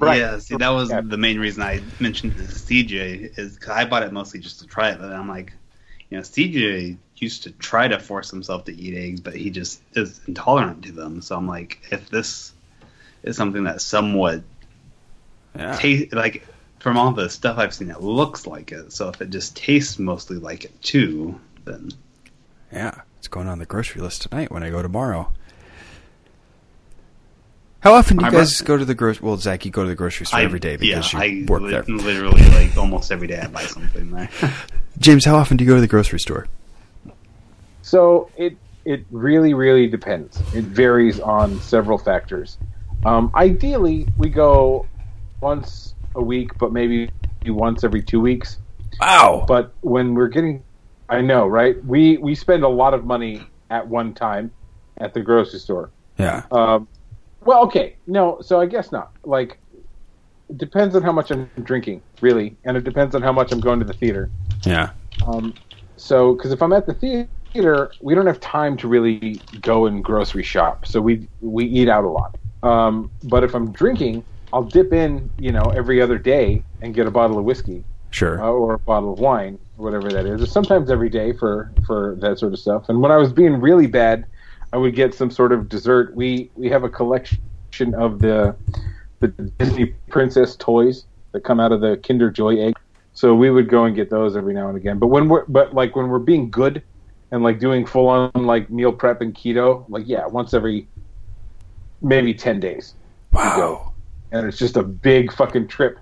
Right. 0.00 0.18
Yeah, 0.18 0.38
see, 0.38 0.56
that 0.56 0.70
was 0.70 0.90
Yeah. 0.90 1.00
the 1.00 1.16
main 1.16 1.38
reason 1.38 1.62
I 1.62 1.80
mentioned 2.00 2.32
it 2.32 2.38
to 2.38 2.52
CJ 2.52 3.38
is 3.38 3.54
because 3.54 3.68
I 3.70 3.84
bought 3.84 4.02
it 4.02 4.12
mostly 4.12 4.40
just 4.40 4.58
to 4.60 4.66
try 4.66 4.90
it. 4.90 4.98
But 4.98 5.12
I'm 5.12 5.28
like, 5.28 5.52
you 6.10 6.16
know, 6.16 6.22
CJ 6.24 6.96
used 7.18 7.44
to 7.44 7.52
try 7.52 7.86
to 7.86 8.00
force 8.00 8.30
himself 8.32 8.64
to 8.64 8.74
eat 8.74 8.96
eggs, 8.96 9.20
but 9.20 9.36
he 9.36 9.48
just 9.50 9.80
is 9.94 10.20
intolerant 10.26 10.82
to 10.86 10.92
them. 10.92 11.22
So 11.22 11.36
I'm 11.36 11.46
like, 11.46 11.78
if 11.92 12.10
this, 12.10 12.52
is 13.22 13.36
something 13.36 13.62
that 13.64 13.80
somewhat 13.80 14.42
Yeah. 15.54 15.76
taste 15.76 16.12
like 16.12 16.44
from 16.82 16.96
all 16.98 17.12
the 17.12 17.28
stuff 17.30 17.58
I've 17.58 17.72
seen, 17.72 17.90
it 17.90 18.00
looks 18.00 18.44
like 18.46 18.72
it. 18.72 18.92
So 18.92 19.08
if 19.08 19.22
it 19.22 19.30
just 19.30 19.56
tastes 19.56 20.00
mostly 20.00 20.36
like 20.36 20.64
it 20.64 20.82
too, 20.82 21.38
then 21.64 21.90
Yeah, 22.72 23.02
it's 23.18 23.28
going 23.28 23.46
on 23.46 23.60
the 23.60 23.66
grocery 23.66 24.02
list 24.02 24.22
tonight 24.22 24.50
when 24.50 24.64
I 24.64 24.70
go 24.70 24.82
tomorrow. 24.82 25.30
How 27.80 27.94
often 27.94 28.16
do 28.16 28.22
you 28.22 28.26
I'm 28.26 28.32
guys 28.32 28.60
a- 28.60 28.64
go 28.64 28.76
to 28.76 28.84
the 28.84 28.94
grocery? 28.94 29.24
Well, 29.26 29.36
Zach, 29.36 29.64
you 29.64 29.70
go 29.70 29.82
to 29.84 29.88
the 29.88 29.94
grocery 29.94 30.26
store 30.26 30.40
I, 30.40 30.44
every 30.44 30.58
day 30.60 30.76
because 30.76 31.12
yeah, 31.12 31.22
you 31.24 31.44
I 31.44 31.46
work 31.48 31.62
li- 31.62 31.70
there. 31.70 31.82
literally 31.84 32.42
like 32.50 32.76
almost 32.76 33.10
every 33.12 33.28
day 33.28 33.38
I 33.40 33.46
buy 33.46 33.62
something 33.64 34.10
there. 34.10 34.28
James, 34.98 35.24
how 35.24 35.36
often 35.36 35.56
do 35.56 35.64
you 35.64 35.70
go 35.70 35.76
to 35.76 35.80
the 35.80 35.86
grocery 35.88 36.18
store? 36.20 36.46
So 37.82 38.28
it 38.36 38.56
it 38.84 39.04
really 39.10 39.54
really 39.54 39.86
depends. 39.88 40.40
It 40.54 40.64
varies 40.64 41.20
on 41.20 41.60
several 41.60 41.98
factors. 41.98 42.58
Um, 43.04 43.30
ideally, 43.34 44.06
we 44.16 44.28
go 44.28 44.86
once 45.40 45.91
a 46.14 46.22
week, 46.22 46.56
but 46.58 46.72
maybe 46.72 47.10
once 47.46 47.84
every 47.84 48.02
two 48.02 48.20
weeks. 48.20 48.58
Wow. 49.00 49.44
But 49.48 49.72
when 49.80 50.14
we're 50.14 50.28
getting, 50.28 50.62
I 51.08 51.20
know, 51.20 51.46
right? 51.46 51.82
We 51.84 52.18
we 52.18 52.34
spend 52.34 52.62
a 52.64 52.68
lot 52.68 52.94
of 52.94 53.04
money 53.04 53.42
at 53.70 53.86
one 53.86 54.14
time 54.14 54.50
at 54.98 55.14
the 55.14 55.20
grocery 55.20 55.58
store. 55.58 55.90
Yeah. 56.18 56.44
Um, 56.50 56.88
well, 57.44 57.62
okay, 57.64 57.96
no, 58.06 58.40
so 58.40 58.60
I 58.60 58.66
guess 58.66 58.92
not. 58.92 59.12
Like, 59.24 59.58
it 60.48 60.58
depends 60.58 60.94
on 60.94 61.02
how 61.02 61.12
much 61.12 61.30
I'm 61.30 61.50
drinking, 61.62 62.02
really, 62.20 62.56
and 62.64 62.76
it 62.76 62.84
depends 62.84 63.14
on 63.14 63.22
how 63.22 63.32
much 63.32 63.50
I'm 63.52 63.60
going 63.60 63.80
to 63.80 63.84
the 63.84 63.94
theater. 63.94 64.30
Yeah. 64.62 64.90
Um, 65.26 65.54
so, 65.96 66.34
because 66.34 66.52
if 66.52 66.62
I'm 66.62 66.72
at 66.72 66.86
the 66.86 67.26
theater, 67.54 67.90
we 68.00 68.14
don't 68.14 68.26
have 68.26 68.40
time 68.40 68.76
to 68.78 68.88
really 68.88 69.40
go 69.60 69.86
and 69.86 70.04
grocery 70.04 70.42
shop, 70.42 70.86
so 70.86 71.00
we 71.00 71.28
we 71.40 71.64
eat 71.64 71.88
out 71.88 72.04
a 72.04 72.08
lot. 72.08 72.36
Um, 72.62 73.10
but 73.24 73.42
if 73.42 73.54
I'm 73.54 73.72
drinking, 73.72 74.24
I'll 74.52 74.62
dip 74.62 74.92
in, 74.92 75.30
you 75.38 75.52
know, 75.52 75.72
every 75.74 76.00
other 76.00 76.18
day 76.18 76.62
and 76.82 76.94
get 76.94 77.06
a 77.06 77.10
bottle 77.10 77.38
of 77.38 77.44
whiskey 77.44 77.84
Sure. 78.10 78.40
uh, 78.40 78.48
or 78.48 78.74
a 78.74 78.78
bottle 78.78 79.12
of 79.14 79.20
wine, 79.20 79.58
or 79.78 79.84
whatever 79.84 80.10
that 80.10 80.26
is. 80.26 80.42
Or 80.42 80.46
sometimes 80.46 80.90
every 80.90 81.08
day 81.08 81.32
for 81.32 81.72
for 81.86 82.16
that 82.20 82.38
sort 82.38 82.52
of 82.52 82.58
stuff. 82.58 82.88
And 82.88 83.00
when 83.00 83.10
I 83.10 83.16
was 83.16 83.32
being 83.32 83.60
really 83.60 83.86
bad, 83.86 84.26
I 84.72 84.76
would 84.76 84.94
get 84.94 85.14
some 85.14 85.30
sort 85.30 85.52
of 85.52 85.68
dessert. 85.68 86.14
We 86.14 86.50
we 86.54 86.68
have 86.68 86.84
a 86.84 86.90
collection 86.90 87.40
of 87.94 88.18
the 88.18 88.54
the 89.20 89.28
Disney 89.28 89.94
princess 90.10 90.56
toys 90.56 91.06
that 91.32 91.44
come 91.44 91.58
out 91.58 91.72
of 91.72 91.80
the 91.80 91.96
Kinder 91.96 92.30
Joy 92.30 92.58
egg. 92.58 92.74
So 93.14 93.34
we 93.34 93.50
would 93.50 93.68
go 93.68 93.84
and 93.84 93.94
get 93.96 94.10
those 94.10 94.36
every 94.36 94.52
now 94.52 94.68
and 94.68 94.76
again. 94.76 94.98
But 94.98 95.06
when 95.08 95.28
we're 95.28 95.46
but 95.46 95.74
like 95.74 95.96
when 95.96 96.08
we're 96.08 96.18
being 96.18 96.50
good 96.50 96.82
and 97.30 97.42
like 97.42 97.58
doing 97.58 97.86
full 97.86 98.08
on 98.08 98.30
like 98.34 98.68
meal 98.68 98.92
prep 98.92 99.22
and 99.22 99.34
keto, 99.34 99.86
like 99.88 100.04
yeah, 100.06 100.26
once 100.26 100.52
every 100.52 100.86
maybe 102.02 102.34
ten 102.34 102.60
days 102.60 102.94
wow. 103.32 103.91
And 104.32 104.46
it's 104.46 104.58
just 104.58 104.76
a 104.76 104.82
big 104.82 105.32
fucking 105.32 105.68
trip. 105.68 105.98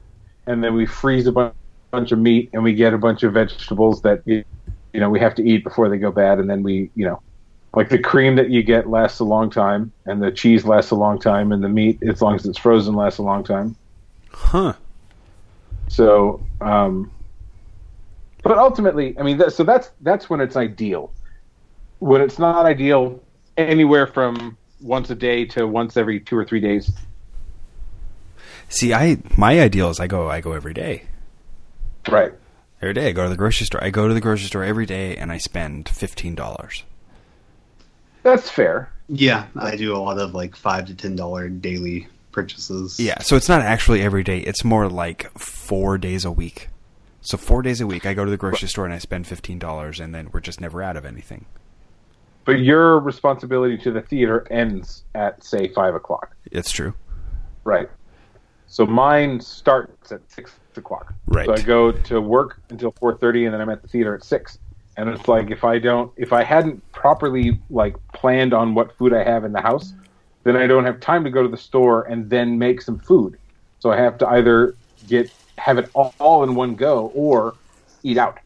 And 0.46 0.64
then 0.64 0.74
we 0.74 0.86
freeze 0.86 1.26
a 1.26 1.32
bu- 1.32 1.50
bunch 1.90 2.12
of 2.12 2.18
meat, 2.18 2.50
and 2.52 2.62
we 2.62 2.72
get 2.72 2.94
a 2.94 2.98
bunch 2.98 3.22
of 3.22 3.34
vegetables 3.34 4.02
that 4.02 4.22
you 4.24 4.44
you 4.92 5.00
know 5.00 5.10
we 5.10 5.20
have 5.20 5.34
to 5.34 5.46
eat 5.46 5.62
before 5.62 5.88
they 5.88 5.98
go 5.98 6.10
bad. 6.10 6.38
And 6.38 6.48
then 6.48 6.62
we 6.62 6.90
you 6.94 7.04
know 7.04 7.20
like 7.74 7.88
the 7.88 7.98
cream 7.98 8.36
that 8.36 8.50
you 8.50 8.62
get 8.62 8.88
lasts 8.88 9.20
a 9.20 9.24
long 9.24 9.50
time, 9.50 9.92
and 10.06 10.22
the 10.22 10.30
cheese 10.30 10.64
lasts 10.64 10.90
a 10.90 10.96
long 10.96 11.18
time, 11.18 11.52
and 11.52 11.62
the 11.62 11.68
meat 11.68 12.02
as 12.08 12.22
long 12.22 12.34
as 12.34 12.46
it's 12.46 12.58
frozen 12.58 12.94
lasts 12.94 13.18
a 13.18 13.22
long 13.22 13.44
time. 13.44 13.76
Huh. 14.32 14.72
So, 15.88 16.40
um, 16.60 17.10
but 18.42 18.58
ultimately, 18.58 19.18
I 19.18 19.22
mean, 19.22 19.38
that, 19.38 19.52
so 19.52 19.64
that's 19.64 19.90
that's 20.00 20.30
when 20.30 20.40
it's 20.40 20.56
ideal. 20.56 21.12
When 21.98 22.22
it's 22.22 22.38
not 22.38 22.64
ideal, 22.64 23.22
anywhere 23.56 24.06
from 24.06 24.56
once 24.80 25.10
a 25.10 25.14
day 25.14 25.44
to 25.44 25.66
once 25.66 25.96
every 25.96 26.20
two 26.20 26.36
or 26.36 26.44
three 26.44 26.60
days. 26.60 26.90
See, 28.70 28.94
I 28.94 29.18
my 29.36 29.60
ideal 29.60 29.90
is 29.90 30.00
I 30.00 30.06
go 30.06 30.30
I 30.30 30.40
go 30.40 30.52
every 30.52 30.72
day. 30.72 31.02
Right. 32.08 32.32
Every 32.80 32.94
day 32.94 33.08
I 33.08 33.12
go 33.12 33.24
to 33.24 33.28
the 33.28 33.36
grocery 33.36 33.66
store. 33.66 33.82
I 33.84 33.90
go 33.90 34.08
to 34.08 34.14
the 34.14 34.20
grocery 34.20 34.46
store 34.46 34.64
every 34.64 34.86
day 34.86 35.16
and 35.16 35.30
I 35.30 35.36
spend 35.38 35.88
fifteen 35.88 36.34
dollars. 36.34 36.84
That's 38.22 38.48
fair. 38.48 38.92
yeah, 39.08 39.46
I 39.56 39.76
do 39.76 39.94
a 39.94 39.98
lot 39.98 40.18
of 40.18 40.34
like 40.34 40.54
five 40.54 40.86
to 40.86 40.94
ten 40.94 41.16
dollar 41.16 41.48
daily 41.48 42.06
purchases. 42.32 42.98
Yeah, 43.00 43.18
so 43.18 43.34
it's 43.36 43.48
not 43.48 43.62
actually 43.62 44.02
every 44.02 44.22
day. 44.22 44.38
It's 44.38 44.62
more 44.64 44.88
like 44.88 45.30
four 45.38 45.98
days 45.98 46.24
a 46.24 46.30
week. 46.30 46.68
So 47.22 47.36
four 47.36 47.60
days 47.62 47.80
a 47.80 47.86
week, 47.86 48.06
I 48.06 48.14
go 48.14 48.24
to 48.24 48.30
the 48.30 48.36
grocery 48.36 48.68
store 48.68 48.84
and 48.84 48.94
I 48.94 48.98
spend 48.98 49.26
fifteen 49.26 49.58
dollars, 49.58 49.98
and 50.00 50.14
then 50.14 50.30
we're 50.32 50.40
just 50.40 50.60
never 50.60 50.80
out 50.82 50.96
of 50.96 51.04
anything. 51.04 51.44
But 52.44 52.60
your 52.60 53.00
responsibility 53.00 53.76
to 53.78 53.90
the 53.90 54.00
theater 54.00 54.46
ends 54.50 55.02
at 55.14 55.42
say 55.42 55.68
five 55.68 55.94
o'clock. 55.94 56.34
It's 56.52 56.70
true. 56.70 56.94
Right. 57.64 57.90
So 58.70 58.86
mine 58.86 59.40
starts 59.40 60.12
at 60.12 60.20
six 60.30 60.52
o'clock. 60.76 61.12
Right. 61.26 61.44
So 61.44 61.54
I 61.54 61.60
go 61.60 61.90
to 61.90 62.20
work 62.20 62.62
until 62.70 62.92
four 62.92 63.16
thirty, 63.16 63.44
and 63.44 63.52
then 63.52 63.60
I'm 63.60 63.68
at 63.68 63.82
the 63.82 63.88
theater 63.88 64.14
at 64.14 64.22
six. 64.22 64.58
And 64.96 65.08
it's 65.08 65.26
like 65.26 65.50
if 65.50 65.64
I 65.64 65.80
don't, 65.80 66.12
if 66.16 66.32
I 66.32 66.44
hadn't 66.44 66.80
properly 66.92 67.58
like 67.68 67.96
planned 68.14 68.54
on 68.54 68.74
what 68.74 68.96
food 68.96 69.12
I 69.12 69.24
have 69.24 69.44
in 69.44 69.50
the 69.50 69.60
house, 69.60 69.92
then 70.44 70.56
I 70.56 70.68
don't 70.68 70.84
have 70.84 71.00
time 71.00 71.24
to 71.24 71.30
go 71.30 71.42
to 71.42 71.48
the 71.48 71.56
store 71.56 72.04
and 72.04 72.30
then 72.30 72.58
make 72.58 72.80
some 72.80 73.00
food. 73.00 73.38
So 73.80 73.90
I 73.90 73.96
have 73.96 74.18
to 74.18 74.28
either 74.28 74.76
get 75.08 75.32
have 75.58 75.76
it 75.78 75.90
all, 75.92 76.14
all 76.20 76.44
in 76.44 76.54
one 76.54 76.76
go 76.76 77.10
or 77.12 77.54
eat 78.04 78.18
out. 78.18 78.38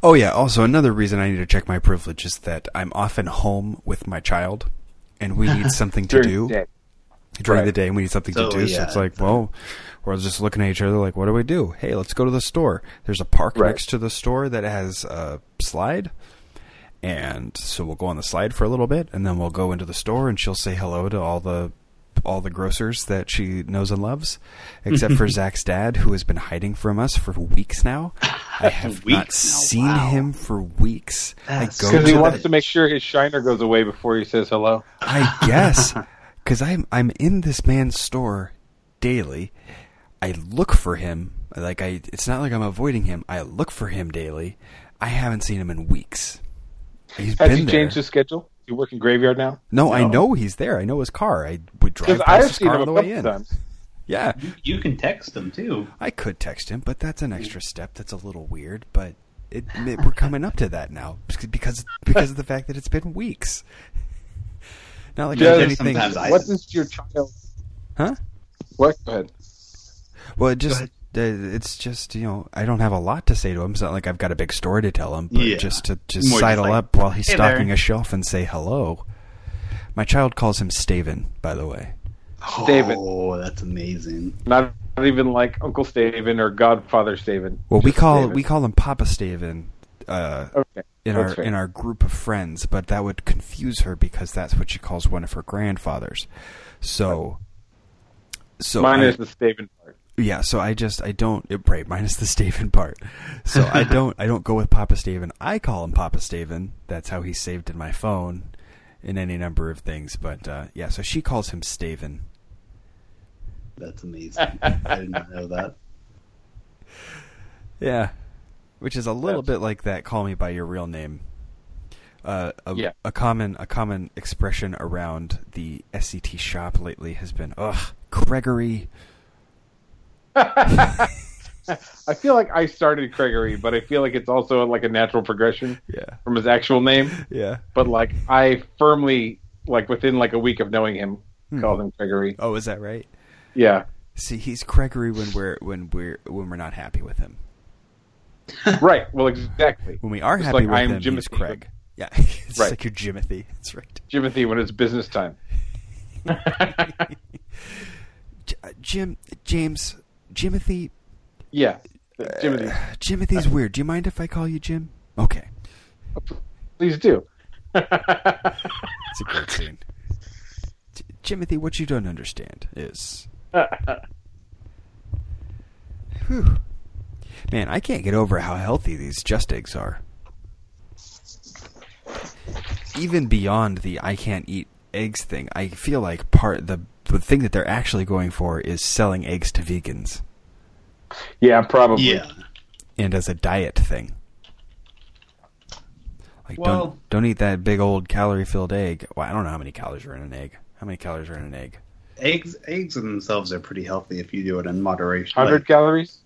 Oh 0.00 0.14
yeah. 0.14 0.30
Also, 0.30 0.62
another 0.62 0.92
reason 0.92 1.18
I 1.18 1.28
need 1.28 1.38
to 1.38 1.46
check 1.46 1.66
my 1.66 1.80
privilege 1.80 2.24
is 2.24 2.38
that 2.38 2.68
I'm 2.72 2.92
often 2.94 3.26
home 3.26 3.82
with 3.84 4.06
my 4.06 4.20
child, 4.20 4.70
and 5.20 5.36
we 5.36 5.52
need 5.52 5.70
something 5.82 6.06
to 6.06 6.22
do 6.22 6.48
day. 6.48 6.66
During 7.42 7.60
Right. 7.60 7.64
the 7.66 7.72
day. 7.72 7.86
and 7.88 7.96
We 7.96 8.02
need 8.02 8.10
something 8.10 8.34
So, 8.34 8.50
to 8.50 8.58
do. 8.58 8.68
So 8.68 8.82
it's 8.82 8.96
like, 8.96 9.20
well, 9.20 9.52
we're 10.04 10.16
just 10.16 10.40
looking 10.40 10.62
at 10.62 10.70
each 10.70 10.82
other 10.82 10.96
like, 10.96 11.16
what 11.16 11.26
do 11.26 11.32
we 11.32 11.42
do? 11.42 11.74
Hey, 11.78 11.94
let's 11.94 12.14
go 12.14 12.24
to 12.24 12.30
the 12.30 12.40
store. 12.40 12.82
There's 13.04 13.20
a 13.20 13.24
park 13.24 13.56
Right. 13.56 13.68
next 13.68 13.86
to 13.90 13.98
the 13.98 14.10
store 14.10 14.48
that 14.48 14.64
has 14.64 15.04
a 15.04 15.40
slide. 15.62 16.10
And 17.02 17.56
so 17.56 17.84
we'll 17.84 17.94
go 17.96 18.06
on 18.06 18.16
the 18.16 18.22
slide 18.22 18.54
for 18.54 18.64
a 18.64 18.68
little 18.68 18.86
bit, 18.86 19.08
and 19.12 19.26
then 19.26 19.38
we'll 19.38 19.50
go 19.50 19.70
into 19.70 19.84
the 19.84 19.94
store, 19.94 20.28
and 20.28 20.40
she'll 20.40 20.54
say 20.54 20.74
hello 20.74 21.08
to 21.08 21.20
all 21.20 21.40
the 21.40 21.72
all 22.24 22.40
the 22.40 22.50
grocers 22.50 23.04
that 23.04 23.30
she 23.30 23.62
knows 23.64 23.92
and 23.92 24.02
loves, 24.02 24.38
except 24.84 25.14
for 25.14 25.28
Zach's 25.28 25.62
dad, 25.62 25.98
who 25.98 26.10
has 26.12 26.24
been 26.24 26.38
hiding 26.38 26.74
from 26.74 26.98
us 26.98 27.16
for 27.16 27.30
weeks 27.32 27.84
now. 27.84 28.14
I 28.58 28.70
have 28.70 29.04
Weeks 29.04 29.14
not 29.14 29.26
now, 29.26 29.30
seen 29.60 29.84
wow. 29.86 30.08
him 30.08 30.32
for 30.32 30.60
weeks. 30.62 31.36
That's 31.46 31.78
I 31.78 31.82
go 31.84 31.90
Because 31.92 32.04
to 32.06 32.10
he 32.10 32.16
the- 32.16 32.22
wants 32.22 32.42
to 32.42 32.48
make 32.48 32.64
sure 32.64 32.88
his 32.88 33.02
shiner 33.02 33.40
goes 33.42 33.60
away 33.60 33.84
before 33.84 34.16
he 34.16 34.24
says 34.24 34.48
hello. 34.48 34.82
I 35.02 35.36
guess 35.46 35.92
because 36.46 36.62
I'm 36.62 36.86
I'm 36.92 37.10
in 37.18 37.40
this 37.40 37.66
man's 37.66 37.98
store 37.98 38.52
daily. 39.00 39.52
I 40.22 40.30
look 40.48 40.72
for 40.72 40.94
him. 40.94 41.32
Like 41.56 41.82
I, 41.82 42.00
it's 42.12 42.28
not 42.28 42.40
like 42.40 42.52
I'm 42.52 42.62
avoiding 42.62 43.04
him. 43.06 43.24
I 43.28 43.40
look 43.42 43.72
for 43.72 43.88
him 43.88 44.12
daily. 44.12 44.56
I 45.00 45.08
haven't 45.08 45.42
seen 45.42 45.60
him 45.60 45.70
in 45.70 45.88
weeks. 45.88 46.40
He's 47.16 47.36
Has 47.38 47.48
been 47.48 47.58
he 47.58 47.64
there. 47.64 47.72
changed 47.72 47.96
his 47.96 48.06
schedule? 48.06 48.48
You 48.68 48.76
work 48.76 48.92
in 48.92 48.98
graveyard 49.00 49.38
now? 49.38 49.60
no, 49.72 49.92
I 49.92 50.04
know 50.06 50.34
he's 50.34 50.56
there. 50.56 50.78
I 50.78 50.84
know 50.84 51.00
his 51.00 51.10
car. 51.10 51.46
I 51.46 51.58
would 51.82 51.94
drive 51.94 52.18
past 52.20 52.28
I've 52.28 52.42
his 52.44 52.56
seen 52.56 52.68
car 52.68 52.76
him 52.76 52.82
on 52.82 52.86
the 52.86 52.92
way 52.92 53.10
in. 53.12 53.24
times. 53.24 53.52
Yeah, 54.06 54.34
You, 54.38 54.52
you 54.62 54.78
can 54.78 54.96
text 54.96 55.36
him 55.36 55.50
too. 55.50 55.88
I 55.98 56.10
could 56.10 56.38
text 56.38 56.68
him, 56.68 56.80
but 56.84 57.00
that's 57.00 57.22
an 57.22 57.32
extra 57.32 57.60
step. 57.60 57.94
That's 57.94 58.12
a 58.12 58.16
little 58.16 58.46
weird. 58.46 58.86
But 58.92 59.14
it, 59.50 59.64
it- 59.74 60.04
we're 60.04 60.12
coming 60.12 60.44
up 60.44 60.54
to 60.56 60.68
that 60.68 60.90
now 60.92 61.18
because 61.26 61.84
because 62.04 62.30
of 62.30 62.36
the 62.36 62.44
fact 62.44 62.68
that 62.68 62.76
it's 62.76 62.86
been 62.88 63.12
weeks. 63.14 63.64
Not 65.16 65.28
like 65.28 65.38
Yeah, 65.40 65.56
there's 65.56 65.62
anything. 65.80 65.94
sometimes 65.94 66.16
I- 66.16 66.30
What 66.30 66.42
does 66.46 66.72
your 66.74 66.84
child? 66.84 67.30
Huh? 67.96 68.14
What? 68.76 68.96
Go 69.04 69.12
ahead. 69.12 69.32
Well, 70.36 70.50
it 70.50 70.58
just 70.58 70.76
ahead. 70.76 70.90
uh, 71.16 71.54
it's 71.54 71.76
just 71.78 72.14
you 72.14 72.24
know 72.24 72.46
I 72.52 72.64
don't 72.66 72.80
have 72.80 72.92
a 72.92 72.98
lot 72.98 73.26
to 73.28 73.34
say 73.34 73.54
to 73.54 73.62
him. 73.62 73.70
It's 73.72 73.80
not 73.80 73.92
like 73.92 74.06
I've 74.06 74.18
got 74.18 74.32
a 74.32 74.36
big 74.36 74.52
story 74.52 74.82
to 74.82 74.92
tell 74.92 75.16
him, 75.16 75.28
but 75.32 75.42
Yeah. 75.42 75.56
just 75.56 75.86
to 75.86 75.98
just 76.08 76.28
More 76.28 76.40
just 76.40 76.48
sidle 76.48 76.64
like, 76.64 76.74
up 76.74 76.96
while 76.96 77.10
he's 77.10 77.28
"Hey 77.28 77.34
stocking 77.34 77.66
there." 77.68 77.74
a 77.74 77.78
shelf 77.78 78.12
and 78.12 78.26
say 78.26 78.44
hello. 78.44 79.06
My 79.94 80.04
child 80.04 80.36
calls 80.36 80.60
him 80.60 80.68
Staven, 80.68 81.24
by 81.40 81.54
the 81.54 81.66
way. 81.66 81.94
David. 82.66 82.96
Oh, 83.00 83.38
that's 83.38 83.62
amazing. 83.62 84.36
Not, 84.46 84.72
not 84.96 85.06
even 85.06 85.32
like 85.32 85.56
Uncle 85.64 85.84
Staven 85.84 86.38
or 86.38 86.50
Godfather 86.50 87.16
Staven. 87.16 87.56
Well, 87.70 87.80
we 87.80 87.92
call 87.92 88.28
Staven. 88.28 88.34
we 88.34 88.42
call 88.42 88.62
him 88.64 88.72
Papa 88.72 89.04
Staven 89.04 89.64
uh, 90.06 90.48
Okay. 90.54 90.82
In 91.06 91.14
that's 91.14 91.30
our 91.30 91.34
fair. 91.36 91.44
in 91.44 91.54
our 91.54 91.68
group 91.68 92.02
of 92.04 92.12
friends, 92.12 92.66
but 92.66 92.88
that 92.88 93.04
would 93.04 93.24
confuse 93.24 93.80
her 93.80 93.96
because 93.96 94.32
that's 94.32 94.54
what 94.56 94.70
she 94.70 94.78
calls 94.78 95.08
one 95.08 95.24
of 95.24 95.32
her 95.34 95.42
grandfathers. 95.42 96.26
So, 96.80 97.38
so 98.58 98.82
Minus 98.82 99.14
I- 99.14 99.18
the 99.18 99.24
Staven 99.26 99.68
part. 99.82 99.96
Yeah, 100.18 100.40
so 100.40 100.58
I 100.60 100.72
just 100.72 101.02
I 101.02 101.12
don't 101.12 101.44
it, 101.50 101.68
right 101.68 101.86
minus 101.86 102.16
the 102.16 102.24
Staven 102.24 102.72
part. 102.72 102.96
So 103.44 103.68
I 103.70 103.84
don't 103.96 104.14
I 104.18 104.26
don't 104.26 104.44
go 104.44 104.54
with 104.54 104.70
Papa 104.70 104.94
Staven. 104.94 105.30
I 105.40 105.58
call 105.58 105.84
him 105.84 105.92
Papa 105.92 106.18
Staven. 106.18 106.70
That's 106.86 107.10
how 107.10 107.20
he's 107.20 107.38
saved 107.38 107.68
in 107.68 107.76
my 107.76 107.92
phone, 107.92 108.48
in 109.02 109.18
any 109.18 109.36
number 109.36 109.70
of 109.70 109.80
things. 109.80 110.16
But 110.16 110.48
uh, 110.48 110.66
yeah, 110.72 110.88
so 110.88 111.02
she 111.02 111.20
calls 111.20 111.50
him 111.50 111.60
Staven. 111.60 112.20
That's 113.76 114.02
amazing. 114.04 114.58
I 114.62 114.94
did 115.00 115.10
not 115.10 115.30
know 115.30 115.46
that. 115.48 115.76
Yeah, 117.78 118.08
which 118.78 118.96
is 118.96 119.06
a 119.06 119.12
little 119.12 119.42
bit 119.42 119.58
like 119.58 119.82
that. 119.82 120.04
Call 120.04 120.24
me 120.24 120.34
by 120.34 120.50
your 120.50 120.66
real 120.66 120.86
name. 120.86 121.20
Uh, 122.24 122.52
a, 122.66 122.74
Yeah. 122.74 122.92
a 123.04 123.12
common 123.12 123.56
a 123.60 123.66
common 123.66 124.10
expression 124.16 124.74
around 124.80 125.38
the 125.52 125.84
SCT 125.94 126.38
shop 126.38 126.80
lately 126.80 127.14
has 127.14 127.30
been, 127.32 127.54
"Ugh, 127.56 127.92
Gregory. 128.10 128.88
I 130.36 132.14
feel 132.14 132.34
like 132.34 132.50
I 132.54 132.66
started 132.66 133.12
Gregory, 133.12 133.56
but 133.56 133.74
I 133.74 133.80
feel 133.80 134.00
like 134.00 134.14
it's 134.14 134.28
also 134.28 134.64
like 134.66 134.84
a 134.84 134.88
natural 134.88 135.22
progression 135.22 135.80
Yeah. 135.92 136.04
from 136.24 136.36
his 136.36 136.46
actual 136.46 136.80
name. 136.80 137.10
Yeah. 137.30 137.58
But 137.74 137.88
like 137.88 138.12
I 138.28 138.62
firmly, 138.78 139.40
like 139.66 139.88
within 139.88 140.18
like 140.18 140.32
a 140.32 140.38
week 140.38 140.60
of 140.60 140.70
knowing 140.70 140.94
him, 140.94 141.18
called 141.60 141.80
him 141.80 141.92
Gregory. 141.96 142.36
Oh, 142.38 142.54
is 142.54 142.66
that 142.66 142.80
right? 142.80 143.06
Yeah, 143.54 143.84
See, 144.14 144.36
he's 144.36 144.62
Gregory 144.62 145.10
when 145.10 145.32
we're 145.32 145.58
when 145.60 145.90
we're 145.90 146.18
when 146.26 146.48
we're 146.50 146.56
not 146.56 146.74
happy 146.74 147.02
with 147.02 147.18
him. 147.18 147.36
Right. 148.80 149.12
Well, 149.12 149.26
exactly. 149.26 149.98
When 150.00 150.10
we 150.12 150.22
are 150.22 150.36
Just 150.38 150.46
happy 150.46 150.54
like 150.54 150.66
with 150.66 150.74
I'm 150.78 150.90
him, 150.90 151.00
he's 151.00 151.06
Jimothy, 151.28 151.30
Craig. 151.36 151.68
Yeah, 151.96 152.08
it's 152.14 152.58
Right. 152.58 152.70
like 152.70 152.84
your 152.84 152.92
Jimothy. 152.92 153.44
That's 153.54 153.74
right. 153.74 154.00
Jimothy 154.12 154.48
when 154.48 154.58
it's 154.58 154.70
business 154.70 155.08
time. 155.08 155.36
Uh, 158.62 158.68
Jim, 158.80 159.16
James, 159.44 159.96
Jimothy. 160.32 160.90
Yeah, 161.50 161.78
Jimothy. 162.20 162.70
Jimothy's 163.00 163.48
weird. 163.48 163.72
Do 163.72 163.80
you 163.80 163.84
mind 163.84 164.06
if 164.06 164.20
I 164.20 164.28
call 164.28 164.46
you 164.46 164.60
Jim? 164.60 164.90
Okay, 165.18 165.48
Please 166.78 166.96
do. 166.96 167.26
it's 167.74 167.90
a 167.90 169.24
great 169.24 169.50
scene. 169.50 169.78
Jimothy, 171.24 171.58
what 171.58 171.80
you 171.80 171.86
don't 171.86 172.06
understand 172.06 172.68
is, 172.76 173.26
Whew. 176.28 176.56
Man, 177.52 177.68
I 177.68 177.80
can't 177.80 178.04
get 178.04 178.14
over 178.14 178.38
how 178.40 178.56
healthy 178.56 178.96
these 178.96 179.22
JUST 179.22 179.52
Eggs 179.52 179.76
are. 179.76 180.00
Even 182.98 183.26
beyond 183.26 183.78
the 183.78 184.00
I 184.02 184.16
can't 184.16 184.44
eat 184.48 184.68
eggs 184.94 185.24
thing, 185.24 185.48
I 185.54 185.68
feel 185.68 186.00
like 186.00 186.30
part 186.30 186.66
the 186.66 186.80
the 187.04 187.20
thing 187.20 187.40
that 187.40 187.52
they're 187.52 187.68
actually 187.68 188.04
going 188.04 188.30
for 188.30 188.60
is 188.60 188.82
selling 188.82 189.24
eggs 189.26 189.52
to 189.52 189.62
vegans 189.62 190.22
yeah, 191.40 191.62
probably. 191.62 192.04
Yeah. 192.04 192.28
and 192.98 193.14
as 193.14 193.28
a 193.28 193.34
diet 193.34 193.76
thing. 193.76 194.12
Like 196.48 196.58
Well- 196.58 196.78
don't 196.78 197.10
don't 197.10 197.24
eat 197.26 197.38
that 197.38 197.62
big 197.64 197.80
old 197.80 198.08
calorie 198.08 198.44
filled 198.44 198.72
egg. 198.72 199.06
Well, 199.14 199.28
I 199.28 199.32
don't 199.32 199.44
know 199.44 199.50
how 199.50 199.58
many 199.58 199.72
calories 199.72 200.04
are 200.06 200.14
in 200.16 200.22
an 200.22 200.32
egg. 200.32 200.56
How 200.80 200.86
many 200.86 200.96
calories 200.96 201.28
are 201.30 201.36
in 201.36 201.44
an 201.44 201.54
egg? 201.54 201.78
Eggs 202.18 202.56
eggs 202.66 202.94
themselves 202.94 203.52
are 203.52 203.60
pretty 203.60 203.84
healthy 203.84 204.20
if 204.20 204.32
you 204.32 204.42
do 204.42 204.58
it 204.58 204.66
in 204.66 204.80
moderation. 204.80 205.34
Hundred 205.34 205.60
Like, 205.60 205.66
calories. 205.66 206.18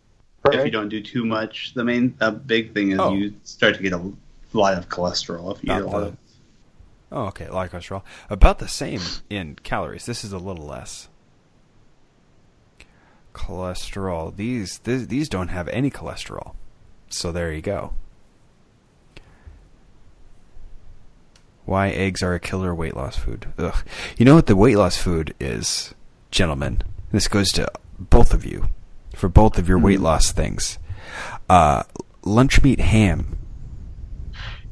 Per 0.42 0.52
if 0.52 0.64
you 0.64 0.70
don't 0.70 0.88
do 0.88 1.02
too 1.02 1.24
much, 1.24 1.74
the 1.74 1.84
main 1.84 2.16
a 2.20 2.30
big 2.32 2.72
thing 2.74 2.92
is 2.92 2.98
Oh. 2.98 3.12
you 3.12 3.34
start 3.44 3.76
to 3.76 3.82
get 3.82 3.92
a 3.92 4.12
lot 4.52 4.74
of 4.78 4.88
cholesterol 4.88 5.54
if 5.56 5.62
you 5.62 5.72
eat 5.72 5.76
a 5.76 5.80
Not 5.80 5.86
lot 5.92 6.00
the- 6.00 6.06
of 6.06 6.16
Oh, 7.12 7.24
okay, 7.26 7.46
a 7.46 7.52
lot 7.52 7.66
of 7.66 7.72
cholesterol. 7.72 8.02
About 8.28 8.60
the 8.60 8.68
same 8.68 9.00
in 9.28 9.56
calories. 9.64 10.06
This 10.06 10.22
is 10.24 10.32
a 10.32 10.38
little 10.38 10.64
less. 10.64 11.08
Cholesterol. 13.34 14.34
These 14.36 14.78
th- 14.78 15.08
these 15.08 15.28
don't 15.28 15.48
have 15.48 15.66
any 15.68 15.90
cholesterol. 15.90 16.54
So 17.08 17.32
there 17.32 17.52
you 17.52 17.62
go. 17.62 17.94
Why 21.64 21.88
eggs 21.90 22.22
are 22.22 22.34
a 22.34 22.40
killer 22.40 22.74
weight 22.74 22.96
loss 22.96 23.16
food. 23.16 23.46
Ugh. 23.58 23.84
You 24.16 24.24
know 24.24 24.34
what 24.34 24.46
the 24.46 24.56
weight 24.56 24.76
loss 24.76 24.96
food 24.96 25.34
is, 25.40 25.94
gentlemen? 26.30 26.82
This 27.12 27.28
goes 27.28 27.50
to 27.52 27.68
both 27.98 28.32
of 28.34 28.44
you. 28.46 28.68
For 29.14 29.28
both 29.28 29.58
of 29.58 29.68
your 29.68 29.78
weight 29.78 30.00
loss 30.00 30.32
things. 30.32 30.78
Uh, 31.48 31.82
lunch 32.22 32.62
meat 32.62 32.80
ham. 32.80 33.38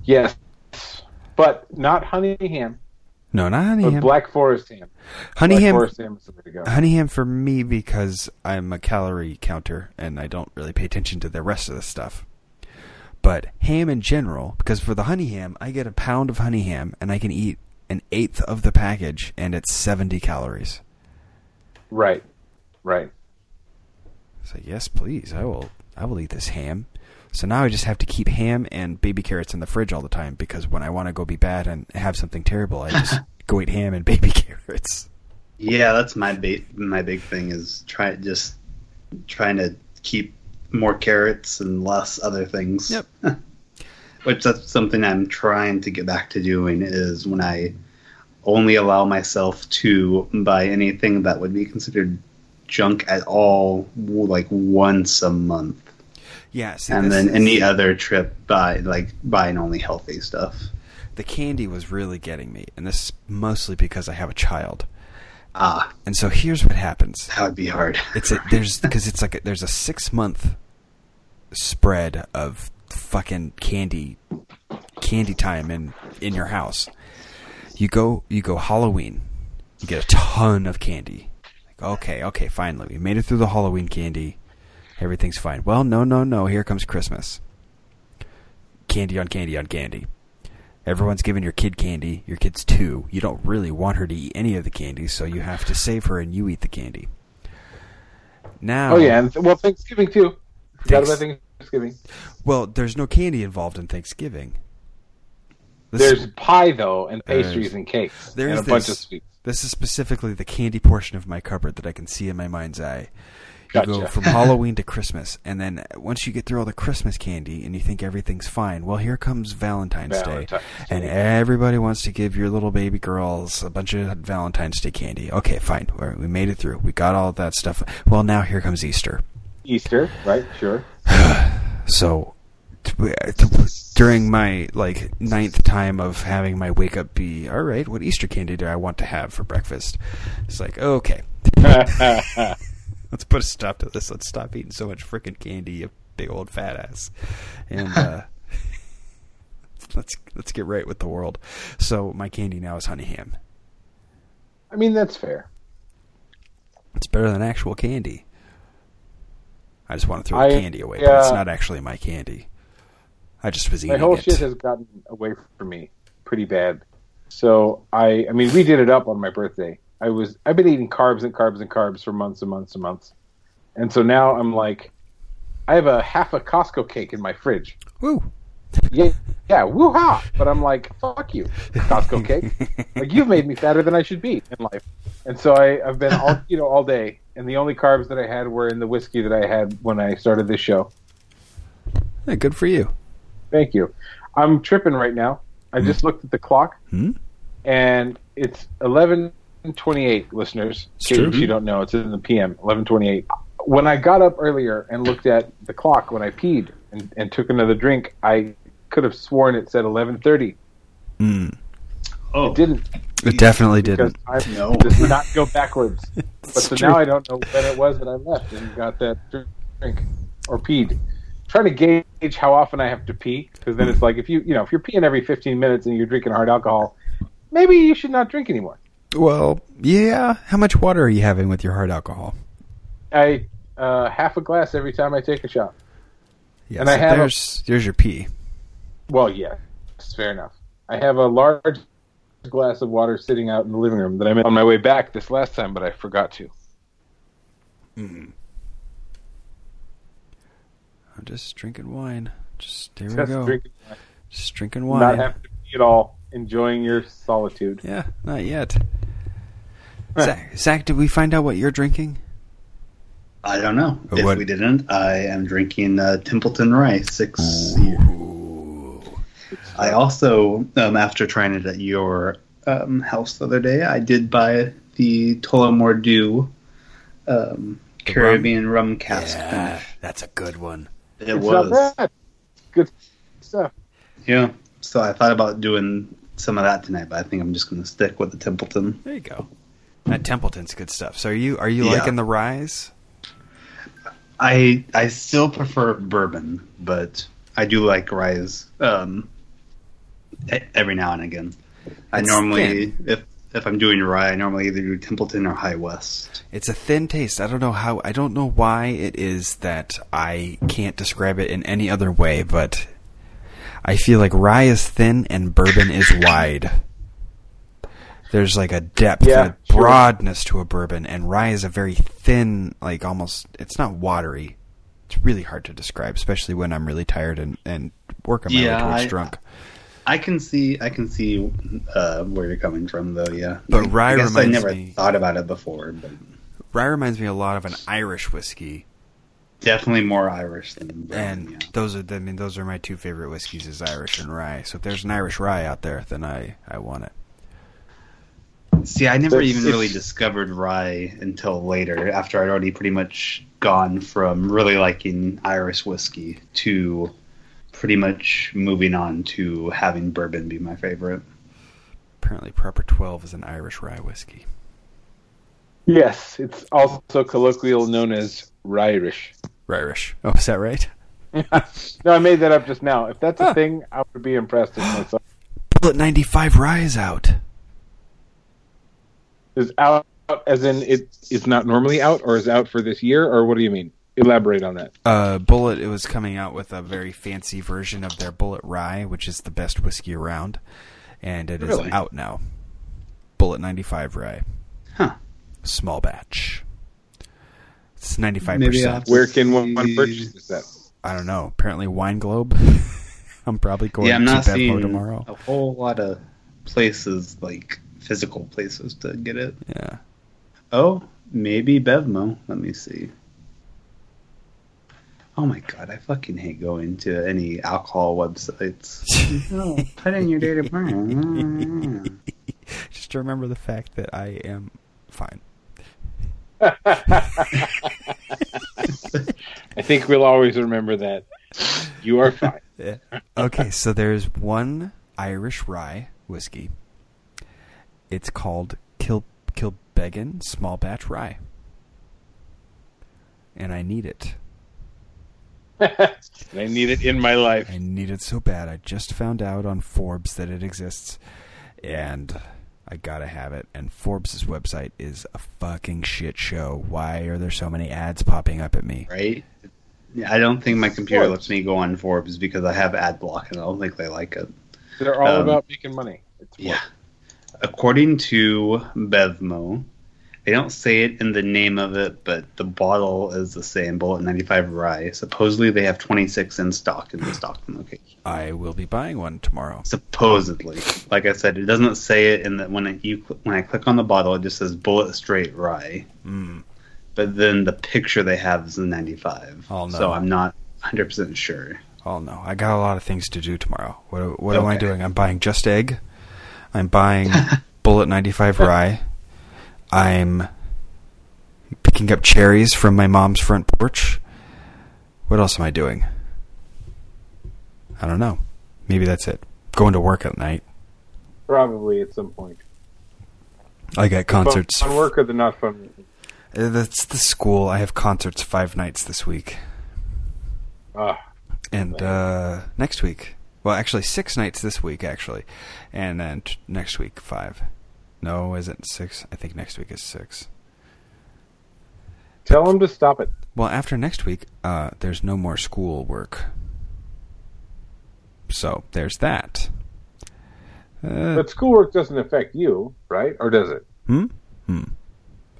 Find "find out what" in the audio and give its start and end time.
261.08-261.56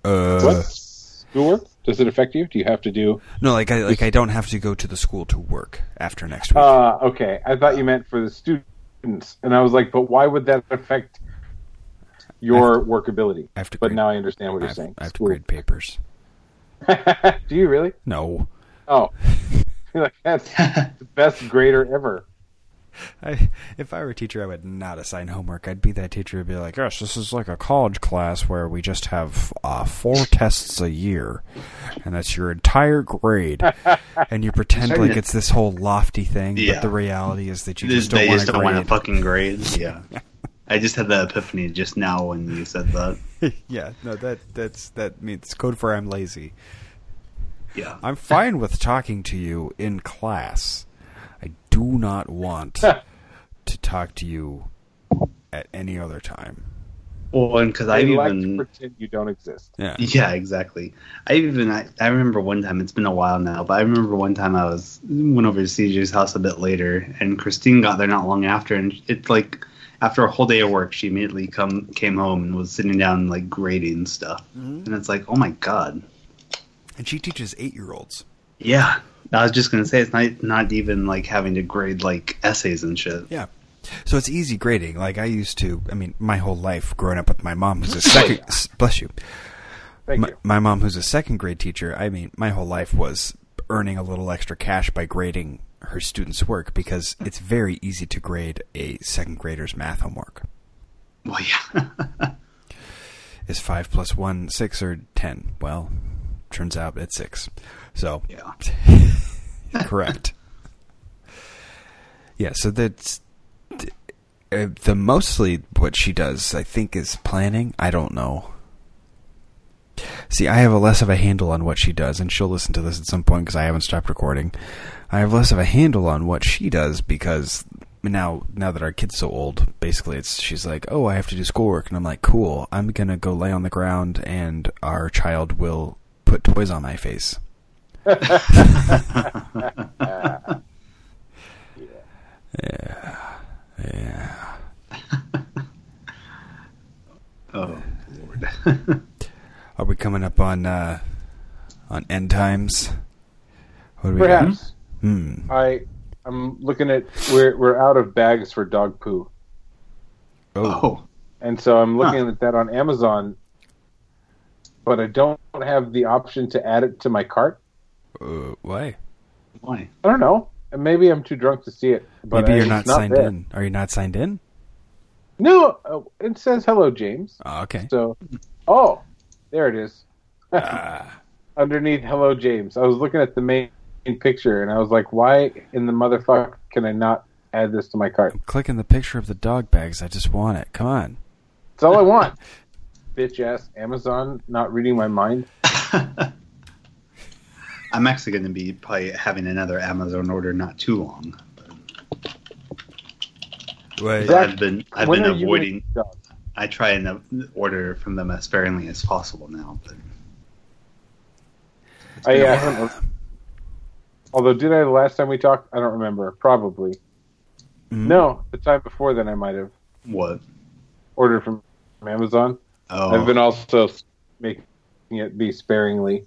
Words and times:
Uh, 0.04 0.40
what? 0.40 0.64
Schoolwork? 0.64 1.64
Does 1.84 2.00
it 2.00 2.06
affect 2.08 2.34
you? 2.34 2.46
Do 2.46 2.58
you 2.58 2.64
have 2.64 2.80
to 2.82 2.90
do? 2.90 3.20
No, 3.40 3.52
like 3.52 3.70
I 3.70 3.84
like 3.84 4.02
I 4.02 4.10
don't 4.10 4.28
have 4.30 4.46
to 4.48 4.58
go 4.58 4.74
to 4.74 4.86
the 4.86 4.96
school 4.96 5.24
to 5.26 5.38
work 5.38 5.82
after 5.98 6.26
next 6.26 6.52
week. 6.52 6.58
Uh, 6.58 6.98
okay. 7.02 7.40
I 7.46 7.56
thought 7.56 7.76
you 7.78 7.84
meant 7.84 8.06
for 8.06 8.20
the 8.22 8.30
students, 8.30 9.36
and 9.42 9.54
I 9.54 9.60
was 9.62 9.72
like, 9.72 9.90
but 9.92 10.02
why 10.02 10.26
would 10.26 10.46
that 10.46 10.64
affect 10.70 11.20
your 12.40 12.80
workability? 12.84 13.48
I 13.56 13.60
have 13.60 13.70
to 13.70 13.78
But 13.78 13.88
grade- 13.88 13.96
now 13.96 14.08
I 14.10 14.16
understand 14.16 14.52
what 14.52 14.60
you're 14.60 14.68
have, 14.68 14.76
saying. 14.76 14.94
I 14.98 15.04
have 15.04 15.12
to 15.14 15.24
grade 15.24 15.46
papers. 15.46 15.98
do 16.86 17.56
you 17.56 17.68
really? 17.68 17.92
No, 18.06 18.48
Oh, 18.86 19.10
Like, 19.94 20.14
that's 20.22 20.48
the 20.54 21.06
best 21.14 21.48
grader 21.48 21.84
ever. 21.94 22.24
I, 23.22 23.50
if 23.76 23.92
I 23.94 24.00
were 24.02 24.10
a 24.10 24.14
teacher, 24.14 24.42
I 24.42 24.46
would 24.46 24.64
not 24.64 24.98
assign 24.98 25.28
homework. 25.28 25.68
I'd 25.68 25.80
be 25.80 25.92
that 25.92 26.10
teacher 26.10 26.38
who'd 26.38 26.48
be 26.48 26.56
like, 26.56 26.74
"Gosh, 26.74 26.98
this 26.98 27.16
is 27.16 27.32
like 27.32 27.46
a 27.48 27.56
college 27.56 28.00
class 28.00 28.42
where 28.48 28.68
we 28.68 28.82
just 28.82 29.06
have 29.06 29.52
uh, 29.62 29.84
four 29.84 30.16
tests 30.26 30.80
a 30.80 30.90
year, 30.90 31.42
and 32.04 32.12
that's 32.14 32.36
your 32.36 32.50
entire 32.50 33.02
grade." 33.02 33.62
and 34.30 34.44
you 34.44 34.50
pretend 34.52 34.90
like 34.98 35.12
to- 35.12 35.18
it's 35.18 35.30
this 35.32 35.50
whole 35.50 35.70
lofty 35.72 36.24
thing, 36.24 36.56
Yeah. 36.56 36.74
but 36.74 36.82
the 36.82 36.88
reality 36.88 37.48
is 37.48 37.64
that 37.66 37.82
you 37.82 37.88
just 37.88 38.10
don't 38.10 38.26
want 38.26 38.30
just 38.32 38.46
to 38.46 38.52
don't 38.52 38.62
grade. 38.62 38.74
want 38.74 38.86
to 38.86 38.88
fucking 38.88 39.20
grade. 39.20 39.76
Yeah. 39.76 40.00
I 40.68 40.78
just 40.78 40.96
had 40.96 41.08
the 41.08 41.22
epiphany 41.22 41.68
just 41.68 41.96
now 41.96 42.26
when 42.26 42.48
you 42.54 42.64
said 42.64 42.88
that. 42.88 43.18
yeah, 43.68 43.92
no, 44.04 44.14
that 44.16 44.38
that's 44.54 44.90
that 44.90 45.22
means 45.22 45.54
code 45.54 45.78
for 45.78 45.94
I'm 45.94 46.08
lazy. 46.08 46.52
Yeah. 47.74 47.98
I'm 48.02 48.16
fine 48.16 48.58
with 48.58 48.78
talking 48.78 49.22
to 49.24 49.36
you 49.36 49.72
in 49.78 50.00
class. 50.00 50.86
I 51.42 51.52
do 51.70 51.84
not 51.84 52.28
want 52.28 52.74
to 53.66 53.78
talk 53.78 54.14
to 54.16 54.26
you 54.26 54.64
at 55.52 55.68
any 55.72 55.98
other 55.98 56.20
time. 56.20 56.64
Well, 57.30 57.58
and 57.58 57.72
because 57.72 57.88
I 57.88 57.98
I 57.98 58.02
like 58.02 58.32
even 58.32 58.56
to 58.56 58.64
pretend 58.64 58.94
you 58.98 59.06
don't 59.06 59.28
exist. 59.28 59.72
Yeah. 59.78 59.96
Yeah, 59.98 60.32
exactly. 60.32 60.94
I 61.26 61.34
even 61.34 61.70
I, 61.70 61.86
I 62.00 62.08
remember 62.08 62.40
one 62.40 62.62
time. 62.62 62.80
It's 62.80 62.92
been 62.92 63.06
a 63.06 63.14
while 63.14 63.38
now, 63.38 63.64
but 63.64 63.74
I 63.74 63.82
remember 63.82 64.16
one 64.16 64.34
time 64.34 64.56
I 64.56 64.64
was 64.64 65.00
went 65.08 65.46
over 65.46 65.60
to 65.60 65.66
CJ's 65.66 66.10
house 66.10 66.34
a 66.34 66.38
bit 66.38 66.58
later, 66.58 67.14
and 67.20 67.38
Christine 67.38 67.82
got 67.82 67.98
there 67.98 68.06
not 68.06 68.26
long 68.26 68.46
after, 68.46 68.74
and 68.74 68.98
it's 69.08 69.28
like 69.28 69.64
after 70.00 70.24
a 70.24 70.30
whole 70.30 70.46
day 70.46 70.60
of 70.60 70.70
work, 70.70 70.92
she 70.92 71.08
immediately 71.08 71.46
come 71.46 71.86
came 71.94 72.16
home 72.16 72.44
and 72.44 72.54
was 72.56 72.70
sitting 72.70 72.98
down 72.98 73.28
like 73.28 73.48
grading 73.50 74.06
stuff, 74.06 74.44
mm-hmm. 74.56 74.84
and 74.84 74.94
it's 74.94 75.08
like, 75.08 75.24
oh 75.28 75.36
my 75.36 75.50
god, 75.50 76.02
And 76.96 77.06
she 77.08 77.18
teaches 77.18 77.54
eight 77.58 77.74
year 77.74 77.92
olds. 77.92 78.24
yeah. 78.58 79.00
I 79.30 79.42
was 79.42 79.52
just 79.52 79.70
gonna 79.70 79.84
say 79.84 80.00
it's 80.00 80.12
not 80.12 80.42
not 80.42 80.72
even 80.72 81.06
like 81.06 81.26
having 81.26 81.54
to 81.56 81.62
grade 81.62 82.02
like 82.02 82.38
essays 82.42 82.82
and 82.82 82.98
shit. 82.98 83.24
Yeah. 83.28 83.46
So 84.06 84.16
it's 84.16 84.30
easy 84.30 84.56
grading. 84.56 84.96
Like 84.96 85.18
I 85.18 85.26
used 85.26 85.58
to, 85.58 85.82
I 85.90 85.94
mean, 85.94 86.14
my 86.18 86.38
whole 86.38 86.56
life 86.56 86.96
growing 86.96 87.18
up 87.18 87.28
with 87.28 87.44
my 87.44 87.52
mom, 87.52 87.82
who's 87.82 87.94
a 87.94 87.96
oh, 87.98 88.00
second, 88.00 88.40
bless 88.78 89.02
you, 89.02 89.10
Thank 90.06 90.20
my, 90.20 90.28
you. 90.28 90.36
my 90.42 90.58
mom, 90.60 90.80
who's 90.80 90.96
a 90.96 91.02
second 91.02 91.36
grade 91.38 91.58
teacher. 91.58 91.94
I 91.94 92.08
mean, 92.08 92.30
my 92.38 92.50
whole 92.50 92.66
life 92.66 92.94
was 92.94 93.36
earning 93.68 93.98
a 93.98 94.02
little 94.02 94.30
extra 94.30 94.56
cash 94.56 94.88
by 94.88 95.04
grading 95.04 95.60
her 95.80 96.00
students' 96.00 96.46
work 96.46 96.74
because 96.74 97.16
it's 97.20 97.38
very 97.38 97.78
easy 97.82 98.06
to 98.06 98.20
grade 98.20 98.62
a 98.74 98.98
second 98.98 99.38
grader's 99.38 99.76
math 99.76 100.00
homework. 100.00 100.42
Well, 101.24 101.40
yeah. 101.40 102.30
Is 103.48 103.60
five 103.60 103.90
plus 103.90 104.14
one 104.14 104.48
six 104.50 104.82
or 104.82 105.00
ten? 105.14 105.52
Well, 105.60 105.90
turns 106.50 106.76
out 106.76 106.98
it's 106.98 107.16
six. 107.16 107.48
So 107.94 108.22
yeah. 108.28 108.52
correct. 109.84 110.32
Yeah, 112.36 112.52
so 112.54 112.70
that's 112.70 113.20
uh, 114.52 114.68
the 114.84 114.94
mostly 114.94 115.62
what 115.76 115.96
she 115.96 116.12
does. 116.12 116.54
I 116.54 116.62
think 116.62 116.94
is 116.94 117.16
planning. 117.24 117.74
I 117.78 117.90
don't 117.90 118.12
know. 118.12 118.52
See, 120.28 120.46
I 120.46 120.56
have 120.58 120.72
a 120.72 120.78
less 120.78 121.02
of 121.02 121.08
a 121.10 121.16
handle 121.16 121.50
on 121.50 121.64
what 121.64 121.78
she 121.78 121.92
does, 121.92 122.20
and 122.20 122.30
she'll 122.30 122.48
listen 122.48 122.72
to 122.74 122.82
this 122.82 123.00
at 123.00 123.06
some 123.06 123.24
point 123.24 123.46
because 123.46 123.56
I 123.56 123.64
haven't 123.64 123.80
stopped 123.80 124.08
recording. 124.08 124.52
I 125.10 125.20
have 125.20 125.32
less 125.32 125.52
of 125.52 125.58
a 125.58 125.64
handle 125.64 126.06
on 126.06 126.26
what 126.26 126.44
she 126.44 126.68
does 126.70 127.00
because 127.00 127.64
now, 128.02 128.42
now 128.54 128.70
that 128.70 128.82
our 128.82 128.92
kid's 128.92 129.16
so 129.16 129.30
old, 129.30 129.66
basically, 129.80 130.18
it's 130.18 130.40
she's 130.40 130.66
like, 130.66 130.86
"Oh, 130.90 131.06
I 131.06 131.14
have 131.14 131.26
to 131.28 131.34
do 131.36 131.44
schoolwork," 131.44 131.88
and 131.88 131.96
I'm 131.96 132.04
like, 132.04 132.22
"Cool, 132.22 132.68
I'm 132.70 132.88
gonna 132.92 133.16
go 133.16 133.32
lay 133.32 133.50
on 133.50 133.62
the 133.62 133.70
ground, 133.70 134.22
and 134.24 134.70
our 134.82 135.08
child 135.08 135.52
will 135.58 135.98
put 136.24 136.44
toys 136.44 136.70
on 136.70 136.82
my 136.82 136.96
face." 136.96 137.38
Yeah, 142.62 143.16
yeah. 143.94 144.54
Oh 147.54 147.82
lord. 148.20 148.48
Are 149.78 149.84
we 149.86 149.96
coming 149.96 150.22
up 150.22 150.38
on 150.38 150.66
uh, 150.66 150.98
on 151.88 152.04
end 152.10 152.30
times? 152.30 152.90
What 154.00 154.10
do 154.10 154.16
we 154.16 154.20
got? 154.26 154.40
Perhaps. 154.44 154.72
Hmm. 155.00 155.50
I 155.50 155.82
I'm 156.24 156.60
looking 156.60 156.90
at 156.90 157.04
we're 157.32 157.56
we're 157.56 157.78
out 157.80 157.96
of 157.96 158.14
bags 158.14 158.52
for 158.52 158.64
dog 158.64 158.98
poo, 159.00 159.30
Oh. 160.56 160.80
oh. 160.82 161.02
and 161.40 161.60
so 161.60 161.78
I'm 161.78 161.96
looking 161.96 162.26
at 162.28 162.40
that 162.40 162.54
on 162.54 162.74
Amazon, 162.74 163.36
but 164.84 164.98
I 165.00 165.06
don't 165.06 165.38
have 165.62 165.92
the 165.92 166.04
option 166.04 166.48
to 166.50 166.66
add 166.66 166.84
it 166.84 167.00
to 167.00 167.08
my 167.08 167.24
cart. 167.24 167.60
Uh, 168.20 168.54
why? 168.62 168.96
Why? 169.60 169.88
I 170.04 170.08
don't 170.08 170.20
know. 170.20 170.48
Maybe 170.76 171.08
I'm 171.08 171.22
too 171.22 171.36
drunk 171.36 171.64
to 171.64 171.70
see 171.70 171.92
it. 171.92 172.06
But 172.24 172.42
Maybe 172.46 172.52
I- 172.52 172.56
you're 172.64 172.76
it's 172.78 172.86
not, 172.86 172.96
signed 172.96 173.14
there. 173.16 173.26
in. 173.28 173.46
Are 173.54 173.62
you 173.62 173.70
not 173.70 173.90
signed 173.90 174.16
in? 174.16 174.38
No, 175.38 175.78
uh, 175.84 176.00
it 176.20 176.36
says 176.36 176.64
hello, 176.64 176.90
James. 176.90 177.38
Oh, 177.46 177.62
okay. 177.62 177.86
So, 177.90 178.16
oh, 178.66 179.00
there 179.50 179.68
it 179.68 179.76
is. 179.76 180.04
Ah. 180.52 181.20
Underneath 181.56 182.02
hello, 182.02 182.34
James. 182.34 182.76
I 182.76 182.82
was 182.82 182.96
looking 182.96 183.20
at 183.20 183.34
the 183.34 183.40
main 183.40 183.70
picture 184.16 184.62
and 184.62 184.70
I 184.70 184.78
was 184.78 184.90
like, 184.90 185.12
why 185.12 185.50
in 185.72 185.86
the 185.86 185.92
motherfucker 185.92 186.54
can 186.70 186.84
I 186.84 186.92
not 186.92 187.24
add 187.52 187.72
this 187.72 187.88
to 187.88 187.96
my 187.96 188.08
cart? 188.10 188.34
I'm 188.34 188.40
clicking 188.46 188.76
the 188.76 188.84
picture 188.84 189.18
of 189.18 189.26
the 189.26 189.34
dog 189.34 189.70
bags. 189.70 190.02
I 190.02 190.08
just 190.08 190.30
want 190.32 190.58
it. 190.58 190.68
Come 190.72 190.86
on. 190.86 191.16
It's 191.74 191.82
all 191.82 191.98
I 191.98 192.02
want. 192.14 192.38
Bitch 193.16 193.40
ass 193.40 193.68
Amazon 193.76 194.42
not 194.48 194.72
reading 194.72 194.96
my 194.96 195.08
mind. 195.08 195.46
I'm 197.92 198.06
actually 198.06 198.32
going 198.32 198.44
to 198.44 198.50
be 198.50 198.72
probably 198.72 199.10
having 199.12 199.46
another 199.46 199.80
Amazon 199.80 200.30
order 200.30 200.52
not 200.52 200.78
too 200.78 201.02
long. 201.02 201.40
Wait. 204.00 204.26
Zach, 204.26 204.50
I've 204.50 204.58
been 204.58 204.84
I've 204.92 205.08
When 205.08 205.22
been 205.22 205.32
avoiding. 205.32 205.82
gonna? 205.94 206.08
I 206.56 206.66
try 206.66 206.90
and 206.90 207.08
uh, 207.08 207.18
order 207.54 207.94
from 207.96 208.14
them 208.16 208.30
as 208.30 208.44
sparingly 208.44 208.88
as 208.88 209.04
possible 209.04 209.48
now. 209.48 209.80
But 209.84 209.94
I 212.26 212.40
uh, 212.42 212.56
haven't. 212.58 212.92
Although, 214.32 214.54
did 214.54 214.72
I 214.72 214.80
the 214.80 214.90
last 214.90 215.16
time 215.16 215.28
we 215.28 215.38
talked? 215.38 215.68
I 215.72 215.78
don't 215.78 215.92
remember. 215.92 216.32
Probably. 216.32 216.92
Mhm. 217.90 218.06
No, 218.06 218.42
the 218.50 218.58
time 218.58 218.80
before 218.82 219.14
then 219.14 219.28
I 219.28 219.34
might 219.34 219.54
have 219.54 219.70
what? 220.04 220.40
ordered 221.16 221.42
from 221.42 221.62
Amazon. 222.06 222.58
Oh, 222.90 223.10
I've 223.10 223.26
been 223.26 223.38
also 223.38 223.88
making 224.40 224.64
it 225.10 225.38
be 225.38 225.52
sparingly. 225.52 226.24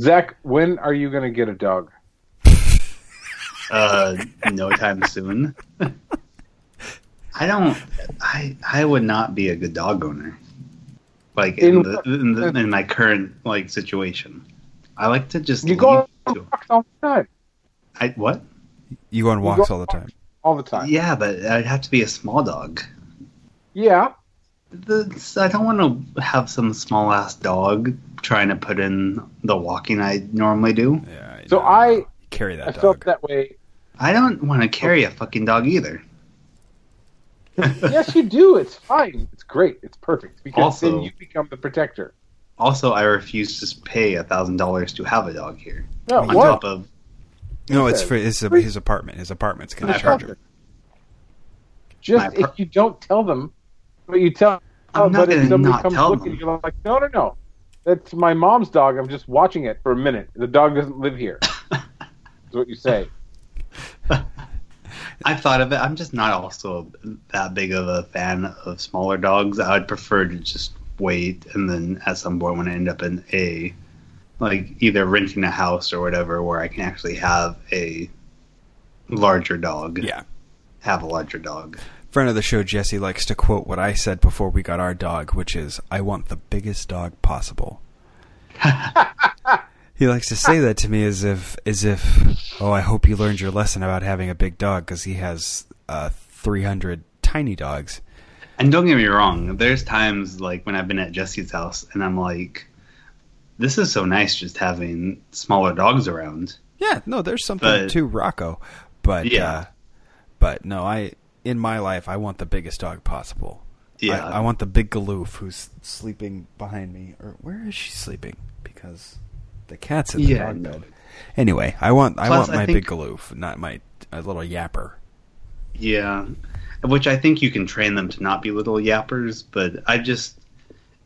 Zach, 0.00 0.36
when 0.42 0.78
are 0.78 0.92
you 0.94 1.10
going 1.10 1.22
to 1.22 1.30
get 1.30 1.48
a 1.48 1.54
dog? 1.54 1.90
Uh, 3.70 4.14
no 4.52 4.68
time 4.70 5.02
soon. 5.04 5.56
I 5.80 7.46
don't. 7.46 7.76
I 8.20 8.54
I 8.70 8.84
would 8.84 9.02
not 9.02 9.34
be 9.34 9.48
a 9.48 9.56
good 9.56 9.72
dog 9.72 10.04
owner. 10.04 10.38
Like 11.34 11.56
in, 11.56 11.76
In 11.76 11.82
the, 11.82 12.02
in, 12.04 12.34
the, 12.34 12.46
in 12.48 12.68
my 12.68 12.82
current 12.82 13.32
like 13.44 13.70
situation, 13.70 14.44
I 14.96 15.08
like 15.08 15.28
to 15.30 15.40
just 15.40 15.66
You 15.66 15.76
go 15.76 16.06
on 16.26 16.34
to- 16.34 16.40
walks 16.50 16.66
all 16.70 16.86
the 17.00 17.06
time. 17.08 17.28
I 18.00 18.08
what? 18.16 18.42
You 19.10 19.24
go 19.24 19.30
on 19.30 19.42
walks 19.42 19.68
go- 19.68 19.74
all 19.74 19.80
the 19.80 19.86
time. 19.86 20.08
All 20.42 20.56
the 20.56 20.62
time. 20.62 20.88
Yeah, 20.88 21.14
but 21.14 21.44
I'd 21.44 21.64
have 21.66 21.80
to 21.82 21.90
be 21.90 22.02
a 22.02 22.08
small 22.08 22.42
dog. 22.42 22.80
Yeah. 23.72 24.12
The, 24.70 25.04
I 25.40 25.48
don't 25.48 25.64
want 25.64 26.14
to 26.14 26.20
have 26.20 26.50
some 26.50 26.74
small 26.74 27.12
ass 27.12 27.34
dog 27.34 27.96
trying 28.22 28.48
to 28.48 28.56
put 28.56 28.78
in 28.80 29.20
the 29.42 29.56
walking 29.56 30.00
I 30.00 30.26
normally 30.32 30.72
do. 30.72 31.00
Yeah. 31.08 31.40
So. 31.46 31.60
I 31.60 32.04
carry 32.30 32.56
that 32.56 32.68
I 32.68 32.70
dog. 32.72 32.80
felt 32.80 33.00
that 33.04 33.22
way. 33.22 33.56
I 33.98 34.12
don't 34.12 34.42
want 34.44 34.62
to 34.62 34.68
carry 34.68 35.04
a 35.04 35.10
fucking 35.10 35.44
dog 35.44 35.66
either. 35.66 36.02
yes, 37.56 38.14
you 38.16 38.24
do. 38.24 38.56
It's 38.56 38.74
fine. 38.74 39.28
It's 39.32 39.44
great. 39.44 39.78
It's 39.82 39.96
perfect 39.98 40.42
because 40.42 40.62
Also- 40.64 40.90
then 40.90 41.02
you 41.02 41.12
become 41.18 41.46
the 41.50 41.56
protector. 41.56 42.14
Also, 42.58 42.92
I 42.92 43.02
refuse 43.02 43.58
to 43.60 43.80
pay 43.82 44.14
a 44.14 44.24
thousand 44.24 44.56
dollars 44.58 44.92
to 44.94 45.04
have 45.04 45.26
a 45.26 45.32
dog 45.32 45.58
here. 45.58 45.86
No, 46.08 46.20
On 46.20 46.34
what? 46.34 46.44
top 46.44 46.64
of 46.64 46.88
no, 47.68 47.86
it's 47.86 48.00
says? 48.00 48.08
for 48.08 48.14
his, 48.16 48.40
his 48.40 48.76
apartment. 48.76 49.18
His 49.18 49.30
apartment's 49.30 49.74
going 49.74 49.92
to 49.92 49.98
charge 49.98 50.22
him. 50.22 50.30
apartment. 50.30 50.38
Just 52.00 52.36
par- 52.36 52.50
if 52.50 52.58
you 52.58 52.66
don't 52.66 53.00
tell 53.00 53.22
them, 53.24 53.52
but 54.06 54.20
you 54.20 54.30
tell. 54.30 54.62
I'm 54.94 55.10
not 55.10 55.26
but 55.26 55.30
if 55.30 55.36
gonna 55.38 55.48
somebody 55.48 55.72
not 55.72 55.82
comes 55.82 55.94
tell 55.94 56.10
looking, 56.10 56.32
them. 56.32 56.40
you're 56.40 56.60
like, 56.62 56.74
no, 56.84 56.98
no, 56.98 57.08
no. 57.08 57.36
That's 57.84 58.12
my 58.14 58.32
mom's 58.34 58.68
dog. 58.68 58.96
I'm 58.98 59.08
just 59.08 59.28
watching 59.28 59.64
it 59.64 59.80
for 59.82 59.92
a 59.92 59.96
minute. 59.96 60.28
The 60.36 60.46
dog 60.46 60.74
doesn't 60.74 60.98
live 60.98 61.16
here. 61.16 61.38
That's 61.70 61.84
what 62.52 62.68
you 62.68 62.74
say. 62.76 63.08
I 65.24 65.34
thought 65.34 65.60
of 65.60 65.72
it. 65.72 65.76
I'm 65.76 65.96
just 65.96 66.12
not 66.12 66.32
also 66.32 66.90
that 67.32 67.54
big 67.54 67.72
of 67.72 67.88
a 67.88 68.02
fan 68.04 68.44
of 68.64 68.80
smaller 68.80 69.16
dogs. 69.16 69.58
I 69.58 69.78
would 69.78 69.88
prefer 69.88 70.26
to 70.26 70.36
just 70.36 70.72
wait 70.98 71.46
and 71.54 71.68
then 71.68 72.00
at 72.06 72.18
some 72.18 72.38
point 72.38 72.56
when 72.56 72.68
I 72.68 72.74
end 72.74 72.88
up 72.88 73.02
in 73.02 73.24
a 73.32 73.74
like 74.40 74.70
either 74.80 75.04
renting 75.04 75.44
a 75.44 75.50
house 75.50 75.92
or 75.92 76.00
whatever 76.00 76.42
where 76.42 76.60
I 76.60 76.68
can 76.68 76.82
actually 76.82 77.16
have 77.16 77.56
a 77.72 78.10
larger 79.08 79.56
dog. 79.56 79.98
Yeah. 80.02 80.22
Have 80.80 81.02
a 81.02 81.06
larger 81.06 81.38
dog. 81.38 81.78
Friend 82.10 82.28
of 82.28 82.34
the 82.34 82.42
show, 82.42 82.62
Jesse, 82.62 82.98
likes 82.98 83.24
to 83.26 83.34
quote 83.34 83.66
what 83.66 83.78
I 83.78 83.94
said 83.94 84.20
before 84.20 84.48
we 84.48 84.62
got 84.62 84.80
our 84.80 84.94
dog, 84.94 85.34
which 85.34 85.56
is, 85.56 85.80
I 85.90 86.00
want 86.00 86.28
the 86.28 86.36
biggest 86.36 86.88
dog 86.88 87.20
possible. 87.22 87.80
he 89.94 90.06
likes 90.06 90.28
to 90.28 90.36
say 90.36 90.60
that 90.60 90.76
to 90.78 90.88
me 90.88 91.04
as 91.04 91.24
if, 91.24 91.56
as 91.66 91.84
if, 91.84 92.60
oh, 92.60 92.70
I 92.70 92.82
hope 92.82 93.08
you 93.08 93.16
learned 93.16 93.40
your 93.40 93.50
lesson 93.50 93.82
about 93.82 94.02
having 94.02 94.30
a 94.30 94.34
big 94.34 94.58
dog 94.58 94.86
because 94.86 95.04
he 95.04 95.14
has 95.14 95.66
uh, 95.88 96.10
300 96.10 97.02
tiny 97.22 97.56
dogs. 97.56 98.00
And 98.58 98.70
don't 98.70 98.86
get 98.86 98.96
me 98.96 99.06
wrong, 99.06 99.56
there's 99.56 99.82
times 99.82 100.40
like 100.40 100.64
when 100.64 100.76
I've 100.76 100.86
been 100.88 100.98
at 100.98 101.12
Jesse's 101.12 101.50
house 101.50 101.84
and 101.92 102.04
I'm 102.04 102.18
like, 102.18 102.66
this 103.58 103.78
is 103.78 103.90
so 103.92 104.04
nice 104.04 104.36
just 104.36 104.58
having 104.58 105.22
smaller 105.32 105.72
dogs 105.74 106.06
around. 106.08 106.56
Yeah, 106.78 107.00
no, 107.06 107.22
there's 107.22 107.44
something 107.46 107.68
But- 107.68 107.90
to 107.90 108.04
Rocco, 108.06 108.60
but 109.02 109.26
Yeah. 109.26 109.50
uh, 109.50 109.64
but 110.38 110.64
no, 110.64 110.82
I 110.84 111.12
in 111.44 111.58
my 111.58 111.78
life 111.78 112.08
I 112.08 112.16
want 112.16 112.38
the 112.38 112.46
biggest 112.46 112.80
dog 112.80 113.02
possible. 113.04 113.62
Yeah. 113.98 114.24
I, 114.26 114.38
I 114.38 114.40
want 114.40 114.58
the 114.58 114.66
big 114.66 114.90
galoof 114.90 115.36
who's 115.36 115.70
sleeping 115.82 116.46
behind 116.58 116.92
me, 116.92 117.14
or 117.20 117.36
where 117.40 117.66
is 117.66 117.74
she 117.74 117.90
sleeping? 117.90 118.36
Because 118.62 119.18
the 119.68 119.76
cat's 119.76 120.14
in 120.14 120.22
the 120.22 120.28
Yeah, 120.28 120.46
dog 120.46 120.60
no. 120.60 120.70
bed. 120.72 120.82
Anyway, 121.36 121.76
I 121.80 121.92
want 121.92 122.18
I 122.18 122.26
Plus, 122.26 122.48
want 122.48 122.50
I 122.50 122.60
my 122.62 122.66
think- 122.66 122.76
big 122.78 122.86
galoof, 122.86 123.34
not 123.34 123.58
my 123.58 123.80
little 124.12 124.42
yapper. 124.42 124.92
Yeah, 125.74 126.26
which 126.84 127.06
I 127.06 127.16
think 127.16 127.42
you 127.42 127.50
can 127.50 127.66
train 127.66 127.94
them 127.94 128.08
to 128.10 128.22
not 128.22 128.42
be 128.42 128.50
little 128.50 128.74
yappers, 128.76 129.44
but 129.50 129.82
I 129.86 129.98
just 129.98 130.38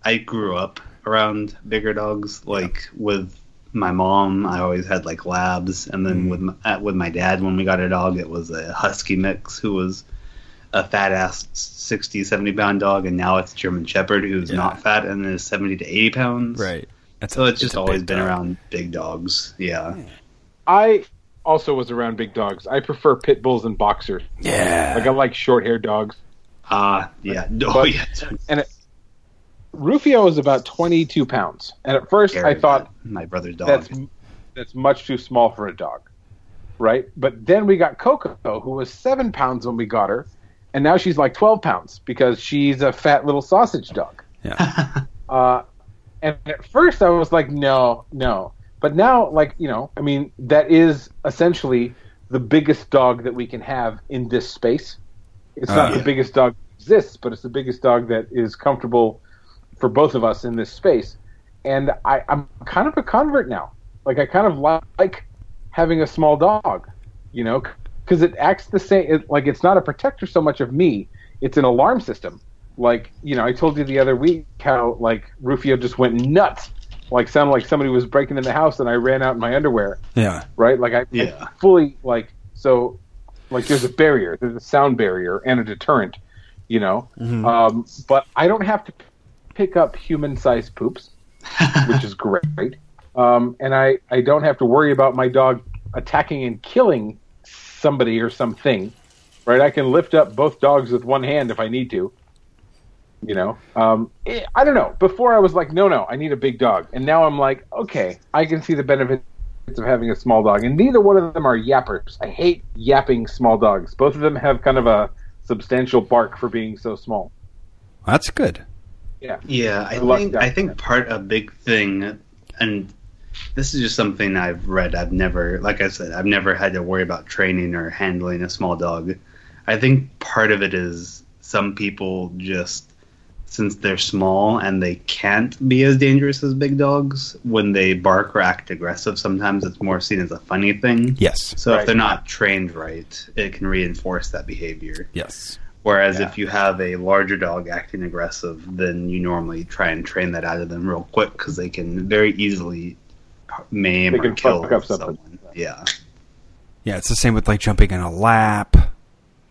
I 0.05 0.17
grew 0.19 0.57
up 0.57 0.81
around 1.07 1.57
bigger 1.69 1.93
dogs. 1.95 2.45
Like 2.47 2.89
with 2.97 3.35
my 3.73 3.93
mom, 3.93 4.47
I 4.47 4.61
always 4.61 4.87
had 4.87 5.05
like 5.05 5.27
labs, 5.27 5.87
and 5.89 6.05
then 6.07 6.25
Mm. 6.25 6.31
with 6.31 6.41
my, 6.41 6.55
uh, 6.65 6.79
with 6.81 6.95
my 6.95 7.11
dad, 7.11 7.43
when 7.43 7.57
we 7.57 7.65
got 7.65 7.81
a 7.81 7.89
dog, 7.89 8.19
it 8.19 8.29
was 8.29 8.51
a 8.51 8.73
husky 8.73 9.17
mix 9.17 9.59
who 9.59 9.75
was 9.75 10.05
a 10.73 10.85
fat 10.85 11.13
ass 11.13 11.47
60, 11.53 12.25
70 12.25 12.53
pound 12.53 12.81
dog, 12.81 13.07
and 13.07 13.17
now 13.17 13.37
it's 13.39 13.55
German 13.55 13.85
Shepherd 13.87 14.25
who's 14.25 14.51
Yeah. 14.51 14.57
not 14.57 14.83
fat 14.83 15.05
and 15.07 15.25
is 15.27 15.43
seventy 15.45 15.77
to 15.77 15.85
eighty 15.87 16.11
pounds. 16.11 16.59
That's 17.21 17.35
So 17.35 17.45
a- 17.45 17.49
it's 17.49 17.61
just 17.61 17.75
a 17.75 17.81
always 17.81 18.03
been 18.03 18.19
dog. 18.19 18.29
around 18.29 18.57
big 18.71 18.91
dogs. 18.93 19.55
Yeah. 19.59 19.95
I 20.67 21.05
also 21.45 21.75
was 21.75 21.91
around 21.91 22.17
big 22.17 22.35
dogs. 22.35 22.67
I 22.67 22.81
prefer 22.81 23.17
pit 23.17 23.43
bulls 23.43 23.65
and 23.65 23.77
boxers. 23.79 24.23
Yeah, 24.41 24.95
Like 24.97 25.07
I 25.07 25.11
like 25.11 25.35
short 25.35 25.65
haired 25.65 25.83
dogs. 25.83 26.17
Ah, 26.71 27.11
yeah. 27.23 27.49
Oh, 27.65 27.73
But- 27.73 27.95
yeah. 27.95 28.05
And 28.49 28.61
it, 28.61 28.69
Rufio 29.73 30.27
is 30.27 30.39
about 30.39 30.65
22 30.65 31.25
pounds. 31.27 31.73
And 31.85 31.97
at 31.97 32.09
first 32.11 32.37
I 32.37 32.55
thought 32.55 32.91
my 33.05 33.25
brother's 33.27 33.57
dog. 33.57 33.69
that's 33.69 33.89
that's 34.55 34.75
much 34.75 35.07
too 35.07 35.19
small 35.19 35.51
for 35.51 35.69
a 35.69 35.77
dog, 35.77 36.01
right? 36.79 37.09
But 37.17 37.47
then 37.47 37.67
we 37.67 37.77
got 37.77 37.99
Coco, 37.99 38.61
who 38.61 38.71
was 38.71 38.91
seven 38.93 39.31
pounds 39.31 39.67
when 39.67 39.77
we 39.77 39.87
got 39.87 40.09
her, 40.09 40.27
and 40.75 40.83
now 40.83 40.97
she's 40.97 41.17
like 41.17 41.33
12 41.35 41.63
pounds 41.63 42.01
because 42.05 42.41
she's 42.41 42.83
a 42.83 42.93
fat 42.93 43.25
little 43.25 43.43
sausage 43.43 43.91
dog. 43.91 44.23
yeah. 44.45 45.03
Uh, 45.29 45.63
and 46.23 46.39
at 46.47 46.65
first 46.67 47.03
I 47.03 47.11
was 47.11 47.31
like, 47.33 47.51
no, 47.51 48.07
no. 48.11 48.53
But 48.81 48.97
now, 48.97 49.31
like, 49.31 49.55
you 49.59 49.69
know, 49.69 49.93
I 49.97 50.03
mean, 50.03 50.33
that 50.39 50.71
is 50.71 51.11
essentially 51.25 51.97
the 52.31 52.41
biggest 52.41 52.91
dog 52.91 53.25
that 53.25 53.35
we 53.35 53.47
can 53.47 53.61
have 53.63 54.01
in 54.09 54.29
this 54.29 54.51
space. 54.51 54.99
It's 55.57 55.75
not 55.75 55.93
Uh, 55.93 55.95
the 55.95 56.01
biggest 56.01 56.35
dog 56.35 56.55
that 56.55 56.83
exists, 56.83 57.17
but 57.17 57.33
it's 57.33 57.43
the 57.43 57.49
biggest 57.49 57.83
dog 57.83 58.09
that 58.09 58.29
is 58.33 58.57
comfortable 58.57 59.23
for 59.79 59.89
both 59.89 60.15
of 60.15 60.25
us 60.25 60.45
in 60.45 60.57
this 60.57 60.73
space. 60.73 61.19
And 61.65 61.93
I, 62.05 62.23
I'm 62.29 62.49
kind 62.67 62.89
of 62.89 62.95
a 62.97 63.03
convert 63.03 63.49
now. 63.49 63.73
Like, 64.07 64.19
I 64.19 64.27
kind 64.27 64.47
of 64.47 64.59
li- 64.59 64.81
like 64.99 65.25
having 65.71 66.03
a 66.03 66.07
small 66.07 66.37
dog, 66.37 66.87
you 67.33 67.45
know, 67.45 67.63
because 68.05 68.23
it 68.23 68.35
acts 68.39 68.69
the 68.69 68.79
same. 68.79 69.07
It, 69.13 69.31
like, 69.31 69.47
it's 69.47 69.63
not 69.63 69.77
a 69.77 69.83
protector 69.83 70.27
so 70.27 70.41
much 70.41 70.61
of 70.61 70.73
me, 70.73 71.11
it's 71.41 71.57
an 71.59 71.65
alarm 71.65 72.01
system 72.01 72.43
like 72.81 73.13
you 73.23 73.35
know 73.35 73.45
i 73.45 73.53
told 73.53 73.77
you 73.77 73.85
the 73.85 73.99
other 73.99 74.15
week 74.17 74.47
how 74.61 74.97
like 75.01 75.15
rufio 75.41 75.77
just 75.77 75.99
went 75.99 76.15
nuts 76.15 76.71
like 77.11 77.29
sounded 77.29 77.53
like 77.53 77.67
somebody 77.67 77.91
was 77.91 78.07
breaking 78.07 78.37
in 78.37 78.45
the 78.45 78.53
house 78.53 78.81
and 78.81 78.89
i 78.89 78.93
ran 78.95 79.23
out 79.23 79.35
in 79.35 79.41
my 79.41 79.55
underwear. 79.57 79.99
Yeah. 80.15 80.45
right? 80.57 80.79
Like 80.79 80.93
i, 80.95 81.07
I 81.13 81.49
fully 81.61 81.97
like 82.03 82.33
so 82.55 82.99
like 83.51 83.67
there's 83.67 83.85
a 83.85 83.89
barrier. 83.89 84.37
There's 84.41 84.57
a 84.57 84.61
sound 84.61 84.97
barrier 84.99 85.39
and 85.47 85.61
a 85.61 85.65
deterrent 85.65 86.17
you 86.69 86.81
know? 86.81 87.09
Mhm. 87.19 87.47
um, 87.47 87.87
but 88.09 88.27
i 88.37 88.47
don't 88.47 88.61
have 88.65 88.85
to 88.85 88.93
p- 88.93 89.05
pick 89.55 89.77
up 89.77 89.97
human 89.97 90.37
sized 90.37 90.75
poops 90.75 91.11
which 91.89 92.05
is 92.05 92.13
great. 92.15 92.77
Um, 93.17 93.57
and 93.61 93.75
i 93.75 93.99
i 94.11 94.21
don't 94.21 94.43
have 94.43 94.59
to 94.59 94.65
worry 94.67 94.93
about 94.93 95.15
my 95.17 95.29
dog 95.29 95.63
attacking 95.95 96.45
and 96.45 96.61
killing 96.63 97.19
somebody 97.45 98.21
or 98.21 98.29
something 98.31 98.93
right? 99.47 99.63
I 99.63 99.71
can 99.71 99.91
lift 99.91 100.13
up 100.13 100.37
both 100.37 100.61
dogs 100.61 100.91
with 100.91 101.05
one 101.05 101.23
hand 101.23 101.51
if 101.51 101.59
i 101.59 101.69
need 101.69 101.89
to 101.93 102.13
you 103.27 103.35
know 103.35 103.59
um, 103.77 104.11
eh, 104.27 104.45
i 104.55 104.65
don't 104.65 104.75
know 104.75 104.95
before 104.99 105.35
i 105.35 105.39
was 105.39 105.55
like 105.55 105.73
no 105.73 105.89
no 105.89 106.07
i 106.09 106.17
need 106.17 106.33
a 106.33 106.37
big 106.37 106.59
dog 106.59 106.87
and 106.93 107.05
now 107.05 107.25
i'm 107.25 107.39
like 107.39 107.67
okay 107.73 108.19
i 108.33 108.45
can 108.45 108.63
see 108.63 108.75
the 108.75 108.83
benefits 108.83 109.23
of 109.77 109.85
having 109.85 110.11
a 110.11 110.17
small 110.17 110.43
dog 110.43 110.65
and 110.65 110.77
neither 110.77 111.01
one 111.01 111.17
of 111.17 111.35
them 111.35 111.45
are 111.45 111.59
yappers 111.59 112.17
i 112.23 112.29
hate 112.29 112.63
yapping 112.77 113.27
small 113.27 113.59
dogs 113.59 113.95
both 113.95 114.15
of 114.15 114.21
them 114.21 114.37
have 114.37 114.63
kind 114.63 114.79
of 114.79 114.87
a 114.87 115.11
substantial 115.45 116.01
bark 116.01 116.39
for 116.39 116.49
being 116.49 116.77
so 116.79 116.95
small 116.95 117.33
That's 118.07 118.31
good. 118.31 118.65
yeah 119.21 119.39
Yeah, 119.47 119.83
I 119.83 119.97
I 119.97 120.19
think. 120.19 120.37
I 120.37 120.51
think 120.51 120.79
part 120.79 121.09
of 121.09 121.21
a 121.21 121.25
big 121.25 121.53
thing, 121.53 122.19
and 122.61 122.93
this 123.55 123.75
is 123.75 123.81
just 123.81 123.97
something 123.97 124.37
I've 124.37 124.69
read. 124.69 124.95
I've 124.95 125.13
never, 125.13 125.61
like 125.61 125.81
I 125.81 125.89
said, 125.89 126.13
I've 126.13 126.27
never 126.27 126.55
had 126.55 126.73
to 126.75 126.83
worry 126.83 127.03
about 127.03 127.27
training 127.27 127.75
or 127.75 127.91
handling 127.91 128.43
a 128.43 128.49
small 128.49 128.77
dog. 128.77 129.17
I 129.67 129.77
think 129.79 130.19
part 130.21 130.51
of 130.53 130.63
it 130.63 130.73
is 130.75 131.23
some 131.41 131.75
people 131.75 132.33
just, 132.37 132.93
since 133.51 133.77
they're 133.77 133.97
small 133.99 134.59
and 134.59 134.83
they 134.83 134.97
can't 135.07 135.69
be 135.69 135.83
as 135.85 135.97
dangerous 135.97 136.43
as 136.43 136.55
big 136.55 136.77
dogs, 136.79 137.37
when 137.45 137.73
they 137.73 137.95
bark 137.95 138.37
or 138.37 138.41
act 138.41 138.71
aggressive, 138.71 139.19
sometimes 139.19 139.65
it's 139.65 139.81
more 139.83 140.01
seen 140.01 140.21
as 140.21 140.31
a 140.31 140.39
funny 140.41 140.73
thing. 140.75 141.17
Yes. 141.19 141.55
So 141.57 141.75
if 141.79 141.87
they're 141.87 141.95
not 141.95 142.27
trained 142.27 142.73
right, 142.75 143.29
it 143.37 143.53
can 143.55 143.67
reinforce 143.67 144.31
that 144.31 144.47
behavior. 144.47 145.09
Yes. 145.13 145.59
Whereas 145.83 146.19
Yeah. 146.21 146.29
if 146.29 146.37
you 146.37 146.47
have 146.49 146.81
a 146.81 146.97
larger 146.97 147.37
dog 147.37 147.69
acting 147.69 148.03
aggressive, 148.03 148.63
then 148.77 149.09
you 149.09 149.21
normally 149.21 149.65
try 149.65 149.89
and 149.91 150.05
train 150.05 150.33
that 150.33 150.45
out 150.45 150.61
of 150.61 150.69
them 150.69 150.87
real 150.87 151.09
quick 151.13 151.33
because 151.33 151.57
they 151.57 151.69
can 151.71 152.09
very 152.09 152.33
easily 152.35 152.97
maim 153.71 154.13
They 154.13 154.19
or 154.19 154.23
can 154.23 154.35
kill 154.35 154.63
fuck 154.63 154.73
up 154.73 154.85
something. 154.85 155.17
someone. 155.17 155.39
Yeah, 155.55 155.85
Yeah, 156.85 156.97
it's 156.97 157.09
the 157.09 157.17
same 157.17 157.35
with 157.35 157.49
like 157.49 157.61
jumping 157.61 157.91
in 157.91 158.01
a 158.01 158.11
lap, 158.11 158.77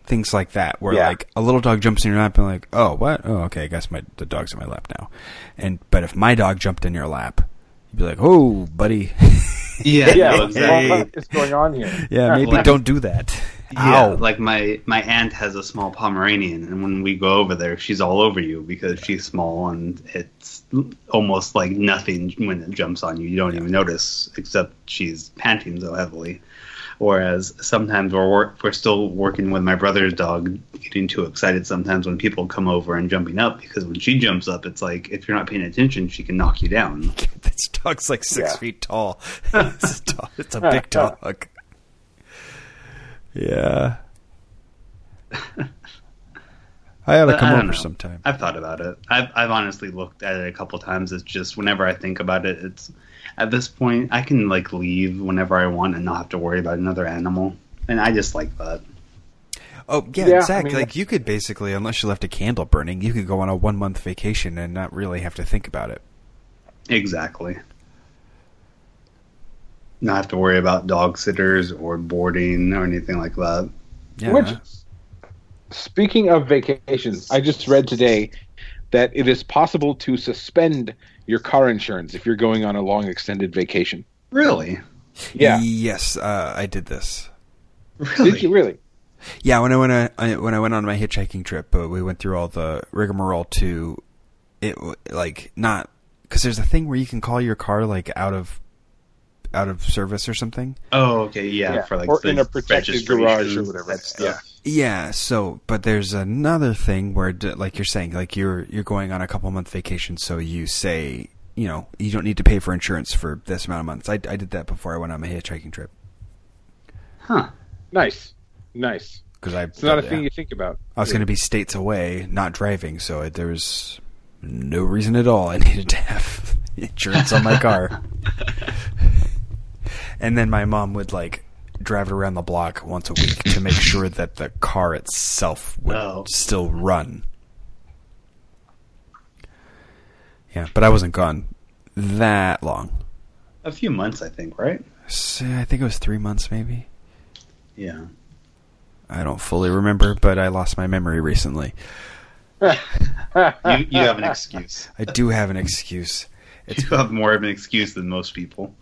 things 0.08 0.34
like 0.34 0.52
that, 0.52 0.80
where 0.82 0.94
Yeah. 0.94 1.08
like 1.08 1.28
a 1.36 1.40
little 1.40 1.60
dog 1.60 1.80
jumps 1.80 2.04
in 2.04 2.10
your 2.10 2.20
lap 2.20 2.36
and 2.38 2.46
like, 2.46 2.66
oh, 2.72 2.94
what? 2.96 3.20
Oh, 3.24 3.42
okay, 3.44 3.64
I 3.64 3.66
guess 3.68 3.90
my 3.90 4.02
the 4.16 4.26
dog's 4.26 4.52
in 4.52 4.58
my 4.58 4.66
lap 4.66 4.88
now. 4.98 5.08
And 5.56 5.78
but 5.90 6.02
if 6.02 6.16
my 6.16 6.34
dog 6.34 6.58
jumped 6.58 6.84
in 6.84 6.94
your 6.94 7.06
lap, 7.06 7.42
you'd 7.92 7.98
be 7.98 8.04
like, 8.04 8.18
oh, 8.20 8.66
buddy, 8.74 9.12
Yeah, 9.84 10.12
Yeah, 10.14 10.30
no, 10.32 10.38
what 10.40 10.48
exactly. 10.50 11.10
the 11.20 11.26
going 11.30 11.54
on 11.54 11.74
here? 11.74 12.08
yeah, 12.10 12.30
maybe 12.36 12.50
Like- 12.50 12.64
don't 12.64 12.82
do 12.84 12.98
that. 13.00 13.40
Yeah, 13.70 14.04
Ow. 14.06 14.14
like 14.14 14.38
my 14.38 14.80
my 14.86 15.02
aunt 15.02 15.34
has 15.34 15.54
a 15.54 15.62
small 15.62 15.90
Pomeranian, 15.90 16.64
and 16.64 16.82
when 16.82 17.02
we 17.02 17.14
go 17.18 17.34
over 17.34 17.54
there, 17.54 17.76
she's 17.76 18.00
all 18.00 18.22
over 18.22 18.40
you 18.40 18.62
because 18.62 18.98
she's 19.00 19.26
small, 19.26 19.68
and 19.68 20.00
it's 20.14 20.62
almost 21.10 21.54
like 21.54 21.72
nothing 21.72 22.32
when 22.38 22.62
it 22.62 22.70
jumps 22.70 23.02
on 23.02 23.20
you. 23.20 23.28
You 23.28 23.36
don't 23.36 23.54
even 23.54 23.70
notice, 23.70 24.30
except 24.38 24.72
she's 24.86 25.28
panting 25.36 25.78
so 25.82 25.92
heavily. 25.92 26.40
Whereas 26.98 27.54
sometimes 27.60 28.12
we're 28.12 28.28
work, 28.28 28.58
we're 28.62 28.72
still 28.72 29.08
working 29.10 29.52
with 29.52 29.62
my 29.62 29.76
brother's 29.76 30.12
dog, 30.12 30.58
getting 30.80 31.06
too 31.06 31.24
excited 31.26 31.64
sometimes 31.66 32.06
when 32.06 32.18
people 32.18 32.46
come 32.46 32.66
over 32.66 32.96
and 32.96 33.08
jumping 33.08 33.38
up 33.38 33.60
because 33.60 33.84
when 33.84 34.00
she 34.00 34.18
jumps 34.18 34.48
up, 34.48 34.66
it's 34.66 34.82
like 34.82 35.08
if 35.10 35.28
you're 35.28 35.36
not 35.36 35.46
paying 35.48 35.62
attention, 35.62 36.08
she 36.08 36.24
can 36.24 36.36
knock 36.36 36.60
you 36.60 36.68
down. 36.68 37.02
this 37.42 37.68
dog's 37.68 38.10
like 38.10 38.24
six 38.24 38.50
Yeah. 38.50 38.56
feet 38.56 38.80
tall. 38.82 39.20
it's, 39.54 40.00
a 40.00 40.04
dog, 40.16 40.30
it's 40.38 40.54
a 40.56 40.60
big 40.60 40.90
dog. 40.90 41.46
Yeah. 43.32 43.96
I 47.06 47.20
ought 47.20 47.26
to 47.26 47.38
come 47.38 47.52
over 47.54 47.62
know. 47.68 47.72
sometime. 47.72 48.20
I've 48.24 48.38
thought 48.38 48.56
about 48.56 48.80
it. 48.80 48.98
I've 49.08 49.28
I've 49.34 49.50
honestly 49.50 49.90
looked 49.90 50.22
at 50.22 50.36
it 50.36 50.48
a 50.48 50.52
couple 50.52 50.78
times. 50.78 51.12
It's 51.12 51.22
just 51.22 51.56
whenever 51.56 51.86
I 51.86 51.94
think 51.94 52.20
about 52.20 52.44
it, 52.44 52.58
it's 52.64 52.92
at 53.38 53.50
this 53.50 53.68
point 53.68 54.10
I 54.12 54.22
can 54.22 54.48
like 54.48 54.72
leave 54.72 55.20
whenever 55.20 55.56
I 55.56 55.66
want 55.66 55.94
and 55.94 56.04
not 56.04 56.16
have 56.18 56.28
to 56.30 56.38
worry 56.38 56.58
about 56.58 56.78
another 56.78 57.06
animal. 57.06 57.56
And 57.88 58.00
I 58.00 58.12
just 58.12 58.34
like 58.34 58.56
that. 58.58 58.82
Oh 59.88 60.06
yeah, 60.14 60.26
Yeah, 60.26 60.34
I 60.34 60.38
exactly. 60.38 60.70
mean- 60.72 60.80
like 60.80 60.96
you 60.96 61.06
could 61.06 61.24
basically, 61.24 61.72
unless 61.72 62.02
you 62.02 62.08
left 62.08 62.24
a 62.24 62.28
candle 62.28 62.66
burning, 62.66 63.00
you 63.00 63.12
could 63.14 63.26
go 63.26 63.40
on 63.40 63.48
a 63.48 63.56
one 63.56 63.76
month 63.76 63.98
vacation 64.02 64.58
and 64.58 64.74
not 64.74 64.92
really 64.92 65.20
have 65.20 65.34
to 65.36 65.44
think 65.44 65.66
about 65.66 65.90
it. 65.90 66.02
Exactly. 66.90 67.56
Not 70.00 70.16
have 70.16 70.28
to 70.28 70.36
worry 70.36 70.58
about 70.58 70.86
dog 70.86 71.18
sitters 71.18 71.72
or 71.72 71.96
boarding 71.98 72.72
or 72.72 72.84
anything 72.84 73.18
like 73.18 73.34
that. 73.36 73.68
Yeah. 74.18 74.32
Which, 74.32 74.48
speaking 75.70 76.28
of 76.30 76.46
vacations, 76.46 77.30
I 77.30 77.40
just 77.40 77.66
read 77.66 77.88
today 77.88 78.30
that 78.90 79.10
it 79.14 79.26
is 79.28 79.42
possible 79.42 79.94
to 79.96 80.16
suspend 80.16 80.94
your 81.28 81.38
car 81.38 81.68
insurance 81.68 82.14
if 82.14 82.26
you're 82.26 82.34
going 82.36 82.64
on 82.64 82.74
a 82.74 82.80
long 82.82 83.06
extended 83.06 83.54
vacation. 83.54 84.04
Really? 84.32 84.80
Yeah. 85.34 85.60
Yes, 85.60 86.16
uh, 86.16 86.54
I 86.56 86.66
did 86.66 86.86
this. 86.86 87.28
Really? 87.98 88.30
Did 88.32 88.42
you 88.42 88.50
really? 88.52 88.78
Yeah, 89.42 89.58
when 89.60 89.72
I 89.72 89.76
went 89.76 89.92
on, 89.92 90.10
I, 90.16 90.36
when 90.36 90.54
I 90.54 90.60
went 90.60 90.74
on 90.74 90.84
my 90.84 90.96
hitchhiking 90.96 91.44
trip, 91.44 91.74
uh, 91.74 91.88
we 91.88 92.00
went 92.02 92.18
through 92.20 92.38
all 92.38 92.48
the 92.48 92.82
rigmarole 92.92 93.44
to 93.44 94.00
it, 94.60 94.76
like 95.10 95.50
not 95.56 95.90
because 96.22 96.42
there's 96.42 96.58
a 96.58 96.64
thing 96.64 96.86
where 96.88 96.96
you 96.96 97.06
can 97.06 97.20
call 97.20 97.40
your 97.40 97.56
car 97.56 97.84
like 97.84 98.10
out 98.16 98.32
of 98.34 98.60
out 99.52 99.66
of 99.68 99.82
service 99.82 100.28
or 100.28 100.34
something. 100.34 100.76
Oh, 100.92 101.22
okay, 101.22 101.48
yeah, 101.48 101.74
Yeah, 101.74 101.84
for 101.84 101.96
like 101.96 102.08
or 102.08 102.20
the 102.22 102.28
in 102.28 102.38
a 102.38 102.44
protected 102.44 103.06
garage 103.06 103.56
or 103.56 103.64
whatever. 103.64 103.92
that 103.92 104.00
stuff. 104.00 104.47
Yeah, 104.64 105.12
so 105.12 105.60
but 105.66 105.82
there's 105.82 106.12
another 106.12 106.74
thing 106.74 107.14
where, 107.14 107.32
like 107.32 107.78
you're 107.78 107.84
saying, 107.84 108.12
like 108.12 108.36
you're 108.36 108.64
you're 108.64 108.84
going 108.84 109.12
on 109.12 109.22
a 109.22 109.26
couple 109.26 109.50
month 109.50 109.70
vacation, 109.70 110.16
so 110.16 110.38
you 110.38 110.66
say, 110.66 111.28
you 111.54 111.68
know, 111.68 111.86
you 111.98 112.10
don't 112.10 112.24
need 112.24 112.36
to 112.36 112.44
pay 112.44 112.58
for 112.58 112.74
insurance 112.74 113.14
for 113.14 113.40
this 113.46 113.66
amount 113.66 113.80
of 113.80 113.86
months. 113.86 114.08
I, 114.08 114.14
I 114.14 114.36
did 114.36 114.50
that 114.50 114.66
before 114.66 114.94
I 114.94 114.98
went 114.98 115.12
on 115.12 115.20
my 115.20 115.28
hitchhiking 115.28 115.72
trip 115.72 115.90
Huh. 117.28 117.50
Nice. 117.92 118.32
Nice. 118.74 119.22
because 119.34 119.54
I. 119.54 119.64
It's 119.64 119.82
not 119.82 119.98
a 119.98 120.02
yeah. 120.02 120.08
thing 120.08 120.22
you 120.24 120.30
think 120.30 120.50
about. 120.50 120.78
I 120.96 121.00
was 121.00 121.12
going 121.12 121.20
to 121.20 121.26
be 121.26 121.36
states 121.36 121.74
away, 121.74 122.26
not 122.30 122.52
driving, 122.52 122.98
so 122.98 123.20
it, 123.20 123.34
there 123.34 123.48
was 123.48 124.00
no 124.40 124.82
reason 124.82 125.14
at 125.14 125.26
all 125.26 125.48
I 125.48 125.58
needed 125.58 125.90
to 125.90 125.96
have 125.96 126.56
insurance 126.76 127.32
on 127.32 127.44
my 127.44 127.58
car. 127.58 128.02
and 130.20 130.38
then 130.38 130.48
my 130.48 130.64
mom 130.64 130.94
would 130.94 131.12
like 131.12 131.44
drive 131.82 132.08
it 132.08 132.12
around 132.12 132.34
the 132.34 132.42
block 132.42 132.84
once 132.84 133.08
a 133.10 133.14
week 133.14 133.42
to 133.44 133.60
make 133.60 133.72
sure 133.74 134.08
that 134.08 134.36
the 134.36 134.50
car 134.60 134.94
itself 134.94 135.78
would 135.80 135.96
Oh. 135.96 136.24
still 136.28 136.70
run. 136.70 137.24
Yeah, 140.54 140.66
but 140.74 140.82
I 140.84 140.88
wasn't 140.88 141.12
gone 141.12 141.46
that 141.96 142.62
long. 142.62 142.90
A 143.64 143.72
few 143.72 143.90
months, 143.90 144.22
I 144.22 144.28
think, 144.28 144.58
right? 144.58 144.82
So, 145.08 145.44
I 145.46 145.64
think 145.64 145.80
it 145.82 145.84
was 145.84 145.98
three 145.98 146.18
months, 146.18 146.50
maybe. 146.50 146.86
Yeah. 147.76 148.06
I 149.10 149.22
don't 149.24 149.40
fully 149.40 149.70
remember, 149.70 150.14
but 150.14 150.38
I 150.38 150.48
lost 150.48 150.76
my 150.76 150.86
memory 150.86 151.20
recently. 151.20 151.74
You, 152.64 153.86
you 153.90 153.98
have 154.00 154.18
an 154.18 154.24
excuse. 154.30 154.88
I 154.98 155.04
do 155.04 155.28
have 155.28 155.50
an 155.50 155.56
excuse. 155.56 156.26
It's 156.66 156.82
You 156.90 156.96
have 156.96 157.12
more 157.12 157.34
of 157.34 157.42
an 157.44 157.48
excuse 157.50 157.94
than 157.94 158.08
most 158.08 158.34
people. 158.34 158.74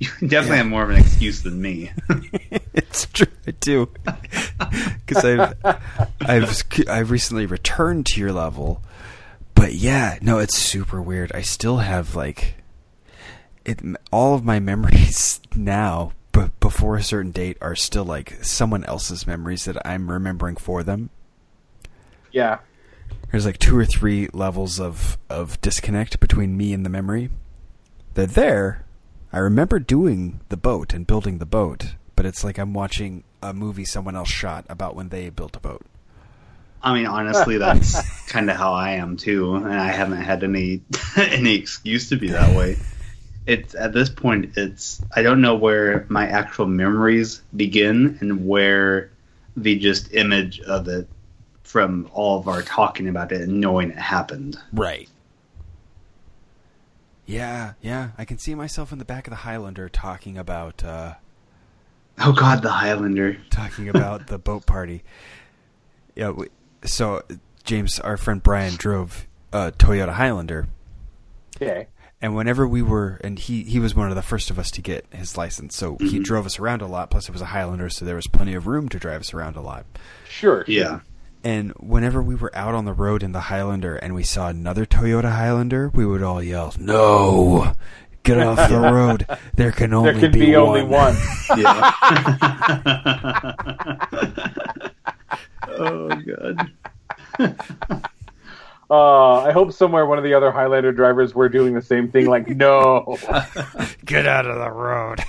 You 0.00 0.08
definitely 0.20 0.48
Yeah. 0.50 0.56
have 0.56 0.66
more 0.66 0.82
of 0.82 0.90
an 0.90 0.96
excuse 0.96 1.42
than 1.42 1.60
me. 1.60 1.92
it's 2.74 3.06
true. 3.06 3.26
I 3.46 3.50
do 3.52 3.86
because 5.06 5.24
I've 5.24 5.54
I've 6.20 6.62
I've 6.88 7.10
recently 7.10 7.46
returned 7.46 8.06
to 8.06 8.20
your 8.20 8.32
level, 8.32 8.82
but 9.54 9.74
yeah, 9.74 10.18
no, 10.22 10.38
it's 10.38 10.56
super 10.56 11.00
weird. 11.00 11.30
I 11.34 11.42
still 11.42 11.78
have 11.78 12.14
like 12.14 12.56
it. 13.64 13.80
All 14.10 14.34
of 14.34 14.44
my 14.44 14.58
memories 14.60 15.40
now, 15.54 16.12
but 16.32 16.58
before 16.60 16.96
a 16.96 17.02
certain 17.02 17.30
date, 17.30 17.56
are 17.60 17.76
still 17.76 18.04
like 18.04 18.42
someone 18.44 18.84
else's 18.84 19.26
memories 19.26 19.64
that 19.66 19.76
I'm 19.86 20.10
remembering 20.10 20.56
for 20.56 20.82
them. 20.82 21.10
Yeah. 22.32 22.58
There's 23.30 23.46
like 23.46 23.58
two 23.58 23.76
or 23.76 23.84
three 23.84 24.28
levels 24.32 24.80
of 24.80 25.18
of 25.30 25.60
disconnect 25.60 26.20
between 26.20 26.56
me 26.56 26.72
and 26.72 26.84
the 26.84 26.90
memory. 26.90 27.30
They're 28.14 28.26
there. 28.26 28.84
I 29.34 29.38
remember 29.38 29.80
doing 29.80 30.38
the 30.48 30.56
boat 30.56 30.94
and 30.94 31.04
building 31.04 31.38
the 31.38 31.44
boat, 31.44 31.96
but 32.14 32.24
it's 32.24 32.44
like 32.44 32.56
I'm 32.56 32.72
watching 32.72 33.24
a 33.42 33.52
movie 33.52 33.84
someone 33.84 34.14
else 34.14 34.28
shot 34.28 34.64
about 34.68 34.94
when 34.94 35.08
they 35.08 35.28
built 35.28 35.56
a 35.56 35.58
boat. 35.58 35.84
I 36.80 36.94
mean, 36.94 37.06
honestly, 37.06 37.58
that's 37.58 38.00
kind 38.28 38.48
of 38.48 38.56
how 38.56 38.74
I 38.74 38.90
am 38.90 39.16
too, 39.16 39.56
and 39.56 39.74
I 39.74 39.88
haven't 39.88 40.22
had 40.22 40.44
any 40.44 40.82
any 41.16 41.56
excuse 41.56 42.10
to 42.10 42.16
be 42.16 42.28
that 42.28 42.56
way. 42.56 42.76
It's 43.44 43.74
at 43.74 43.92
this 43.92 44.08
point, 44.08 44.52
it's 44.56 45.02
I 45.16 45.22
don't 45.22 45.40
know 45.40 45.56
where 45.56 46.06
my 46.08 46.28
actual 46.28 46.66
memories 46.66 47.42
begin 47.56 48.18
and 48.20 48.46
where 48.46 49.10
the 49.56 49.76
just 49.76 50.14
image 50.14 50.60
of 50.60 50.86
it 50.86 51.08
from 51.64 52.08
all 52.12 52.38
of 52.38 52.46
our 52.46 52.62
talking 52.62 53.08
about 53.08 53.32
it 53.32 53.40
and 53.40 53.60
knowing 53.60 53.90
it 53.90 53.98
happened. 53.98 54.56
Right. 54.72 55.08
Yeah, 57.26 57.72
yeah. 57.80 58.10
I 58.18 58.24
can 58.24 58.38
see 58.38 58.54
myself 58.54 58.92
in 58.92 58.98
the 58.98 59.04
back 59.04 59.26
of 59.26 59.30
the 59.30 59.36
Highlander 59.36 59.88
talking 59.88 60.36
about 60.38 60.84
uh 60.84 61.14
Oh 62.18 62.32
God, 62.32 62.62
the 62.62 62.70
Highlander. 62.70 63.38
talking 63.50 63.88
about 63.88 64.26
the 64.28 64.38
boat 64.38 64.66
party. 64.66 65.02
Yeah, 66.14 66.30
we, 66.30 66.48
so 66.84 67.22
James, 67.64 67.98
our 68.00 68.16
friend 68.16 68.42
Brian 68.42 68.74
drove 68.76 69.26
a 69.52 69.72
Toyota 69.72 70.12
Highlander 70.12 70.66
Okay. 71.56 71.86
And 72.20 72.34
whenever 72.34 72.66
we 72.66 72.82
were, 72.82 73.20
and 73.22 73.38
he, 73.38 73.62
he 73.64 73.78
was 73.78 73.94
one 73.94 74.08
of 74.08 74.16
the 74.16 74.22
first 74.22 74.50
of 74.50 74.58
us 74.58 74.70
to 74.72 74.80
get 74.82 75.04
his 75.12 75.36
license, 75.36 75.76
so 75.76 75.96
he 76.00 76.18
Mhm. 76.20 76.24
drove 76.24 76.46
us 76.46 76.58
around 76.58 76.80
a 76.82 76.86
lot. 76.86 77.10
Plus, 77.10 77.28
it 77.28 77.32
was 77.32 77.42
a 77.42 77.46
Highlander, 77.46 77.88
so 77.90 78.04
there 78.04 78.14
was 78.16 78.26
plenty 78.26 78.54
of 78.54 78.66
room 78.66 78.88
to 78.88 78.98
drive 78.98 79.20
us 79.20 79.34
around 79.34 79.56
a 79.56 79.60
lot. 79.60 79.84
Sure. 80.28 80.64
Yeah. 80.66 81.00
And 81.44 81.72
whenever 81.72 82.22
we 82.22 82.34
were 82.34 82.50
out 82.56 82.74
on 82.74 82.86
the 82.86 82.94
road 82.94 83.22
in 83.22 83.32
the 83.32 83.40
Highlander 83.40 83.96
and 83.96 84.14
we 84.14 84.22
saw 84.22 84.48
another 84.48 84.86
Toyota 84.86 85.30
Highlander, 85.30 85.90
we 85.90 86.06
would 86.06 86.22
all 86.22 86.42
yell, 86.42 86.72
"No! 86.78 87.74
Get 88.22 88.38
off 88.38 88.70
the 88.70 88.78
road! 88.80 89.26
There 89.54 89.70
can 89.70 89.92
only 89.92 90.12
There 90.12 90.20
can 90.22 90.32
be, 90.32 90.46
be, 90.46 90.56
only 90.56 90.82
one. 90.82 91.14
Yeah. 91.58 91.92
oh 95.68 96.08
God. 96.08 96.70
Uh, 98.90 99.40
I 99.42 99.52
hope 99.52 99.72
somewhere 99.72 100.06
one 100.06 100.16
of 100.18 100.24
the 100.24 100.32
other 100.34 100.50
Highlander 100.50 100.92
drivers 100.92 101.34
were 101.34 101.48
doing 101.50 101.74
the 101.74 101.82
same 101.82 102.10
thing. 102.10 102.26
Like, 102.26 102.48
no. 102.48 103.18
Get 104.06 104.26
out 104.26 104.46
of 104.46 104.56
the 104.56 104.70
road!" 104.70 105.20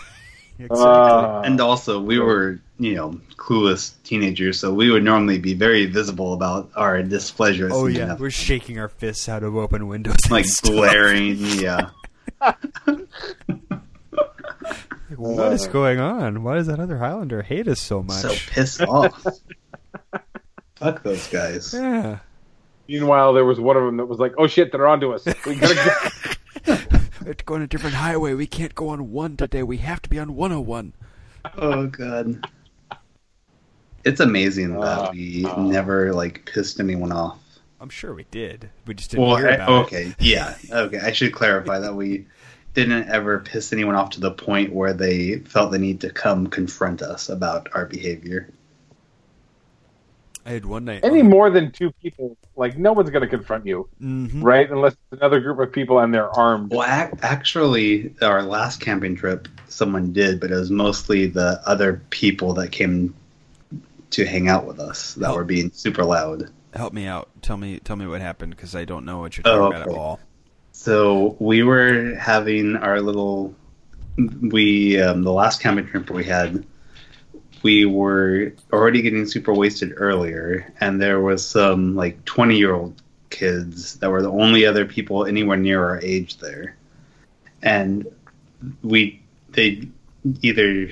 exactly. 0.59 0.85
Uh, 0.85 1.41
And 1.41 1.59
also, 1.59 1.99
we 1.99 2.19
were, 2.19 2.59
you 2.79 2.93
know, 2.95 3.19
clueless 3.37 3.93
teenagers, 4.03 4.59
so 4.59 4.73
we 4.73 4.91
would 4.91 5.03
normally 5.03 5.37
be 5.39 5.53
very 5.53 5.85
visible 5.85 6.33
about 6.33 6.69
our 6.75 7.01
displeasure. 7.03 7.69
oh 7.71 7.87
yeah, 7.87 8.05
that- 8.05 8.19
we're 8.19 8.29
shaking 8.29 8.79
our 8.79 8.89
fists 8.89 9.29
out 9.29 9.43
of 9.43 9.55
open 9.55 9.87
windows, 9.87 10.15
and 10.23 10.31
like 10.31 10.45
stuff. 10.45 10.71
glaring. 10.71 11.37
Yeah. 11.37 11.89
What 15.15 15.53
is 15.53 15.67
going 15.67 15.99
on? 15.99 16.43
Why 16.43 16.55
does 16.55 16.67
that 16.67 16.79
other 16.79 16.97
Highlander 16.97 17.41
hate 17.43 17.67
us 17.67 17.79
so 17.79 18.01
much? 18.01 18.21
So 18.21 18.29
pissed 18.51 18.81
off. 18.89 19.23
Fuck 20.75 21.03
those 21.03 21.27
guys. 21.27 21.73
yeah. 21.73 22.19
meanwhile, 22.87 23.33
there 23.33 23.45
was 23.45 23.59
one 23.59 23.77
of 23.77 23.83
them 23.85 23.97
that 23.97 24.07
was 24.07 24.17
like, 24.19 24.33
"Oh 24.37 24.47
shit, 24.47 24.71
they're 24.71 24.87
onto 24.87 25.13
us. 25.13 25.23
We 25.45 25.55
gotta 25.55 25.75
go." 25.75 26.73
We 27.21 27.27
have 27.29 27.37
to 27.37 27.45
go 27.45 27.55
on 27.55 27.61
a 27.61 27.67
different 27.67 27.95
highway. 27.95 28.33
We 28.33 28.47
can't 28.47 28.75
go 28.75 28.89
on 28.89 29.11
one 29.11 29.37
today. 29.37 29.63
We 29.63 29.77
have 29.77 30.01
to 30.01 30.09
be 30.09 30.19
on 30.19 30.35
101. 30.35 30.93
Oh 31.57 31.85
God. 31.87 32.45
It's 34.05 34.19
amazing 34.19 34.77
Uh, 34.77 34.81
that 34.81 35.11
we 35.13 35.45
uh. 35.45 35.61
never 35.61 36.13
like 36.13 36.45
pissed 36.51 36.79
anyone 36.79 37.11
off. 37.11 37.39
I'm 37.81 37.89
sure 37.89 38.13
we 38.13 38.25
did. 38.31 38.69
We 38.87 38.93
just 38.93 39.11
didn't 39.11 39.25
Well, 39.25 39.35
hear 39.37 39.49
I- 39.49 39.53
about 39.55 39.69
it. 39.69 39.73
okay, 39.87 40.15
yeah, 40.19 40.55
okay. 40.71 40.99
I 40.99 41.11
should 41.11 41.33
clarify 41.33 41.79
that 41.79 41.93
we 41.95 42.25
didn't 42.73 43.09
ever 43.09 43.39
piss 43.39 43.73
anyone 43.73 43.95
off 43.95 44.11
to 44.11 44.19
the 44.19 44.31
point 44.31 44.73
where 44.73 44.93
they 44.93 45.39
felt 45.39 45.71
the 45.71 45.79
need 45.79 46.01
to 46.01 46.09
come 46.09 46.47
confront 46.47 47.01
us 47.01 47.29
about 47.29 47.67
our 47.73 47.85
behavior. 47.85 48.49
I 50.45 50.51
had 50.51 50.65
one 50.65 50.85
night. 50.85 51.03
Any 51.03 51.23
more 51.23 51.49
than 51.49 51.71
two 51.71 51.91
people, 52.03 52.37
like 52.55 52.77
no 52.77 52.93
one's 52.93 53.09
going 53.09 53.23
to 53.23 53.27
confront 53.27 53.65
you, 53.65 53.89
hmm 53.99 54.43
right? 54.43 54.69
Unless 54.69 54.93
it's 54.93 55.19
another 55.19 55.39
group 55.39 55.59
of 55.59 55.71
people 55.71 55.99
and 55.99 56.13
they're 56.13 56.29
armed. 56.29 56.71
Well, 56.71 56.83
ac- 56.87 57.17
actually, 57.23 58.13
our 58.21 58.43
last 58.43 58.79
camping 58.79 59.15
trip, 59.15 59.47
someone 59.69 60.13
did, 60.13 60.39
but 60.39 60.51
it 60.51 60.55
was 60.55 60.69
mostly 60.69 61.25
the 61.25 61.61
other 61.65 62.01
people 62.11 62.53
that 62.55 62.71
came 62.71 63.15
to 64.15 64.25
hang 64.25 64.47
out 64.49 64.65
with 64.65 64.79
us 64.79 65.13
that 65.15 65.29
Oh. 65.31 65.35
were 65.35 65.43
being 65.43 65.71
super 65.73 66.03
loud. 66.03 66.49
Help 66.73 66.93
me 66.93 67.05
out. 67.05 67.29
Tell 67.41 67.57
me. 67.57 67.79
Tell 67.79 67.95
me 67.95 68.05
what 68.07 68.21
happened 68.21 68.55
because 68.55 68.75
I 68.75 68.83
don't 68.85 69.05
know 69.05 69.19
what 69.19 69.37
you're 69.37 69.43
Oh, 69.47 69.57
talking 69.69 69.81
about 69.81 69.89
at 69.89 69.97
all. 69.97 70.19
So 70.71 71.35
we 71.39 71.63
were 71.63 72.15
having 72.15 72.75
our 72.75 72.99
little. 73.01 73.55
We 74.17 75.01
um, 75.01 75.23
the 75.23 75.31
last 75.31 75.61
camping 75.61 75.87
trip 75.87 76.09
we 76.09 76.23
had, 76.23 76.65
we 77.63 77.85
were 77.85 78.53
already 78.71 79.01
getting 79.01 79.25
super 79.25 79.53
wasted 79.53 79.93
earlier, 79.97 80.71
and 80.79 81.01
there 81.01 81.19
was 81.21 81.45
some 81.45 81.95
like 81.95 82.23
twenty 82.25 82.57
year 82.57 82.73
old 82.73 83.01
kids 83.29 83.95
that 83.99 84.09
were 84.09 84.21
the 84.21 84.29
only 84.31 84.65
other 84.65 84.85
people 84.85 85.25
anywhere 85.25 85.57
near 85.57 85.83
our 85.83 85.99
age 86.01 86.37
there, 86.37 86.75
and 87.61 88.05
we 88.83 89.21
they 89.49 89.87
either 90.41 90.89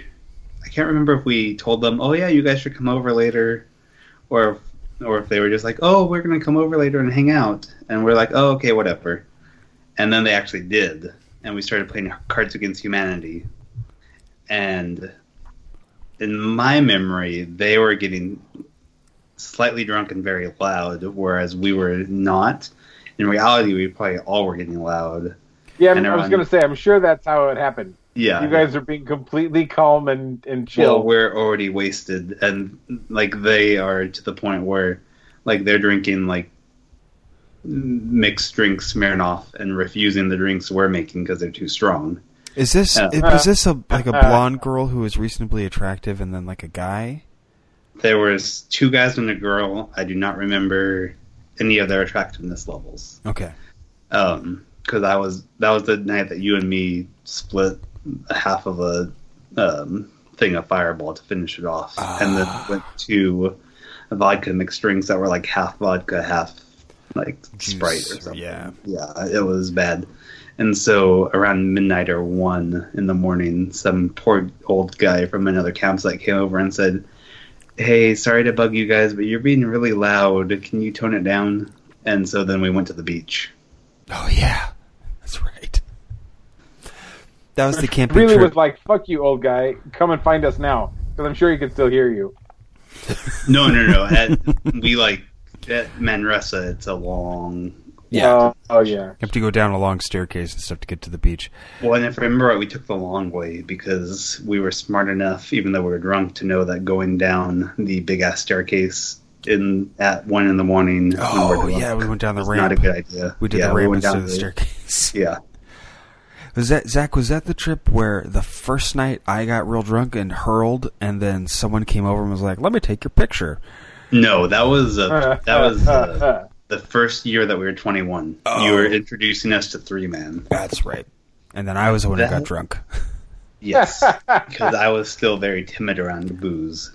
I 0.64 0.70
can't 0.70 0.88
remember 0.88 1.14
if 1.14 1.26
we 1.26 1.56
told 1.56 1.82
them, 1.82 2.02
oh 2.02 2.14
yeah, 2.14 2.28
you 2.28 2.42
guys 2.42 2.62
should 2.62 2.76
come 2.76 2.88
over 2.88 3.14
later, 3.14 3.68
or 4.30 4.60
or 5.04 5.18
if 5.18 5.28
they 5.28 5.40
were 5.40 5.50
just 5.50 5.64
like, 5.64 5.80
oh, 5.82 6.06
we're 6.06 6.22
gonna 6.22 6.40
come 6.40 6.58
over 6.58 6.78
later 6.78 7.00
and 7.00 7.12
hang 7.12 7.32
out, 7.32 7.72
and 7.90 8.04
we're 8.04 8.16
like, 8.16 8.32
oh 8.34 8.52
okay, 8.52 8.72
whatever. 8.72 9.26
And 9.98 10.12
then 10.12 10.24
they 10.24 10.34
actually 10.34 10.64
did 10.64 11.14
and 11.44 11.54
we 11.54 11.62
started 11.62 11.90
playing 11.90 12.14
cards 12.28 12.56
against 12.56 12.82
humanity. 12.82 13.46
And 14.50 15.12
in 16.20 16.40
my 16.40 16.80
memory 16.80 17.44
they 17.44 17.78
were 17.78 17.96
getting 17.96 18.42
slightly 19.38 19.84
drunk 19.84 20.12
and 20.12 20.24
very 20.24 20.54
loud 20.60 21.04
whereas 21.04 21.56
we 21.56 21.74
were 21.74 21.98
not. 21.98 22.70
In 23.18 23.28
reality 23.28 23.74
we 23.74 23.88
probably 23.88 24.20
all 24.20 24.46
were 24.46 24.56
getting 24.56 24.82
loud. 24.82 25.36
Yeah, 25.78 25.94
I 25.94 26.16
was 26.16 26.30
going 26.30 26.40
to 26.40 26.46
say, 26.46 26.62
I'm 26.62 26.76
sure 26.76 27.00
that's 27.00 27.26
how 27.26 27.50
it 27.50 27.58
happened. 27.58 27.96
Yeah 28.16 28.44
You 28.44 28.50
guys 28.50 28.76
are 28.76 28.82
being 28.82 29.06
completely 29.06 29.66
calm 29.66 30.08
and, 30.08 30.46
and 30.46 30.68
chill. 30.68 30.96
well 30.96 31.04
we're 31.04 31.36
already 31.36 31.70
wasted 31.70 32.38
and 32.42 32.78
like 33.10 33.42
they 33.42 33.78
are 33.78 34.08
to 34.08 34.24
the 34.24 34.34
point 34.34 34.64
where 34.64 35.02
like 35.46 35.64
they're 35.64 35.80
drinking 35.80 36.28
like 36.28 36.50
mixed 37.64 38.54
drinks 38.56 38.94
Smirnoff 38.94 39.54
and 39.56 39.76
refusing 39.78 40.30
the 40.30 40.38
drinks 40.38 40.70
we're 40.70 40.90
making 40.90 41.24
because 41.24 41.40
they're 41.40 41.50
too 41.52 41.68
strong 41.70 42.20
Is 42.56 42.74
this 42.74 42.98
Yeah. 42.98 43.10
is 43.36 43.46
this 43.46 43.66
a 43.66 43.82
like 43.90 44.06
a 44.06 44.12
blonde 44.12 44.62
girl 44.62 44.88
who 44.88 45.04
is 45.06 45.18
reasonably 45.18 45.66
attractive 45.66 46.20
and 46.22 46.34
then 46.34 46.46
like 46.46 46.64
a 46.64 46.68
guy? 46.68 47.24
There 48.02 48.18
was 48.18 48.62
two 48.64 48.90
guys 48.90 49.18
and 49.18 49.30
a 49.30 49.36
girl. 49.36 49.92
I 49.96 50.04
do 50.04 50.16
not 50.16 50.36
remember 50.38 51.16
any 51.60 51.78
of 51.78 51.88
their 51.90 52.02
attractiveness 52.02 52.68
levels. 52.68 53.22
Okay. 53.26 53.52
Um, 54.12 54.66
because 54.84 55.04
I 55.04 55.16
was 55.16 55.44
that 55.60 55.70
was 55.72 55.84
the 55.84 55.98
night 55.98 56.30
that 56.30 56.40
you 56.40 56.56
and 56.58 56.68
me 56.70 57.08
split 57.24 57.80
half 58.34 58.66
of 58.66 58.80
a 58.80 59.12
um, 59.58 60.12
thing 60.38 60.56
of 60.56 60.68
Fireball 60.68 61.14
to 61.14 61.24
finish 61.24 61.60
it 61.60 61.66
off, 61.66 61.96
and 61.98 62.38
then 62.38 62.48
went 62.70 62.84
to 62.98 63.58
vodka 64.12 64.54
mixed 64.54 64.82
drinks 64.82 65.08
that 65.08 65.18
were 65.18 65.28
like 65.28 65.46
half 65.46 65.78
vodka, 65.78 66.22
half 66.22 66.54
like 67.16 67.38
Juice, 67.58 67.76
Sprite 67.76 68.12
or 68.12 68.22
something. 68.22 68.42
yeah. 68.42 68.72
yeah, 68.86 69.28
it 69.28 69.44
was 69.44 69.72
bad. 69.72 70.08
And 70.58 70.78
so 70.78 71.30
around 71.34 71.74
midnight 71.74 72.10
or 72.10 72.24
one 72.24 72.88
in 72.94 73.08
the 73.08 73.14
morning, 73.14 73.72
some 73.72 74.10
poor 74.10 74.50
old 74.66 74.98
guy 74.98 75.26
from 75.26 75.48
another 75.48 75.72
campsite 75.72 76.20
came 76.20 76.36
over 76.36 76.60
and 76.60 76.74
said, 76.74 77.06
"Hey, 77.76 78.14
sorry 78.16 78.44
to 78.44 78.54
bug 78.54 78.76
you 78.76 78.86
guys, 78.86 79.14
but 79.14 79.26
you're 79.26 79.40
being 79.40 79.66
really 79.66 79.94
loud. 79.94 80.62
Can 80.64 80.82
you 80.82 80.92
tone 80.92 81.16
it 81.16 81.24
down?" 81.24 81.74
And 82.06 82.28
so 82.28 82.44
then 82.44 82.62
we 82.62 82.70
went 82.70 82.88
to 82.88 82.94
the 82.94 83.04
beach. 83.04 83.50
Oh 84.12 84.30
yeah. 84.32 84.70
That 87.56 87.68
was 87.68 87.78
the 87.78 87.84
It 87.84 87.92
camping 87.92 88.18
really 88.18 88.36
trip. 88.36 88.50
was 88.50 88.56
like, 88.56 88.80
fuck 88.80 89.08
you, 89.08 89.24
old 89.24 89.42
guy. 89.42 89.76
Come 89.92 90.12
and 90.12 90.22
find 90.22 90.46
us 90.46 90.58
now. 90.60 90.94
Because 91.12 91.28
I'm 91.28 91.36
sure 91.36 91.52
he 91.52 91.58
can 91.58 91.70
still 91.72 91.90
hear 91.90 92.12
you. 92.12 92.36
No, 93.48 93.68
no, 93.68 93.86
no. 93.86 94.06
At, 94.12 94.40
we 94.82 94.96
like 94.96 95.22
at 95.70 95.88
Manresa. 96.00 96.70
It's 96.70 96.88
a 96.88 96.94
long. 96.94 97.74
Yeah. 98.10 98.32
Oh, 98.32 98.54
oh, 98.70 98.80
yeah. 98.82 99.08
You 99.08 99.16
have 99.22 99.32
to 99.32 99.40
go 99.40 99.50
down 99.50 99.72
a 99.72 99.78
long 99.80 100.00
staircase 100.00 100.54
and 100.54 100.62
stuff 100.62 100.80
to 100.82 100.88
get 100.88 101.02
to 101.04 101.10
the 101.10 101.18
beach. 101.18 101.52
Well, 101.82 101.96
and 101.96 102.06
if 102.06 102.20
I 102.20 102.24
remember 102.24 102.46
right, 102.46 102.60
we 102.60 102.68
took 102.68 102.86
the 102.86 102.96
long 102.96 103.32
way 103.32 103.62
because 103.62 104.40
we 104.46 104.60
were 104.60 104.72
smart 104.72 105.10
enough, 105.10 105.52
even 105.52 105.72
though 105.72 105.82
we 105.82 105.90
were 105.90 106.00
drunk, 106.00 106.36
to 106.36 106.46
know 106.46 106.64
that 106.66 106.86
going 106.86 107.18
down 107.18 107.74
the 107.78 108.02
big 108.02 108.22
ass 108.22 108.42
staircase 108.42 109.20
in 109.48 109.92
at 110.00 110.28
one 110.28 110.48
in 110.48 110.58
the 110.58 110.64
morning. 110.64 111.14
Oh 111.18 111.50
we're 111.58 111.72
yeah, 111.72 111.96
we 111.96 112.08
went 112.08 112.22
down 112.22 112.36
the 112.36 112.44
ramp. 112.44 112.62
Not 112.62 112.72
a 112.72 112.76
good 112.76 112.96
idea. 112.96 113.36
We 113.40 113.50
did 113.50 113.60
yeah, 113.62 113.70
the 113.70 113.74
ramp 113.74 113.90
went 113.90 114.04
instead 114.04 114.14
down 114.14 114.24
of 114.24 114.30
the 114.30 114.36
staircase. 114.36 115.14
Yeah. 115.16 115.38
Was 116.56 116.70
that 116.70 116.88
Zach? 116.88 117.16
Was 117.16 117.30
that 117.30 117.46
the 117.46 117.54
trip 117.54 117.90
where 117.90 118.24
the 118.26 118.44
first 118.44 118.96
night 118.96 119.22
I 119.26 119.46
got 119.46 119.68
real 119.68 119.82
drunk 119.82 120.16
and 120.16 120.32
hurled, 120.32 120.92
and 121.02 121.22
then 121.22 121.48
someone 121.48 121.84
came 121.86 122.06
over 122.06 122.22
and 122.22 122.32
was 122.32 122.42
like, 122.42 122.60
"Let 122.60 122.74
me 122.74 122.80
take 122.80 123.04
your 123.04 123.10
picture." 123.10 123.60
No, 124.12 124.46
that 124.48 124.64
was 124.64 125.00
uh, 125.00 125.40
that 125.46 125.60
was 125.60 125.88
uh, 125.88 126.48
the 126.68 126.80
first 126.80 127.26
year 127.26 127.46
that 127.48 127.58
we 127.58 127.66
were 127.66 127.74
21. 127.74 128.40
Oh. 128.46 128.66
You 128.66 128.74
were 128.74 128.86
introducing 128.86 129.52
us 129.52 129.72
to 129.72 129.80
Three 129.80 130.08
Man. 130.08 130.46
That's 130.50 130.86
right. 130.86 131.08
And 131.56 131.68
then 131.68 131.78
I 131.78 131.92
was 131.92 132.04
the 132.04 132.10
one 132.10 132.20
who 132.20 132.28
got 132.28 132.44
drunk. 132.44 132.78
Yes, 133.64 134.04
because 134.50 134.76
I 134.76 134.90
was 134.90 135.10
still 135.10 135.38
very 135.38 135.64
timid 135.64 135.98
around 135.98 136.40
booze. 136.40 136.92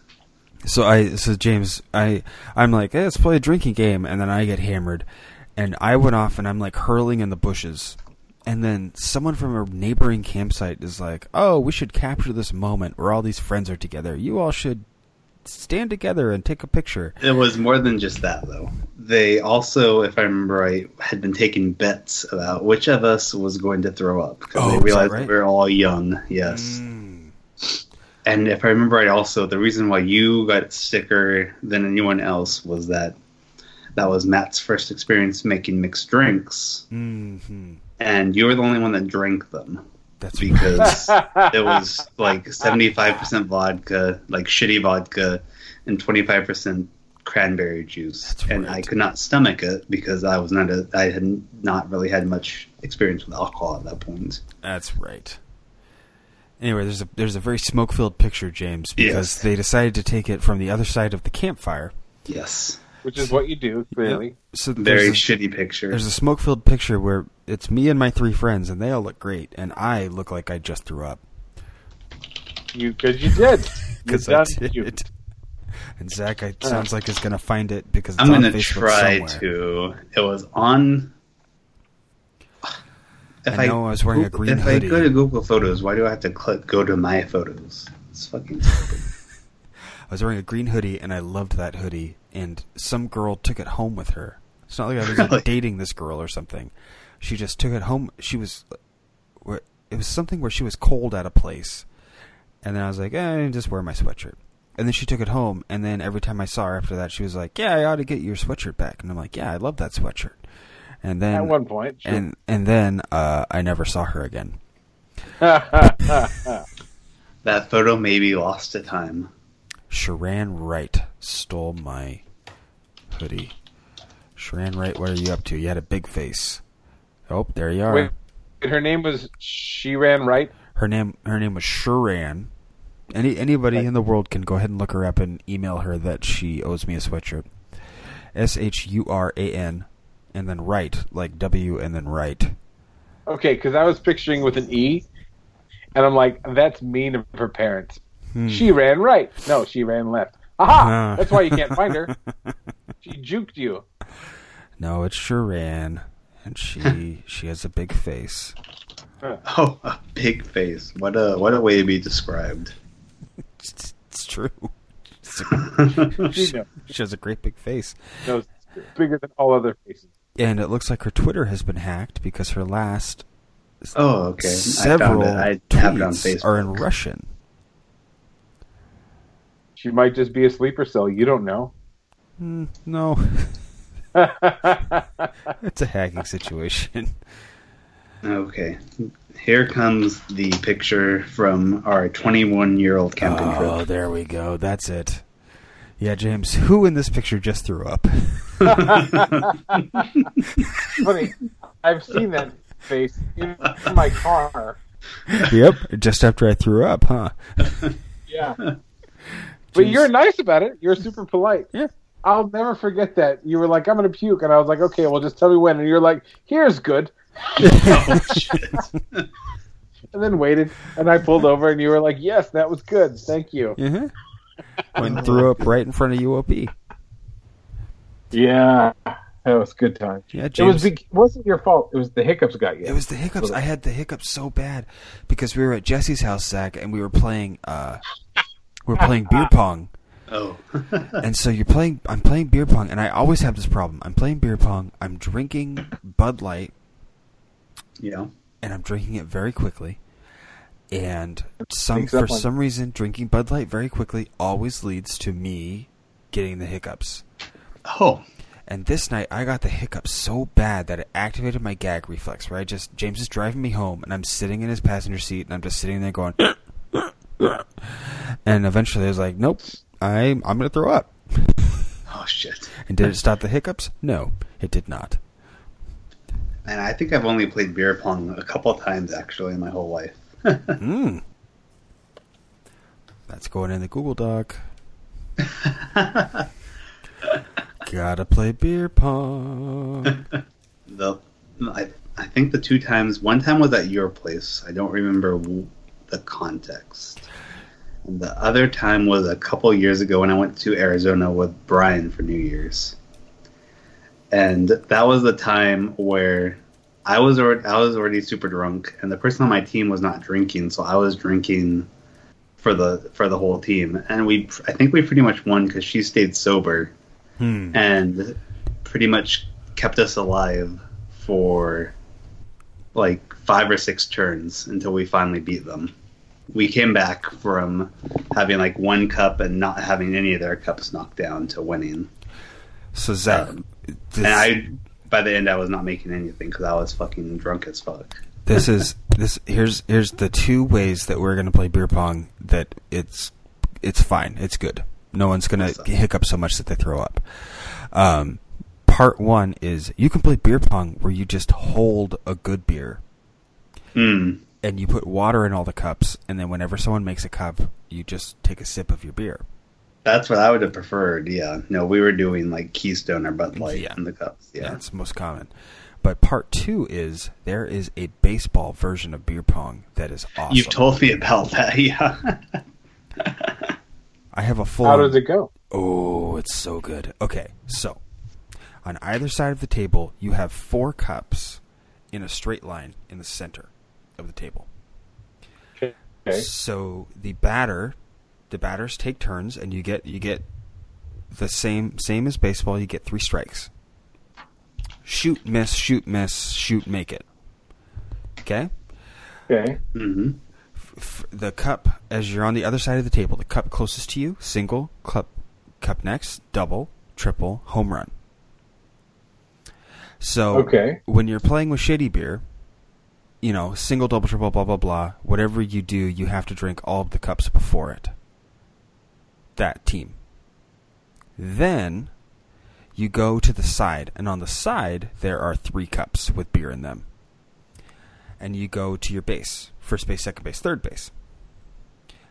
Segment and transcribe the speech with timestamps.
[0.66, 2.22] So I, so James, I,
[2.54, 5.04] I'm like, hey, let's play a drinking game, and then I get hammered,
[5.56, 7.96] and I went off and I'm like hurling in the bushes,
[8.48, 12.96] and then someone from a neighboring campsite is like, oh, we should capture this moment
[12.96, 14.16] where all these friends are together.
[14.16, 14.84] You all should
[15.44, 17.14] stand together and take a picture.
[17.22, 18.70] It was more than just that, though.
[18.98, 23.58] They also, if I remember right, had been taking bets about which of us was
[23.58, 25.28] going to throw up because Oh, they that realized right?
[25.28, 26.20] we were all young.
[26.30, 27.30] Yes, Mm.
[28.26, 32.64] and if I remember right, also the reason why you got sicker than anyone else
[32.64, 33.14] was that
[33.94, 37.36] that was Matt's first experience making mixed drinks, hmm
[38.00, 39.84] and you were the only one that drank them
[40.20, 40.52] That's right.
[40.52, 41.08] because
[41.54, 45.42] it was like seventy-five percent vodka, like shitty vodka,
[45.86, 46.88] and twenty-five percent
[47.24, 48.76] cranberry juice, That's and right.
[48.76, 52.26] I could not stomach it because I was not a, I had not really had
[52.26, 54.40] much experience with alcohol at that point.
[54.62, 55.36] That's right.
[56.60, 59.42] Anyway, there's a there's a very smoke filled picture, James, because Yes.
[59.42, 61.92] they decided to take it from the other side of the campfire.
[62.26, 64.36] Yes, Which is what you do, clearly.
[64.54, 65.88] So very there's a- shitty picture.
[65.88, 69.00] There's a smoke filled picture where it's me and my three friends, and they all
[69.02, 71.18] look great, and I look like I just threw up
[72.74, 73.60] You Because you did.
[74.04, 74.74] Because I done did.
[74.74, 74.90] you.
[75.98, 76.66] And Zach, I uh.
[76.68, 79.40] sounds like is gonna find it because it's I'm on gonna Facebook try somewhere.
[79.40, 79.94] to.
[80.16, 81.12] It was on.
[83.46, 84.86] If I know I was wearing a Google- green If hoodie.
[84.86, 87.86] I go to Google Photos, why do I have to click go to my photos?
[88.10, 88.98] It's fucking stupid.
[90.10, 92.16] I was wearing a green hoodie, and I loved that hoodie.
[92.32, 94.38] And some girl took it home with her.
[94.66, 95.42] It's not like I was like, Really?
[95.42, 96.70] dating this girl or something.
[97.18, 98.10] She just took it home.
[98.18, 98.64] She was,
[99.90, 101.84] it was something where she was cold at a place,
[102.62, 104.34] and then I was like, eh, just wear my sweatshirt.
[104.76, 107.10] and then she took it home, and then every time I saw her after that,
[107.10, 109.50] she was like, "Yeah, I ought to get your sweatshirt back," and I'm like, "Yeah,
[109.50, 110.34] I love that sweatshirt."
[111.02, 112.02] And then At one point.
[112.02, 112.12] Sure.
[112.14, 114.60] and and then uh, I never saw her again.
[117.44, 119.30] That photo may be lost to time.
[119.90, 122.22] Sharan Wright stole my
[123.18, 123.52] hoodie.
[124.36, 125.56] Sharan Wright, what are you up to?
[125.56, 126.62] You had a big face.
[127.30, 127.94] Oh, there you are.
[127.94, 128.10] Wait,
[128.62, 130.50] her name was She Wright.
[130.74, 132.46] Her name her name was Sharan.
[133.14, 135.98] Any anybody in the world can go ahead and look her up and email her
[135.98, 137.44] that she owes me a sweatshirt.
[138.34, 139.86] S H U R A N
[140.34, 142.52] and then Wright, like W and then Wright.
[143.26, 145.04] Okay, because I was picturing with an E,
[145.94, 148.00] and I'm like, that's mean of her parents.
[148.32, 148.48] Hmm.
[148.48, 149.32] She ran right.
[149.48, 150.36] No, she ran left.
[150.58, 150.72] Aha!
[150.72, 151.16] Ah.
[151.16, 152.16] That's why you can't find her.
[153.00, 153.84] She juked you.
[154.80, 156.02] No, it's Sharan,
[156.44, 158.54] and she she has a big face.
[159.22, 160.92] Oh, a big face.
[160.98, 162.74] What a what a way to be described.
[163.60, 164.50] It's, it's true.
[165.22, 166.52] It's a- She
[166.86, 167.94] she has a great big face.
[168.26, 168.44] knows
[168.74, 170.08] it's bigger than all other faces.
[170.38, 173.24] And it looks like her Twitter has been hacked because her last
[173.96, 174.48] Oh, okay.
[174.48, 175.62] several I found it.
[175.72, 176.44] I have it on tweets Facebook.
[176.44, 177.26] are in Russian.
[179.78, 181.08] She might just be a sleeper cell.
[181.08, 181.72] You don't know.
[182.38, 183.16] Hmm, no,
[185.62, 187.14] it's a hacking situation.
[188.24, 188.76] Okay.
[189.40, 193.70] Here comes the picture from our 21 year old camping Oh, trip.
[193.70, 194.56] Oh, there we go.
[194.56, 195.22] That's it.
[196.00, 198.04] Yeah, James, who in this picture just threw up?
[201.04, 201.34] Funny.
[201.84, 202.50] I've seen that
[202.80, 203.54] face in
[203.94, 204.76] my car.
[205.52, 207.30] yep, just after I threw up, huh?
[208.26, 208.54] Yeah.
[209.74, 210.78] But you're nice about it.
[210.80, 211.66] You're super polite.
[211.72, 211.88] Yeah.
[212.24, 213.40] I'll never forget that.
[213.44, 214.42] You were like, I'm going to puke.
[214.42, 215.78] And I was like, okay, well, just tell me when.
[215.78, 217.10] And you're like, here's good.
[217.60, 218.20] oh.
[220.12, 220.70] And then waited.
[220.96, 223.18] And I pulled over and you were like, yes, that was good.
[223.18, 223.74] Thank you.
[223.78, 224.08] Uh-huh.
[224.96, 226.66] When threw up right in front of UOP.
[228.30, 228.92] Yeah.
[229.44, 230.24] That was a good time.
[230.30, 231.90] Yeah, It was wasn't your fault.
[231.94, 232.84] It was the hiccups got you.
[232.84, 233.50] It was the hiccups.
[233.50, 234.84] I had the hiccups so bad
[235.26, 237.58] because we were at Jesse's house, Zach, and we were playing.
[237.64, 238.27] Uh, we
[238.94, 239.88] were playing beer pong,
[240.30, 240.56] Oh.
[241.12, 242.00] and so you're playing.
[242.06, 244.00] I'm playing beer pong, and I always have this problem.
[244.04, 244.92] I'm playing beer pong.
[245.00, 246.72] I'm drinking Bud Light,
[248.00, 248.26] yeah.
[248.62, 249.98] and I'm drinking it very quickly.
[250.90, 255.88] And some for on- some reason, drinking Bud Light very quickly always leads to me
[256.30, 257.24] getting the hiccups.
[258.00, 258.24] Oh.
[258.70, 262.50] And this night, I got the hiccups so bad that it activated my gag reflex.
[262.50, 265.46] Where I just James is driving me home, and I'm sitting in his passenger seat,
[265.46, 266.34] and I'm just sitting there going.
[268.46, 269.60] and eventually, I was like, "Nope,
[270.00, 271.12] I I'm gonna throw up."
[272.14, 272.70] Oh, shit.
[272.88, 273.90] And did it stop the hiccups?
[274.00, 274.32] No,
[274.62, 275.18] it did not.
[276.66, 279.90] And I think I've only played beer pong a couple times actually in my whole
[279.90, 280.16] life.
[280.44, 281.22] Mm.
[283.28, 284.56] That's going in the Google Doc.
[287.90, 290.24] Gotta play beer pong.
[290.86, 291.18] the
[291.74, 295.36] I, I think the two times one time was at your place i don't remember
[295.38, 295.66] w-
[296.08, 297.17] the context
[298.08, 302.10] the other time was a couple years ago when i went to arizona with brian
[302.10, 302.96] for new year's
[304.32, 306.58] and that was the time where
[307.04, 310.00] i was already, i was already super drunk and the person on my team was
[310.00, 311.88] not drinking so i was drinking
[312.56, 315.84] for the for the whole team and we i think we pretty much won because
[315.84, 316.90] she stayed sober
[317.38, 317.70] Hmm.
[317.74, 318.36] and
[318.84, 320.80] pretty much kept us alive
[321.10, 321.94] for
[322.94, 325.94] like five or six turns until we finally beat them.
[326.54, 327.92] We came back from
[328.34, 332.08] having like one cup and not having any of their cups knocked down to winning.
[332.94, 334.68] So Zach, Um, this, And I,
[335.10, 338.16] by the end, I was not making anything because I was fucking drunk as fuck.
[338.46, 342.74] this is this here's here's the two ways that we're gonna play beer pong that
[342.90, 343.30] it's
[343.82, 345.84] it's fine it's good no one's gonna Awesome.
[345.84, 347.20] hiccup so much that they throw up
[347.92, 348.38] um,
[348.86, 353.00] part one is you can play beer pong where you just hold a good beer
[353.94, 354.36] Hmm.
[354.62, 357.60] And you put water in all the cups and then whenever someone makes a cup
[357.88, 359.40] you just take a sip of your beer
[360.04, 361.28] That's what I would have preferred.
[361.28, 361.60] Yeah.
[361.68, 363.94] No, we were doing like Keystone or Bud Light Yeah.
[363.96, 364.50] in the cups.
[364.54, 364.70] Yeah.
[364.70, 365.48] that's most common
[366.02, 370.56] but part two is there is a baseball version of beer pong that is awesome
[370.56, 371.76] You've told me about that.
[371.78, 372.16] Yeah.
[374.34, 375.50] i have a full How does it go?
[375.72, 377.12] Oh, it's so good.
[377.20, 378.00] Okay, so
[378.84, 381.60] on either side of the table, you have four cups
[382.12, 383.68] in a straight line in the center
[384.18, 384.66] of the table.
[385.76, 386.40] Okay.
[386.40, 387.94] So the batter,
[388.50, 390.42] the batters take turns, and you get you get
[391.38, 392.78] the same same as baseball.
[392.78, 393.70] You get three strikes.
[395.04, 397.24] Shoot, miss, shoot, miss, shoot, make it.
[398.40, 398.68] Okay.
[399.50, 399.78] Okay.
[399.94, 400.32] hmm
[400.96, 403.36] f- the cup as you're on the other side of the table.
[403.36, 404.90] The cup closest to you, single.
[405.04, 405.28] Cup,
[405.80, 408.10] cup next, double, triple, home run.
[410.18, 411.00] So Okay.
[411.06, 412.42] when you're playing with shitty beer,
[413.40, 415.12] you know, single, double, triple, blah blah blah.
[415.22, 418.08] Whatever you do, you have to drink all of the cups before it.
[419.56, 420.14] That team.
[421.38, 422.10] Then
[422.94, 426.70] you go to the side, and on the side there are three cups with beer
[426.70, 427.04] in them.
[428.40, 431.10] And you go to your base, first base, second base, third base.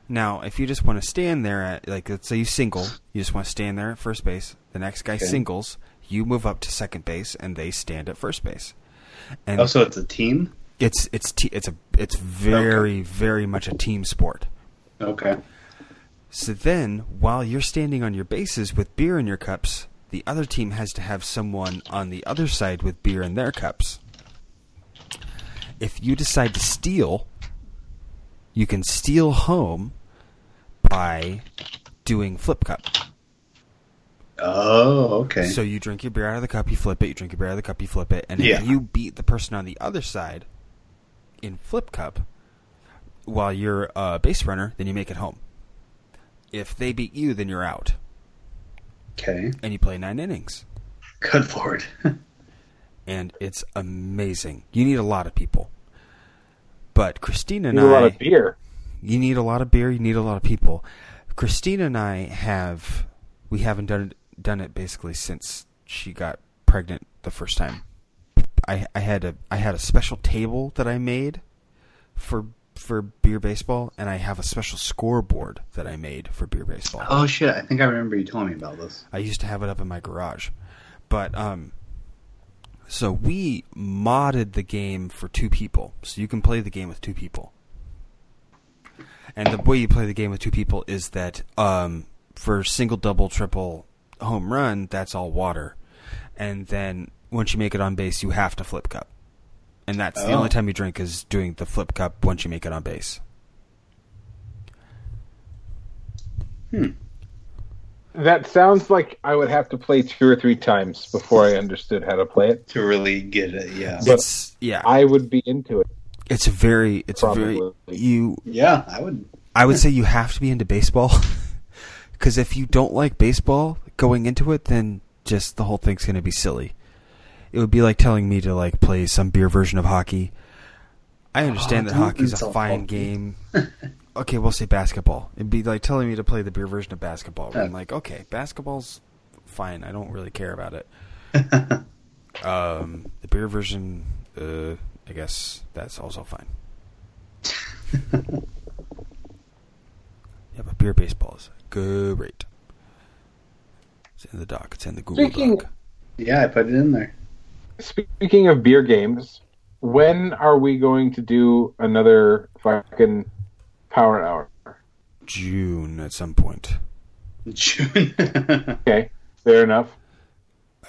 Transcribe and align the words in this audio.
Now, 0.09 0.39
if 0.41 0.57
you 0.57 0.65
just 0.65 0.85
want 0.85 1.01
to 1.01 1.07
stand 1.07 1.45
there 1.45 1.61
at, 1.61 1.85
like, 1.87 2.09
let's 2.09 2.29
say 2.29 2.37
you 2.37 2.45
single, 2.45 2.87
you 3.11 3.19
just 3.19 3.33
want 3.33 3.43
to 3.45 3.51
stand 3.51 3.77
there 3.77 3.91
at 3.91 3.97
first 3.97 4.23
base. 4.23 4.55
The 4.71 4.79
next 4.79 5.01
guy 5.01 5.15
Okay. 5.15 5.25
singles, 5.25 5.77
you 6.07 6.23
move 6.23 6.45
up 6.45 6.61
to 6.61 6.71
second 6.71 7.03
base, 7.03 7.35
and 7.35 7.57
they 7.57 7.71
stand 7.71 8.07
at 8.07 8.17
first 8.17 8.41
base. 8.41 8.73
And 9.45 9.59
oh, 9.59 9.63
Also, 9.63 9.81
it's 9.81 9.97
a 9.97 10.05
team. 10.05 10.53
It's 10.79 11.09
it's 11.11 11.31
te- 11.31 11.49
it's 11.51 11.67
a 11.67 11.75
it's 11.97 12.15
very 12.15 13.01
very 13.01 13.45
much 13.45 13.67
a 13.67 13.75
team 13.75 14.03
sport. 14.05 14.47
Okay. 15.01 15.37
So 16.29 16.53
then, 16.53 16.99
while 17.19 17.43
you're 17.43 17.61
standing 17.61 18.03
on 18.03 18.13
your 18.13 18.25
bases 18.25 18.75
with 18.75 18.93
beer 18.95 19.17
in 19.17 19.25
your 19.27 19.37
cups, 19.37 19.87
the 20.09 20.23
other 20.27 20.45
team 20.45 20.71
has 20.71 20.91
to 20.93 21.01
have 21.01 21.23
someone 21.23 21.81
on 21.89 22.09
the 22.09 22.25
other 22.25 22.47
side 22.47 22.83
with 22.83 23.01
beer 23.01 23.21
in 23.21 23.35
their 23.35 23.51
cups. 23.51 23.99
If 25.79 26.03
you 26.03 26.15
decide 26.15 26.53
to 26.55 26.59
steal, 26.59 27.27
you 28.53 28.67
can 28.67 28.83
steal 28.83 29.31
home 29.31 29.93
by 30.81 31.41
doing 32.03 32.37
flip 32.37 32.65
cup. 32.65 32.81
Oh, 34.39 35.21
okay. 35.23 35.47
So 35.47 35.61
you 35.61 35.79
drink 35.79 36.03
your 36.03 36.11
beer 36.11 36.27
out 36.27 36.35
of 36.35 36.41
the 36.41 36.47
cup, 36.47 36.69
you 36.69 36.77
flip 36.77 37.01
it, 37.01 37.07
you 37.07 37.13
drink 37.13 37.33
your 37.33 37.37
beer 37.39 37.47
out 37.47 37.51
of 37.51 37.57
the 37.57 37.61
cup, 37.63 37.81
you 37.81 37.87
flip 37.87 38.11
it, 38.13 38.25
and 38.29 38.39
Yeah. 38.39 38.61
if 38.61 38.67
you 38.67 38.81
beat 38.81 39.15
the 39.15 39.23
person 39.23 39.55
on 39.55 39.65
the 39.65 39.77
other 39.81 40.01
side 40.01 40.45
in 41.41 41.57
flip 41.57 41.91
cup 41.91 42.21
while 43.25 43.51
you're 43.53 43.89
a 43.95 44.19
base 44.19 44.45
runner, 44.45 44.73
then 44.77 44.87
you 44.87 44.93
make 44.93 45.11
it 45.11 45.17
home. 45.17 45.39
If 46.51 46.75
they 46.75 46.93
beat 46.93 47.13
you, 47.13 47.33
then 47.33 47.49
you're 47.49 47.63
out, 47.63 47.93
okay. 49.19 49.51
and 49.61 49.73
you 49.73 49.79
play 49.79 49.97
nine 49.97 50.19
innings, 50.19 50.65
Good 51.19 51.53
lord. 51.55 51.83
and 53.07 53.33
it's 53.41 53.63
amazing. 53.75 54.63
You 54.71 54.85
need 54.85 54.95
a 54.95 55.03
lot 55.03 55.27
of 55.27 55.35
people, 55.35 55.69
but 56.93 57.19
Christina 57.21 57.69
and 57.69 57.77
Need 57.77 57.83
a 57.83 57.87
lot 57.87 58.03
of 58.05 58.17
beer. 58.17 58.57
you 59.01 59.19
need 59.19 59.35
a 59.37 59.41
lot 59.41 59.61
of 59.61 59.69
beer. 59.71 59.91
You 59.91 59.99
need 59.99 60.15
a 60.15 60.21
lot 60.21 60.37
of 60.37 60.43
people. 60.43 60.85
Christina 61.35 61.85
and 61.85 61.97
I 61.97 62.23
have 62.27 63.05
we 63.49 63.59
haven't 63.59 63.87
done 63.87 64.11
it, 64.11 64.41
done 64.41 64.61
it 64.61 64.73
basically 64.73 65.13
since 65.13 65.65
she 65.85 66.13
got 66.13 66.39
pregnant 66.65 67.05
the 67.23 67.31
first 67.31 67.57
time. 67.57 67.81
I 68.67 68.85
I 68.95 68.99
had 68.99 69.23
a 69.23 69.35
I 69.51 69.57
had 69.57 69.75
a 69.75 69.79
special 69.79 70.17
table 70.17 70.71
that 70.75 70.87
I 70.87 70.97
made 70.97 71.41
for 72.15 72.45
for 72.75 73.01
beer 73.01 73.39
baseball, 73.39 73.91
and 73.97 74.09
I 74.09 74.17
have 74.17 74.39
a 74.39 74.43
special 74.43 74.77
scoreboard 74.77 75.61
that 75.73 75.87
I 75.87 75.95
made 75.95 76.29
for 76.29 76.45
beer 76.47 76.65
baseball. 76.65 77.03
oh 77.09 77.25
shit! 77.25 77.49
I 77.49 77.61
think 77.61 77.81
I 77.81 77.85
remember 77.85 78.15
you 78.15 78.23
telling 78.23 78.49
me 78.49 78.53
about 78.53 78.77
this. 78.77 79.05
I 79.11 79.17
used 79.17 79.39
to 79.41 79.47
have 79.47 79.63
it 79.63 79.69
up 79.69 79.81
in 79.81 79.87
my 79.87 79.99
garage. 79.99 80.49
But 81.09 81.35
um 81.37 81.71
so 82.87 83.11
we 83.11 83.65
modded 83.75 84.53
the 84.53 84.63
game 84.63 85.09
for 85.09 85.27
two 85.27 85.49
people. 85.49 85.93
So 86.03 86.21
you 86.21 86.27
can 86.27 86.41
play 86.41 86.61
the 86.61 86.69
game 86.69 86.87
with 86.87 87.01
two 87.01 87.13
people. 87.13 87.51
And 89.35 89.47
the 89.49 89.57
way 89.57 89.77
you 89.77 89.87
play 89.87 90.05
the 90.05 90.13
game 90.13 90.31
with 90.31 90.39
two 90.39 90.51
people 90.51 90.83
is 90.87 91.09
that 91.09 91.43
um 91.57 92.05
for 92.35 92.63
single, 92.63 92.97
double, 92.97 93.29
triple, 93.29 93.85
home 94.21 94.53
run, 94.53 94.87
that's 94.89 95.15
all 95.15 95.31
water. 95.31 95.75
And 96.37 96.67
then 96.67 97.09
once 97.31 97.53
you 97.53 97.59
make 97.59 97.75
it 97.75 97.81
on 97.81 97.95
base, 97.95 98.23
you 98.23 98.31
have 98.31 98.55
to 98.57 98.63
flip 98.63 98.89
cup. 98.89 99.07
And 99.85 99.97
that's 99.99 100.21
the 100.21 100.31
Oh. 100.31 100.37
only 100.37 100.49
time 100.49 100.67
you 100.67 100.73
drink 100.73 100.99
is 100.99 101.23
doing 101.25 101.53
the 101.53 101.65
flip 101.65 101.93
cup 101.93 102.23
once 102.25 102.43
you 102.43 102.49
make 102.49 102.65
it 102.65 102.73
on 102.73 102.83
base. 102.83 103.19
Hmm. 106.71 106.89
That 108.13 108.47
sounds 108.47 108.89
like 108.89 109.19
I 109.23 109.35
would 109.35 109.49
have 109.49 109.69
to 109.69 109.77
play 109.77 110.01
two 110.01 110.27
or 110.27 110.35
three 110.35 110.55
times 110.55 111.09
before 111.11 111.45
I 111.45 111.55
understood 111.55 112.03
how 112.03 112.15
to 112.15 112.25
play 112.25 112.49
it. 112.49 112.67
To 112.69 112.81
really 112.83 113.21
get 113.21 113.53
it, 113.53 113.71
yeah. 113.73 113.99
But 114.05 114.15
It's 114.15 114.55
yeah. 114.59 114.81
I 114.85 115.05
would 115.05 115.29
be 115.29 115.43
into 115.45 115.81
it. 115.81 115.87
It's 116.29 116.47
very 116.47 117.05
it's 117.07 117.21
very 117.21 117.59
you 117.87 118.37
Yeah, 118.43 118.83
I 118.87 119.01
would. 119.01 119.23
I 119.55 119.65
would 119.65 119.77
say 119.79 119.89
you 119.89 120.03
have 120.03 120.33
to 120.33 120.41
be 120.41 120.49
into 120.49 120.65
baseball 120.65 121.11
because 122.11 122.37
if 122.37 122.57
you 122.57 122.65
don't 122.65 122.93
like 122.93 123.17
baseball 123.17 123.77
going 123.97 124.25
into 124.25 124.51
it, 124.51 124.65
then 124.65 125.01
just 125.23 125.55
the 125.57 125.65
whole 125.65 125.77
thing's 125.77 126.03
going 126.05 126.15
to 126.15 126.21
be 126.21 126.31
silly. 126.31 126.73
It 127.51 127.59
would 127.59 127.71
be 127.71 127.81
like 127.81 127.97
telling 127.97 128.27
me 128.29 128.41
to 128.41 128.53
like 128.53 128.79
play 128.79 129.05
some 129.07 129.29
beer 129.29 129.49
version 129.49 129.77
of 129.79 129.85
hockey. 129.85 130.31
I 131.33 131.45
understand 131.45 131.87
Oh, 131.87 131.91
that 131.91 131.95
don't 131.97 132.03
hockey's 132.07 132.41
a 132.41 132.51
fine 132.51 132.81
hockey. 132.81 132.85
game. 132.95 133.35
okay, 134.15 134.37
we'll 134.37 134.51
say 134.51 134.65
basketball. 134.65 135.31
It'd 135.35 135.49
be 135.49 135.63
like 135.63 135.81
telling 135.81 136.09
me 136.09 136.15
to 136.15 136.23
play 136.23 136.41
the 136.41 136.51
beer 136.51 136.67
version 136.67 136.93
of 136.93 136.99
basketball. 136.99 137.51
I'm 137.55 137.69
Uh. 137.69 137.77
like, 137.77 137.91
okay, 137.93 138.25
basketball's 138.29 139.01
fine. 139.45 139.83
I 139.83 139.91
don't 139.91 140.11
really 140.11 140.31
care 140.31 140.51
about 140.53 140.73
it. 140.73 140.87
Um, 142.43 143.11
the 143.21 143.27
beer 143.29 143.47
version, 143.47 144.05
uh, 144.39 144.75
I 145.09 145.13
guess 145.13 145.63
that's 145.73 145.97
also 145.97 146.23
fine. 146.23 146.45
Yeah, 150.55 150.61
but 150.65 150.77
beer 150.77 150.93
baseball 150.93 151.35
is 151.37 151.49
great. 151.69 152.45
It's 154.15 154.25
in 154.25 154.39
the 154.39 154.45
doc. 154.45 154.69
It's 154.73 154.85
in 154.85 154.95
the 154.95 155.01
Google 155.01 155.25
Speaking- 155.25 155.57
Doc. 155.57 155.69
yeah, 156.17 156.43
I 156.43 156.47
put 156.47 156.67
it 156.67 156.73
in 156.73 156.91
there. 156.91 157.13
Speaking 157.79 158.47
of 158.47 158.63
beer 158.63 158.81
games, 158.81 159.41
when 159.81 160.33
are 160.33 160.57
we 160.57 160.77
going 160.79 161.13
to 161.13 161.21
do 161.21 161.73
another 161.79 162.49
fucking 162.59 163.29
power 163.89 164.25
hour? 164.25 164.49
June 165.25 165.99
at 165.99 166.13
some 166.13 166.33
point. 166.33 166.77
June. 167.49 168.15
Okay, 168.87 169.09
fair 169.43 169.63
enough. 169.63 169.89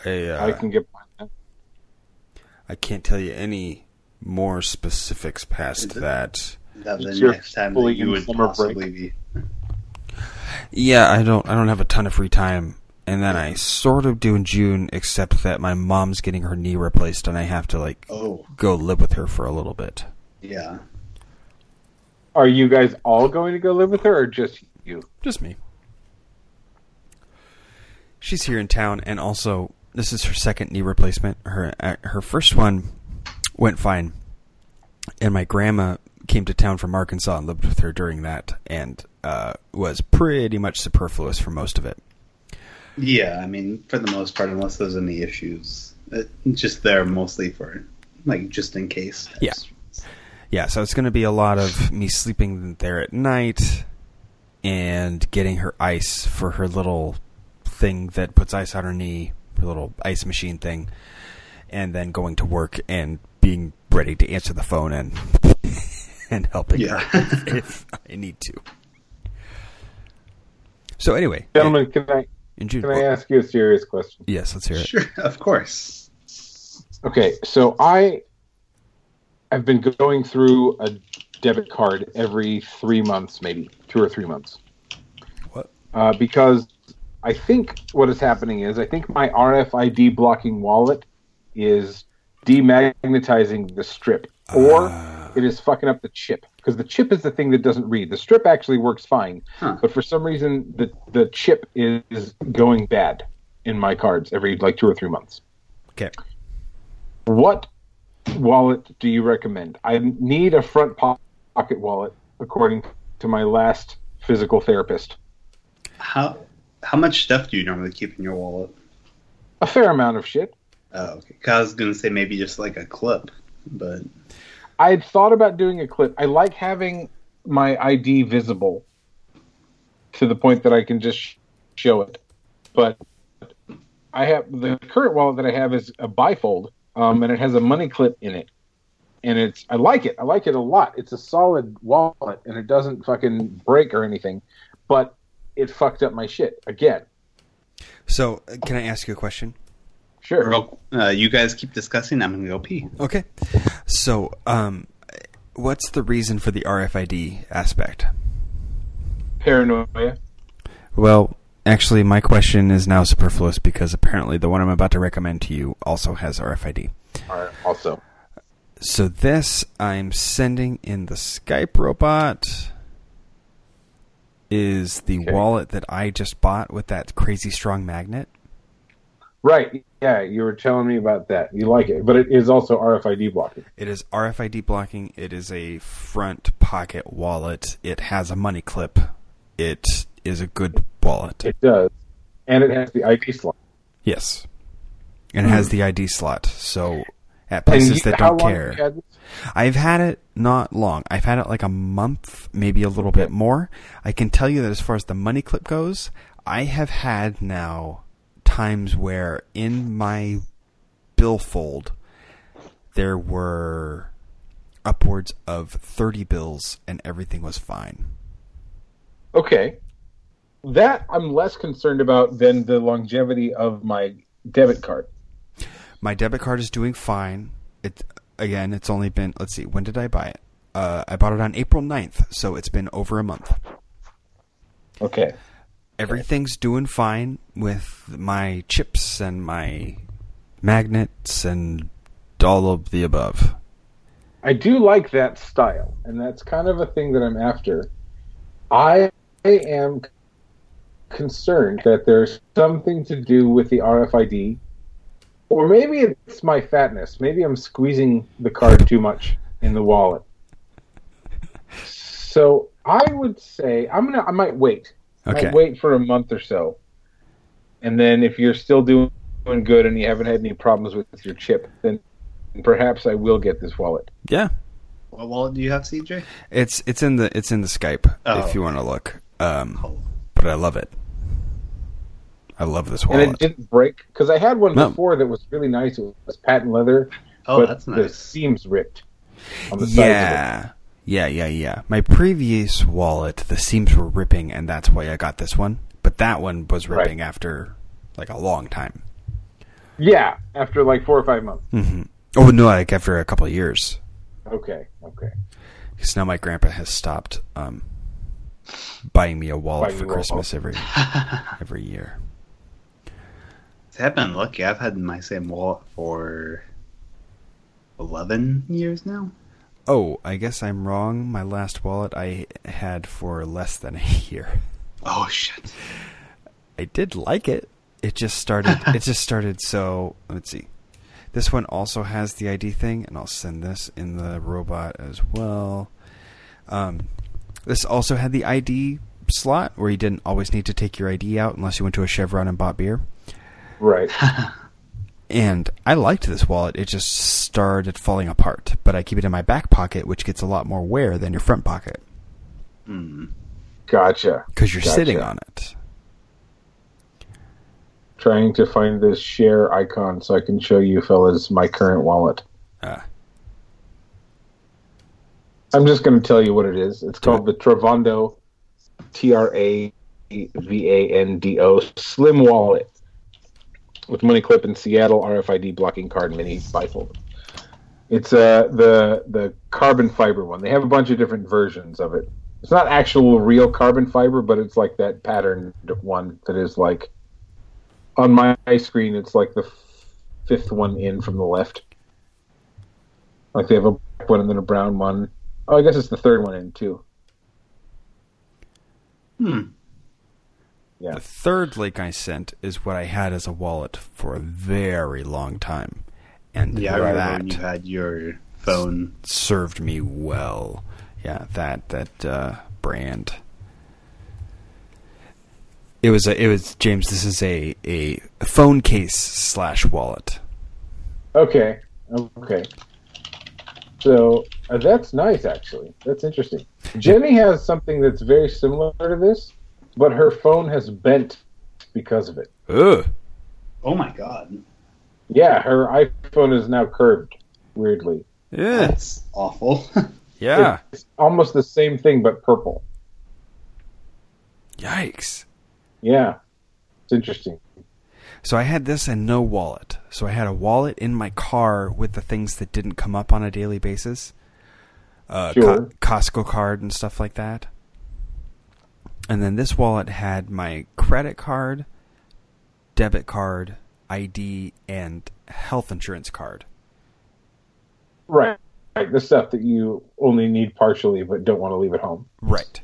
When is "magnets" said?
240.62-241.44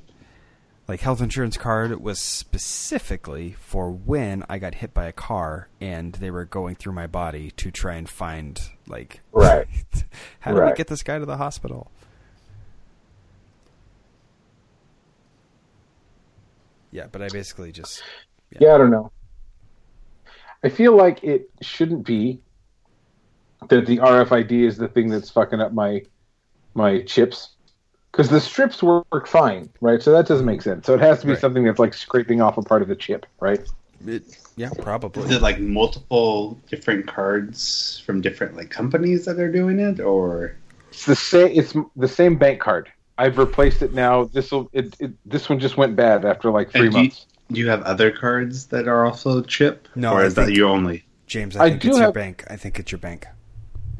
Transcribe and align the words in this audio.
Like 0.86 1.00
health 1.00 1.22
insurance 1.22 1.56
card 1.56 1.98
was 2.02 2.18
specifically 2.18 3.56
for 3.58 3.90
when 3.90 4.44
I 4.50 4.58
got 4.58 4.74
hit 4.76 4.92
by 4.92 5.06
a 5.06 5.12
car 5.12 5.68
and 5.80 6.12
they 6.12 6.30
were 6.30 6.44
going 6.44 6.74
through 6.74 6.92
my 6.92 7.06
body 7.06 7.52
to 7.52 7.70
try 7.70 7.94
and 7.94 8.06
find 8.06 8.60
like 8.86 9.20
Right. 9.32 9.66
how 10.40 10.52
do 10.52 10.62
we 10.62 10.72
get 10.74 10.88
this 10.88 11.02
guy 11.02 11.18
to 11.18 11.24
the 11.24 11.38
hospital? 11.38 11.90
Yeah, 16.94 17.08
but 17.10 17.20
I 17.22 17.28
basically 17.28 17.72
just 17.72 18.04
Yeah, 18.60 18.76
I 18.76 18.78
don't 18.78 18.92
know. 18.92 19.10
I 20.62 20.68
feel 20.68 20.96
like 20.96 21.24
it 21.24 21.50
shouldn't 21.60 22.06
be 22.06 22.40
that 23.68 23.84
the 23.86 23.98
RFID 23.98 24.52
is 24.52 24.76
the 24.76 24.86
thing 24.86 25.08
that's 25.08 25.28
fucking 25.28 25.60
up 25.60 25.72
my 25.72 26.02
my 26.74 27.00
chips 27.02 27.56
because 28.12 28.28
the 28.28 28.40
strips 28.40 28.80
work 28.80 29.26
fine, 29.26 29.68
right? 29.80 30.00
So 30.00 30.12
that 30.12 30.28
doesn't 30.28 30.46
make 30.46 30.62
sense. 30.62 30.86
So 30.86 30.94
it 30.94 31.00
has 31.00 31.20
to 31.20 31.26
be 31.26 31.32
Right. 31.32 31.40
something 31.40 31.64
that's 31.64 31.80
like 31.80 31.94
scraping 31.94 32.40
off 32.40 32.58
a 32.58 32.62
part 32.62 32.80
of 32.80 32.86
the 32.86 32.94
chip, 32.96 33.26
right? 33.40 33.60
it, 34.06 34.22
yeah, 34.56 34.70
Is 34.70 34.78
probably. 34.78 35.34
it 35.34 35.42
like 35.42 35.58
multiple 35.58 36.60
different 36.68 37.08
cards 37.08 38.00
from 38.06 38.20
different 38.20 38.54
like 38.56 38.70
companies 38.70 39.24
that 39.24 39.40
are 39.40 39.50
doing 39.50 39.80
it, 39.80 39.98
or 39.98 40.54
It's 40.90 41.06
the 41.06 41.16
same. 41.16 41.48
It's 41.58 41.74
the 41.96 42.06
same 42.08 42.36
bank 42.36 42.60
card. 42.60 42.92
I've 43.16 43.38
replaced 43.38 43.82
it 43.82 43.92
now. 43.94 44.24
This 44.24 44.50
will. 44.50 44.68
It, 44.72 44.94
it, 45.00 45.12
this 45.24 45.48
one 45.48 45.58
just 45.60 45.76
went 45.76 45.94
bad 45.96 46.24
after 46.24 46.50
like 46.50 46.70
three 46.70 46.82
And 46.86 46.90
do 46.92 46.96
you- 46.98 47.04
months. 47.04 47.26
do 47.52 47.60
you 47.60 47.68
have 47.68 47.82
other 47.82 48.10
cards 48.10 48.66
that 48.66 48.88
are 48.88 49.04
also 49.06 49.40
chip? 49.42 49.86
No, 49.94 50.12
or 50.14 50.20
I 50.22 50.24
is 50.24 50.34
that 50.34 50.46
think- 50.46 50.56
you 50.56 50.66
only? 50.68 51.04
James, 51.26 51.56
I 51.56 51.64
I 51.64 51.68
think 51.70 51.82
do 51.82 51.88
it's 51.88 51.96
your 51.98 52.06
have- 52.06 52.14
bank. 52.14 52.44
I 52.50 52.56
think 52.56 52.78
it's 52.78 52.90
your 52.92 52.98
bank. 52.98 53.26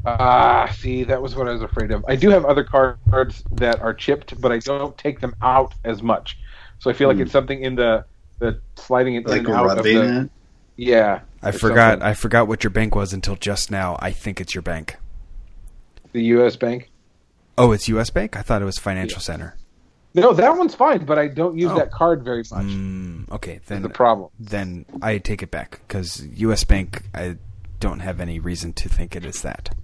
Ah, 0.05 0.69
see, 0.77 1.03
that 1.05 1.19
was 1.21 1.35
what 1.35 1.47
I 1.47 1.51
was 1.53 1.63
afraid 1.63 1.89
of. 1.91 2.05
I 2.07 2.15
do 2.15 2.29
have 2.29 2.45
other 2.45 2.63
cards 2.63 3.43
that 3.53 3.81
are 3.81 3.93
chipped, 3.93 4.39
but 4.39 4.51
I 4.51 4.59
don't 4.59 4.95
take 4.99 5.19
them 5.19 5.33
out 5.41 5.73
as 5.83 6.03
much. 6.03 6.37
So 6.77 6.91
I 6.91 6.93
feel 6.93 7.07
like 7.07 7.17
Hmm. 7.17 7.23
it's 7.23 7.31
something 7.31 7.61
in 7.63 7.75
the 7.75 8.05
the 8.39 8.59
sliding 8.75 9.15
it 9.15 9.25
Like 9.25 9.39
in 9.39 9.45
and 9.47 9.55
out 9.55 9.77
of 9.77 9.83
the. 9.83 10.21
it? 10.23 10.29
Yeah, 10.75 11.21
I 11.41 11.51
forgot. 11.51 11.93
something. 11.93 12.07
I 12.07 12.13
forgot 12.13 12.47
what 12.49 12.63
your 12.65 12.69
bank 12.71 12.93
was 12.95 13.13
until 13.13 13.35
just 13.37 13.71
now. 13.71 13.97
I 13.99 14.11
think 14.11 14.39
it's 14.41 14.53
your 14.53 14.61
bank. 14.61 14.97
the 16.11 16.21
U.S. 16.25 16.55
bank. 16.55 16.89
Oh, 17.57 17.71
it's 17.71 17.87
U.S. 17.89 18.09
Bank. 18.09 18.35
I 18.35 18.41
thought 18.41 18.61
it 18.61 18.65
was 18.65 18.77
Financial 18.77 19.21
Center. 19.21 19.55
No, 20.13 20.33
that 20.33 20.57
one's 20.57 20.73
fine, 20.75 21.05
but 21.05 21.17
I 21.19 21.27
don't 21.27 21.57
use 21.57 21.71
Oh. 21.71 21.75
that 21.77 21.91
card 21.91 22.23
very 22.23 22.43
much. 22.51 22.65
Mm, 22.65 23.29
okay, 23.31 23.59
then 23.67 23.81
the 23.81 23.89
problem. 23.89 24.29
then 24.39 24.85
I 25.01 25.17
take 25.17 25.43
it 25.43 25.51
back 25.51 25.81
because 25.87 26.25
U.S. 26.35 26.63
Bank. 26.63 27.03
I 27.13 27.35
don't 27.81 27.99
have 27.99 28.21
any 28.21 28.39
reason 28.39 28.71
to 28.73 28.89
think 28.89 29.15
it 29.15 29.25
is 29.25 29.41
that. 29.41 29.75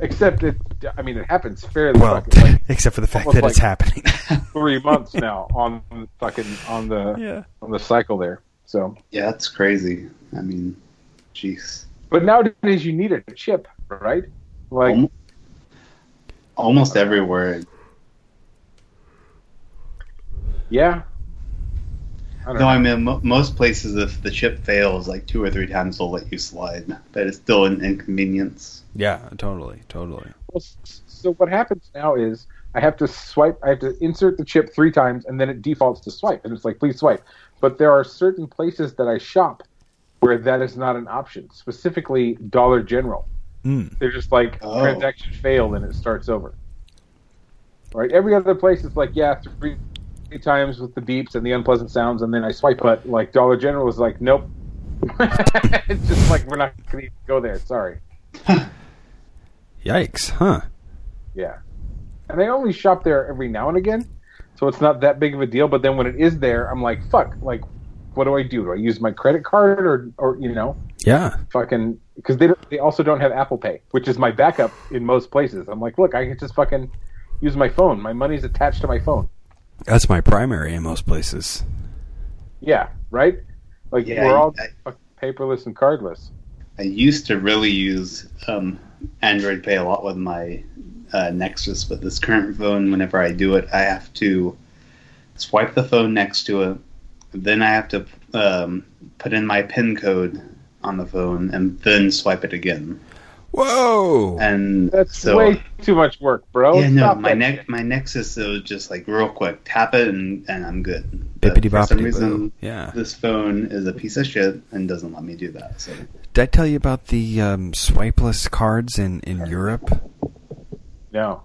Except 0.00 0.42
it, 0.42 0.56
I 0.96 1.02
mean, 1.02 1.18
it 1.18 1.26
happens 1.28 1.64
fairly 1.66 2.00
Well, 2.00 2.24
like 2.36 2.62
except 2.68 2.94
for 2.94 3.02
the 3.02 3.06
fact 3.06 3.26
almost 3.26 3.42
that 3.42 3.50
it's 3.50 3.58
happening. 3.58 4.02
three 4.52 4.78
months 4.80 5.12
now 5.14 5.48
on 5.54 5.82
fucking 6.18 6.46
on 6.68 6.88
the 6.88 7.14
yeah. 7.18 7.42
on 7.60 7.70
the 7.70 7.78
cycle 7.78 8.16
there. 8.16 8.40
So, 8.64 8.96
Yeah, 9.10 9.26
that's 9.26 9.48
crazy. 9.48 10.08
I 10.36 10.40
mean, 10.40 10.80
jeez. 11.34 11.84
but 12.08 12.24
nowadays 12.24 12.86
you 12.86 12.92
need 12.92 13.12
a 13.12 13.20
chip, 13.34 13.66
right? 13.88 14.24
Like, 14.70 15.10
Almo- 16.60 16.68
Almost 16.80 16.96
everywhere. 16.96 17.62
yeah. 20.68 21.02
I 22.42 22.46
don't 22.46 22.54
No, 22.54 22.60
know. 22.60 22.68
I 22.68 22.78
mean 22.78 23.04
mo- 23.04 23.20
most 23.22 23.56
places, 23.56 23.96
if 23.96 24.22
the 24.22 24.30
chip 24.30 24.58
fails 24.64 25.08
like 25.08 25.26
two 25.26 25.42
or 25.42 25.50
three 25.50 25.66
times, 25.66 25.98
they'll 25.98 26.10
let 26.10 26.30
you 26.32 26.38
slide, 26.38 26.86
but 27.12 27.26
it's 27.26 27.36
still 27.36 27.64
an 27.66 27.84
inconvenience. 27.84 28.82
Yeah, 28.94 29.20
totally, 29.36 29.80
totally. 29.88 30.30
Well, 30.50 30.62
so 30.84 31.32
what 31.34 31.48
happens 31.48 31.90
now 31.94 32.14
is 32.14 32.46
I 32.74 32.80
have 32.80 32.96
to 32.98 33.08
swipe. 33.08 33.58
I 33.62 33.70
have 33.70 33.80
to 33.80 33.94
insert 34.02 34.38
the 34.38 34.44
chip 34.44 34.72
three 34.74 34.90
times, 34.90 35.26
and 35.26 35.40
then 35.40 35.50
it 35.50 35.60
defaults 35.62 36.00
to 36.02 36.10
swipe, 36.10 36.44
and 36.44 36.54
it's 36.54 36.64
like, 36.64 36.78
please 36.78 36.98
swipe. 36.98 37.22
But 37.60 37.78
there 37.78 37.92
are 37.92 38.04
certain 38.04 38.46
places 38.46 38.94
that 38.94 39.06
I 39.08 39.18
shop 39.18 39.62
where 40.20 40.38
that 40.38 40.62
is 40.62 40.76
not 40.76 40.96
an 40.96 41.08
option. 41.08 41.50
Specifically, 41.52 42.34
Dollar 42.48 42.82
General. 42.82 43.26
Mm. 43.64 43.98
They're 43.98 44.10
just 44.12 44.32
like 44.32 44.58
Oh. 44.62 44.80
transaction 44.80 45.32
failed, 45.34 45.74
and 45.74 45.84
it 45.84 45.94
starts 45.94 46.28
over. 46.28 46.54
Right. 47.94 48.10
Every 48.12 48.34
other 48.34 48.54
place 48.54 48.84
is 48.84 48.96
like, 48.96 49.10
yeah, 49.14 49.34
three, 49.58 49.76
three 50.28 50.38
times 50.38 50.78
with 50.80 50.94
the 50.94 51.00
beeps 51.00 51.34
and 51.34 51.44
the 51.44 51.52
unpleasant 51.52 51.90
sounds, 51.90 52.22
and 52.22 52.32
then 52.32 52.44
I 52.44 52.52
swipe. 52.52 52.78
But 52.78 53.08
like 53.08 53.32
Dollar 53.32 53.56
General 53.56 53.88
is 53.88 53.98
like, 53.98 54.20
nope. 54.20 54.48
it's 55.88 56.06
just 56.08 56.30
like 56.30 56.46
we're 56.46 56.56
not 56.56 56.72
going 56.90 57.06
to 57.06 57.10
go 57.26 57.40
there. 57.40 57.58
Sorry. 57.58 57.98
Yikes, 59.84 60.30
huh? 60.30 60.60
Yeah. 61.34 61.58
And 62.28 62.40
I 62.40 62.48
only 62.48 62.72
shop 62.72 63.02
there 63.02 63.26
every 63.28 63.48
now 63.48 63.68
and 63.68 63.76
again, 63.78 64.06
so 64.58 64.68
it's 64.68 64.80
not 64.80 65.00
that 65.00 65.18
big 65.18 65.34
of 65.34 65.40
a 65.40 65.46
deal. 65.46 65.68
But 65.68 65.82
then 65.82 65.96
when 65.96 66.06
it 66.06 66.16
is 66.16 66.38
there, 66.38 66.66
I'm 66.70 66.82
like, 66.82 67.00
fuck, 67.10 67.34
like, 67.42 67.62
what 68.14 68.24
do 68.24 68.36
I 68.36 68.42
do? 68.42 68.64
Do 68.64 68.72
I 68.72 68.76
use 68.76 69.00
my 69.00 69.10
credit 69.10 69.44
card 69.44 69.84
or, 69.86 70.10
or 70.18 70.36
you 70.38 70.52
know, 70.54 70.76
Yeah. 71.04 71.36
fucking, 71.52 71.98
because 72.20 72.36
they, 72.36 72.46
don't- 72.48 72.70
they 72.70 72.78
also 72.78 73.02
don't 73.02 73.20
have 73.20 73.32
Apple 73.32 73.56
Pay, 73.58 73.80
which 73.92 74.06
is 74.06 74.18
my 74.18 74.30
backup 74.30 74.72
in 74.90 75.04
most 75.04 75.30
places. 75.30 75.68
I'm 75.68 75.80
like, 75.80 75.96
look, 75.98 76.14
I 76.14 76.26
can 76.26 76.38
just 76.38 76.54
fucking 76.54 76.90
use 77.40 77.56
my 77.56 77.68
phone. 77.68 78.00
My 78.00 78.12
money's 78.12 78.44
attached 78.44 78.82
to 78.82 78.86
my 78.86 78.98
phone. 78.98 79.28
That's 79.86 80.08
my 80.08 80.20
primary 80.20 80.74
in 80.74 80.82
most 80.82 81.06
places. 81.06 81.64
Yeah, 82.60 82.88
right? 83.10 83.38
Like, 83.90 84.06
Yeah, 84.06 84.26
we're 84.26 84.36
all 84.36 84.54
I- 84.58 84.68
fucking 84.84 85.00
paperless 85.20 85.66
and 85.66 85.74
cardless. 85.74 86.28
I 86.78 86.82
used 86.82 87.26
to 87.26 87.38
really 87.38 87.70
use 87.70 88.26
um, 88.48 88.78
Android 89.22 89.62
Pay 89.62 89.76
a 89.76 89.84
lot 89.84 90.04
with 90.04 90.16
my 90.16 90.62
uh, 91.12 91.30
Nexus, 91.30 91.84
but 91.84 92.00
this 92.00 92.18
current 92.18 92.56
phone, 92.56 92.90
whenever 92.90 93.20
I 93.20 93.32
do 93.32 93.54
it, 93.56 93.66
I 93.72 93.80
have 93.80 94.12
to 94.14 94.56
swipe 95.36 95.74
the 95.74 95.82
phone 95.84 96.14
next 96.14 96.44
to 96.44 96.62
it. 96.62 96.78
Then 97.32 97.62
I 97.62 97.70
have 97.70 97.88
to 97.88 98.06
um, 98.34 98.84
put 99.18 99.32
in 99.32 99.46
my 99.46 99.62
PIN 99.62 99.96
code 99.96 100.40
on 100.82 100.96
the 100.96 101.06
phone 101.06 101.50
and 101.52 101.78
then 101.80 102.10
swipe 102.10 102.44
it 102.44 102.52
again. 102.52 103.00
Whoa! 103.52 104.38
And 104.38 104.92
That's 104.92 105.18
so, 105.18 105.36
way 105.36 105.60
too 105.82 105.96
much 105.96 106.20
work, 106.20 106.44
bro. 106.52 106.78
yeah, 106.78 106.88
no, 106.88 107.02
Stop 107.02 107.18
my 107.18 107.30
that 107.30 107.38
ne- 107.38 107.64
my 107.66 107.82
Nexus 107.82 108.36
it 108.36 108.46
was 108.46 108.62
just 108.62 108.90
like 108.90 109.08
real 109.08 109.28
quick, 109.28 109.60
tap 109.64 109.92
it 109.92 110.06
and, 110.06 110.44
and 110.48 110.64
I'm 110.64 110.84
good. 110.84 111.28
Bippity 111.40 111.68
for 111.68 111.84
some 111.84 111.98
reason, 111.98 112.48
boo. 112.48 112.52
Yeah. 112.60 112.92
this 112.94 113.12
phone 113.12 113.66
is 113.66 113.86
a 113.88 113.92
piece 113.92 114.16
of 114.16 114.26
shit 114.26 114.60
and 114.70 114.88
doesn't 114.88 115.12
let 115.12 115.24
me 115.24 115.34
do 115.34 115.50
that. 115.52 115.80
So 115.80 115.92
Did 116.32 116.42
I 116.42 116.46
tell 116.46 116.66
you 116.66 116.76
about 116.76 117.06
the 117.08 117.40
um, 117.40 117.72
swipeless 117.74 118.48
cards 118.48 119.00
in, 119.00 119.18
in 119.20 119.44
Europe? 119.46 120.00
No. 121.12 121.42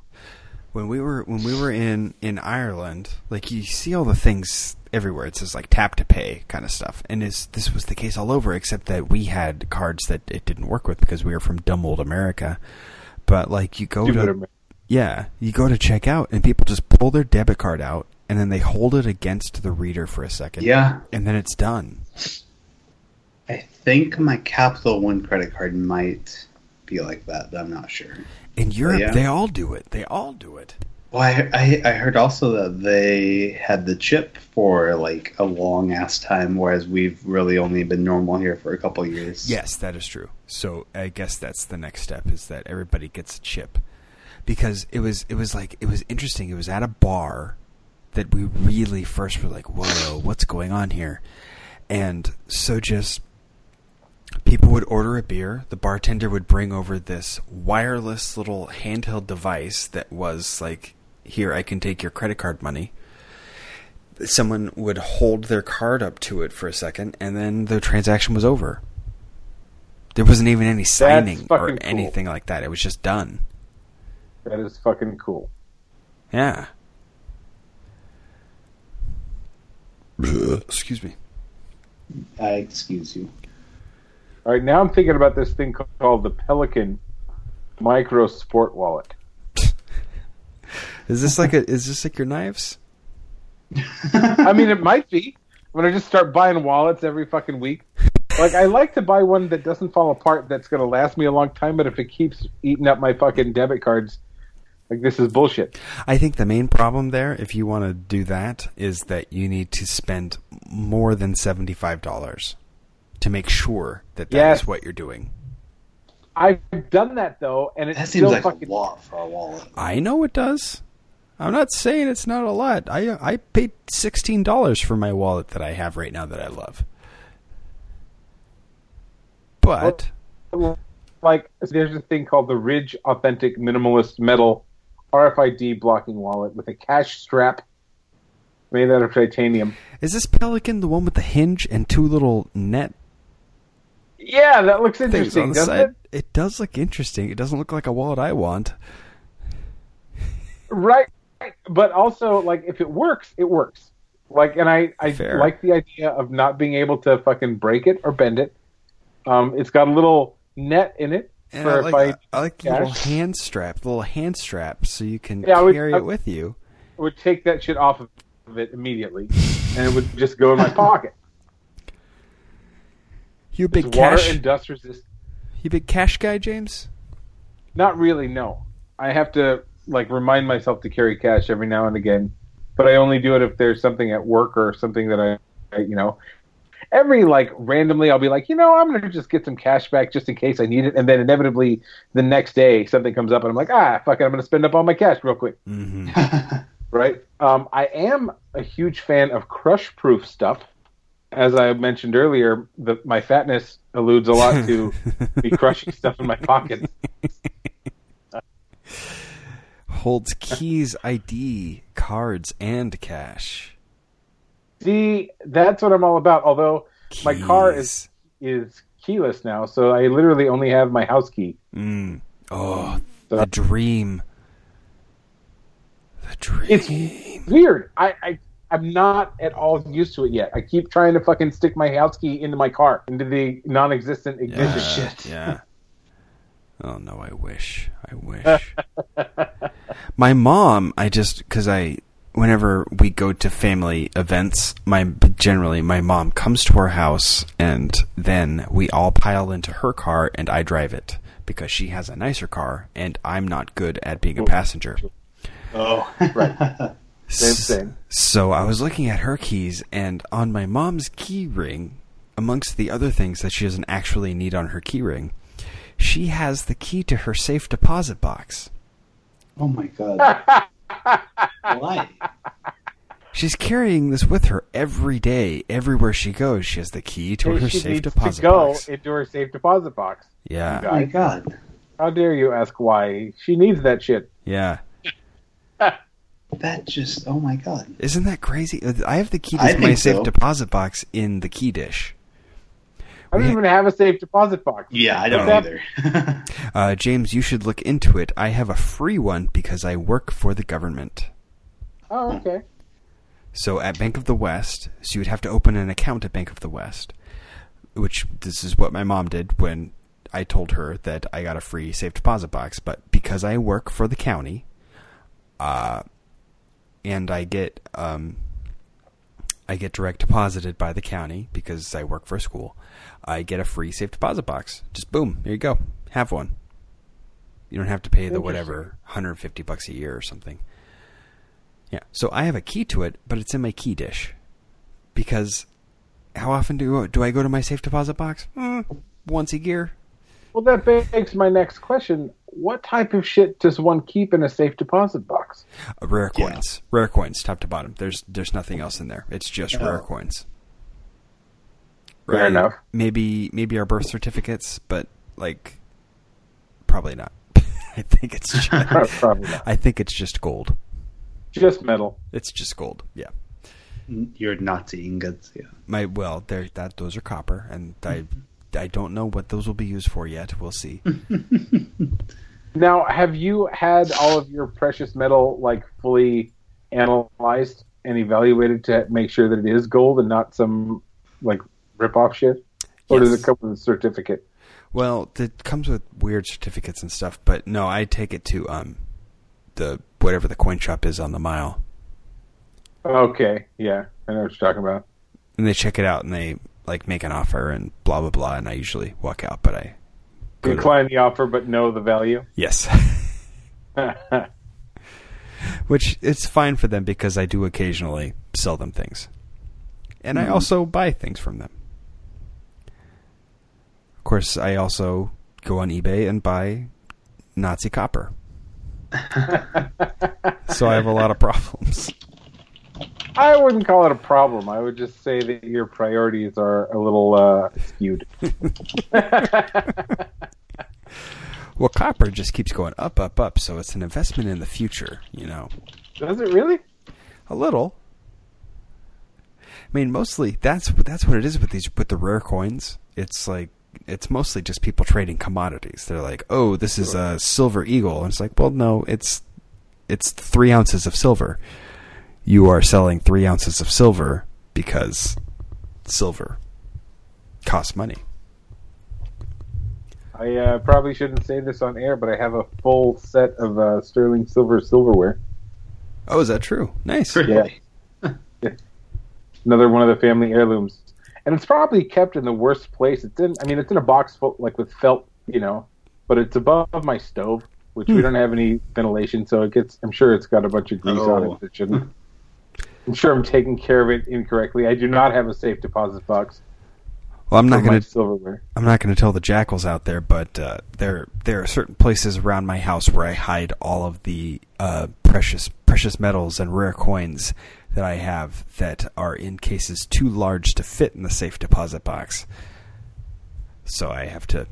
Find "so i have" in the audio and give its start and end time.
332.12-332.56, 420.70-421.06, 503.86-504.48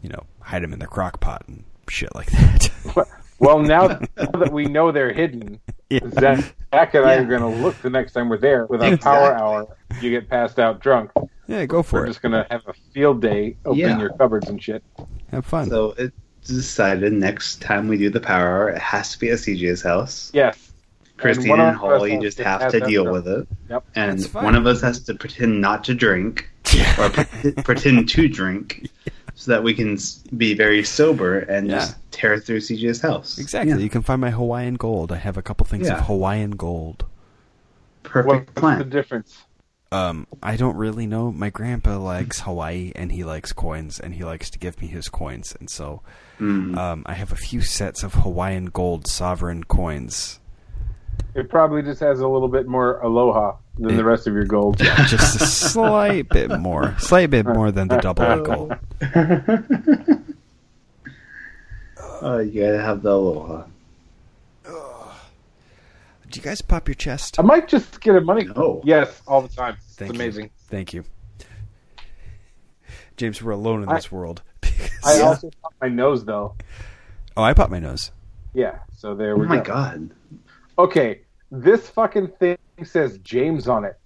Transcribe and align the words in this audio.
you 0.00 0.08
know, 0.08 0.24
hide 0.40 0.62
them 0.62 0.72
in 0.72 0.78
the 0.78 0.86
crock 0.86 1.20
pot 1.20 1.44
and 1.46 1.64
shit 1.88 2.14
like 2.14 2.30
that. 2.32 2.70
Well, 3.40 3.60
now 3.60 3.86
that 4.16 4.50
we 4.50 4.64
know 4.64 4.90
they're 4.90 5.12
hidden, 5.12 5.60
Yeah. 5.90 6.00
Zach, 6.10 6.54
Zach 6.74 6.94
and 6.94 7.06
I 7.06 7.14
are 7.14 7.24
going 7.24 7.40
to 7.40 7.62
look 7.62 7.80
the 7.82 7.88
next 7.88 8.12
time 8.12 8.28
we're 8.28 8.38
there 8.38 8.66
with 8.66 8.82
our 8.82 8.96
power 8.98 9.32
hour. 9.32 9.76
You 10.02 10.10
get 10.10 10.28
passed 10.28 10.58
out 10.58 10.80
drunk. 10.80 11.12
Yeah, 11.48 11.66
go 11.66 11.82
for 11.82 12.00
We're 12.00 12.04
it. 12.04 12.08
just 12.10 12.22
going 12.22 12.32
to 12.32 12.46
have 12.50 12.62
a 12.68 12.74
field 12.94 13.20
day, 13.22 13.56
open 13.64 13.78
Yeah. 13.78 13.98
your 13.98 14.10
cupboards 14.10 14.48
and 14.48 14.62
shit. 14.62 14.84
Have 15.32 15.44
fun. 15.46 15.68
So 15.68 15.94
it's 15.98 16.14
decided 16.46 17.12
next 17.12 17.60
time 17.60 17.88
we 17.88 17.96
do 17.98 18.08
the 18.10 18.20
power 18.20 18.46
hour, 18.48 18.68
it 18.70 18.78
has 18.78 19.12
to 19.12 19.18
be 19.18 19.30
at 19.30 19.38
CJ's 19.38 19.82
house. 19.82 20.30
Yes. 20.32 20.72
Christine 21.16 21.48
one 21.48 21.60
and, 21.60 21.76
Holly 21.76 22.16
just 22.18 22.38
have 22.38 22.60
have 22.60 22.70
to 22.72 22.80
deal 22.80 23.02
drunk. 23.02 23.24
with 23.24 23.28
it. 23.40 23.48
Yep. 23.70 23.84
And 23.96 24.24
one 24.26 24.54
of 24.54 24.66
us 24.68 24.80
has 24.82 25.00
to 25.00 25.14
pretend 25.14 25.60
not 25.60 25.82
to 25.84 25.94
drink 25.94 26.48
or 26.98 27.10
pre- 27.10 27.52
pretend 27.64 28.08
to 28.10 28.28
drink 28.28 28.88
so 29.34 29.50
that 29.50 29.62
we 29.64 29.74
can 29.74 29.98
be 30.36 30.54
very 30.54 30.84
sober 30.84 31.40
and 31.40 31.66
Yeah. 31.68 31.78
just 31.78 31.96
tear 32.12 32.38
through 32.38 32.58
CJ's 32.60 33.00
house. 33.00 33.36
exactly. 33.38 33.72
Yeah. 33.72 33.78
You 33.78 33.88
can 33.90 34.02
find 34.02 34.20
my 34.20 34.30
Hawaiian 34.30 34.74
gold. 34.74 35.10
I 35.10 35.16
have 35.16 35.36
a 35.36 35.42
couple 35.42 35.66
things 35.66 35.88
Yeah. 35.88 35.98
of 35.98 36.06
Hawaiian 36.06 36.52
gold. 36.52 37.04
Perfect 38.04 38.60
What's 38.62 38.78
the 38.78 38.84
difference? 38.84 39.44
Um, 39.90 40.26
I 40.42 40.56
don't 40.56 40.76
really 40.76 41.06
know. 41.06 41.32
My 41.32 41.48
grandpa 41.50 41.98
likes 41.98 42.40
Hawaii 42.40 42.92
and 42.94 43.10
he 43.10 43.24
likes 43.24 43.52
coins 43.52 43.98
and 43.98 44.14
he 44.14 44.22
likes 44.24 44.50
to 44.50 44.58
give 44.58 44.80
me 44.82 44.88
his 44.88 45.08
coins. 45.08 45.56
And 45.58 45.70
so, 45.70 46.02
Mm. 46.38 46.76
um, 46.76 47.02
I 47.06 47.14
have 47.14 47.32
a 47.32 47.36
few 47.36 47.62
sets 47.62 48.02
of 48.02 48.12
Hawaiian 48.14 48.66
gold 48.66 49.06
sovereign 49.08 49.64
coins. 49.64 50.40
It 51.34 51.48
probably 51.48 51.82
just 51.82 52.00
has 52.00 52.20
a 52.20 52.28
little 52.28 52.48
bit 52.48 52.66
more 52.68 52.98
aloha 53.00 53.56
than 53.78 53.96
the 53.96 54.04
rest 54.04 54.26
of 54.26 54.34
your 54.34 54.44
gold. 54.44 54.76
Just 55.06 55.40
a 55.40 55.46
slight 55.46 56.28
bit 56.28 56.58
more. 56.60 56.94
Slight 56.98 57.30
bit 57.30 57.46
more 57.46 57.70
than 57.72 57.88
the 57.88 57.96
double 57.98 58.24
eagle. 58.24 58.70
oh, 62.22 62.38
you 62.38 62.62
gotta 62.62 62.80
have 62.80 63.02
the 63.02 63.10
aloha. 63.10 63.64
Do 66.30 66.38
you 66.40 66.44
guys 66.44 66.60
pop 66.60 66.88
your 66.88 66.94
chest? 66.94 67.38
I 67.38 67.42
might 67.42 67.68
just 67.68 68.00
get 68.00 68.14
a 68.16 68.20
money. 68.20 68.44
No. 68.44 68.82
Yes, 68.84 69.22
all 69.26 69.40
the 69.42 69.48
time. 69.48 69.76
It's 69.86 69.96
Thank 69.96 70.12
you. 70.12 70.16
amazing. 70.20 70.50
Thank 70.68 70.92
you. 70.92 71.04
James, 73.16 73.42
we're 73.42 73.52
alone 73.52 73.82
in 73.82 73.88
I- 73.88 73.94
this 73.96 74.12
world. 74.12 74.42
I 75.04 75.16
Yeah. 75.18 75.22
also 75.22 75.50
pop 75.62 75.74
my 75.80 75.88
nose 75.88 76.24
though. 76.24 76.54
oh, 77.36 77.42
I 77.42 77.54
popped 77.54 77.70
my 77.70 77.78
nose. 77.78 78.10
Yeah. 78.54 78.78
So 78.96 79.14
there 79.14 79.36
we 79.36 79.46
go. 79.46 79.52
Oh 79.52 79.52
we 79.52 79.58
my 79.58 79.64
god. 79.64 80.10
Okay, 80.78 81.22
this 81.50 81.88
fucking 81.88 82.28
thing 82.38 82.58
says 82.84 83.18
James 83.18 83.66
on 83.68 83.84
it. 83.84 83.98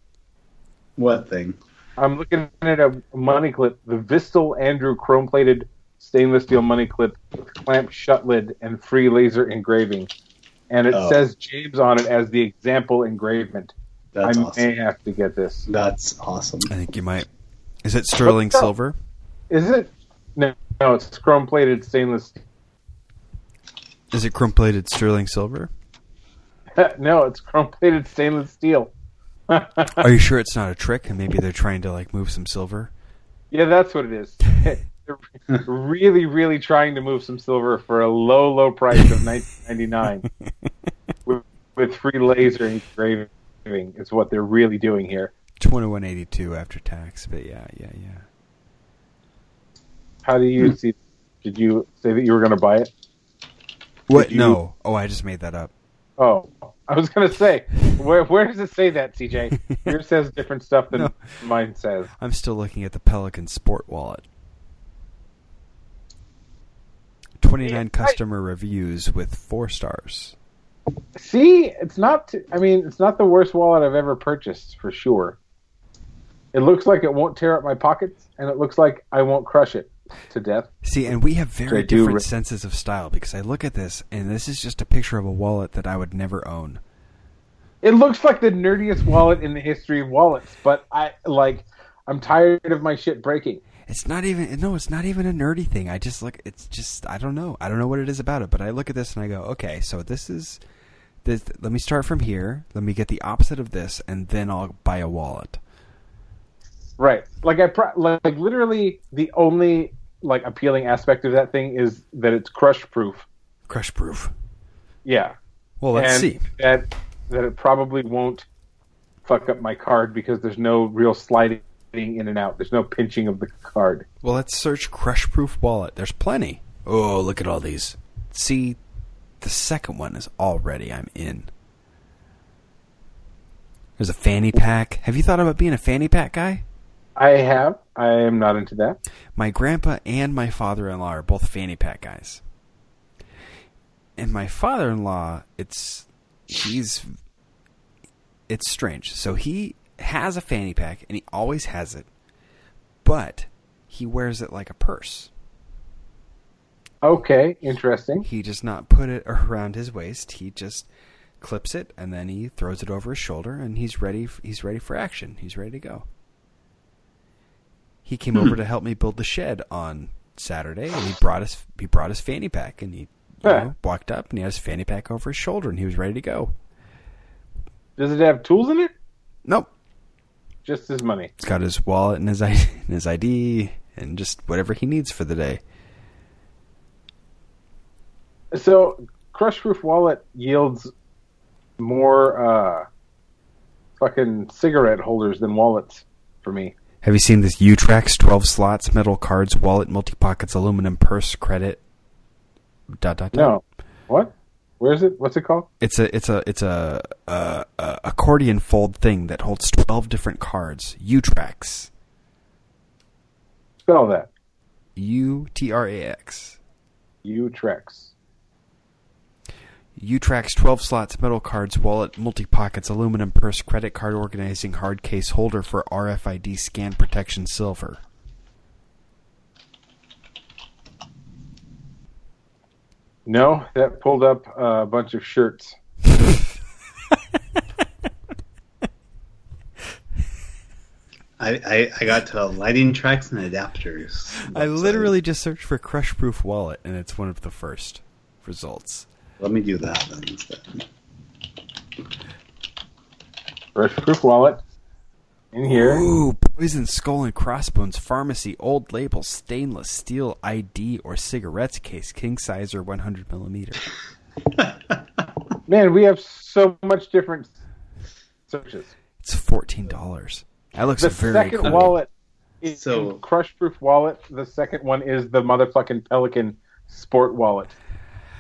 What 0.96 1.28
thing? 1.28 1.54
I'm 1.98 2.18
looking 2.18 2.48
at 2.62 2.80
a 2.80 3.02
money 3.14 3.52
clip, 3.52 3.78
the 3.86 3.96
Vistal 3.96 4.58
Andrew 4.60 4.94
chrome 4.94 5.26
plated 5.26 5.68
stainless 5.98 6.44
steel 6.44 6.62
money 6.62 6.86
clip 6.86 7.16
with 7.36 7.52
clamp 7.54 7.90
shut 7.90 8.26
lid 8.26 8.56
and 8.62 8.82
free 8.82 9.08
laser 9.08 9.50
engraving. 9.50 10.08
And 10.72 10.86
it 10.86 10.94
Oh. 10.94 11.08
says 11.10 11.34
James 11.34 11.78
on 11.78 12.00
it 12.00 12.06
as 12.06 12.30
the 12.30 12.40
example 12.40 13.02
engravement. 13.04 13.74
That's 14.14 14.36
I 14.38 14.42
awesome. 14.42 14.64
may 14.70 14.74
have 14.76 15.02
to 15.04 15.12
get 15.12 15.36
this. 15.36 15.66
That's 15.68 16.18
awesome. 16.18 16.60
I 16.70 16.74
think 16.76 16.96
you 16.96 17.02
might. 17.02 17.26
Is 17.84 17.94
it 17.94 18.06
sterling 18.06 18.48
What's 18.48 18.58
silver? 18.58 18.94
Is 19.50 19.68
it? 19.70 19.90
No, 20.34 20.54
no, 20.80 20.94
it's 20.94 21.18
chrome 21.18 21.46
plated 21.46 21.84
stainless. 21.84 22.32
Is 24.12 24.24
it 24.24 24.32
chrome 24.32 24.52
plated 24.52 24.88
sterling 24.88 25.26
silver? 25.26 25.68
no, 26.98 27.24
it's 27.24 27.40
chrome 27.40 27.68
plated 27.68 28.08
stainless 28.08 28.50
steel. 28.50 28.90
Are 29.48 30.08
you 30.10 30.18
sure 30.18 30.38
it's 30.38 30.56
not 30.56 30.70
a 30.70 30.74
trick 30.74 31.08
and 31.10 31.18
maybe 31.18 31.38
they're 31.38 31.52
trying 31.52 31.82
to 31.82 31.92
like 31.92 32.14
move 32.14 32.30
some 32.30 32.46
silver? 32.46 32.90
Yeah, 33.50 33.66
that's 33.66 33.92
what 33.94 34.06
it 34.06 34.12
is. 34.14 34.36
They're 35.06 35.18
really, 35.66 36.26
really 36.26 36.58
trying 36.58 36.94
to 36.94 37.00
move 37.00 37.24
some 37.24 37.38
silver 37.38 37.78
for 37.78 38.02
a 38.02 38.08
low, 38.08 38.52
low 38.54 38.70
price 38.70 39.00
of 39.10 39.24
1999 39.24 40.30
with, 41.24 41.42
with 41.76 41.94
free 41.96 42.18
laser 42.18 42.66
engraving. 42.66 43.28
Is 43.96 44.10
what 44.12 44.30
they're 44.30 44.42
really 44.42 44.78
doing 44.78 45.08
here. 45.08 45.32
Twenty 45.60 45.86
one 45.86 46.02
eighty 46.02 46.24
two 46.24 46.56
after 46.56 46.80
tax, 46.80 47.26
but 47.28 47.46
yeah, 47.46 47.64
yeah, 47.78 47.90
yeah. 47.94 48.18
How 50.22 50.38
do 50.38 50.44
you 50.44 50.74
see? 50.74 50.94
Did 51.44 51.58
you 51.58 51.86
say 52.00 52.12
that 52.12 52.22
you 52.24 52.32
were 52.32 52.40
going 52.40 52.50
to 52.50 52.56
buy 52.56 52.78
it? 52.78 52.90
What? 54.08 54.30
you- 54.30 54.38
No. 54.38 54.74
Oh, 54.84 54.94
I 54.94 55.06
just 55.06 55.24
made 55.24 55.40
that 55.40 55.54
up. 55.54 55.70
Oh, 56.18 56.48
I 56.88 56.94
was 56.94 57.08
going 57.08 57.28
to 57.28 57.34
say, 57.34 57.60
where 57.98 58.22
where 58.24 58.46
does 58.46 58.58
it 58.58 58.70
say 58.74 58.90
that, 58.90 59.16
CJ? 59.16 59.58
Yours 59.86 60.06
says 60.06 60.30
different 60.30 60.62
stuff 60.62 60.90
than 60.90 61.00
No. 61.02 61.10
mine 61.44 61.74
says. 61.74 62.06
I'm 62.20 62.32
still 62.32 62.54
looking 62.54 62.84
at 62.84 62.92
the 62.92 63.00
Pelican 63.00 63.46
Sport 63.46 63.88
Wallet. 63.88 64.24
29 67.52 67.70
Yeah, 67.74 67.80
I- 67.80 67.88
customer 67.88 68.40
reviews 68.40 69.12
with 69.12 69.34
four 69.34 69.68
stars. 69.68 70.36
See, 71.16 71.66
it's 71.80 71.96
not. 71.98 72.28
T- 72.28 72.40
I 72.52 72.58
mean, 72.58 72.84
it's 72.86 72.98
not 72.98 73.16
the 73.18 73.24
worst 73.24 73.54
wallet 73.54 73.82
I've 73.82 73.94
ever 73.94 74.16
purchased 74.16 74.78
for 74.80 74.90
sure. 74.90 75.38
It 76.54 76.60
looks 76.60 76.86
like 76.86 77.04
it 77.04 77.12
won't 77.14 77.36
tear 77.36 77.56
up 77.56 77.62
my 77.62 77.74
pockets, 77.74 78.28
and 78.38 78.50
it 78.50 78.56
looks 78.56 78.78
like 78.78 79.04
I 79.12 79.22
won't 79.22 79.46
crush 79.46 79.76
it 79.76 79.90
to 80.30 80.40
death. 80.40 80.68
See, 80.82 81.06
and 81.06 81.22
we 81.22 81.34
have 81.34 81.48
very 81.48 81.78
I 81.78 81.82
do 81.82 81.98
different 81.98 82.14
re- 82.16 82.20
senses 82.20 82.64
of 82.64 82.74
style 82.74 83.10
because 83.10 83.34
I 83.34 83.40
look 83.40 83.64
at 83.64 83.74
this 83.74 84.02
and 84.10 84.30
this 84.30 84.46
is 84.48 84.60
just 84.60 84.82
a 84.82 84.84
picture 84.84 85.16
of 85.16 85.24
a 85.24 85.30
wallet 85.30 85.72
that 85.72 85.86
I 85.86 85.96
would 85.96 86.12
never 86.12 86.46
own. 86.46 86.80
It 87.80 87.92
looks 87.92 88.22
like 88.22 88.40
the 88.40 88.50
nerdiest 88.50 89.04
wallet 89.04 89.42
in 89.42 89.54
the 89.54 89.60
history 89.60 90.00
of 90.00 90.08
wallets, 90.08 90.54
but 90.64 90.84
I 90.90 91.12
like. 91.26 91.64
I'm 92.08 92.18
tired 92.18 92.60
of 92.72 92.82
my 92.82 92.96
shit 92.96 93.22
breaking. 93.22 93.60
It's 93.92 94.08
not 94.08 94.24
even 94.24 94.58
no, 94.58 94.74
it's 94.74 94.88
not 94.88 95.04
even 95.04 95.26
a 95.26 95.34
nerdy 95.34 95.66
thing. 95.66 95.90
I 95.90 95.98
just 95.98 96.22
look 96.22 96.40
it's 96.46 96.66
just 96.66 97.06
I 97.06 97.18
don't 97.18 97.34
know. 97.34 97.58
I 97.60 97.68
don't 97.68 97.78
know 97.78 97.86
what 97.86 97.98
it 97.98 98.08
is 98.08 98.18
about 98.18 98.40
it, 98.40 98.48
but 98.48 98.62
I 98.62 98.70
look 98.70 98.88
at 98.88 98.96
this 98.96 99.14
and 99.14 99.22
I 99.22 99.28
go, 99.28 99.42
"Okay, 99.42 99.80
so 99.80 100.02
this 100.02 100.30
is 100.30 100.60
this 101.24 101.44
let 101.60 101.70
me 101.70 101.78
start 101.78 102.06
from 102.06 102.20
here. 102.20 102.64
Let 102.72 102.84
me 102.84 102.94
get 102.94 103.08
the 103.08 103.20
opposite 103.20 103.60
of 103.60 103.72
this 103.72 104.00
and 104.08 104.28
then 104.28 104.48
I'll 104.48 104.74
buy 104.82 104.96
a 104.96 105.08
wallet." 105.10 105.58
Right. 106.96 107.24
Like 107.42 107.60
I 107.60 107.66
pro- 107.66 107.92
like, 107.94 108.20
like 108.24 108.38
literally 108.38 109.00
the 109.12 109.30
only 109.34 109.92
like 110.22 110.42
appealing 110.46 110.86
aspect 110.86 111.26
of 111.26 111.32
that 111.32 111.52
thing 111.52 111.78
is 111.78 112.02
that 112.14 112.32
it's 112.32 112.48
crush 112.48 112.90
proof. 112.90 113.26
Crush 113.68 113.92
proof. 113.92 114.30
Yeah. 115.04 115.34
Well, 115.82 115.92
let's 115.92 116.14
and 116.14 116.20
see. 116.22 116.40
that 116.60 116.94
that 117.28 117.44
it 117.44 117.56
probably 117.56 118.00
won't 118.00 118.46
fuck 119.24 119.50
up 119.50 119.60
my 119.60 119.74
card 119.74 120.14
because 120.14 120.40
there's 120.40 120.56
no 120.56 120.84
real 120.84 121.12
sliding 121.12 121.60
in 121.92 122.28
and 122.28 122.38
out. 122.38 122.58
There's 122.58 122.72
no 122.72 122.82
pinching 122.82 123.28
of 123.28 123.40
the 123.40 123.48
card. 123.62 124.06
Well, 124.22 124.34
let's 124.34 124.56
search 124.56 124.90
crush 124.90 125.30
proof 125.30 125.60
wallet. 125.60 125.96
There's 125.96 126.12
plenty. 126.12 126.62
Oh, 126.86 127.20
look 127.20 127.40
at 127.40 127.46
all 127.46 127.60
these. 127.60 127.96
See, 128.32 128.76
the 129.40 129.50
second 129.50 129.98
one 129.98 130.16
is 130.16 130.28
already 130.38 130.92
I'm 130.92 131.08
in. 131.14 131.48
There's 133.98 134.08
a 134.08 134.14
fanny 134.14 134.52
pack. 134.52 135.00
Have 135.02 135.16
you 135.16 135.22
thought 135.22 135.40
about 135.40 135.58
being 135.58 135.72
a 135.72 135.78
fanny 135.78 136.08
pack 136.08 136.32
guy? 136.32 136.64
I 137.14 137.30
have. 137.30 137.78
I 137.94 138.08
am 138.08 138.38
not 138.38 138.56
into 138.56 138.74
that. 138.76 139.08
My 139.36 139.50
grandpa 139.50 139.98
and 140.06 140.34
my 140.34 140.48
father-in-law 140.48 141.08
are 141.08 141.22
both 141.22 141.48
fanny 141.48 141.76
pack 141.76 142.00
guys. 142.00 142.40
And 144.16 144.32
my 144.32 144.46
father-in-law, 144.46 145.42
it's 145.58 146.06
he's 146.46 147.04
it's 148.48 148.70
strange. 148.70 149.14
So 149.14 149.34
he 149.34 149.74
has 150.02 150.36
a 150.36 150.40
fanny 150.40 150.74
pack 150.74 151.04
and 151.08 151.16
he 151.16 151.24
always 151.32 151.66
has 151.66 151.94
it. 151.94 152.06
But 153.04 153.46
he 153.86 154.06
wears 154.06 154.40
it 154.40 154.52
like 154.52 154.70
a 154.70 154.74
purse. 154.74 155.30
Okay, 157.02 157.56
interesting. 157.60 158.22
He 158.22 158.42
does 158.42 158.62
not 158.62 158.88
put 158.88 159.08
it 159.08 159.24
around 159.26 159.74
his 159.74 159.92
waist. 159.92 160.32
He 160.32 160.50
just 160.50 160.86
clips 161.40 161.74
it 161.74 161.92
and 161.96 162.12
then 162.12 162.28
he 162.28 162.48
throws 162.48 162.82
it 162.82 162.90
over 162.90 163.10
his 163.10 163.18
shoulder 163.18 163.54
and 163.54 163.76
he's 163.76 164.00
ready 164.00 164.28
he's 164.42 164.62
ready 164.62 164.78
for 164.78 164.96
action. 164.96 165.36
He's 165.40 165.56
ready 165.56 165.72
to 165.72 165.80
go. 165.80 166.04
He 168.02 168.16
came 168.16 168.36
over 168.36 168.50
hmm. 168.50 168.56
to 168.56 168.64
help 168.64 168.84
me 168.84 168.94
build 168.94 169.16
the 169.16 169.24
shed 169.24 169.62
on 169.70 170.08
Saturday 170.36 170.88
and 170.88 171.02
he 171.04 171.14
brought 171.20 171.42
his 171.42 171.64
he 171.78 171.86
brought 171.86 172.10
his 172.10 172.20
fanny 172.20 172.48
pack 172.48 172.82
and 172.82 172.94
he 172.94 173.00
you 173.00 173.50
Huh. 173.50 173.64
know, 173.64 173.74
walked 173.82 174.10
up 174.10 174.30
and 174.30 174.38
he 174.38 174.42
had 174.42 174.52
his 174.52 174.58
fanny 174.58 174.84
pack 174.84 175.10
over 175.10 175.30
his 175.30 175.36
shoulder 175.36 175.68
and 175.68 175.78
he 175.78 175.84
was 175.84 175.98
ready 175.98 176.14
to 176.14 176.20
go. 176.20 176.52
Does 177.96 178.12
it 178.12 178.20
have 178.20 178.42
tools 178.42 178.68
in 178.70 178.78
it? 178.78 178.92
Nope. 179.44 179.70
Just 180.64 180.88
his 180.88 181.02
money. 181.02 181.30
He's 181.38 181.48
got 181.48 181.60
his 181.60 181.84
wallet 181.84 182.20
and 182.20 182.28
his 182.28 182.40
I- 182.42 182.50
and 182.86 182.88
his 182.88 183.06
ID 183.06 183.72
and 183.96 184.16
just 184.16 184.40
whatever 184.46 184.74
he 184.74 184.86
needs 184.86 185.10
for 185.10 185.24
the 185.24 185.34
day. 185.34 185.60
So, 188.54 189.06
crush 189.32 189.60
proof 189.60 189.82
wallet 189.82 190.24
yields 190.34 190.90
more 191.78 192.44
uh, 192.44 192.86
fucking 193.98 194.50
cigarette 194.50 195.00
holders 195.00 195.40
than 195.40 195.54
wallets 195.54 196.04
for 196.42 196.52
me. 196.52 196.74
Have 197.00 197.14
you 197.14 197.20
seen 197.20 197.40
this 197.40 197.56
Utrax 197.56 198.16
12 198.18 198.46
slots, 198.46 198.94
metal 198.94 199.16
cards, 199.16 199.56
wallet, 199.56 199.88
multi 199.88 200.14
pockets, 200.20 200.54
aluminum 200.54 200.96
purse, 200.96 201.34
credit? 201.34 201.80
Dot 203.00 203.16
dot 203.16 203.32
dot. 203.32 203.34
No. 203.34 203.64
What? 204.06 204.32
Where 204.82 204.94
is 204.94 205.04
it? 205.04 205.14
What's 205.20 205.36
it 205.36 205.42
called? 205.42 205.68
It's 205.80 206.00
a 206.00 206.12
it's 206.12 206.28
a 206.28 206.42
it's 206.44 206.60
a, 206.60 207.00
a, 207.28 207.64
a 207.78 208.00
accordion 208.02 208.58
fold 208.58 208.96
thing 208.96 209.28
that 209.28 209.42
holds 209.42 209.70
12 209.70 210.08
different 210.08 210.40
cards. 210.40 210.96
Utrax. 211.00 211.92
Spell 213.78 214.08
that. 214.08 214.30
U 214.96 215.46
T 215.54 215.70
R 215.70 215.86
A 215.86 216.02
X. 216.02 216.58
Utrex. 217.24 218.08
Utrax 220.02 220.56
12 220.56 220.82
slots, 220.82 221.20
metal 221.22 221.38
cards, 221.38 221.78
wallet, 221.78 222.18
multi 222.18 222.44
pockets, 222.44 222.88
aluminum 222.88 223.30
purse, 223.30 223.62
credit 223.62 223.94
card 223.94 224.14
organizing 224.14 224.72
hard 224.72 225.02
case 225.02 225.30
holder 225.30 225.62
for 225.62 225.84
RFID 225.92 226.58
scan 226.58 226.94
protection 226.94 227.46
silver. 227.46 227.98
No, 233.24 233.64
that 233.74 234.00
pulled 234.00 234.24
up 234.24 234.44
a 234.56 234.84
bunch 234.86 235.14
of 235.14 235.24
shirts. 235.24 235.74
I, 241.42 241.60
I, 241.66 241.90
I 242.00 242.04
got 242.04 242.28
to 242.28 242.46
lighting 242.46 242.92
tracks 242.92 243.32
and 243.32 243.40
adapters. 243.40 244.32
I 244.54 244.66
literally 244.66 245.20
just 245.20 245.42
searched 245.42 245.64
for 245.64 245.76
crush 245.76 246.16
proof 246.16 246.44
wallet 246.44 246.78
and 246.84 246.94
it's 246.94 247.18
one 247.18 247.28
of 247.28 247.40
the 247.40 247.50
first 247.50 248.00
results. 248.46 249.08
Let 249.40 249.50
me 249.50 249.60
do 249.60 249.76
that 249.78 250.06
then 250.08 250.22
instead. 250.28 250.86
Brush 253.74 253.92
proof 253.96 254.22
wallet. 254.22 254.60
In 255.52 255.64
here. 255.66 255.96
Ooh, 255.98 256.32
poison 256.32 256.86
skull 256.86 257.24
and 257.24 257.34
crossbones 257.34 257.98
pharmacy 257.98 258.56
old 258.58 258.92
label 258.92 259.22
stainless 259.22 259.90
steel 259.90 260.38
ID 260.42 260.98
or 261.04 261.16
cigarettes 261.16 261.78
case 261.78 262.10
king 262.12 262.38
size 262.38 262.74
or 262.74 262.82
100 262.82 263.30
millimeter. 263.30 263.78
Man, 265.66 265.92
we 265.92 266.04
have 266.04 266.18
so 266.18 266.78
much 266.82 267.10
different 267.10 267.48
searches. 268.46 268.86
It's 269.20 269.34
fourteen 269.34 269.86
dollars. 269.86 270.44
That 270.74 270.84
looks 270.84 271.02
The 271.02 271.10
very 271.10 271.34
second 271.34 271.58
cool. 271.60 271.70
wallet 271.72 272.10
is 272.62 272.80
So- 272.80 273.14
crush 273.14 273.54
proof 273.58 273.80
wallet. 273.80 274.18
The 274.30 274.46
second 274.46 274.82
one 274.84 275.02
is 275.02 275.28
the 275.30 275.42
motherfucking 275.42 276.08
Pelican 276.08 276.56
sport 276.88 277.34
wallet 277.34 277.68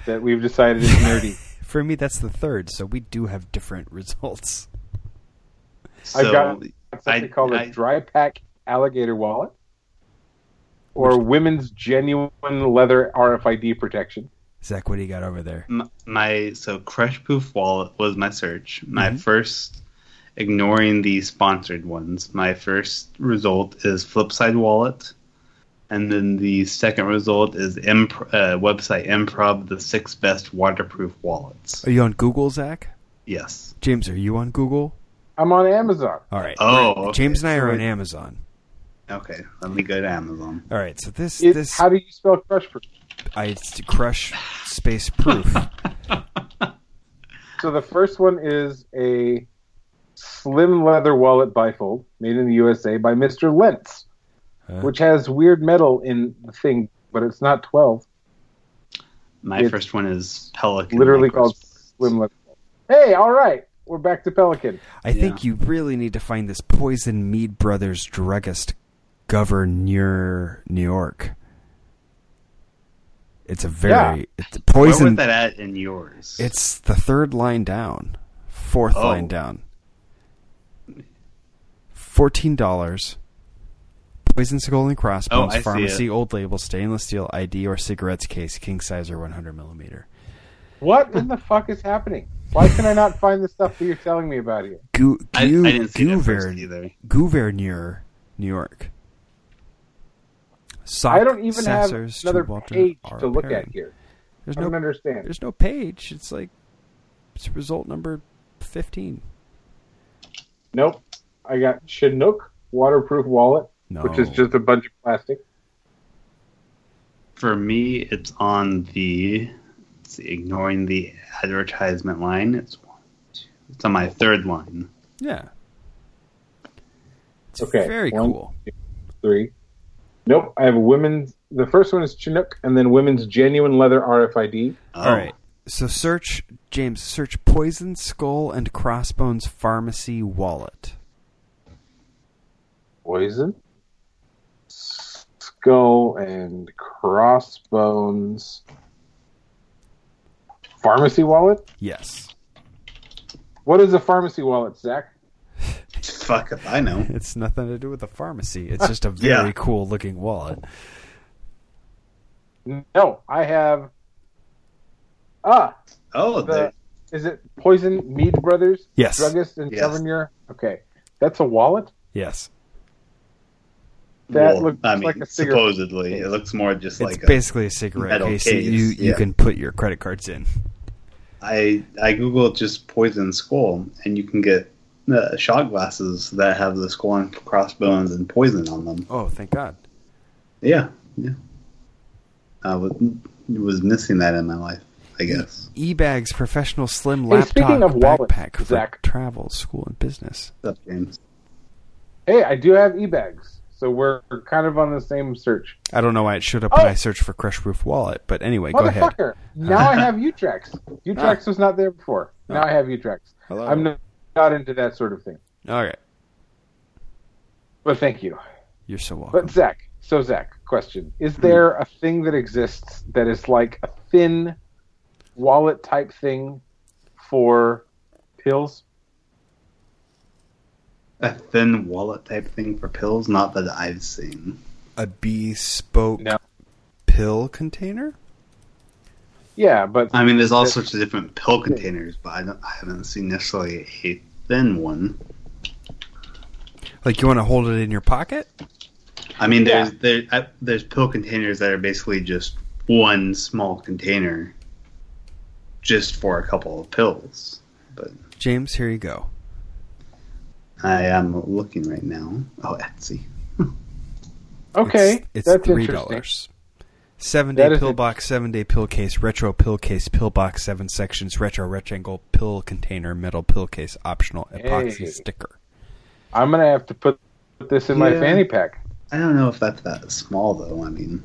that 0.06 0.20
we've 0.22 0.40
decided 0.42 0.82
is 0.82 0.90
nerdy. 0.90 1.34
For 1.62 1.84
me, 1.84 1.94
that's 1.94 2.18
the 2.18 2.28
third. 2.30 2.70
So 2.70 2.84
we 2.86 3.00
do 3.00 3.26
have 3.26 3.52
different 3.52 3.90
results. 3.92 4.68
So, 6.02 6.18
I've 6.20 6.32
got 6.32 6.62
something 7.00 7.24
I- 7.24 7.28
called 7.28 7.54
I- 7.54 7.64
a 7.64 7.70
dry 7.70 8.00
pack 8.00 8.42
alligator 8.66 9.14
wallet, 9.16 9.50
or 10.94 11.18
women's 11.18 11.70
genuine 11.70 12.30
leather 12.42 13.10
RFID 13.14 13.78
protection. 13.78 14.30
Zach, 14.62 14.88
what 14.88 14.96
do 14.96 15.02
you 15.02 15.08
got 15.08 15.22
over 15.22 15.42
there? 15.42 15.66
m- 15.68 15.90
my 16.06 16.52
so 16.52 16.78
crush 16.78 17.22
proof 17.24 17.54
wallet 17.54 17.92
was 17.98 18.16
my 18.16 18.30
search. 18.30 18.84
My 18.86 19.10
Mhm. 19.10 19.20
first, 19.20 19.82
ignoring 20.36 21.02
the 21.02 21.20
sponsored 21.22 21.84
ones, 21.84 22.32
my 22.32 22.54
first 22.54 23.08
result 23.18 23.84
is 23.84 24.04
Flipside 24.04 24.54
wallet, 24.54 25.12
and 25.90 26.12
then 26.12 26.36
the 26.36 26.64
second 26.66 27.06
result 27.06 27.56
is 27.56 27.76
imp- 27.78 28.32
uh, 28.32 28.56
website 28.58 29.08
Improv, 29.08 29.68
the 29.68 29.80
six 29.80 30.14
best 30.14 30.54
waterproof 30.54 31.12
wallets. 31.22 31.86
Are 31.86 31.90
you 31.90 32.02
on 32.02 32.12
Google, 32.12 32.48
Zach? 32.50 32.96
Yes. 33.26 33.74
James, 33.80 34.08
are 34.08 34.16
you 34.16 34.36
on 34.36 34.50
Google? 34.50 34.94
I'm 35.38 35.52
on 35.52 35.66
Amazon. 35.66 36.20
All 36.30 36.40
right. 36.40 36.56
Oh, 36.60 36.92
okay. 37.08 37.12
James 37.12 37.42
and 37.42 37.50
I 37.50 37.56
are 37.56 37.70
on 37.72 37.80
Amazon. 37.80 38.38
Okay, 39.10 39.40
let 39.60 39.72
me 39.72 39.82
go 39.82 40.00
to 40.00 40.08
Amazon. 40.08 40.62
All 40.70 40.78
right, 40.78 40.98
so 41.00 41.10
this 41.10 41.42
It, 41.42 41.54
this 41.54 41.76
how 41.76 41.88
do 41.88 41.96
you 41.96 42.02
spell 42.10 42.36
crush 42.38 42.68
proof? 42.70 42.82
I 43.36 43.46
it's 43.46 43.80
crush 43.82 44.32
space 44.64 45.10
proof. 45.10 45.54
So 47.60 47.70
the 47.70 47.80
first 47.82 48.18
one 48.18 48.40
is 48.42 48.86
a 48.92 49.46
slim 50.16 50.84
leather 50.84 51.14
wallet 51.14 51.54
bifold 51.54 52.04
made 52.18 52.36
in 52.36 52.48
the 52.48 52.54
USA 52.54 52.96
by 52.96 53.14
Mr. 53.14 53.56
Lentz, 53.56 54.06
Huh? 54.66 54.80
which 54.80 54.98
has 54.98 55.30
weird 55.30 55.62
metal 55.62 56.00
in 56.00 56.34
the 56.44 56.50
thing, 56.50 56.88
but 57.12 57.22
it's 57.22 57.40
not 57.40 57.62
12. 57.62 58.04
My 59.44 59.60
It's 59.60 59.70
first 59.70 59.94
one 59.94 60.06
is 60.06 60.50
Pelican. 60.54 60.98
literally 60.98 61.30
called 61.30 61.56
slim 61.56 62.18
leather. 62.18 62.32
Hey, 62.88 63.14
all 63.14 63.30
right, 63.30 63.62
we're 63.92 63.98
back 63.98 64.24
to 64.24 64.30
Pelican. 64.30 64.80
I 65.04 65.12
think 65.12 65.44
you 65.44 65.54
really 65.54 65.96
need 65.96 66.14
to 66.14 66.20
find 66.20 66.48
this 66.48 66.62
Poison 66.62 67.30
Mead 67.30 67.58
Brothers 67.58 68.04
druggist 68.06 68.72
Gouverneur 69.28 70.62
New 70.66 70.82
York. 70.82 71.32
It's 73.44 73.64
a 73.64 73.68
very 73.68 74.20
Yeah. 74.20 74.24
it's 74.38 74.58
Where 74.74 74.86
was 74.86 74.98
that 75.16 75.28
at 75.28 75.58
in 75.58 75.76
yours? 75.76 76.38
It's 76.40 76.78
the 76.78 76.94
third 76.94 77.34
line 77.34 77.64
down, 77.64 78.16
fourth 78.48 78.96
Oh. 78.96 79.08
line 79.08 79.28
down. 79.28 79.60
Fourteen 81.92 82.56
dollars. 82.56 83.18
Poison 84.24 84.58
skull 84.58 84.88
and 84.88 84.96
crossbones. 84.96 85.54
Oh, 85.56 85.60
pharmacy, 85.60 86.08
old 86.08 86.32
label, 86.32 86.56
stainless 86.56 87.04
steel 87.04 87.28
ID 87.34 87.66
or 87.66 87.76
cigarettes 87.76 88.24
case, 88.26 88.56
king 88.56 88.80
size 88.80 89.10
or 89.10 89.18
one 89.18 89.32
hundred 89.32 89.52
millimeter. 89.54 90.06
What 90.80 91.12
in 91.14 91.28
the 91.28 91.36
fuck 91.36 91.68
is 91.68 91.82
happening? 91.82 92.28
Why 92.52 92.68
can 92.68 92.84
I 92.84 92.92
not 92.92 93.18
find 93.18 93.42
the 93.42 93.48
stuff 93.48 93.78
that 93.78 93.84
you're 93.84 93.96
telling 93.96 94.28
me 94.28 94.38
about 94.38 94.64
here? 94.64 94.80
Gu- 94.92 95.18
I, 95.34 95.44
I 95.44 95.48
Gu- 95.48 95.62
didn't 95.62 95.88
see 95.88 96.04
that 96.04 96.54
either. 96.58 96.90
Gouverneur, 97.08 98.04
New 98.36 98.46
York. 98.46 98.90
Sock, 100.84 101.14
I 101.14 101.24
don't 101.24 101.44
even 101.44 101.64
Sassers, 101.64 102.22
have 102.22 102.34
another 102.34 102.44
Walter 102.44 102.74
page 102.74 102.98
R. 103.04 103.18
to 103.20 103.26
look 103.28 103.44
Perrin. 103.44 103.56
at 103.68 103.68
here. 103.72 103.94
There's 104.44 104.56
I 104.56 104.60
don't 104.60 104.72
no, 104.72 104.76
understand. 104.76 105.24
there's 105.24 105.40
no 105.40 105.52
page. 105.52 106.12
It's 106.12 106.30
like 106.32 106.50
it's 107.34 107.48
result 107.48 107.86
number 107.86 108.20
fifteen. 108.60 109.22
Nope. 110.74 111.00
I 111.44 111.58
got 111.58 111.86
Chinook 111.86 112.52
waterproof 112.72 113.26
wallet, 113.26 113.68
No, 113.88 114.02
which 114.02 114.18
is 114.18 114.28
just 114.30 114.54
a 114.54 114.58
bunch 114.58 114.86
of 114.86 114.92
plastic. 115.02 115.38
For 117.34 117.56
me, 117.56 118.00
it's 118.10 118.32
on 118.38 118.82
the. 118.92 119.50
Let's 120.12 120.28
ignoring 120.28 120.84
the 120.84 121.10
advertisement 121.42 122.20
line. 122.20 122.54
It's 122.54 122.76
one, 122.82 122.98
two. 123.32 123.48
It's 123.70 123.82
on 123.86 123.92
my 123.92 124.08
third 124.10 124.44
line. 124.44 124.90
yeah. 125.20 125.44
It's 127.50 127.62
Okay, 127.62 127.86
very 127.88 128.10
one- 128.10 128.30
cool. 128.32 128.54
Three. 129.22 129.52
Nope. 130.26 130.52
I 130.58 130.64
have 130.66 130.74
a 130.74 130.78
women's. 130.80 131.34
The 131.50 131.66
first 131.66 131.94
one 131.94 132.02
is 132.02 132.14
Chinook, 132.14 132.58
and 132.62 132.76
then 132.76 132.90
women's 132.90 133.26
genuine 133.26 133.78
leather 133.78 134.00
RFID. 134.02 134.74
Oh, 134.94 135.00
All 135.00 135.16
right. 135.16 135.34
So 135.66 135.86
search 135.86 136.42
James. 136.70 137.00
Search 137.02 137.42
Poison 137.46 137.96
Skull 137.96 138.50
and 138.50 138.70
Crossbones 138.72 139.46
Pharmacy 139.46 140.22
Wallet. 140.22 140.94
Poison. 143.04 143.54
Skull 144.68 146.16
and 146.18 146.70
crossbones. 146.76 148.62
Pharmacy 150.82 151.22
wallet? 151.22 151.70
Yes, 151.78 152.28
What 153.64 153.80
is 153.80 153.94
a 153.94 154.00
pharmacy 154.00 154.42
wallet, 154.42 154.76
Zach? 154.76 155.12
Fuck 156.02 156.50
if 156.52 156.66
I 156.68 156.80
know. 156.80 157.06
it's 157.10 157.36
nothing 157.36 157.68
to 157.68 157.78
do 157.78 157.88
with 157.90 158.00
the 158.00 158.08
pharmacy. 158.08 158.68
It's 158.68 158.88
just 158.88 159.04
a 159.04 159.10
very 159.12 159.46
Yeah. 159.46 159.52
cool 159.54 159.86
looking 159.86 160.16
wallet. 160.20 160.58
No, 162.64 163.20
I 163.28 163.44
have. 163.44 163.90
Ah, 165.44 165.76
Oh, 166.14 166.42
the, 166.42 166.72
the, 167.10 167.16
is 167.16 167.24
it 167.24 167.40
Poison 167.56 168.14
Mead 168.14 168.34
Brothers? 168.42 168.86
Yes. 168.96 169.16
Druggist 169.18 169.58
and 169.58 169.70
Yes. 169.72 169.80
Gouverneur? 169.80 170.30
Okay. 170.50 170.80
That's 171.20 171.40
a 171.40 171.44
wallet? 171.44 171.90
Yes, 172.12 172.50
That 174.30 174.54
well, 174.54 174.62
looks 174.64 174.78
I 174.84 174.94
mean, 174.96 175.04
like 175.04 175.16
a 175.16 175.26
cigarette 175.26 175.56
supposedly, 175.58 176.14
it 176.14 176.28
looks 176.28 176.52
more 176.52 176.74
just 176.74 177.00
it's 177.00 177.10
like 177.12 177.22
a, 177.22 177.26
basically 177.26 177.66
a 177.66 177.70
cigarette 177.70 178.10
metal 178.10 178.28
case, 178.28 178.44
case, 178.44 178.64
you 178.64 178.70
you 178.72 179.10
yeah. 179.10 179.16
can 179.16 179.32
put 179.34 179.56
your 179.56 179.72
credit 179.72 179.98
cards 180.00 180.28
in. 180.28 180.44
I 181.42 181.82
I 182.00 182.14
googled 182.14 182.56
just 182.56 182.86
poison 182.86 183.32
skull, 183.32 183.86
and 184.04 184.16
you 184.16 184.24
can 184.24 184.40
get 184.40 184.70
uh, 185.12 185.36
shot 185.36 185.70
glasses 185.70 186.30
that 186.30 186.56
have 186.56 186.76
the 186.76 186.88
skull 186.88 187.16
and 187.16 187.34
crossbones 187.44 188.12
and 188.12 188.28
poison 188.28 188.68
on 188.68 188.84
them. 188.84 189.06
Oh, 189.10 189.28
thank 189.28 189.50
God. 189.50 189.74
Yeah, 190.60 190.88
yeah. 191.16 191.30
I 192.62 192.76
was, 192.76 192.92
was 193.48 193.82
missing 193.82 194.18
that 194.18 194.34
in 194.34 194.46
my 194.46 194.54
life, 194.54 194.80
I 195.18 195.24
guess. 195.24 195.68
E-bags, 195.74 196.32
professional 196.32 196.86
slim 196.86 197.24
Hey, 197.24 197.30
laptop 197.30 197.48
speaking 197.48 197.82
of 197.82 197.94
wallets, 197.94 198.32
backpack 198.32 198.56
for 198.56 198.98
travel, 199.02 199.48
school, 199.50 199.84
and 199.86 199.98
business. 199.98 200.52
What's 200.60 200.78
up, 200.78 200.84
James? 200.86 201.18
Hey, 202.26 202.44
I 202.44 202.54
do 202.54 202.70
have 202.72 202.96
e-bags, 202.96 203.58
so 203.82 203.90
we're 203.90 204.20
kind 204.46 204.64
of 204.64 204.78
on 204.78 204.94
the 204.94 205.00
same 205.00 205.34
search. 205.34 205.76
I 205.92 206.00
don't 206.00 206.14
know 206.14 206.22
why 206.22 206.36
it 206.36 206.44
showed 206.44 206.62
up 206.62 206.70
Oh! 206.72 206.76
when 206.76 206.86
I 206.86 206.92
oh! 206.92 206.94
searched 206.94 207.24
for 207.24 207.32
Crush 207.32 207.58
Proof 207.60 207.84
Wallet, 207.84 208.22
but 208.28 208.40
anyway, 208.40 208.70
go 208.70 208.84
ahead. 208.84 209.02
Motherfucker! 209.02 209.34
Now 209.56 209.78
I 209.78 209.96
have 209.96 210.14
Utrex. 210.14 210.72
Ah. 210.86 210.92
Utrex 210.92 211.00
U-Trax 211.04 211.46
was 211.48 211.58
not 211.58 211.76
there 211.76 211.90
before. 211.90 212.32
Now 212.48 212.62
ah. 212.62 212.66
I 212.66 212.70
have 212.70 212.88
U-Trax. 212.88 213.18
Hello. 213.48 213.66
I'm 213.66 213.82
not, 213.82 213.98
not 214.36 214.52
into 214.52 214.72
that 214.74 214.96
sort 214.96 215.12
of 215.12 215.24
thing. 215.24 215.36
All 215.68 215.82
right, 215.82 215.98
But 217.82 217.98
thank 217.98 218.22
you. 218.22 218.38
you're 218.86 218.98
so 219.00 219.16
welcome. 219.16 219.40
But 219.40 219.50
Zach, 219.50 219.90
so 220.00 220.22
Zach, 220.22 220.52
question: 220.64 221.12
Is 221.18 221.36
there 221.36 221.72
a 221.72 221.84
thing 221.84 222.22
that 222.22 222.34
exists 222.34 223.02
that 223.14 223.26
is 223.26 223.48
like 223.48 223.80
a 223.82 223.88
thin 224.12 224.54
wallet 225.34 225.82
type 225.82 226.12
thing 226.12 226.60
for 227.28 227.84
pills? 228.38 228.84
A 231.22 231.32
thin 231.34 231.86
wallet 231.86 232.24
type 232.24 232.46
thing 232.48 232.76
for 232.78 232.88
pills? 232.88 233.28
Not 233.28 233.54
that 233.54 233.68
I've 233.68 234.02
seen. 234.02 234.58
A 234.96 235.06
bespoke 235.06 236.20
No. 236.20 236.36
pill 237.06 237.48
container? 237.48 238.14
Yeah, 239.54 239.86
but 239.86 240.10
I 240.12 240.24
mean, 240.24 240.36
there's 240.38 240.50
all 240.52 240.66
sorts 240.66 240.92
of 240.94 241.00
different 241.00 241.34
pill 241.34 241.62
containers, 241.62 242.16
but 242.16 242.30
I, 242.30 242.42
don't, 242.42 242.58
I 242.64 242.70
haven't 242.80 243.04
seen 243.04 243.28
necessarily 243.28 243.86
a 244.04 244.20
thin 244.48 244.78
one. 244.78 245.18
Like 247.04 247.20
you 247.20 247.28
want 247.28 247.38
to 247.38 247.44
hold 247.44 247.68
it 247.68 247.74
in 247.78 247.90
your 247.90 248.00
pocket? 248.00 248.48
I 249.38 249.46
mean, 249.46 249.64
Yeah. 249.66 249.84
there's 249.84 249.98
there 250.00 250.22
I, 250.32 250.46
there's 250.60 250.84
pill 250.84 251.08
containers 251.08 251.58
that 251.58 251.70
are 251.70 251.78
basically 251.78 252.20
just 252.20 252.56
one 252.86 253.34
small 253.34 253.80
container, 253.80 254.54
just 255.82 256.16
for 256.16 256.38
a 256.38 256.46
couple 256.46 256.80
of 256.80 256.90
pills. 256.90 257.60
But 257.94 258.10
James, 258.38 258.74
here 258.74 258.88
you 258.88 258.98
go. 258.98 259.26
I 260.82 261.04
am 261.04 261.40
looking 261.46 261.88
right 261.88 262.02
now. 262.02 262.42
Oh, 262.64 262.76
Etsy. 262.80 263.22
okay, 264.76 265.12
it's, 265.12 265.26
it's 265.34 265.48
that's 265.48 265.64
three 265.66 265.86
dollars. 265.86 266.48
Seven 267.18 267.54
day 267.54 267.70
is 267.70 267.78
pill 267.78 267.92
box, 267.92 268.26
seven 268.26 268.50
day 268.50 268.64
pill 268.64 268.88
case, 268.88 269.18
retro 269.18 269.52
pill 269.52 269.78
case, 269.78 270.08
pill 270.08 270.30
box, 270.30 270.64
seven 270.64 270.88
sections, 270.88 271.38
retro 271.38 271.66
rectangle 271.68 272.20
pill 272.32 272.62
container, 272.62 273.14
metal 273.14 273.44
pill 273.44 273.68
case, 273.68 273.96
optional 274.04 274.48
epoxy 274.52 274.98
Hey. 274.98 275.06
sticker. 275.06 275.58
I'm 276.34 276.50
gonna 276.50 276.66
have 276.68 276.86
to 276.86 276.94
put 276.94 277.20
this 277.70 277.90
in 277.90 277.98
my 277.98 278.10
fanny 278.10 278.44
pack. 278.44 278.84
I 279.12 279.18
don't 279.18 279.36
know 279.36 279.48
if 279.48 279.60
that's 279.60 279.82
that 279.82 280.10
small 280.10 280.54
though. 280.54 280.82
I 280.84 280.88
mean, 280.88 281.22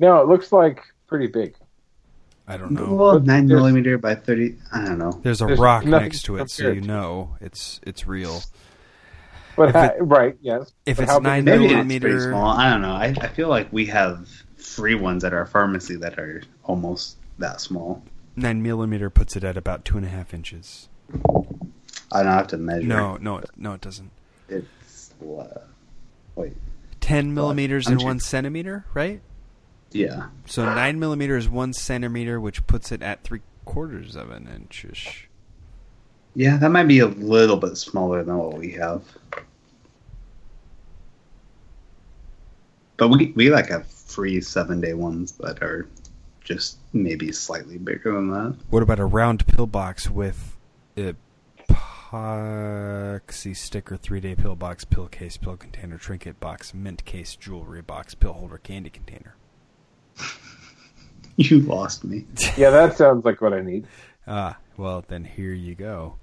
No, 0.00 0.20
it 0.20 0.26
looks 0.26 0.50
like 0.50 0.82
pretty 1.06 1.28
big. 1.28 1.54
I 2.48 2.56
don't 2.56 2.72
know. 2.72 2.92
well, 2.94 3.20
nine 3.20 3.46
millimeter 3.46 3.98
by 3.98 4.14
thirty. 4.16 4.56
I 4.72 4.84
don't 4.84 4.98
know. 4.98 5.12
There's 5.22 5.40
a 5.40 5.46
There's 5.46 5.58
rock 5.58 5.84
next 5.84 6.22
to 6.24 6.36
it, 6.38 6.50
so 6.50 6.68
you 6.70 6.80
to. 6.80 6.86
know 6.86 7.36
it's 7.40 7.80
it's 7.84 8.06
real. 8.06 8.42
But 9.56 9.68
If 9.70 9.74
ha- 9.74 9.82
it- 9.98 10.02
right, 10.02 10.36
yes. 10.40 10.72
if 10.86 10.96
But 10.96 11.02
it's 11.04 11.12
how 11.12 11.18
big 11.20 11.24
nine 11.24 11.38
is 11.40 11.44
Maybe 11.44 11.64
it? 11.64 11.66
it's 11.66 11.72
pretty 11.72 11.98
millimeter- 12.00 12.30
small. 12.30 12.46
I 12.56 12.70
don't 12.70 12.82
know. 12.82 12.92
I, 12.92 13.14
I 13.20 13.28
feel 13.28 13.48
like 13.48 13.72
we 13.72 13.86
have 13.86 14.28
free 14.56 14.94
ones 14.94 15.24
at 15.24 15.32
our 15.34 15.44
pharmacy 15.46 15.96
that 15.96 16.18
are 16.18 16.42
almost 16.64 17.16
that 17.38 17.60
small. 17.60 18.02
Nine 18.34 18.62
millimeter 18.62 19.10
puts 19.10 19.36
it 19.36 19.44
at 19.44 19.56
about 19.58 19.84
two 19.84 19.96
and 19.98 20.06
a 20.06 20.08
half 20.08 20.32
inches. 20.32 20.88
I 22.10 22.22
don't 22.22 22.32
have 22.32 22.46
to 22.48 22.56
measure. 22.58 22.86
No, 22.86 23.16
no, 23.16 23.38
it, 23.38 23.50
no, 23.56 23.72
it 23.74 23.80
doesn't. 23.82 24.10
it's 24.48 25.12
uh, 25.22 25.60
wait. 26.34 26.54
Ten 27.00 27.34
millimeters 27.34 27.86
I'm 27.88 27.94
and 27.94 28.02
one 28.02 28.20
centimeter, 28.20 28.86
right? 28.94 29.20
Yeah, 29.94 30.28
So 30.46 30.64
nine 30.64 30.98
millimeter 30.98 31.36
is 31.36 31.48
one 31.48 31.72
centimeter, 31.72 32.40
which 32.40 32.66
puts 32.66 32.92
it 32.92 33.02
at 33.02 33.22
three 33.24 33.40
quarters 33.64 34.16
of 34.16 34.30
an 34.30 34.48
inch. 34.48 35.28
yeah. 36.34 36.56
That 36.56 36.70
might 36.70 36.88
be 36.88 37.00
a 37.00 37.06
little 37.06 37.56
bit 37.56 37.76
smaller 37.76 38.24
than 38.24 38.36
what 38.38 38.58
we 38.58 38.72
have. 38.72 39.02
But 42.96 43.08
we 43.08 43.32
we 43.34 43.50
like 43.50 43.68
have 43.68 43.86
free 43.86 44.40
seven 44.40 44.80
day 44.80 44.94
ones 44.94 45.32
that 45.40 45.62
are 45.62 45.88
just 46.44 46.78
maybe 46.92 47.32
slightly 47.32 47.78
bigger 47.78 48.12
than 48.12 48.30
that. 48.30 48.56
What 48.70 48.82
about 48.82 48.98
a 49.00 49.04
round 49.04 49.46
pill 49.46 49.66
box 49.66 50.10
with 50.10 50.56
a 50.96 51.14
epoxy 52.12 53.56
sticker, 53.56 53.96
three 53.96 54.20
day 54.20 54.34
pill 54.34 54.54
box, 54.54 54.84
pill 54.84 55.08
case, 55.08 55.36
pill 55.36 55.56
container, 55.56 55.96
trinket 55.96 56.38
box, 56.40 56.74
mint 56.74 57.04
case, 57.04 57.34
jewelry 57.36 57.82
box, 57.82 58.14
pill 58.14 58.34
holder, 58.34 58.58
candy 58.58 58.90
container. 58.90 59.34
You 61.50 61.60
lost 61.60 62.04
me. 62.04 62.24
Yeah, 62.56 62.70
that 62.70 62.96
sounds 62.96 63.24
like 63.24 63.40
what 63.40 63.52
I 63.52 63.60
need. 63.60 63.86
Ah, 64.26 64.56
well, 64.76 65.04
then 65.08 65.24
here 65.24 65.52
you 65.52 65.74
go. 65.74 66.16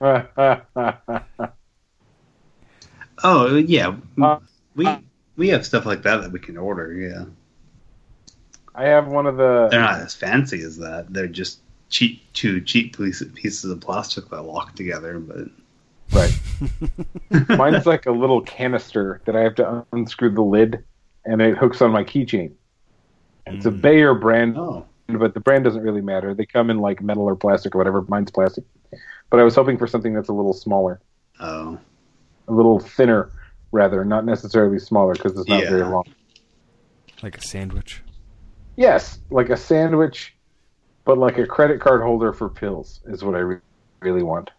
Oh 3.24 3.56
yeah, 3.56 3.96
Uh, 4.22 4.38
we 4.76 4.88
we 5.36 5.48
have 5.48 5.66
stuff 5.66 5.84
like 5.86 6.02
that 6.02 6.18
that 6.22 6.30
we 6.30 6.38
can 6.38 6.56
order. 6.56 6.92
Yeah, 6.92 7.24
I 8.76 8.84
have 8.84 9.08
one 9.08 9.26
of 9.26 9.36
the. 9.36 9.66
they're 9.70 9.80
not 9.80 10.00
as 10.00 10.14
fancy 10.14 10.62
as 10.62 10.78
that. 10.78 11.12
They're 11.12 11.26
just 11.26 11.58
cheap, 11.90 12.22
two 12.32 12.60
cheap 12.60 12.96
pieces 12.96 13.64
of 13.70 13.80
plastic 13.80 14.28
that 14.30 14.42
lock 14.42 14.74
together. 14.76 15.18
But 15.18 15.48
Right. 16.12 16.32
Mine's 17.48 17.86
like 17.86 18.06
a 18.06 18.12
little 18.12 18.40
canister 18.42 19.20
that 19.26 19.34
I 19.36 19.40
have 19.40 19.56
to 19.56 19.84
unscrew 19.92 20.30
the 20.30 20.42
lid, 20.42 20.84
and 21.24 21.42
it 21.42 21.56
hooks 21.58 21.82
on 21.82 21.90
my 21.90 22.04
keychain. 22.04 22.52
And 23.48 23.56
It's 23.56 23.66
a 23.66 23.70
Mm. 23.70 23.80
Bayer 23.80 24.14
brand, 24.14 24.56
oh, 24.58 24.86
but 25.08 25.34
the 25.34 25.40
brand 25.40 25.64
doesn't 25.64 25.82
really 25.82 26.00
matter. 26.02 26.34
They 26.34 26.46
come 26.46 26.70
in 26.70 26.78
like 26.78 27.02
metal 27.02 27.24
or 27.24 27.34
plastic 27.36 27.74
or 27.74 27.78
whatever. 27.78 28.02
Mine's 28.08 28.30
plastic. 28.30 28.64
But 29.30 29.40
I 29.40 29.42
was 29.44 29.54
hoping 29.54 29.76
for 29.78 29.86
something 29.86 30.14
that's 30.14 30.28
a 30.28 30.32
little 30.32 30.52
smaller, 30.52 31.00
oh, 31.40 31.78
a 32.46 32.52
little 32.52 32.78
thinner, 32.78 33.30
rather, 33.72 34.04
not 34.04 34.24
necessarily 34.24 34.78
smaller 34.78 35.12
because 35.14 35.38
it's 35.38 35.48
not 35.48 35.62
Yeah. 35.64 35.70
very 35.70 35.84
long. 35.84 36.04
Like 37.22 37.36
a 37.36 37.42
sandwich. 37.42 38.02
Yes, 38.76 39.18
like 39.30 39.50
a 39.50 39.56
sandwich, 39.56 40.36
but 41.04 41.18
like 41.18 41.36
a 41.38 41.46
credit 41.46 41.80
card 41.80 42.00
holder 42.02 42.32
for 42.32 42.48
pills 42.48 43.00
is 43.06 43.24
what 43.24 43.34
I 43.34 43.40
re- 43.40 43.56
really 44.00 44.22
want. 44.22 44.50